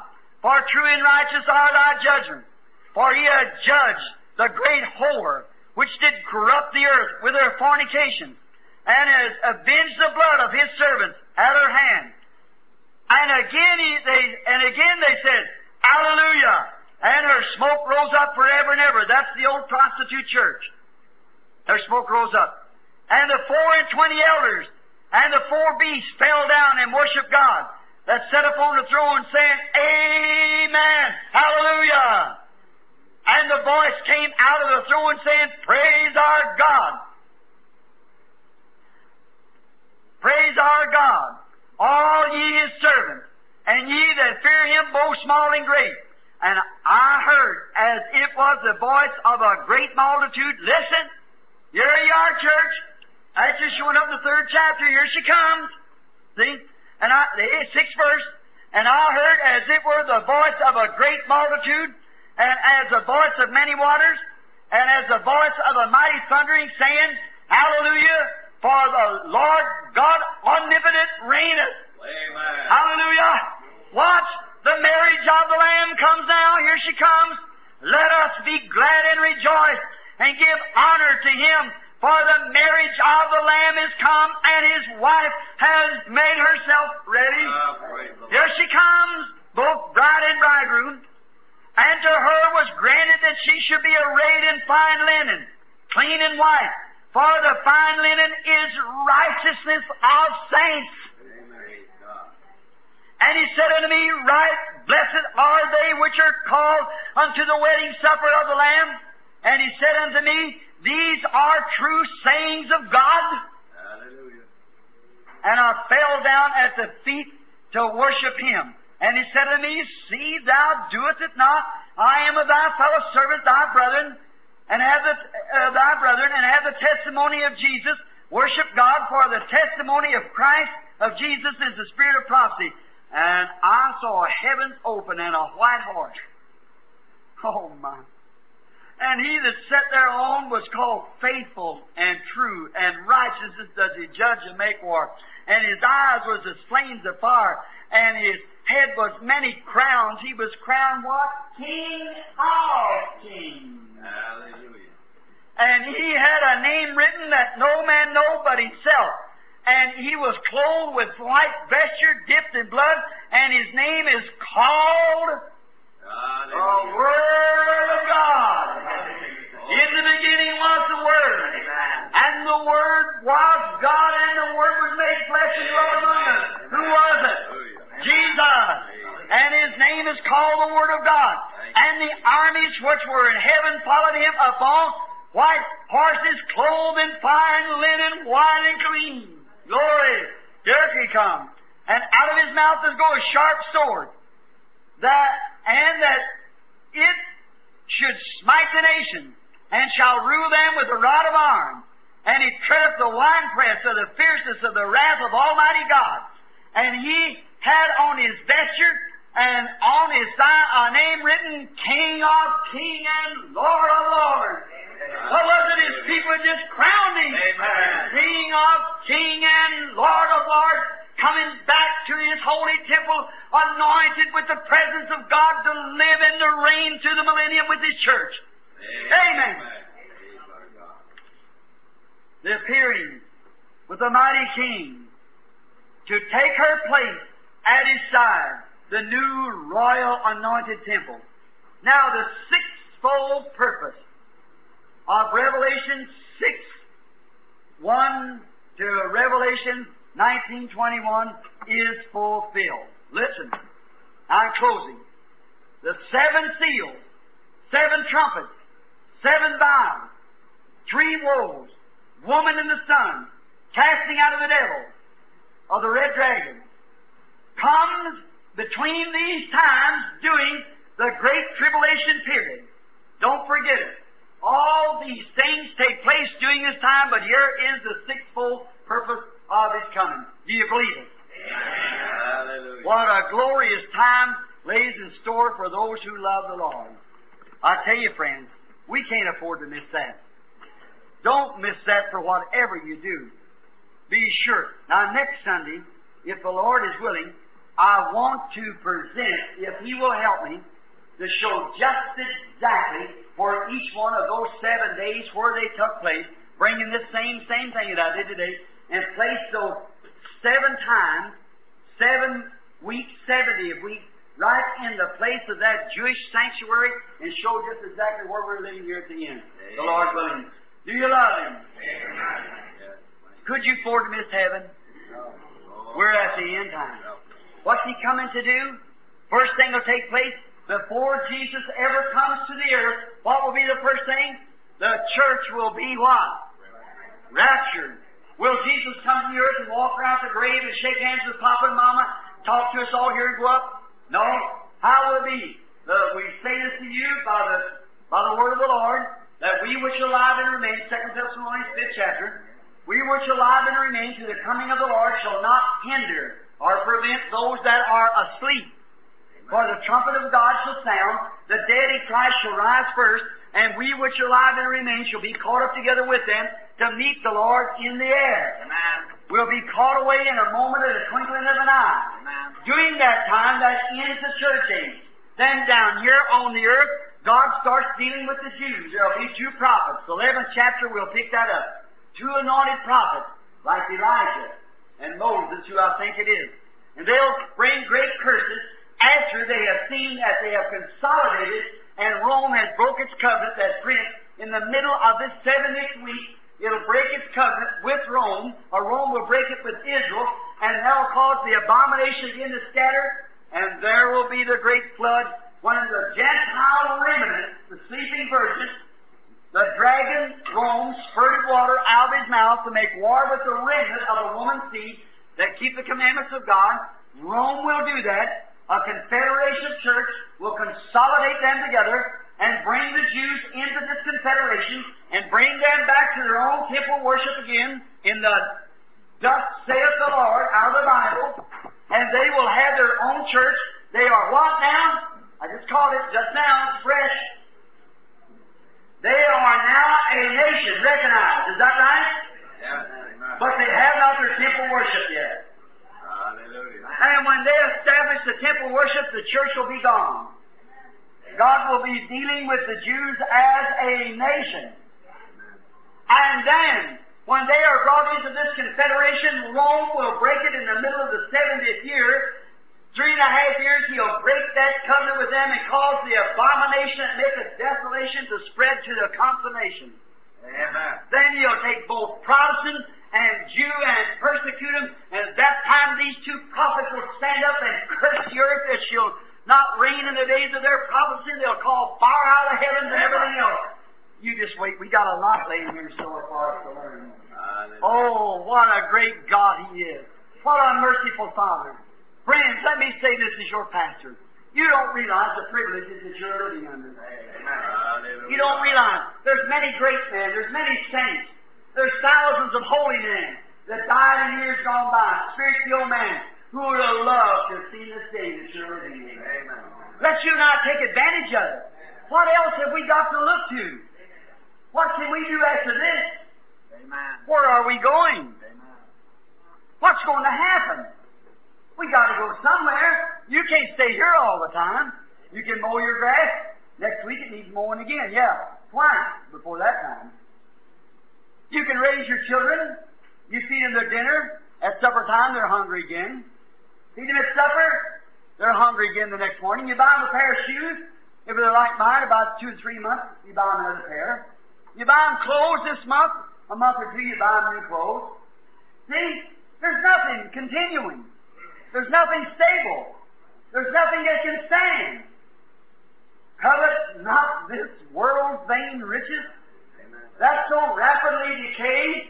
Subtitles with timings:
[0.45, 2.45] For true and righteous are thy judgments.
[2.93, 8.37] For he hath judged the great whore which did corrupt the earth with her fornication,
[8.85, 12.13] and has avenged the blood of his servants at her hand.
[13.09, 15.43] And again he, they and again they said,
[15.81, 16.59] Hallelujah!
[17.01, 19.05] And her smoke rose up forever and ever.
[19.09, 20.61] That's the old prostitute church.
[21.65, 22.69] Her smoke rose up.
[23.09, 24.65] And the four and twenty elders
[25.15, 27.63] and the four beasts fell down and worshiped God
[28.05, 31.07] that sat upon the throne saying, Amen!
[31.31, 32.37] Hallelujah!
[33.25, 36.93] And the voice came out of the throne saying, Praise our God!
[40.19, 41.37] Praise our God,
[41.79, 43.25] all ye his servants,
[43.67, 45.95] and ye that fear him, both small and great.
[46.41, 51.05] And I heard, as it was the voice of a great multitude, listen,
[51.71, 52.75] here you are, church.
[53.35, 54.87] That's just showing up in the third chapter.
[54.87, 55.67] Here she comes.
[56.39, 56.55] See?
[57.03, 58.25] And I, the sixth verse.
[58.71, 61.95] And I heard as it were the voice of a great multitude,
[62.35, 64.19] and as the voice of many waters,
[64.71, 67.11] and as the voice of a mighty thundering, saying,
[67.47, 68.21] Hallelujah,
[68.59, 71.77] for the Lord God omnipotent reigneth.
[72.03, 72.55] Amen.
[72.67, 73.35] Hallelujah.
[73.95, 74.29] Watch,
[74.67, 76.59] the marriage of the Lamb comes now.
[76.59, 77.35] Here she comes.
[77.85, 79.83] Let us be glad and rejoice
[80.19, 81.61] and give honor to Him,
[82.05, 87.49] for the marriage of the Lamb is come, and His wife has made herself ready.
[87.49, 88.29] Ah, praise the Lord.
[88.29, 91.01] Here she comes, both bride and bridegroom.
[91.01, 95.49] And to her was granted that she should be arrayed in fine linen,
[95.97, 96.77] clean and white.
[97.09, 98.69] For the fine linen is
[99.09, 100.97] righteousness of saints.
[103.17, 106.85] And he said unto me, Right blessed are they which are called
[107.17, 108.89] unto the wedding supper of the Lamb.
[109.41, 113.25] And he said unto me, These are true sayings of God.
[113.73, 114.45] Hallelujah.
[115.43, 117.25] And I fell down at the feet
[117.73, 118.73] to worship him.
[119.01, 121.65] And he said to me, See thou doest it not.
[121.97, 124.15] I am of thy fellow servants, thy brethren,
[124.69, 127.97] and have the uh, thy brethren, and have the testimony of Jesus.
[128.29, 130.71] Worship God, for the testimony of Christ
[131.01, 132.71] of Jesus is the spirit of prophecy.
[133.13, 136.17] And I saw heavens open and a white horse.
[137.43, 137.99] Oh my.
[138.99, 144.39] And he that sat thereon was called faithful and true, and righteousness does he judge
[144.47, 145.11] and make war.
[145.47, 147.59] And his eyes was as flames of fire,
[147.91, 150.19] and his head was many crowns.
[150.25, 151.29] He was crowned what?
[151.57, 152.07] King
[152.39, 153.79] of kings.
[154.01, 154.75] Hallelujah.
[155.57, 159.13] And he had a name written that no man know but himself.
[159.67, 162.97] And he was clothed with white vesture dipped in blood,
[163.31, 165.41] and his name is called
[166.05, 168.65] the Word of God.
[169.65, 171.51] In the beginning was the Word,
[172.13, 176.43] and the Word was God, and the Word was made flesh and dwelt among us.
[176.69, 177.39] Who was it?
[178.05, 178.69] Jesus.
[179.25, 181.35] And his name is called the Word of God.
[181.73, 184.93] And the armies which were in heaven followed him upon
[185.33, 189.27] white horses clothed in fine linen, white and clean.
[189.67, 190.19] Glory.
[190.63, 191.49] Here he comes.
[191.87, 194.07] And out of his mouth is go a sharp sword.
[195.01, 195.33] That
[195.65, 196.21] and that
[196.93, 197.17] it
[197.87, 199.33] should smite the nations,
[199.71, 201.83] and shall rule them with a rod of iron.
[202.25, 206.19] And he treadeth the winepress of the fierceness of the wrath of Almighty God.
[206.73, 208.95] And he had on his vesture
[209.35, 214.65] and on his thigh a name written, King of Kings and Lord of Lords.
[215.29, 215.79] What was it?
[215.85, 217.35] His people just crowned him.
[217.35, 218.09] Amen.
[218.15, 220.85] King of King and Lord of Lords,
[221.19, 226.35] coming back to his holy temple, anointed with the presence of God to live and
[226.39, 228.33] to reign through the millennium with his church.
[229.09, 229.55] Amen.
[230.77, 231.01] God.
[232.43, 233.21] The appearing
[233.87, 235.07] with the mighty King
[236.07, 237.21] to take her place
[237.65, 238.61] at his side,
[238.91, 241.17] the new royal anointed temple.
[241.83, 243.97] Now the sixfold purpose
[245.07, 246.07] of Revelation
[246.39, 246.51] 6,
[247.81, 248.41] 1
[248.77, 251.35] to Revelation 1921
[251.67, 252.87] is fulfilled.
[253.11, 253.51] Listen,
[254.29, 254.95] I'm closing.
[255.83, 256.95] The seven seals,
[257.69, 258.55] seven trumpets,
[259.21, 260.09] seven vials,
[260.89, 261.67] three woes,
[262.25, 263.27] woman in the sun,
[263.75, 264.81] casting out of the devil,
[265.69, 266.63] of the red dragon,
[267.59, 268.23] comes
[268.55, 270.63] between these times during
[270.97, 272.63] the great tribulation period.
[273.19, 273.99] Don't forget it.
[274.41, 279.71] All these things take place during this time, but here is the sixfold purpose of
[279.73, 280.25] His coming.
[280.47, 281.09] Do you believe it?
[281.51, 282.85] Hallelujah.
[282.85, 284.35] What a glorious time
[284.65, 286.91] lays in store for those who love the Lord.
[287.63, 288.47] I tell you, friends,
[288.87, 290.21] we can't afford to miss that.
[291.23, 293.29] Don't miss that for whatever you do.
[294.09, 294.67] Be sure.
[294.89, 295.81] Now, next Sunday,
[296.25, 297.33] if the Lord is willing,
[297.77, 300.59] I want to present, if He will help me,
[301.17, 306.25] to show just exactly for each one of those seven days where they took place,
[306.57, 308.53] bringing this same same thing that I did today,
[308.91, 309.77] and place those
[310.43, 311.33] seven times,
[311.97, 312.51] seven
[312.83, 314.05] weeks, seventy of weeks,
[314.37, 316.91] right in the place of that Jewish sanctuary,
[317.21, 319.41] and show just exactly where we're living here at the end.
[319.77, 320.45] The Lord willing.
[320.85, 321.53] Do you love Him?
[321.81, 323.01] Yes.
[323.47, 324.69] Could you afford to miss heaven?
[325.97, 326.99] We're at the end time.
[327.63, 328.77] What's He coming to do?
[329.29, 330.35] First thing will take place
[330.67, 333.17] before Jesus ever comes to the earth.
[333.23, 334.37] What will be the first thing?
[334.79, 336.53] The church will be what?
[337.31, 337.97] Raptured.
[338.37, 341.39] Will Jesus come to the earth and walk around the grave and shake hands with
[341.39, 342.03] Papa and Mama,
[342.43, 343.87] talk to us all here and go up?
[344.11, 344.25] No.
[344.83, 345.55] How will it be?
[345.87, 349.01] The, we say this to you by the by the word of the Lord
[349.41, 352.45] that we which are alive and remain, Second Thessalonians fifth chapter,
[352.87, 356.45] we which are alive and remain to the coming of the Lord shall not hinder
[356.59, 358.71] or prevent those that are asleep.
[359.49, 361.15] For the trumpet of God shall sound,
[361.49, 365.21] the dead in Christ shall rise first, and we which are alive and remain shall
[365.21, 366.45] be caught up together with them
[366.79, 368.59] to meet the Lord in the air.
[368.63, 369.15] Amen.
[369.29, 372.03] We'll be caught away in a moment of the twinkling of an eye.
[372.21, 372.47] Amen.
[372.65, 375.01] During that time, that ends the church age.
[375.37, 376.93] Then down here on the earth,
[377.23, 378.91] God starts dealing with the Jews.
[378.91, 380.05] There'll be two prophets.
[380.05, 381.89] The 11th chapter, we'll pick that up.
[382.15, 383.33] Two anointed prophets,
[383.65, 384.55] like Elijah
[385.01, 386.49] and Moses, who I think it is.
[386.95, 388.63] And they'll bring great curses
[389.01, 393.79] after they have seen that they have consolidated and Rome has broke its covenant, that
[393.81, 394.07] prince,
[394.39, 399.11] in the middle of this 70th week, it'll break its covenant with Rome, or Rome
[399.11, 400.27] will break it with Israel,
[400.61, 405.25] and that'll cause the abomination again to scatter, and there will be the great flood
[405.61, 408.69] when the Gentile remnant, the sleeping virgin,
[409.51, 414.03] the dragon, Rome, spurted water out of his mouth to make war with the remnant
[414.11, 414.99] of the woman's seed
[415.37, 416.75] that keep the commandments of God.
[417.23, 418.51] Rome will do that.
[418.67, 425.31] A confederation church will consolidate them together and bring the Jews into this confederation and
[425.31, 428.35] bring them back to their own temple worship again in the
[429.21, 431.27] Thus saith the Lord out of the Bible,
[431.89, 433.55] and they will have their own church.
[433.93, 435.15] They are what now?
[435.39, 437.15] I just called it just now, fresh.
[439.01, 441.45] They are now a nation recognized.
[441.55, 442.11] Is that right?
[442.65, 443.39] Amen.
[443.39, 445.55] But they have not their temple worship yet.
[445.95, 446.83] Hallelujah.
[446.83, 450.34] And when they establish the temple worship, the church will be gone.
[451.37, 454.65] God will be dealing with the Jews as a nation.
[456.09, 456.79] And then,
[457.25, 461.09] when they are brought into this confederation, Rome will break it in the middle of
[461.09, 462.45] the 70th year.
[462.93, 467.03] Three and a half years, he'll break that covenant with them and cause the abomination
[467.03, 469.91] and make a desolation to spread to the consummation.
[470.45, 470.93] Amen.
[471.11, 476.15] Then he'll take both Protestant and Jew and persecute them, and at that time these
[476.23, 479.15] two prophets will stand up and curse the earth that she'll
[479.45, 481.37] not rain in the days of their prophecy.
[481.37, 483.65] They'll call fire out of heaven and everything else.
[484.21, 484.79] You just wait.
[484.79, 487.13] We got a lot laying here for us to learn.
[487.83, 490.05] Oh, what a great God He is.
[490.41, 491.77] What a merciful Father.
[492.25, 494.17] Friends, let me say this as your pastor.
[494.55, 496.95] You don't realize the privileges that you're living under.
[498.29, 501.27] You don't realize there's many great men, there's many saints,
[501.75, 506.23] there's thousands of holy men that died in years gone by, spiritual men
[506.55, 509.19] who would have loved to have seen this day that you're living in.
[509.19, 509.59] Amen.
[509.99, 511.61] Let you not take advantage of it.
[512.07, 513.83] What else have we got to look to?
[514.71, 516.79] What can we do after this?
[516.79, 517.11] Amen.
[517.27, 518.31] Where are we going?
[518.31, 518.79] Amen.
[519.83, 520.87] What's going to happen?
[521.75, 523.19] We got to go somewhere.
[523.27, 524.93] You can't stay here all the time.
[525.33, 526.55] You can mow your grass.
[526.79, 528.15] Next week it needs mowing again.
[528.15, 530.11] Yeah, twice before that time.
[531.51, 532.77] You can raise your children.
[533.29, 534.39] You feed them their dinner.
[534.61, 536.23] At supper time, they're hungry again.
[536.95, 538.01] Feed them at supper,
[538.39, 539.67] they're hungry again the next morning.
[539.67, 540.87] You buy them a pair of shoes.
[541.27, 544.27] If they're like mine, about two or three months, you buy them another pair.
[544.77, 546.11] You buy them clothes this month.
[546.51, 548.15] A month or two, you buy them new clothes.
[548.87, 549.09] See,
[549.61, 551.03] there's nothing continuing.
[551.73, 552.95] There's nothing stable.
[553.51, 555.03] There's nothing that can stand.
[556.41, 559.25] Covet not this world's vain riches
[560.19, 562.07] that so rapidly decay.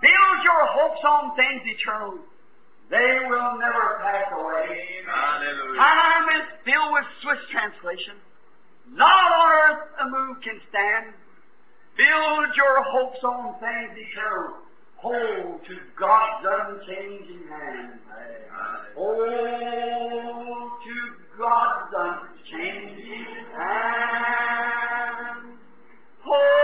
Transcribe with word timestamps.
Build 0.00 0.38
your 0.44 0.66
hopes 0.66 1.00
on 1.04 1.36
things 1.36 1.62
eternal. 1.64 2.18
They 2.92 3.16
will 3.26 3.56
never 3.56 4.04
pass 4.04 4.28
away. 4.36 5.00
Hallelujah. 5.08 5.80
Time 5.80 6.28
is 6.36 6.44
filled 6.62 6.92
with 6.92 7.08
Swiss 7.22 7.40
translation. 7.50 8.20
Not 8.92 9.32
on 9.32 9.48
earth 9.48 9.88
a 9.98 10.04
move 10.10 10.42
can 10.44 10.60
stand. 10.68 11.14
Build 11.96 12.54
your 12.54 12.82
hopes 12.84 13.24
on 13.24 13.54
things 13.60 13.96
eternal. 13.96 14.58
Hold 14.96 15.64
to 15.64 15.78
God's 15.98 16.44
unchanging 16.44 17.48
hand. 17.48 17.98
Hold 18.94 20.72
to 20.84 21.16
God's 21.38 21.94
unchanging 21.96 23.24
hand. 23.56 25.56
Hold 26.20 26.61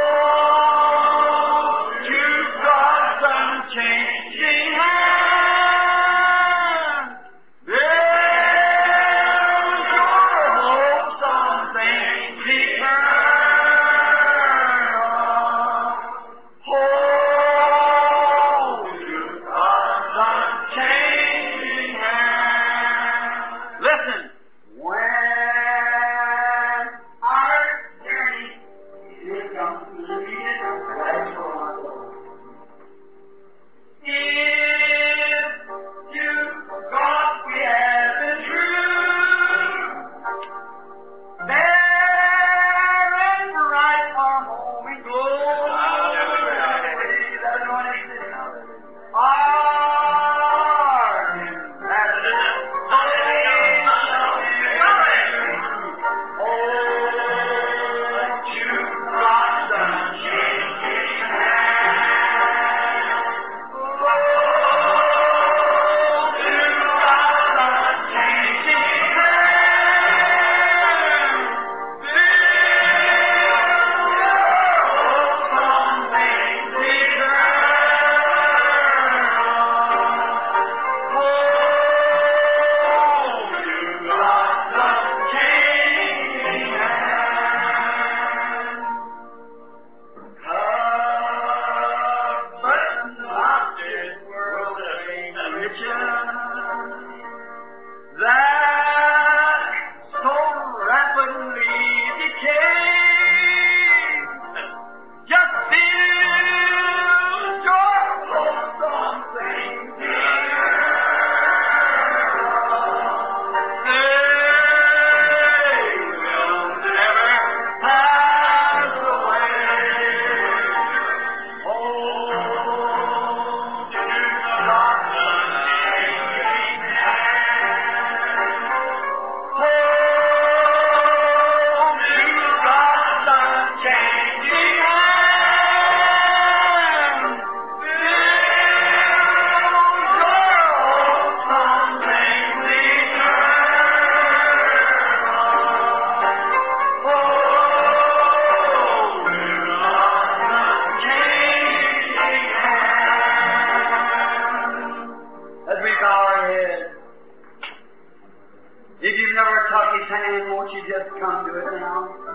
just 160.88 161.08
come 161.20 161.44
to 161.46 161.52
it 161.60 161.66
now? 161.72 162.27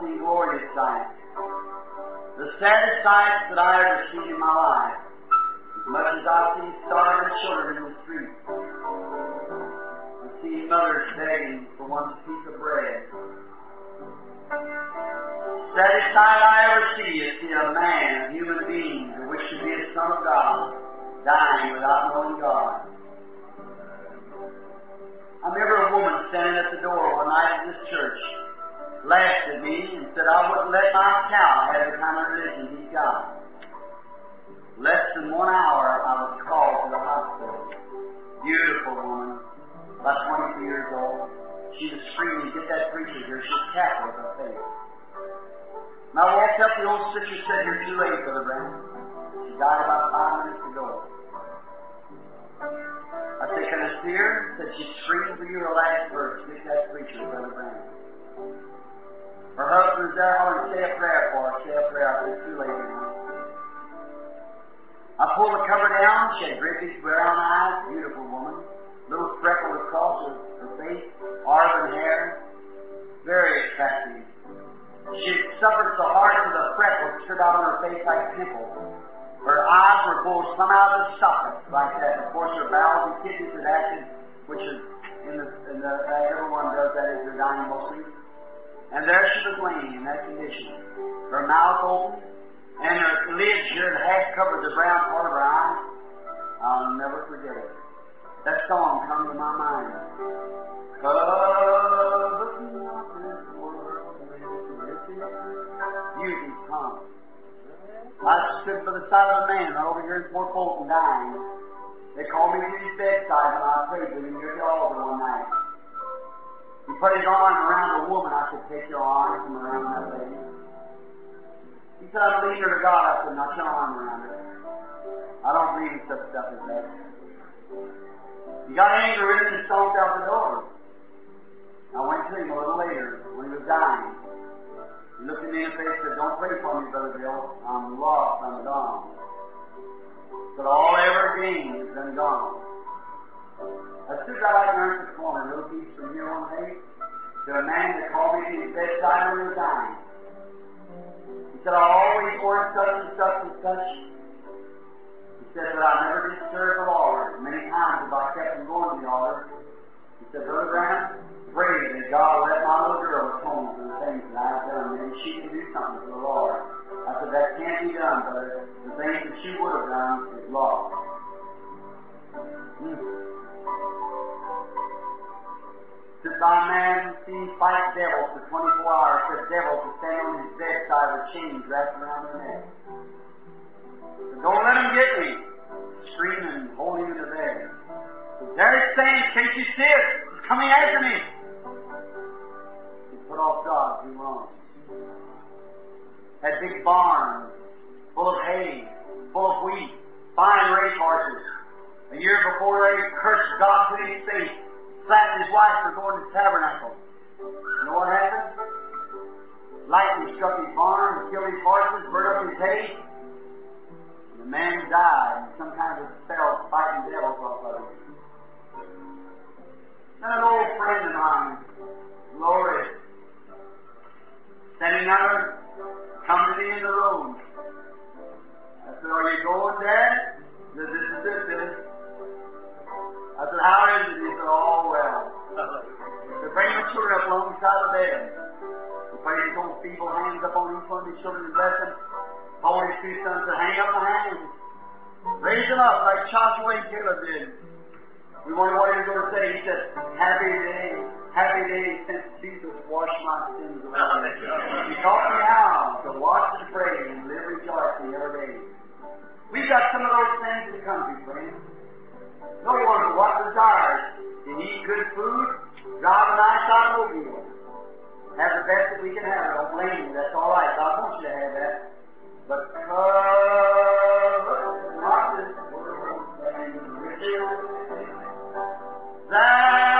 Seen 0.00 0.18
glorious 0.18 0.62
sights. 0.76 1.10
The 2.38 2.46
saddest 2.62 3.02
sights 3.02 3.50
that 3.50 3.58
I 3.58 3.82
ever 3.82 4.06
seen 4.14 4.30
in 4.30 4.38
my 4.38 4.54
life 4.54 4.94
as 5.74 5.86
much 5.90 6.06
as 6.14 6.22
I've 6.22 6.54
seen 6.54 6.70
starving 6.86 7.34
children 7.42 7.82
in 7.82 7.84
the 7.90 7.94
street. 8.06 8.30
I've 10.22 10.38
seen 10.38 10.70
mothers 10.70 11.02
begging 11.18 11.66
for 11.74 11.90
one 11.90 12.14
piece 12.22 12.46
of 12.46 12.62
bread. 12.62 13.10
Saddest 15.74 16.08
sight 16.14 16.40
I 16.46 16.56
ever 16.70 16.82
see 16.94 17.18
is 17.18 17.34
to 17.42 17.42
see 17.42 17.52
a 17.58 17.74
man, 17.74 18.30
a 18.30 18.32
human 18.38 18.70
being, 18.70 19.10
who 19.18 19.34
wished 19.34 19.50
to 19.50 19.58
be 19.66 19.72
a 19.82 19.82
son 19.98 20.14
of 20.14 20.22
God, 20.22 20.78
dying 21.26 21.74
without 21.74 22.14
knowing 22.14 22.38
God. 22.38 22.86
I 25.42 25.46
remember 25.50 25.90
a 25.90 25.90
woman 25.90 26.22
standing 26.30 26.54
at 26.54 26.70
the 26.70 26.86
door 26.86 27.18
one 27.18 27.26
night 27.26 27.66
of 27.66 27.74
this 27.74 27.82
church, 27.90 28.47
laughed 29.08 29.48
at 29.56 29.64
me 29.64 29.88
and 29.96 30.06
said 30.12 30.28
I 30.28 30.52
wouldn't 30.52 30.70
let 30.70 30.92
my 30.92 31.32
cow 31.32 31.72
have 31.72 31.92
the 31.92 31.96
kind 31.96 32.16
of 32.20 32.24
religion 32.28 32.64
he's 32.76 32.92
got. 32.92 33.40
Less 34.76 35.02
than 35.16 35.32
one 35.32 35.48
hour, 35.48 36.04
I 36.04 36.12
was 36.28 36.38
called 36.44 36.86
to 36.86 36.88
the 36.92 37.00
hospital. 37.00 37.72
Beautiful 38.44 38.94
woman, 38.94 39.42
about 39.98 40.60
22 40.60 40.62
years 40.62 40.86
old. 40.94 41.26
She 41.80 41.90
was 41.90 41.98
screaming, 42.14 42.52
get 42.54 42.68
that 42.68 42.92
preacher 42.92 43.26
here. 43.26 43.42
She 43.42 43.56
cackled 43.74 44.14
her 44.14 44.30
face. 44.38 44.66
And 46.12 46.18
I 46.20 46.24
walked 46.28 46.60
up, 46.60 46.72
the 46.78 46.86
old 46.86 47.10
sister 47.16 47.36
said, 47.48 47.64
you're 47.64 47.82
too 47.88 47.96
late, 47.98 48.22
Brother 48.22 48.44
Branham. 48.44 48.76
She 49.50 49.52
died 49.58 49.82
about 49.82 50.12
five 50.14 50.32
minutes 50.46 50.62
ago. 50.68 50.86
I 52.60 53.44
said, 53.50 53.64
can 53.66 53.80
I 53.82 53.90
see 54.04 54.14
her? 54.14 54.54
Said, 54.60 54.70
she 54.78 54.84
screamed 55.02 55.38
for 55.38 55.46
you 55.48 55.58
the 55.58 55.74
last 55.74 56.12
verse. 56.12 56.44
Get 56.46 56.62
that 56.70 56.92
preacher, 56.92 57.18
Brother 57.24 57.50
Branham. 57.50 58.77
Her 59.58 59.66
husband's 59.66 60.14
there, 60.14 60.38
to 60.38 60.70
say 60.70 60.86
a 60.86 60.94
prayer 60.94 61.34
for 61.34 61.50
her. 61.50 61.58
Say 61.66 61.74
a 61.74 61.90
prayer. 61.90 62.14
Said, 62.22 62.46
too 62.46 62.62
late 62.62 62.78
now. 62.78 63.10
I 65.18 65.34
pulled 65.34 65.50
the 65.50 65.66
cover 65.66 65.90
down. 65.98 66.38
She 66.38 66.46
had 66.46 66.62
big 66.62 67.02
brown 67.02 67.34
eyes, 67.34 67.90
beautiful 67.90 68.22
woman. 68.22 68.62
Little 69.10 69.34
freckled 69.42 69.82
across 69.82 70.30
her, 70.30 70.34
her 70.62 70.70
face, 70.78 71.02
auburn 71.42 71.90
hair. 71.90 72.46
Very 73.26 73.74
attractive. 73.74 74.22
She 75.26 75.32
suffered 75.58 75.98
so 75.98 76.06
hard 76.06 76.38
to 76.38 76.50
the 76.54 76.64
freckles 76.78 77.26
stood 77.26 77.42
out 77.42 77.58
on 77.58 77.64
her 77.66 77.78
face 77.82 77.98
like 78.06 78.38
pimples. 78.38 78.70
Her 79.42 79.66
eyes 79.66 80.06
were 80.06 80.22
both 80.22 80.54
come 80.54 80.70
out 80.70 80.94
of 80.94 81.02
the 81.02 81.18
sockets 81.18 81.66
like 81.74 81.98
that. 81.98 82.30
Of 82.30 82.30
course, 82.30 82.54
her 82.62 82.70
bowels 82.70 83.10
and 83.10 83.26
kidneys 83.26 83.50
had 83.58 83.66
acted, 83.66 84.06
which 84.46 84.62
is 84.62 84.78
in 85.26 85.34
the, 85.34 85.46
in 85.74 85.82
the 85.82 85.92
uh, 86.06 86.30
everyone 86.30 86.70
does 86.78 86.94
that 86.94 87.10
is 87.10 87.26
they're 87.26 87.40
dying 87.42 87.66
mostly. 87.66 88.06
And 88.92 89.04
there 89.04 89.30
she 89.34 89.48
was 89.48 89.58
laying 89.60 89.96
in 89.96 90.04
that 90.04 90.24
condition. 90.24 90.72
Her 91.30 91.46
mouth 91.46 91.84
open, 91.84 92.20
and 92.80 92.96
her 92.98 93.36
lids 93.36 93.68
here 93.72 93.98
had 94.00 94.34
covered 94.34 94.64
the 94.64 94.74
brown 94.74 95.12
part 95.12 95.26
of 95.26 95.32
her 95.32 95.42
eye. 95.42 95.76
I'll 96.62 96.96
never 96.96 97.26
forget 97.28 97.56
it. 97.56 97.70
That 98.44 98.64
song 98.68 99.06
comes 99.06 99.28
to 99.28 99.36
my 99.36 99.52
mind. 99.60 99.92
Cover 101.02 101.20
me 106.18 106.28
riches, 106.28 106.56
come. 106.66 107.00
I 108.18 108.62
stood 108.62 108.84
by 108.84 108.92
the 108.98 109.06
side 109.10 109.30
of 109.30 109.44
a 109.44 109.52
man 109.52 109.74
right 109.74 109.86
over 109.86 110.02
here 110.02 110.26
in 110.26 110.32
Port 110.32 110.52
Fulton 110.52 110.88
dying. 110.88 111.38
They 112.16 112.24
called 112.26 112.54
me 112.54 112.60
to 112.60 112.66
his 112.66 112.98
bedside 112.98 113.54
when 113.54 113.62
I 113.62 113.86
prayed 113.88 114.10
with 114.16 114.24
him 114.26 114.36
at 114.36 114.42
the 114.42 114.64
altar 114.64 114.98
one 114.98 115.22
night. 115.22 115.67
He 116.88 116.92
put 116.96 117.12
his 117.20 117.28
arm 117.28 117.56
around 117.68 118.00
the 118.00 118.08
woman. 118.08 118.32
I 118.32 118.48
said, 118.48 118.64
take 118.72 118.88
your 118.88 119.04
arm 119.04 119.44
from 119.44 119.60
around 119.60 119.84
that 119.92 120.08
lady. 120.08 120.40
He 122.00 122.08
said, 122.08 122.24
I'm 122.24 122.48
leading 122.48 122.64
her 122.64 122.80
to 122.80 122.80
God. 122.80 123.02
I 123.04 123.14
said, 123.28 123.36
not 123.36 123.52
your 123.60 123.68
arm 123.68 123.92
around 123.92 124.20
her. 124.24 124.40
I 125.44 125.52
don't 125.52 125.70
believe 125.76 126.00
in 126.00 126.02
such 126.08 126.24
stuff 126.32 126.48
as 126.48 126.62
that. 126.64 126.84
He 128.68 128.72
got 128.72 128.88
angry 129.04 129.36
and 129.36 129.68
stomped 129.68 130.00
out 130.00 130.16
the 130.16 130.24
door. 130.32 130.64
I 131.92 132.00
went 132.08 132.24
to 132.28 132.40
him 132.40 132.50
a 132.52 132.56
little 132.56 132.80
later 132.80 133.20
when 133.36 133.48
he 133.48 133.52
was 133.52 133.64
dying. 133.68 134.12
He 135.20 135.24
looked 135.28 135.44
at 135.44 135.52
me 135.52 135.64
in 135.64 135.70
the 135.70 135.76
face 135.76 135.92
and 135.92 136.08
said, 136.08 136.16
Don't 136.16 136.38
pray 136.40 136.56
for 136.60 136.80
me, 136.80 136.90
Brother 136.90 137.16
Bill. 137.20 137.52
I'm 137.68 138.00
lost. 138.00 138.44
I'm 138.44 138.64
gone. 138.64 139.08
But 140.56 140.66
all 140.66 140.96
I 140.96 141.04
ever 141.04 141.36
gained 141.36 141.80
is 141.80 141.88
been 141.92 142.14
gone. 142.14 142.60
I 143.58 144.14
stood 144.22 144.38
right 144.38 144.54
out 144.54 144.74
there 144.78 145.02
in 145.02 145.06
the 145.10 145.12
corner, 145.18 145.42
a 145.42 145.46
little 145.50 145.68
piece 145.74 145.90
from 145.98 146.14
here 146.14 146.30
one 146.30 146.46
day, 146.54 146.78
to 146.78 147.50
a 147.58 147.64
man 147.66 147.98
that 147.98 148.14
called 148.14 148.38
me 148.38 148.54
to 148.54 148.56
his 148.62 148.70
bedside 148.70 149.34
when 149.34 149.42
he 149.42 149.46
was 149.50 149.58
dying. 149.58 149.98
He 151.52 151.58
said, 151.66 151.74
I 151.74 151.82
always 151.82 152.38
ordered 152.38 152.70
such 152.78 152.94
and 153.02 153.12
such 153.18 153.38
and 153.50 153.56
such. 153.58 153.86
He 155.42 155.44
said, 155.58 155.74
but 155.74 155.82
I 155.82 156.06
never 156.06 156.30
did 156.30 156.44
serve 156.54 156.86
the 156.86 156.86
Lord. 156.86 157.42
Many 157.42 157.66
times 157.66 158.06
have 158.06 158.14
I 158.14 158.30
kept 158.38 158.62
from 158.62 158.70
going 158.70 158.88
to 158.94 159.02
the 159.02 159.10
altar. 159.10 159.50
He 160.22 160.24
said, 160.30 160.46
Brother 160.46 160.70
Branham, 160.70 161.18
pray 161.50 161.98
that 161.98 162.06
God 162.14 162.46
let 162.46 162.62
my 162.62 162.78
little 162.86 163.02
girl 163.02 163.42
atone 163.42 163.74
for 163.74 163.82
the 163.90 163.96
things 164.06 164.22
that 164.30 164.38
I've 164.38 164.70
done. 164.70 164.86
Maybe 164.94 165.18
she 165.26 165.30
can 165.42 165.50
do 165.50 165.62
something 165.74 166.06
for 166.06 166.14
the 166.14 166.22
Lord. 166.22 166.62
I 167.10 167.10
said, 167.18 167.34
that 167.34 167.58
can't 167.58 167.90
be 167.90 167.98
done, 167.98 168.22
brother. 168.22 168.70
The 168.86 168.92
things 168.94 169.18
that 169.26 169.36
she 169.42 169.50
would 169.58 169.74
have 169.82 169.88
done 169.90 170.14
is 170.38 170.46
lost. 170.52 170.94
By 176.38 176.54
a 176.54 176.66
man 176.70 177.18
seen 177.26 177.50
fight 177.58 177.94
devils 177.98 178.30
for 178.30 178.46
24 178.48 178.86
hours. 178.86 179.22
Said 179.26 179.50
devils 179.50 179.82
to 179.82 179.90
stand 179.98 180.22
on 180.22 180.38
his 180.46 180.54
bedside 180.54 181.08
with 181.18 181.26
chains 181.34 181.66
wrapped 181.66 181.98
around 181.98 182.30
their 182.30 182.38
neck. 182.38 182.62
Don't 184.42 184.62
let 184.62 184.76
him 184.78 184.94
get 184.94 185.10
me. 185.18 185.30
Screaming 186.14 186.54
and 186.62 186.70
holding 186.76 187.06
him 187.06 187.18
the 187.18 187.26
bed. 187.26 187.74
There 188.54 188.70
it's 188.78 188.94
saying, 188.94 189.22
can't 189.34 189.50
you 189.56 189.64
see 189.74 189.82
it? 189.82 190.04
It's 190.30 190.46
coming 190.46 190.68
after 190.68 191.00
me. 191.02 191.18
He 193.10 193.16
put 193.28 193.38
off 193.38 193.64
God, 193.64 194.06
do 194.06 194.12
wrong. 194.14 194.46
Had 196.40 196.60
big 196.60 196.84
barns 196.84 197.50
full 198.14 198.30
of 198.30 198.38
hay, 198.46 198.86
full 199.32 199.50
of 199.50 199.64
wheat, 199.64 199.90
fine 200.36 200.72
race 200.72 200.94
horses. 200.98 201.57
A 202.10 202.16
year 202.16 202.40
before 202.52 202.88
they 202.88 202.96
cursed 203.20 203.52
God 203.60 203.92
to 203.92 203.96
his 204.06 204.24
face, 204.24 204.56
slapped 205.06 205.44
his 205.44 205.52
wife 205.52 205.76
for 205.84 205.92
going 205.92 206.16
to 206.16 206.24
the 206.24 206.32
tabernacle. 206.32 206.96
You 207.38 207.84
know 207.84 207.92
what 208.00 208.08
happened? 208.08 208.56
Lightning 209.88 210.36
struck 210.36 210.56
his 210.64 210.74
barn 210.76 211.20
and 211.20 211.32
killed 211.32 211.52
his 211.52 211.60
horses, 211.64 212.08
burned 212.12 212.28
up 212.32 212.44
his 212.48 212.60
hay. 212.64 212.96
And 214.32 214.40
the 214.40 214.48
man 214.48 214.88
died 214.88 215.48
in 215.48 215.58
some 215.58 215.72
kind 215.76 216.00
of 216.00 216.08
a 216.08 216.12
spell 216.24 216.68
fighting 216.70 217.12
devils 217.12 217.40
off 217.44 217.64
of 217.64 217.76
him. 217.76 218.08
And 220.24 220.32
an 220.32 220.44
old 220.44 220.68
friend 220.76 221.08
of 221.08 221.14
mine, 221.14 221.56
Lori, 222.40 222.88
standing 224.76 225.06
there, 225.06 225.60
come 226.26 226.40
to 226.52 226.62
me 226.62 226.72
in 226.72 226.82
the 226.82 226.88
road. 226.88 227.36
Children 236.92 237.12
up 237.16 237.24
alongside 237.28 237.78
the 237.84 237.90
bed. 237.94 238.18
He 239.12 239.16
put 239.20 239.34
his 239.36 239.56
own 239.58 239.72
feeble 239.82 240.10
hands 240.12 240.42
up 240.44 240.54
on 240.56 240.76
each 240.76 240.88
one 240.88 241.04
of 241.04 241.08
his 241.12 241.18
children 241.20 241.48
and 241.48 241.54
blessed 241.54 241.78
them. 241.84 241.94
Told 242.60 242.82
his 242.90 242.98
two 243.02 243.14
sons 243.22 243.42
to 243.46 243.54
hang 243.54 243.76
up 243.78 243.90
my 243.94 244.04
hands. 244.04 244.42
Raise 245.42 245.66
them 245.68 245.78
up 245.78 246.08
like 246.08 246.26
Joshua 246.30 246.80
and 246.80 246.86
Caleb 246.90 247.18
did. 247.26 247.48
We 248.46 248.54
wondered 248.54 248.80
what 248.80 248.94
he 248.94 249.04
was 249.04 249.08
going 249.12 249.22
to 249.22 249.30
say. 249.34 249.44
He 249.54 249.60
said, 249.66 249.80
Happy 250.16 250.48
day, 250.48 250.88
happy 251.36 251.62
day 251.68 251.86
since 252.08 252.24
Jesus 252.40 252.74
washed 252.88 253.20
my 253.22 253.38
sins 253.60 253.84
away. 253.84 253.98
He 254.88 254.94
taught 255.04 255.24
me 255.28 255.38
how 255.44 256.00
to 256.08 256.10
watch 256.16 256.56
and 256.62 256.72
pray 256.72 257.12
and 257.12 257.28
live 257.28 257.44
rejoicing 257.44 258.16
every 258.16 258.32
day. 258.32 258.54
We've 259.52 259.68
got 259.68 259.92
some 259.92 260.02
of 260.02 260.10
those 260.12 260.32
things 260.40 260.62
in 260.68 260.72
the 260.80 260.84
country, 260.84 261.16
friends. 261.28 261.60
No 262.64 262.72
wonder 262.72 263.14
what 263.14 263.32
desires 263.48 264.18
to 264.44 264.50
eat 264.64 264.80
good 264.84 265.04
food, 265.14 265.48
drive 266.00 266.28
a 266.28 266.36
nice 266.36 266.70
automobile, 266.70 267.42
have 268.38 268.52
the 268.54 268.64
best 268.70 268.86
that 268.94 269.02
we 269.02 269.10
can 269.10 269.24
have. 269.24 269.54
Don't 269.56 269.72
blame 269.74 270.08
you. 270.08 270.14
That's 270.14 270.34
all 270.34 270.50
right. 270.54 270.70
God 270.78 271.02
wants 271.02 271.18
you 271.22 271.28
to 271.28 271.34
have 271.34 271.52
that. 271.58 271.90
But 272.48 272.72
cover 272.72 273.28
not 275.02 275.36
this 275.36 275.52
world 275.72 276.22
and 276.42 276.74
riches 277.02 277.44
that 279.30 279.97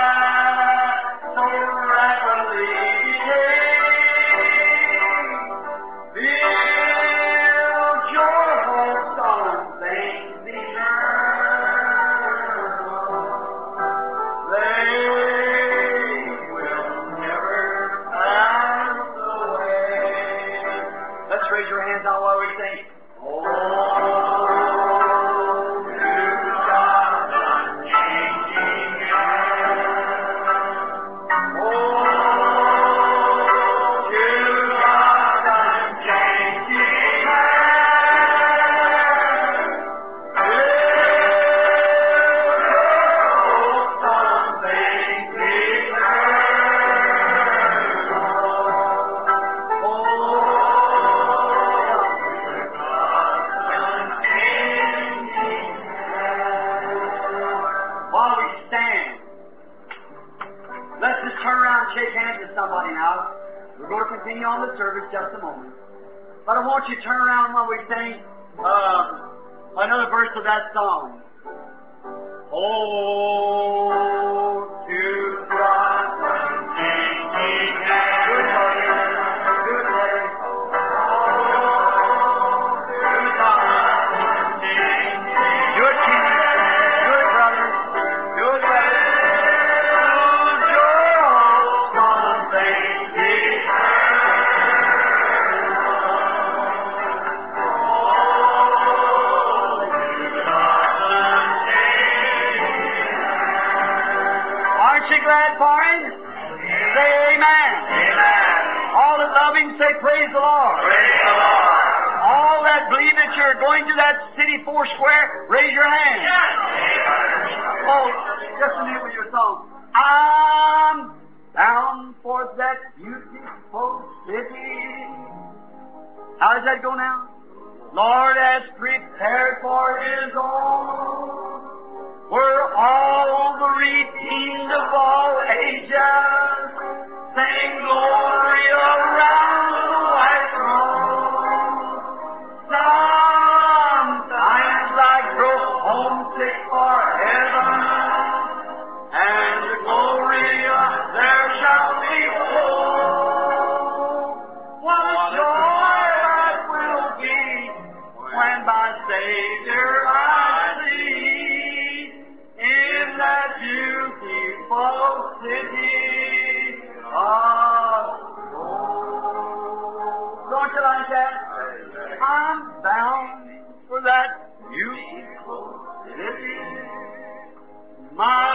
My 178.19 178.48